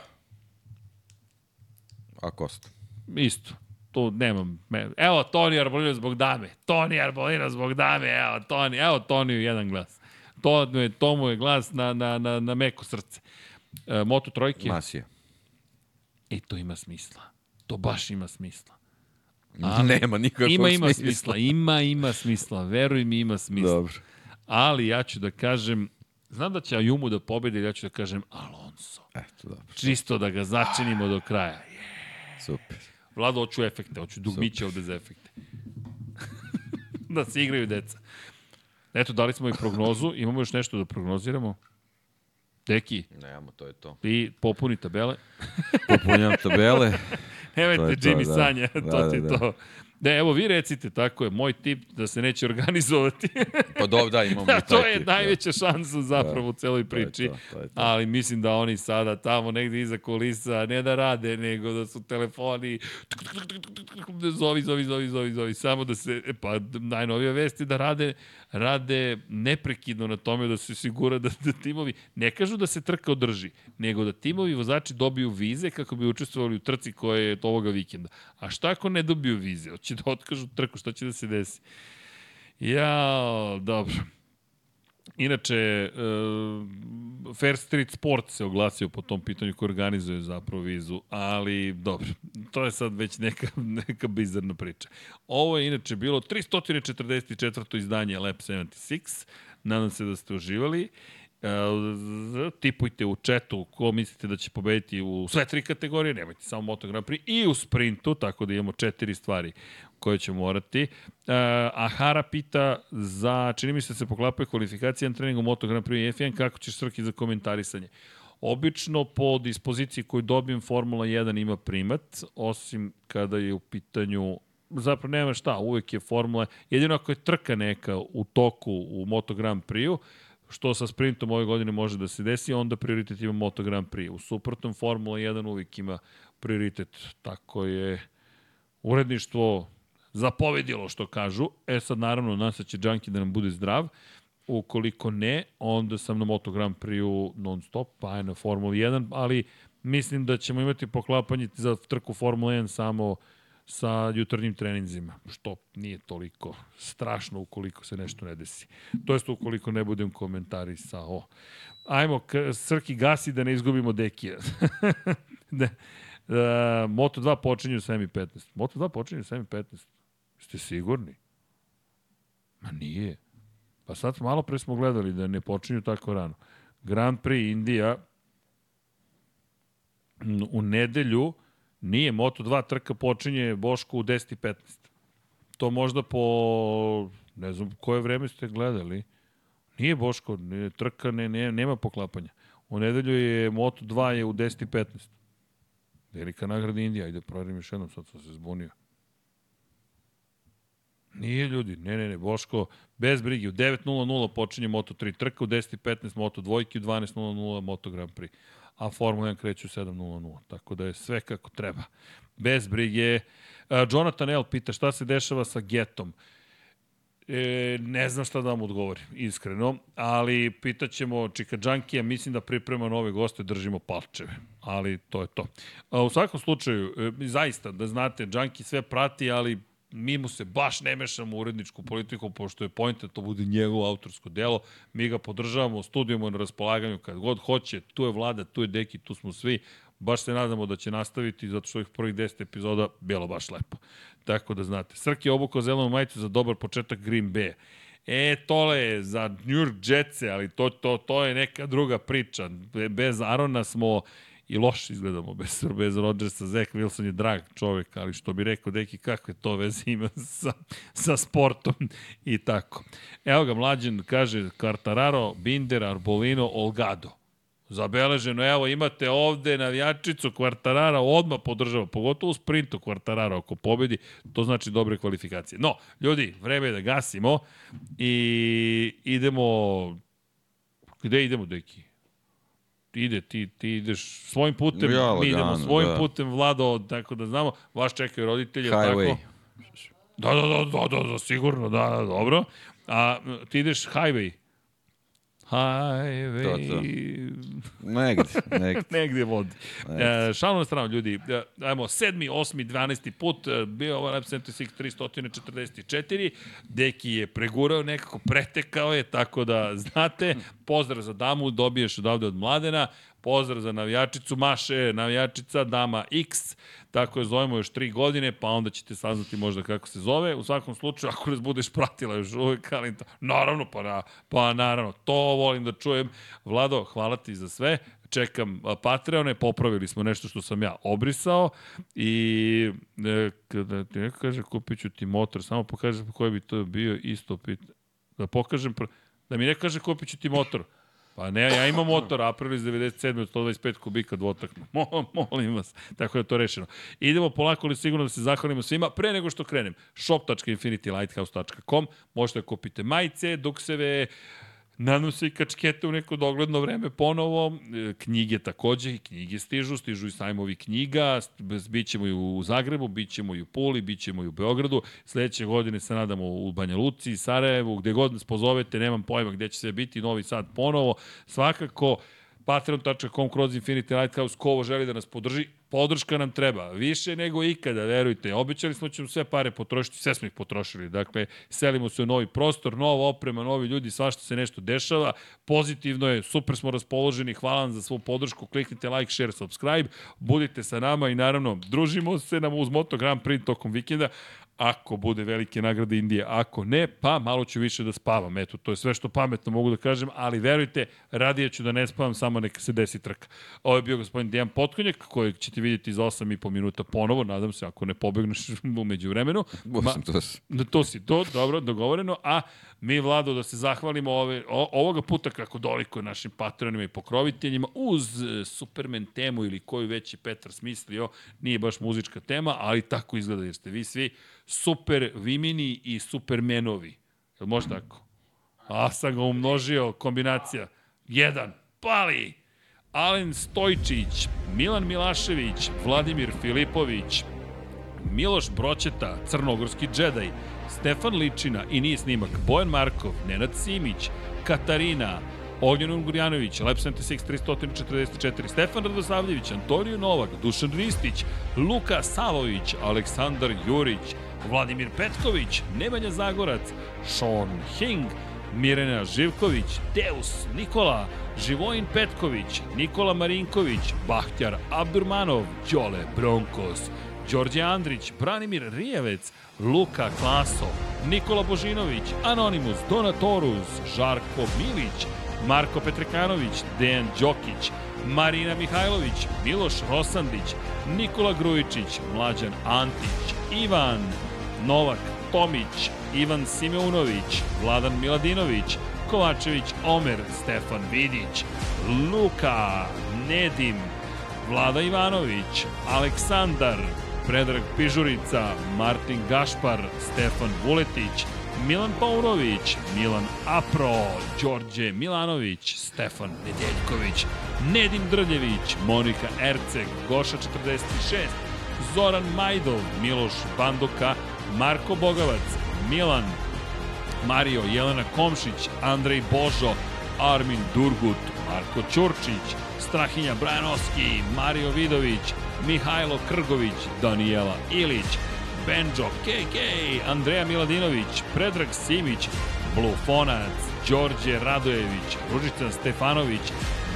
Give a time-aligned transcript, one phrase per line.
[2.22, 2.68] A Kosta?
[3.08, 3.54] isto.
[3.92, 4.58] Tu nemam.
[4.96, 6.50] Evo Toni Arbolino zbog dame.
[6.66, 8.06] Toni Arbolino zbog dame.
[8.08, 8.76] Evo Toni.
[8.76, 10.00] Evo Toniju jedan glas.
[10.42, 13.20] To, mu je, to mu je glas na, na, na, na meko srce.
[13.86, 14.68] E, Moto trojke.
[14.68, 15.04] Masija.
[16.30, 17.22] E, to ima smisla.
[17.66, 18.73] To baš ima smisla.
[20.00, 21.02] Nema nikakvog Ima, ima smisla.
[21.04, 21.36] smisla.
[21.36, 22.62] Ima, ima smisla.
[22.64, 23.70] Veruj mi, ima smisla.
[23.70, 23.92] Dobro.
[24.46, 25.88] Ali ja ću da kažem,
[26.30, 29.02] znam da će Ajumu da pobedi, ja ću da kažem Alonso.
[29.14, 29.64] Eto, dobro.
[29.74, 31.62] Čisto da ga začinimo do kraja.
[32.46, 32.76] Super.
[33.16, 35.30] Vlado, hoću efekte, hoću dugmiće ovde za efekte.
[37.16, 37.98] da se igraju deca.
[38.94, 40.12] Eto, dali smo i prognozu.
[40.16, 41.56] Imamo još nešto da prognoziramo.
[42.66, 43.96] Deki, Nemamo, to je to.
[44.02, 45.16] ti popuni tabele.
[45.88, 46.92] Popunjam tabele.
[47.56, 48.34] Nemojte Jimmy da.
[48.34, 49.38] Sanja, to ti da, je da.
[49.38, 49.52] to.
[50.00, 53.28] Da, evo vi recite, tako je, moj tip da se neće organizovati.
[53.78, 57.28] Pa dobro, da, imamo taj to je tip, najveća šansa zapravo u celoj To priči.
[57.28, 57.72] to, to je to.
[57.74, 62.02] Ali mislim da oni sada tamo negde iza kulisa ne da rade, nego da su
[62.02, 62.78] telefoni
[64.38, 68.12] zovi, zovi, zovi, zovi, zovi, samo da se, e, pa najnovija vest je da rade,
[68.52, 73.12] rade neprekidno na tome da se sigura da, da timovi, ne kažu da se trka
[73.12, 77.70] održi, nego da timovi vozači dobiju vize kako bi učestvovali u trci koje je ovoga
[77.70, 78.08] vikenda.
[78.38, 79.72] A šta ako ne dobiju vize?
[79.84, 81.60] Hoće da otkažu trku, šta će da se desi?
[82.60, 83.94] Ja, dobro.
[85.16, 91.72] Inače, uh, Fair Street Sport se oglasio po tom pitanju koji organizuje zapravo vizu, ali
[91.72, 92.06] dobro,
[92.50, 93.46] to je sad već neka,
[93.86, 94.88] neka bizarna priča.
[95.28, 97.76] Ovo je inače bilo 344.
[97.76, 99.26] izdanje Lab 76,
[99.64, 100.88] nadam se da ste uživali.
[101.44, 106.62] Uh, tipujte u četu ko mislite da će pobediti u sve tri kategorije, nemojte samo
[106.62, 109.52] Moto Grand Prix i u sprintu, tako da imamo četiri stvari
[109.98, 110.82] koje će morati.
[110.82, 111.34] Uh,
[111.74, 116.08] Ahara pita za, čini mi se da se poklapaju kvalifikacije na treningu Moto Grand Prix
[116.08, 117.88] i F1, kako ćeš srki za komentarisanje?
[118.40, 124.38] Obično po dispoziciji koju dobijem Formula 1 ima primat, osim kada je u pitanju
[124.70, 129.34] zapravo nema šta, uvek je Formula, jedino ako je trka neka u toku u Moto
[129.34, 129.98] Grand Prix-u,
[130.54, 134.10] što sa sprintom ove godine može da se desi, onda prioritet ima Moto Grand Prix.
[134.10, 135.98] U suprotnom, Formula 1 uvijek ima
[136.40, 136.88] prioritet.
[137.22, 138.08] Tako je
[138.82, 139.70] uredništvo
[140.12, 141.48] zapovedilo što kažu.
[141.66, 143.88] E sad, naravno, nas će Džanki da nam bude zdrav.
[144.46, 149.08] Ukoliko ne, onda sam na Moto Grand Prix-u non stop, pa je na Formula 1,
[149.10, 149.44] ali
[149.82, 153.16] mislim da ćemo imati poklapanje za trku Formula 1 samo
[153.66, 158.66] sa jutarnjim treninzima, što nije toliko strašno ukoliko se nešto ne desi.
[159.06, 161.26] To jest ukoliko ne budem komentarisao.
[161.88, 162.20] Ajmo,
[162.52, 164.36] Srki gasi da ne izgubimo Dekija.
[165.50, 165.68] ne.
[166.28, 166.34] Uh,
[166.90, 168.52] Moto2 počinje u 7.15.
[168.54, 169.86] Moto2 počinje u 7.15.
[170.38, 171.14] Ste sigurni?
[172.60, 173.16] Ma nije.
[173.84, 176.34] Pa sad malo pre smo gledali da ne počinju tako rano.
[176.82, 177.96] Grand Prix Indija
[180.50, 181.32] u nedelju
[181.84, 184.54] nije Moto2 trka počinje Boško u 10.15.
[185.56, 189.02] To možda po ne znam koje vreme ste gledali.
[189.78, 192.28] Nije Boško, ne, trka ne, ne, nema poklapanja.
[192.68, 195.08] U nedelju je Moto2 je u 10.15.
[196.12, 198.70] Velika nagrada Indija, ajde provjerim još jednom, sad sam se zbunio.
[201.14, 202.66] Nije ljudi, ne, ne, ne, Boško,
[202.98, 208.28] bez brige, u 9.00 počinje Moto3 trka, u 10.15 Moto2, u 12.00 Moto Grand Prix,
[208.76, 211.82] a Formula 1 kreće u 7.00, tako da je sve kako treba.
[212.36, 213.20] Bez brige.
[213.70, 214.44] Uh, Jonathan L.
[214.44, 216.12] pita šta se dešava sa Getom.
[217.28, 222.88] E, ne znam šta da vam odgovorim, iskreno, ali pitaćemo Čika Džankija, mislim da priprema
[222.88, 225.46] nove goste, držimo palčeve, ali to je to.
[225.90, 229.58] A, u svakom slučaju, e, zaista, da znate, Džanki sve prati, ali
[229.94, 233.44] mi mu se baš ne mešamo u uredničku politiku, pošto je point da to bude
[233.44, 234.60] njegovo autorsko delo,
[234.92, 238.98] mi ga podržavamo, studijemo na raspolaganju kad god hoće, tu je vlada, tu je deki,
[238.98, 239.58] tu smo svi,
[239.98, 243.76] baš se nadamo da će nastaviti, zato što ovih prvih 10 epizoda bilo baš lepo.
[244.24, 244.96] Tako da znate.
[244.96, 247.52] Srki je obukao zelenu majicu za dobar početak Green Bay.
[248.06, 252.48] E, tole je za New York Jetse, ali to, to, to je neka druga priča.
[252.48, 254.00] Be- Bez Arona smo
[254.48, 256.46] i loše izgledamo bez, bez Rodgersa.
[256.46, 260.52] Zach Wilson je drag čovek, ali što bi rekao, deki, kakve to veze ima sa,
[260.94, 261.74] sa sportom
[262.24, 262.84] i tako.
[263.24, 267.10] Evo ga, mlađen kaže Cartararo, Binder, Arbolino, Olgado.
[267.68, 273.96] Zabeleženo, evo imate ovde navijačicu Kvartarara, odmah podržava, pogotovo u sprintu Kvartarara ako pobedi,
[274.32, 275.58] to znači dobre kvalifikacije.
[275.58, 277.38] No, ljudi, vreme je da gasimo
[277.98, 280.00] i idemo,
[281.02, 281.83] gde idemo, deki?
[282.96, 285.96] Ide, ti, ti ideš svojim putem, ja, mi idemo svojim da.
[285.96, 289.08] putem, Vlado, tako da znamo, vas čekaju roditelji, Highway.
[289.08, 289.34] tako?
[290.16, 292.44] Da, da, da, da, da, da, sigurno, da, da, dobro.
[292.86, 294.30] A ti ideš highway,
[295.54, 296.44] Highway...
[296.44, 296.82] To, to.
[297.82, 298.24] Negde,
[298.64, 298.82] negde.
[298.90, 299.50] negde vodi.
[299.88, 301.18] E, šalno na stranu, ljudi.
[301.28, 303.10] E, ajmo, sedmi, osmi, 12.
[303.10, 306.30] put, e, bio ovo Lab 76 344.
[306.62, 312.36] Deki je pregurao nekako, pretekao je, tako da znate, pozdrav za damu, dobiješ odavde od
[312.36, 312.86] mladena,
[313.20, 316.56] pozdrav za navijačicu Maše, navijačica Dama X,
[316.94, 320.34] tako je zovemo još tri godine, pa onda ćete saznati možda kako se zove.
[320.34, 324.92] U svakom slučaju, ako nas budeš pratila još uvek, ali naravno, pa, na, pa naravno,
[324.92, 326.08] to volim da čujem.
[326.44, 327.78] Vlado, hvala ti za sve
[328.14, 331.50] čekam Patreone, popravili smo nešto što sam ja obrisao
[331.94, 332.70] i
[333.06, 336.98] e, kada ti neko kaže kupit ću ti motor, samo pokažem koji bi to bio
[337.02, 337.60] isto pit.
[338.18, 338.74] Da pokažem,
[339.28, 340.64] da mi neko kaže kupit ću ti motor.
[341.14, 344.66] Pa ne, ja imam motor Aprilis 97 od 125 kubika dvotakno.
[344.72, 344.86] Mo,
[345.30, 345.74] molim vas.
[345.96, 346.66] Tako da je to rešeno.
[347.00, 348.90] Idemo polako li sigurno da se zahvalimo svima.
[348.90, 354.06] Pre nego što krenem, shop.infinitylighthouse.com možete da kupite majice, dukseve,
[354.78, 357.58] Nadam se i kačkete u neko dogledno vreme ponovo.
[357.74, 361.20] E, knjige takođe, i knjige stižu, stižu i sajmovi knjiga,
[361.68, 364.82] bićemo i u Zagrebu, bićemo i u Puli, bićemo i u Beogradu.
[365.04, 369.48] Sledeće godine se nadamo u Banja Luci, Sarajevu, gde god nas pozovete, nemam pojma gde
[369.48, 370.94] će se biti, Novi Sad ponovo.
[371.26, 371.96] Svakako,
[372.44, 377.44] patreon.com kroz Infinity Lighthouse, ko ovo želi da nas podrži, podrška nam treba, više nego
[377.44, 378.34] ikada, verujte.
[378.34, 380.88] Obećali smo da ćemo sve pare potrošiti, sve smo ih potrošili.
[380.88, 385.12] Dakle, selimo se u novi prostor, nova oprema, novi ljudi, svašta se nešto dešava.
[385.44, 389.88] Pozitivno je, super smo raspoloženi, hvala vam za svu podršku, kliknite like, share, subscribe,
[390.18, 394.08] budite sa nama i naravno, družimo se nam uz Moto Grand Prix tokom vikenda
[394.56, 398.38] ako bude velike nagrade Indije, ako ne, pa malo ću više da spavam.
[398.38, 401.86] Eto, to je sve što pametno mogu da kažem, ali verujte, radije ću da ne
[401.86, 403.28] spavam, samo neka se desi trka.
[403.62, 407.66] Ovo je bio gospodin Dejan Potkonjak, kojeg ćete vidjeti za 8,5 minuta ponovo, nadam se,
[407.66, 408.48] ako ne pobegneš
[408.82, 409.44] umeđu vremenu.
[409.64, 409.92] Ma,
[410.70, 412.40] to, si to, dobro, dogovoreno, a
[412.84, 417.68] mi, Vlado, da se zahvalimo ove, o, ovoga puta kako doliko našim patronima i pokroviteljima
[417.74, 421.08] uz e, Superman temu ili koju već je Petar smislio,
[421.40, 424.10] nije baš muzička tema, ali tako izgleda jer ste vi svi
[424.46, 426.96] super Vimini i Supermenovi.
[427.40, 428.02] Jel može tako?
[428.68, 430.66] A sam ga umnožio, kombinacija.
[431.08, 432.32] Jedan, pali!
[432.92, 437.24] Alen Stojčić, Milan Milašević, Vladimir Filipović,
[438.10, 440.30] Miloš Broćeta, Crnogorski džedaj,
[440.84, 444.10] Stefan Ličina i nije snimak, Bojan Markov, Nenad Simić,
[444.46, 445.18] Katarina,
[445.60, 451.24] Ognjen Ungurjanović, Lep 76 344, Stefan Radosavljević, Antonio Novak, Dušan Ristić,
[451.56, 454.14] Luka Savović, Aleksandar Jurić,
[454.50, 456.72] Vladimir Petković, Nemanja Zagorac,
[457.06, 457.48] Sean
[457.78, 458.06] Hing,
[458.54, 461.06] Mirena Živković, Deus Nikola,
[461.46, 466.90] Živojin Petković, Nikola Marinković, Bahtjar Abdurmanov, Đole Bronkos,
[467.30, 470.66] Đorđe Andrić, Branimir Rijevec, Luka Klaso,
[471.06, 475.06] Nikola Božinović, Anonimus, Donatorus, Žarko Milić,
[475.46, 477.70] Marko Petrekanović, Dejan Đokić,
[478.06, 480.54] Marina Mihajlović, Miloš Rosandić,
[480.96, 484.00] Nikola Grujičić, Mlađan Antić, Ivan,
[484.66, 484.98] Novak
[485.32, 488.78] Tomić, Ivan Simeunović, Vladan Miladinović,
[489.10, 491.44] Kovačević Omer, Stefan Vidić,
[492.12, 492.86] Luka,
[493.28, 493.76] Nedim,
[494.50, 496.78] Vlada Ivanović, Aleksandar,
[497.26, 501.26] Predrag Pižurica, Martin Gašpar, Stefan Vuletić,
[501.66, 504.06] Milan Paunović, Milan Apro,
[504.42, 507.26] Đorđe Milanović, Stefan Nedeljković,
[507.72, 511.16] Nedim Drljević, Monika Erceg, Goša 46,
[511.94, 514.14] Zoran Majdov, Miloš Bandoka,
[514.58, 515.48] Marko Bogavac,
[515.90, 516.24] Milan,
[517.26, 519.74] Mario, Jelena Komšić, Andrej Božo,
[520.20, 525.34] Armin Durgut, Marko Ćurčić, Strahinja Brajanovski, Mario Vidović,
[525.66, 528.18] Mihajlo Krgović, Danijela Ilić,
[528.66, 529.56] Benđo KK,
[530.08, 532.28] Andreja Miladinović, Predrag Simić,
[532.74, 533.52] Blufonac,
[533.88, 536.40] Đorđe Radojević, Ružica Stefanović,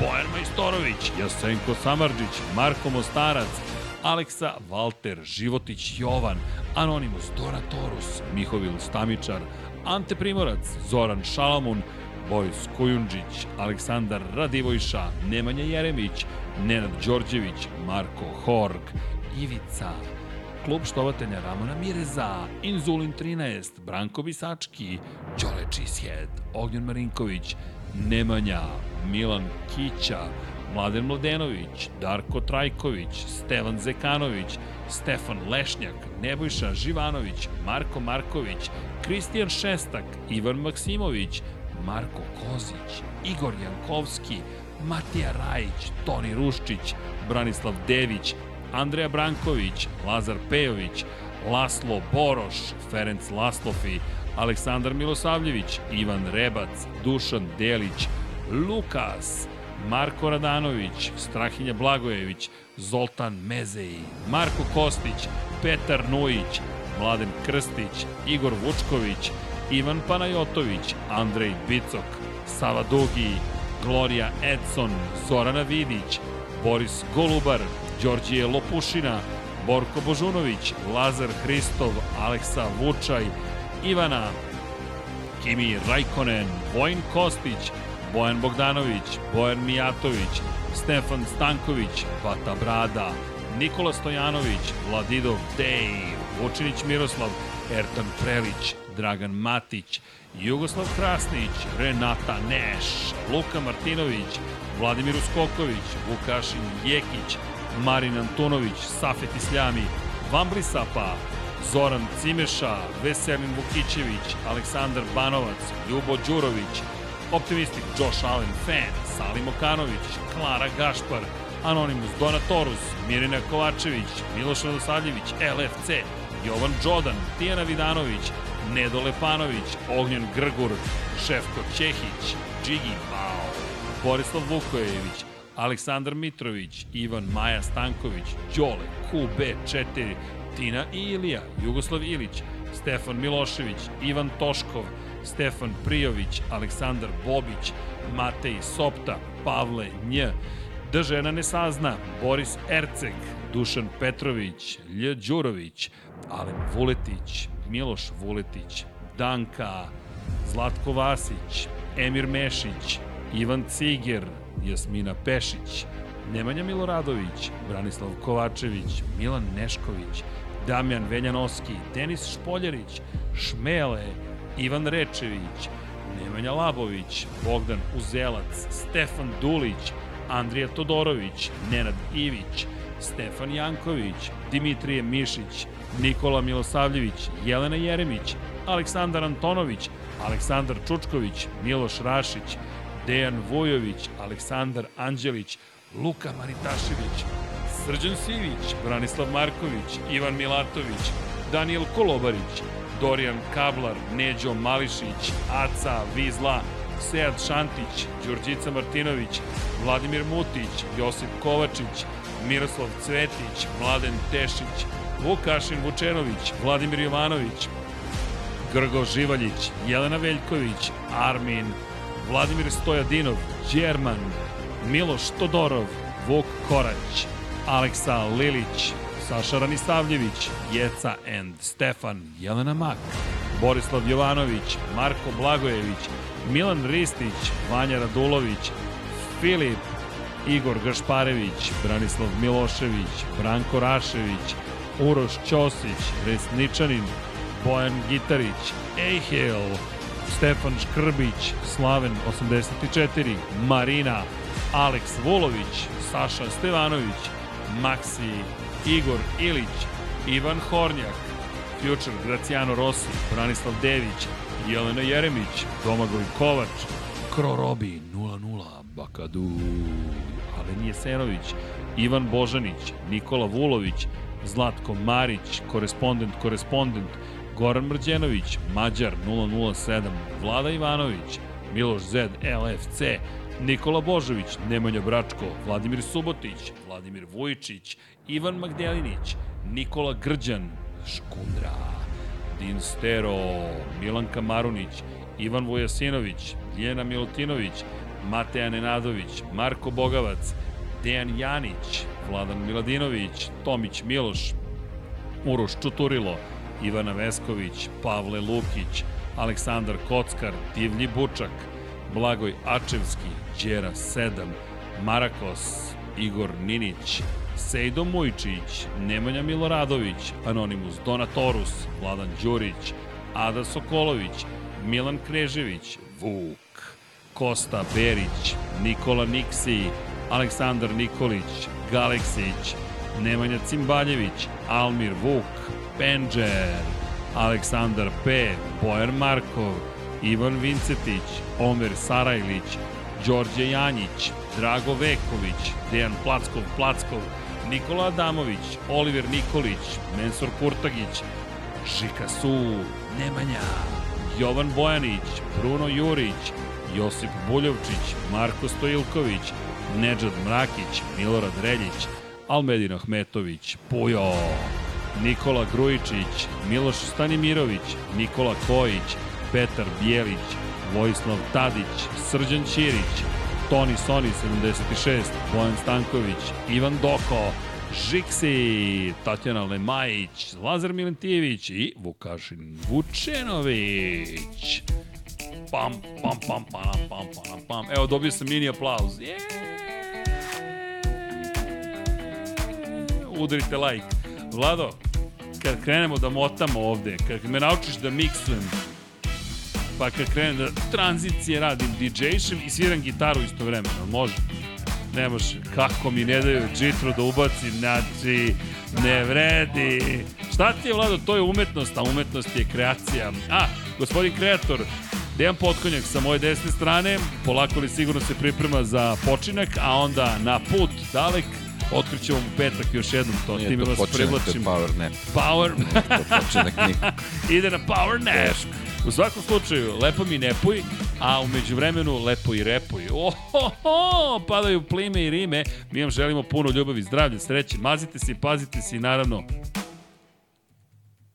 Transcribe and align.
Bojan 0.01 0.27
Majstorović, 0.33 1.13
Jasenko 1.21 1.75
Samarđić, 1.83 2.35
Marko 2.57 2.91
Mostarac, 2.91 3.49
Aleksa 4.03 4.55
Valter, 4.71 5.19
Životić 5.25 5.95
Jovan, 5.99 6.37
Anonimus 6.75 7.31
Donatorus, 7.37 8.23
Mihovil 8.35 8.79
Stamičar, 8.79 9.41
Ante 9.85 10.15
Primorac, 10.15 10.67
Zoran 10.91 11.25
Šalamun, 11.25 11.83
Boris 12.29 12.69
Kujundžić, 12.77 13.47
Aleksandar 13.59 14.23
Radivojša, 14.35 15.11
Nemanja 15.31 15.65
Jeremić, 15.65 16.27
Nenad 16.67 16.91
Đorđević, 17.07 17.69
Marko 17.87 18.25
Horg, 18.45 18.83
Ivica, 19.41 19.91
klub 20.65 20.85
štovatelja 20.85 21.41
Ramona 21.41 21.75
Mireza, 21.81 22.47
Inzulin 22.63 23.13
13, 23.13 23.81
Branko 23.87 24.23
Bisački, 24.23 24.99
Đole 25.41 25.65
Čisjed, 25.71 26.29
Ognjen 26.55 26.85
Marinković, 26.85 27.57
Nemanja, 28.09 28.61
Milan 29.11 29.45
Kića, 29.75 30.21
Mladen 30.75 31.05
Mladenović, 31.05 31.91
Darko 32.01 32.41
Trajković, 32.41 33.25
Stevan 33.27 33.79
Zekanović, 33.79 34.59
Stefan 34.89 35.39
Lešnjak, 35.49 35.95
Nebojša 36.23 36.75
Živanović, 36.75 37.49
Marko 37.67 38.01
Marković, 38.01 38.71
Kristijan 39.05 39.49
Šestak, 39.49 40.05
Ivan 40.31 40.57
Maksimović, 40.57 41.43
Marko 41.87 42.23
Kozić, 42.41 43.03
Igor 43.25 43.55
Jankovski, 43.63 44.39
Matija 44.85 45.33
Rajić, 45.33 45.93
Toni 46.07 46.35
Ruščić, 46.35 46.95
Branislav 47.29 47.75
Dević, 47.87 48.35
Andreja 48.73 49.09
Branković, 49.09 49.89
Lazar 50.07 50.37
Pejović, 50.51 51.05
Laslo 51.51 52.01
Boroš, 52.13 52.57
Ferenc 52.91 53.31
Laslofi, 53.31 54.01
Aleksandar 54.37 54.95
Milosavljević, 54.95 55.81
Ivan 55.93 56.27
Rebac, 56.33 56.87
Dušan 57.05 57.49
Delić, 57.59 58.09
Lukas, 58.69 59.49
Marko 59.89 60.31
Radanović, 60.31 61.13
Strahinja 61.17 61.73
Blagojević, 61.75 62.51
Zoltan 62.77 63.35
Mezeji, 63.35 64.01
Marko 64.31 64.63
Kostić, 64.75 65.29
Petar 65.63 66.11
Nujić, 66.11 66.61
Mladen 67.01 67.29
Krstić, 67.47 68.07
Igor 68.27 68.53
Vučković, 68.65 69.31
Ivan 69.71 70.01
Panajotović, 70.09 70.95
Andrej 71.11 71.55
Bicok, 71.69 72.05
Sava 72.47 72.85
Dugi, 72.91 73.35
Gloria 73.85 74.31
Edson, 74.43 74.91
Zorana 75.29 75.63
Vidić, 75.63 76.21
Boris 76.65 77.05
Golubar, 77.15 77.61
Đorđije 78.03 78.47
Lopušina, 78.47 79.21
Borko 79.67 80.01
Božunović, 80.07 80.75
Lazar 80.95 81.29
Hristov, 81.43 81.93
Aleksa 82.21 82.67
Vučaj, 82.81 83.27
Ivana, 83.85 84.27
Kimi 85.43 85.77
Rajkonen, 85.89 86.47
Vojn 86.75 86.99
Kostić, 87.13 87.73
Bojan 88.13 88.41
Bogdanović, 88.41 89.19
Bojan 89.35 89.65
Mijatović, 89.67 90.43
Stefan 90.75 91.25
Stanković, 91.37 92.05
Bata 92.25 92.55
Brada, 92.61 93.11
Nikola 93.59 93.93
Stojanović, 93.93 94.73
Vladidov 94.91 95.37
Dej, 95.57 95.91
Vučinić 96.43 96.85
Miroslav, 96.87 97.29
Ertan 97.73 98.07
Prelić, 98.23 98.75
Dragan 98.99 99.31
Matić, 99.31 100.01
Jugoslav 100.41 100.87
Krasnić, 100.97 101.55
Renata 101.79 102.37
Neš, 102.49 103.15
Luka 103.33 103.61
Martinović, 103.61 104.33
Vladimir 104.79 105.15
Uskoković, 105.17 105.87
Vukašin 106.09 106.67
Jekić, 106.85 107.39
Marin 107.85 108.19
Antunović, 108.19 108.79
Safet 109.01 109.37
Isljami, 109.37 109.83
Vambli 110.33 110.63
Sapa, 110.63 111.17
Zoran 111.73 112.07
Cimeša, 112.23 112.77
Veselin 113.03 113.51
Vukićević, 113.57 114.27
Aleksandar 114.49 115.05
Banovac, 115.15 115.63
Ljubo 115.91 116.17
Đurović, 116.27 116.75
Optimistik 117.33 117.85
Josh 117.99 118.25
Allen 118.25 118.53
Fan, 118.67 118.93
Salim 119.17 119.49
Okanović, 119.49 120.07
Klara 120.35 120.69
Gašpar, 120.79 121.23
Anonimus 121.65 122.11
Donatorus, 122.21 122.83
Mirina 123.09 123.39
Kovačević, 123.51 124.11
Miloš 124.37 124.63
Radosavljević, 124.63 125.29
LFC, 125.57 125.91
Jovan 126.47 126.73
Đodan, 126.85 127.17
Tijana 127.39 127.63
Vidanović, 127.63 128.33
Nedo 128.75 129.01
Lepanović, 129.01 129.77
Ognjen 129.99 130.27
Grgur, 130.35 130.71
Šefko 131.27 131.61
Ćehić, 131.77 132.37
Džigi 132.65 132.95
Bao, 133.11 133.51
Borislav 134.05 134.43
Vukojević, 134.51 135.25
Aleksandar 135.57 136.15
Mitrović, 136.15 136.87
Ivan 136.93 137.25
Maja 137.35 137.63
Stanković, 137.63 138.25
Đole, 138.57 138.87
QB4, 139.13 140.15
Tina 140.57 140.85
i 140.93 140.99
Ilija, 140.99 141.43
Jugoslav 141.65 142.03
Ilić, 142.03 142.43
Stefan 142.75 143.21
Milošević, 143.21 143.79
Ivan 144.03 144.31
Toškov, 144.39 144.85
Stefan 145.25 145.75
Prijović, 145.85 146.43
Aleksandar 146.51 147.11
Bobić, 147.27 147.73
Matej 148.17 148.57
Sopta, 148.63 149.19
Pavle 149.45 149.87
Nj, 150.05 150.23
Da 150.93 151.03
žena 151.03 151.31
ne 151.31 151.43
sazna, 151.43 151.97
Boris 152.23 152.57
Erceg, 152.71 153.13
Dušan 153.53 153.89
Petrović, 154.01 154.79
Lj. 154.89 155.15
Đurović, 155.15 155.91
Alen 156.31 156.57
Vuletić, 156.75 157.49
Miloš 157.69 158.11
Vuletić, 158.21 158.85
Danka, 159.19 159.89
Zlatko 160.47 160.93
Vasić, 160.93 161.69
Emir 161.97 162.27
Mešić, 162.27 162.99
Ivan 163.35 163.65
Ciger, 163.69 164.25
Jasmina 164.65 165.15
Pešić, 165.25 165.87
Nemanja 166.33 166.65
Miloradović, 166.65 167.51
Branislav 167.69 168.11
Kovačević, 168.25 169.03
Milan 169.19 169.45
Nešković, 169.57 170.23
Damjan 170.67 171.05
Veljanoski, 171.11 171.73
Denis 171.95 172.27
Špoljarić, 172.33 173.01
Šmele, 173.35 174.05
Ivan 174.59 174.87
Rečević, 174.87 175.69
Nemanja 176.25 176.53
Labović, 176.53 177.27
Bogdan 177.45 177.79
Uzelac, 177.97 178.67
Stefan 178.71 179.31
Dulić, 179.41 179.93
Andrija 180.29 180.69
Todorović, 180.69 181.51
Nenad 181.71 181.95
Ivić, 182.15 182.67
Stefan 183.01 183.55
Janković, 183.55 184.31
Dimitrije 184.51 185.03
Mišić, 185.03 185.67
Nikola 186.03 186.41
Milosavljević, 186.41 187.31
Jelena 187.45 187.77
Jeremić, 187.77 188.37
Aleksandar 188.67 189.25
Antonović, 189.25 189.91
Aleksandar 190.27 190.77
Čučković, 190.89 191.47
Miloš 191.65 192.01
Rašić, 192.01 192.57
Dejan 193.07 193.43
Vujović, 193.51 194.09
Aleksandar 194.21 194.87
Anđelić, 194.97 195.59
Luka 196.03 196.33
Maritašević, 196.39 197.25
Srđan 197.85 198.17
Sivić, 198.17 198.75
Branislav 198.85 199.33
Marković, 199.33 199.99
Ivan 200.11 200.37
Milatović, 200.37 201.05
Daniel 201.53 201.83
Kolobarić, 201.95 202.63
Dorijan 203.01 203.39
Kablar, 203.55 203.95
Neđo 204.15 204.55
Mališić, 204.55 205.33
Aca 205.53 206.01
Vizla, 206.17 206.61
Sead 207.01 207.35
Šantić, 207.47 208.07
Đurđica 208.27 208.71
Martinović, 208.71 209.41
Vladimir 209.85 210.25
Mutić, 210.25 210.85
Josip 210.99 211.29
Kovačić, 211.43 212.05
Miroslav 212.49 212.89
Cvetić, 213.05 213.67
Mladen 213.81 214.15
Tešić, 214.31 214.87
Vukašin 215.25 215.79
Vučenović, 215.85 216.53
Vladimir 216.65 217.01
Jovanović, 217.01 217.69
Grgo 218.73 219.05
Živaljić, 219.05 219.71
Jelena 219.89 220.17
Veljković, 220.17 220.91
Armin, 221.15 221.67
Vladimir 222.31 222.71
Stojadinov, 222.71 223.37
Đerman, 223.73 224.19
Miloš 224.87 225.31
Todorov, 225.39 225.87
Vuk 226.29 226.47
Korać, 226.69 227.27
Aleksa 227.67 228.25
Lilić, 228.39 228.93
Saša 229.29 229.59
Ranisavljević, 229.59 230.49
Jeca 230.73 231.15
and 231.39 231.55
Stefan, 231.61 232.21
Jelena 232.41 232.75
Mak, 232.75 232.99
Borislav 233.61 234.09
Jovanović, 234.09 234.77
Marko 234.97 235.31
Blagojević, 235.39 236.03
Milan 236.51 236.87
Ristić, 236.87 237.53
Vanja 237.71 237.99
Radulović, 237.99 238.71
Filip, 239.41 239.79
Igor 240.49 240.77
Gašparević, 240.85 241.73
Branislav 241.85 242.29
Milošević, 242.41 243.25
Branko 243.41 243.81
Rašević, 243.81 244.55
Uroš 245.01 245.33
Ćosić, 245.47 246.03
Resničanin, 246.27 247.05
Bojan 247.65 247.93
Gitarić, 248.09 248.73
Ejhel, 248.99 249.77
Stefan 250.37 250.73
Škrbić, 250.81 251.55
Slaven 251.65 252.13
84, 252.29 253.35
Marina, 253.69 254.23
Aleks 254.73 255.13
Vulović, 255.25 255.87
Saša 256.11 256.51
Stevanović, 256.51 257.21
Maksi, 257.83 258.33
Igor 258.87 259.19
Ilić, 259.41 259.77
Ivan 260.27 260.61
Hornjak, 260.71 261.15
Future 261.81 262.17
Graciano 262.27 262.75
Rossi, 262.75 263.09
Branislav 263.35 263.75
Dević, 263.83 264.27
Jelena 264.69 265.01
Jeremić, 265.01 265.67
Domagoj 265.85 266.25
Kovač, 266.39 266.69
Krorobi 267.35 268.01
00, 268.15 268.65
Bakadu, 268.97 269.51
Alen 270.59 270.87
Jesenović, 270.87 271.55
Ivan 271.97 272.29
Božanić, 272.31 272.93
Nikola 273.11 273.47
Vulović, 273.47 274.07
Zlatko 274.49 274.95
Marić, 274.95 275.63
korespondent, 275.73 276.33
korespondent, 276.43 277.11
Goran 277.57 277.85
Mrđenović, 277.85 278.59
Mađar 278.75 279.15
007, 279.27 280.03
Vlada 280.43 280.71
Ivanović, 280.71 281.39
Miloš 281.75 282.03
Zed, 282.03 282.31
LFC, 282.43 283.03
Nikola 283.61 284.01
Božović, 284.01 284.59
Nemanja 284.71 285.01
Bračko, 285.01 285.45
Vladimir 285.67 286.03
Subotić, 286.03 286.73
Vladimir 286.87 287.27
Vujičić, 287.33 287.97
Ivan 288.29 288.55
Magdelinić, 288.55 289.37
Nikola 289.73 290.13
Grđan, 290.13 290.71
Škundra, 291.07 291.75
Din 292.59 292.81
Stero, 292.81 293.39
Milanka 294.01 294.41
Marunić, 294.41 295.03
Ivan 295.39 295.67
Vujasinović, 295.67 296.55
Ljena 296.79 297.05
Milutinović, 297.05 297.85
Mateja 298.31 298.71
Nenadović, 298.71 299.43
Marko 299.53 299.91
Bogavac, 299.91 300.55
Dejan 301.03 301.39
Janić, 301.39 302.07
Vladan 302.31 302.67
Miladinović, 302.67 303.51
Tomić 303.65 304.03
Miloš, 304.03 304.53
Uroš 305.45 305.73
Čuturilo, 305.83 306.37
Ivana 306.83 307.13
Vesković, 307.13 307.89
Pavle 308.03 308.41
Lukić, 308.41 309.05
Aleksandar 309.37 309.97
Kockar, 310.09 310.53
Divlji 310.75 311.09
Bučak, 311.15 311.51
Blagoj 312.15 312.55
Ačevski, 312.67 313.31
Đera 313.63 313.91
7, 313.91 314.31
Marakos, 315.05 315.95
Igor 316.19 316.51
Ninić, 316.67 317.23
Sejdo 317.57 318.05
Mujčić, 318.05 318.87
Nemanja 319.01 319.43
Miloradović, 319.43 320.33
Anonimus 320.47 320.95
Donatorus, 321.05 321.73
Vladan 322.01 322.29
Đurić, 322.43 322.93
Ada 323.35 323.65
Sokolović, 323.65 324.45
Milan 324.85 325.19
Krežević, 325.27 325.99
Vuk, 326.21 326.95
Kosta 327.35 327.85
Berić, 327.95 328.55
Nikola 328.83 329.25
Niksi, 329.25 329.83
Aleksandar 330.31 330.91
Nikolić, 330.95 331.69
Galeksić, 331.93 332.75
Nemanja 333.21 333.59
Cimbaljević, 333.67 334.49
Almir 334.69 335.13
Vuk, 335.23 335.73
Penđer, 335.99 336.75
Aleksandar 337.35 338.11
P, 338.25 338.49
Bojan 338.83 339.15
Markov, 339.17 339.75
Ivan 340.23 340.59
Vincetić, 340.61 341.29
Omer 341.61 341.91
Sarajlić, 341.97 342.79
Đorđe 343.27 343.71
Janjić, 343.71 344.33
Drago 344.57 344.93
Veković, 344.93 345.73
Dejan 345.91 346.13
Plackov 346.25 346.63
Plackov, 346.77 347.21
Nikola 347.71 348.07
Adamović, 348.07 348.79
Oliver 348.91 349.25
Nikolić, 349.31 349.99
Mensur 350.17 350.49
Kurtagić, 350.59 351.23
Žika 351.87 352.29
Su, 352.29 352.85
Nemanja, 353.19 353.61
Jovan 354.39 354.71
Bojanić, 354.77 355.29
Bruno 355.61 355.89
Jurić, 355.89 356.53
Josip 356.97 357.31
Buljovčić, 357.49 358.15
Marko 358.33 358.69
Stojilković, 358.69 359.53
Nedžad 359.97 360.33
Mrakić, 360.45 361.03
Milorad 361.19 361.53
Reljić, 361.63 362.07
Almedin 362.49 362.93
Ahmetović, 362.93 363.77
Pujo, 363.91 364.33
Nikola 365.23 365.67
Grujičić, 365.73 366.49
Miloš 366.69 366.97
Stanimirović, 366.97 367.97
Nikola 368.17 368.55
Kojić, 368.67 369.17
Petar 369.53 369.87
Bijelić, 370.03 370.49
Vojislav 370.95 371.37
Tadić, 371.53 371.97
Srđan 372.31 372.65
Ćirić, 372.75 373.15
Toni 373.71 373.97
Soni 374.07 374.29
76, 374.95 375.23
Bojan 375.53 375.77
Stanković, 375.83 376.43
Ivan 376.71 376.99
Doko, 377.03 377.53
Žiksi, 378.11 379.13
Tatjana 379.25 379.65
Lemajić, 379.65 380.55
Lazar 380.63 380.93
Milentijević 380.93 381.71
i 381.71 381.95
Vukašin 381.97 382.79
Vučenović. 382.89 384.83
Pam, 385.71 385.93
pam, 386.23 386.39
pam, 386.47 386.65
pam, 386.73 387.09
pam, 387.09 387.27
pam, 387.35 387.61
pam. 387.69 387.87
Evo, 387.97 388.07
dobio 388.07 388.31
sam 388.31 388.49
mini 388.49 388.69
aplauz. 388.69 389.19
Yeah! 389.19 389.39
Udarite 393.39 393.77
like. 393.77 394.07
Vlado, 394.53 394.91
kad 395.63 395.85
krenemo 395.85 396.17
da 396.17 396.29
motamo 396.29 396.81
ovde, 396.81 397.17
kad 397.29 397.51
me 397.51 397.61
naučiš 397.61 397.95
da 397.95 398.11
miksujem, 398.11 398.71
pa 399.99 400.11
kad 400.11 400.33
krenem 400.33 400.57
da 400.57 400.69
tranzicije 400.93 401.61
radim 401.61 401.89
DJ-šem 402.01 402.59
i 402.67 402.71
sviram 402.71 403.01
gitaru 403.01 403.41
istovremeno, 403.43 404.07
može? 404.11 404.35
Ne 405.15 405.29
može. 405.29 405.61
Kako 405.75 406.11
mi 406.11 406.25
ne 406.25 406.41
daju 406.41 406.63
džitru 406.77 407.13
da 407.17 407.23
ubacim, 407.23 407.71
znači, 407.71 408.55
ne 409.03 409.25
vredi. 409.25 410.25
Šta 410.55 410.73
ti 410.73 410.89
je, 410.89 410.95
Vlado, 410.95 411.19
to 411.27 411.37
je 411.37 411.43
umetnost, 411.43 411.97
a 411.97 412.03
umetnost 412.03 412.57
je 412.57 412.67
kreacija. 412.73 413.33
A, 413.51 413.67
gospodin 413.99 414.33
kreator, 414.37 414.81
Dejan 415.39 415.57
Potkonjak 415.57 416.03
sa 416.03 416.21
moje 416.21 416.39
desne 416.39 416.71
strane, 416.71 417.19
polako 417.45 417.81
li 417.81 417.89
sigurno 417.89 418.21
se 418.21 418.35
priprema 418.35 418.85
za 418.85 419.17
počinak, 419.25 419.69
a 419.81 419.97
onda 419.97 420.39
na 420.39 420.59
put 420.59 420.91
dalek 421.13 421.45
otkrićemo 421.93 422.39
mu 422.39 422.47
petak 422.57 422.87
još 422.93 423.13
jednom 423.13 423.37
to. 423.47 423.57
Nije 423.57 423.69
Time 423.69 423.85
to 423.85 423.91
vas 423.91 424.11
privlačim. 424.11 424.53
to 424.53 424.59
je 424.59 424.65
power 424.65 424.99
nap. 424.99 425.13
Power... 425.35 425.71
Nije 425.79 426.03
to 426.09 426.25
počinak 426.41 426.87
nikak. 426.87 427.15
Ide 427.57 427.71
na 427.71 427.79
power 427.79 428.23
nap. 428.23 428.35
Teško. 428.35 428.69
U 429.07 429.11
svakom 429.11 429.43
slučaju, 429.43 429.99
lepo 430.03 430.25
mi 430.25 430.39
nepuj, 430.39 430.83
a 431.21 431.41
umeđu 431.41 431.77
vremenu 431.77 432.25
lepo 432.25 432.55
i 432.55 432.65
repuj. 432.65 433.03
Ohoho, 433.13 434.41
padaju 434.49 434.83
plime 434.83 435.25
i 435.25 435.31
rime. 435.31 435.65
Mi 435.91 436.03
vam 436.03 436.11
želimo 436.11 436.43
puno 436.43 436.71
ljubavi, 436.71 437.03
zdravlja, 437.03 437.39
sreće. 437.39 437.79
Mazite 437.79 438.19
se 438.19 438.33
i 438.33 438.35
pazite 438.35 438.83
se 438.83 438.97
i 438.97 439.01
naravno 439.01 439.43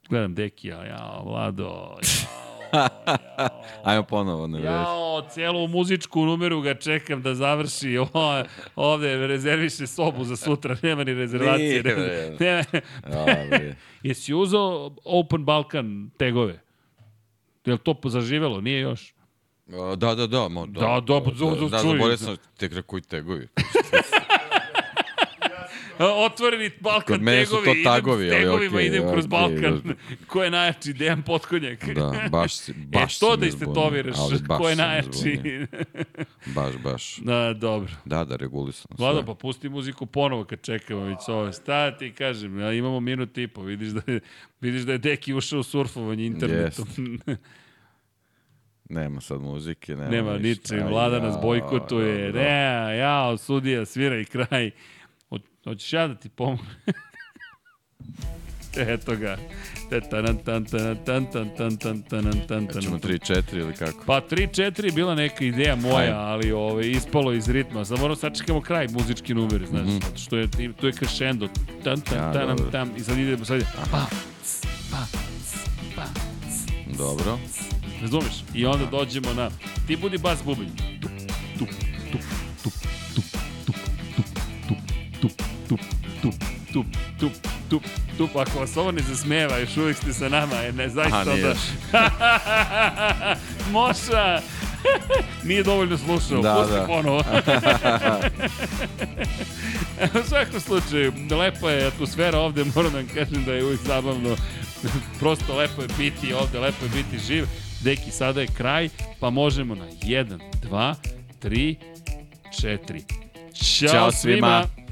gledam 0.10 0.36
Dekija, 0.36 0.86
ja, 0.86 1.22
Vlado, 1.26 1.98
ja. 2.02 2.44
Ajmo 3.84 4.04
ponovo, 4.04 4.48
ne 4.48 4.62
Jao, 4.62 5.22
celu 5.30 5.68
muzičku 5.68 6.26
numeru 6.26 6.62
ga 6.62 6.74
čekam 6.74 7.22
da 7.22 7.36
završi. 7.36 7.98
O, 7.98 8.08
ovde 8.76 9.28
rezerviše 9.28 9.88
sobu 9.88 10.24
za 10.24 10.36
sutra, 10.36 10.78
nema 10.82 11.04
ni 11.04 11.14
rezervacije. 11.14 11.84
Nije, 11.84 12.38
nema. 12.40 12.64
nema. 13.08 13.74
Jesi 14.04 14.34
uzao 14.34 14.96
Open 15.06 15.46
Balkan 15.46 16.10
tegove? 16.18 16.60
Je 17.66 17.74
li 17.74 17.80
to 17.80 17.96
zaživelo? 18.04 18.62
Nije 18.62 18.80
još? 18.80 19.14
Da, 19.98 20.16
da, 20.16 20.28
da. 20.28 20.48
Mo, 20.50 20.66
da, 20.66 20.80
da, 20.80 20.88
da, 20.88 21.20
da, 21.20 21.20
da, 21.20 21.56
da, 21.56 21.70
da, 21.70 21.78
zaboravio 21.78 22.18
sam 22.18 22.36
tek 22.58 22.86
koji 22.86 23.02
tegovi. 23.02 23.48
otvoreni 26.00 26.72
Balkan 26.80 27.16
Kod 27.16 27.22
mene 27.22 27.46
su 27.46 27.56
to 27.56 27.74
tagovi, 27.84 28.26
idem 28.26 28.38
s 28.38 28.42
tegovima, 28.42 28.78
okay, 28.78 28.88
idem 28.88 29.12
kroz 29.12 29.26
okay, 29.26 29.30
Balkan. 29.30 29.96
Ko 30.28 30.44
je 30.44 30.52
najjači? 30.52 30.94
Dejan 30.94 31.22
Potkonjak. 31.22 31.86
Da, 31.86 32.28
baš 32.32 32.56
si, 32.56 32.74
baš 32.94 33.18
e, 33.18 33.20
to 33.20 33.36
da 33.36 33.46
istetoviraš, 33.46 34.18
ko 34.58 34.70
je 34.70 34.76
najjači? 34.76 35.40
baš, 36.56 36.74
baš. 36.84 37.18
Da, 37.34 37.54
dobro. 37.54 37.92
Da, 38.06 38.24
da, 38.24 38.36
regulisano. 38.36 38.96
Vlada, 39.00 39.24
pa 39.24 39.34
pusti 39.34 39.70
muziku 39.70 40.06
ponovo 40.06 40.46
kad 40.46 40.62
čekamo 40.62 41.02
već 41.02 41.20
ove. 41.28 41.54
Stati 41.54 42.12
kažem, 42.12 42.60
ja, 42.60 42.74
imamo 42.74 43.00
minut 43.00 43.38
i 43.38 43.48
po, 43.48 43.62
vidiš 43.62 43.90
da 43.90 44.12
je, 44.12 44.20
vidiš 44.62 44.82
da 44.82 44.92
je 44.92 44.98
Deki 44.98 45.34
ušao 45.34 45.60
u 45.60 45.64
surfovanje 45.64 46.26
internetom. 46.26 46.86
Yes. 46.86 47.38
Nema 48.90 49.22
sad 49.22 49.42
muzike, 49.42 49.96
nema, 49.96 50.10
nema 50.10 50.38
ničeg. 50.38 50.84
Vlada 50.90 51.20
nas 51.20 51.36
bojkotuje. 51.42 52.34
Ne, 52.34 52.98
ja, 52.98 53.38
sudija, 53.38 53.86
svira 53.86 54.20
i 54.20 54.26
kraj. 54.26 54.72
Hoćeš 55.64 55.94
ja 55.94 56.08
da 56.08 56.16
ti 56.16 56.30
pomogu? 56.30 56.64
Eto 58.78 59.16
ga. 59.16 59.38
Tan 59.90 60.02
tan 60.10 60.38
tan 60.38 60.66
tan 60.66 60.96
tan 61.06 61.26
tan 61.26 61.50
tan 61.52 61.78
tan 61.78 62.02
tan 62.02 62.48
tan 62.48 62.68
tan. 62.68 62.82
Ćemo 62.82 62.98
3-4 62.98 63.58
ili 63.58 63.74
kako? 63.74 64.04
Pa 64.06 64.22
3-4 64.22 64.86
je 64.86 64.92
bila 64.92 65.16
neka 65.16 65.46
ideja 65.46 65.76
moja, 65.76 66.20
ali 66.20 66.52
ove, 66.52 66.92
ispalo 66.92 67.34
iz 67.34 67.50
ritma. 67.50 67.86
Sad 67.86 68.00
moramo 68.00 68.16
sačekamo 68.16 68.62
kraj 68.62 68.88
muzički 68.88 69.34
numer, 69.34 69.66
znaš, 69.70 69.88
mm 69.88 70.00
-hmm. 70.00 70.26
što 70.26 70.38
je, 70.38 70.48
tu 70.80 70.88
je 70.88 70.94
crescendo. 70.94 71.48
Tan, 71.84 72.02
tan, 72.02 72.18
ja, 72.18 72.34
tan, 72.34 72.58
tam, 72.58 72.72
tam, 72.72 72.92
i 72.98 73.00
sad 73.00 73.18
idemo, 73.18 73.46
sad 73.46 73.58
ide. 73.58 73.68
Pa, 73.92 74.08
pa, 74.92 75.06
pa, 75.96 76.04
Dobro. 76.98 77.40
Razumeš? 78.02 78.44
I 78.54 78.66
onda 78.66 78.86
dođemo 78.86 79.34
na... 79.34 79.50
Ti 79.88 79.96
budi 79.98 80.18
bas 80.18 80.40
tup, 80.42 80.58
tup, 81.02 81.12
tup, 81.60 81.70
tup, 85.24 85.32
tup, 85.70 85.80
tup, 86.22 86.34
tup, 86.74 86.86
tup, 87.20 87.32
tup, 87.70 87.84
tup. 88.18 88.36
Ako 88.36 88.60
vas 88.60 88.78
ovo 88.78 88.92
ne 88.92 89.02
zasmeva, 89.02 89.58
još 89.58 89.78
uvijek 89.78 89.98
ste 89.98 90.14
sa 90.14 90.30
nama, 90.30 90.56
jer 90.56 90.76
ne 90.76 90.90
zaista 90.90 91.22
Aha, 91.22 91.36
da... 91.36 91.56
Moša! 93.72 94.42
Nije 95.48 95.64
dovoljno 95.64 95.98
slušao, 95.98 96.42
da, 96.42 96.56
pusti 96.56 96.74
da. 96.74 96.86
ponovo. 96.86 97.24
U 100.22 100.28
svakom 100.28 100.60
slučaju, 100.60 101.14
lepa 101.40 101.72
je 101.72 101.88
atmosfera 101.88 102.40
ovde, 102.40 102.64
moram 102.76 102.92
da 102.92 102.98
vam 102.98 103.08
kažem 103.08 103.44
da 103.46 103.54
je 103.54 103.64
uvijek 103.64 103.82
zabavno. 103.82 104.36
Prosto 105.20 105.56
lepo 105.56 105.82
je 105.82 105.88
biti 105.98 106.34
ovde, 106.34 106.60
lepo 106.60 106.86
je 106.86 106.90
biti 106.90 107.26
živ. 107.28 107.46
Deki, 107.82 108.12
sada 108.12 108.42
je 108.42 108.48
kraj, 108.48 108.90
pa 109.20 109.30
možemo 109.30 109.76
na 109.76 109.86
1, 109.86 110.40
2, 110.70 110.94
3, 111.44 111.76
4. 112.62 113.02
Ćao, 113.54 113.90
Ćao 113.90 114.12
svima! 114.12 114.64
svima. 114.68 114.83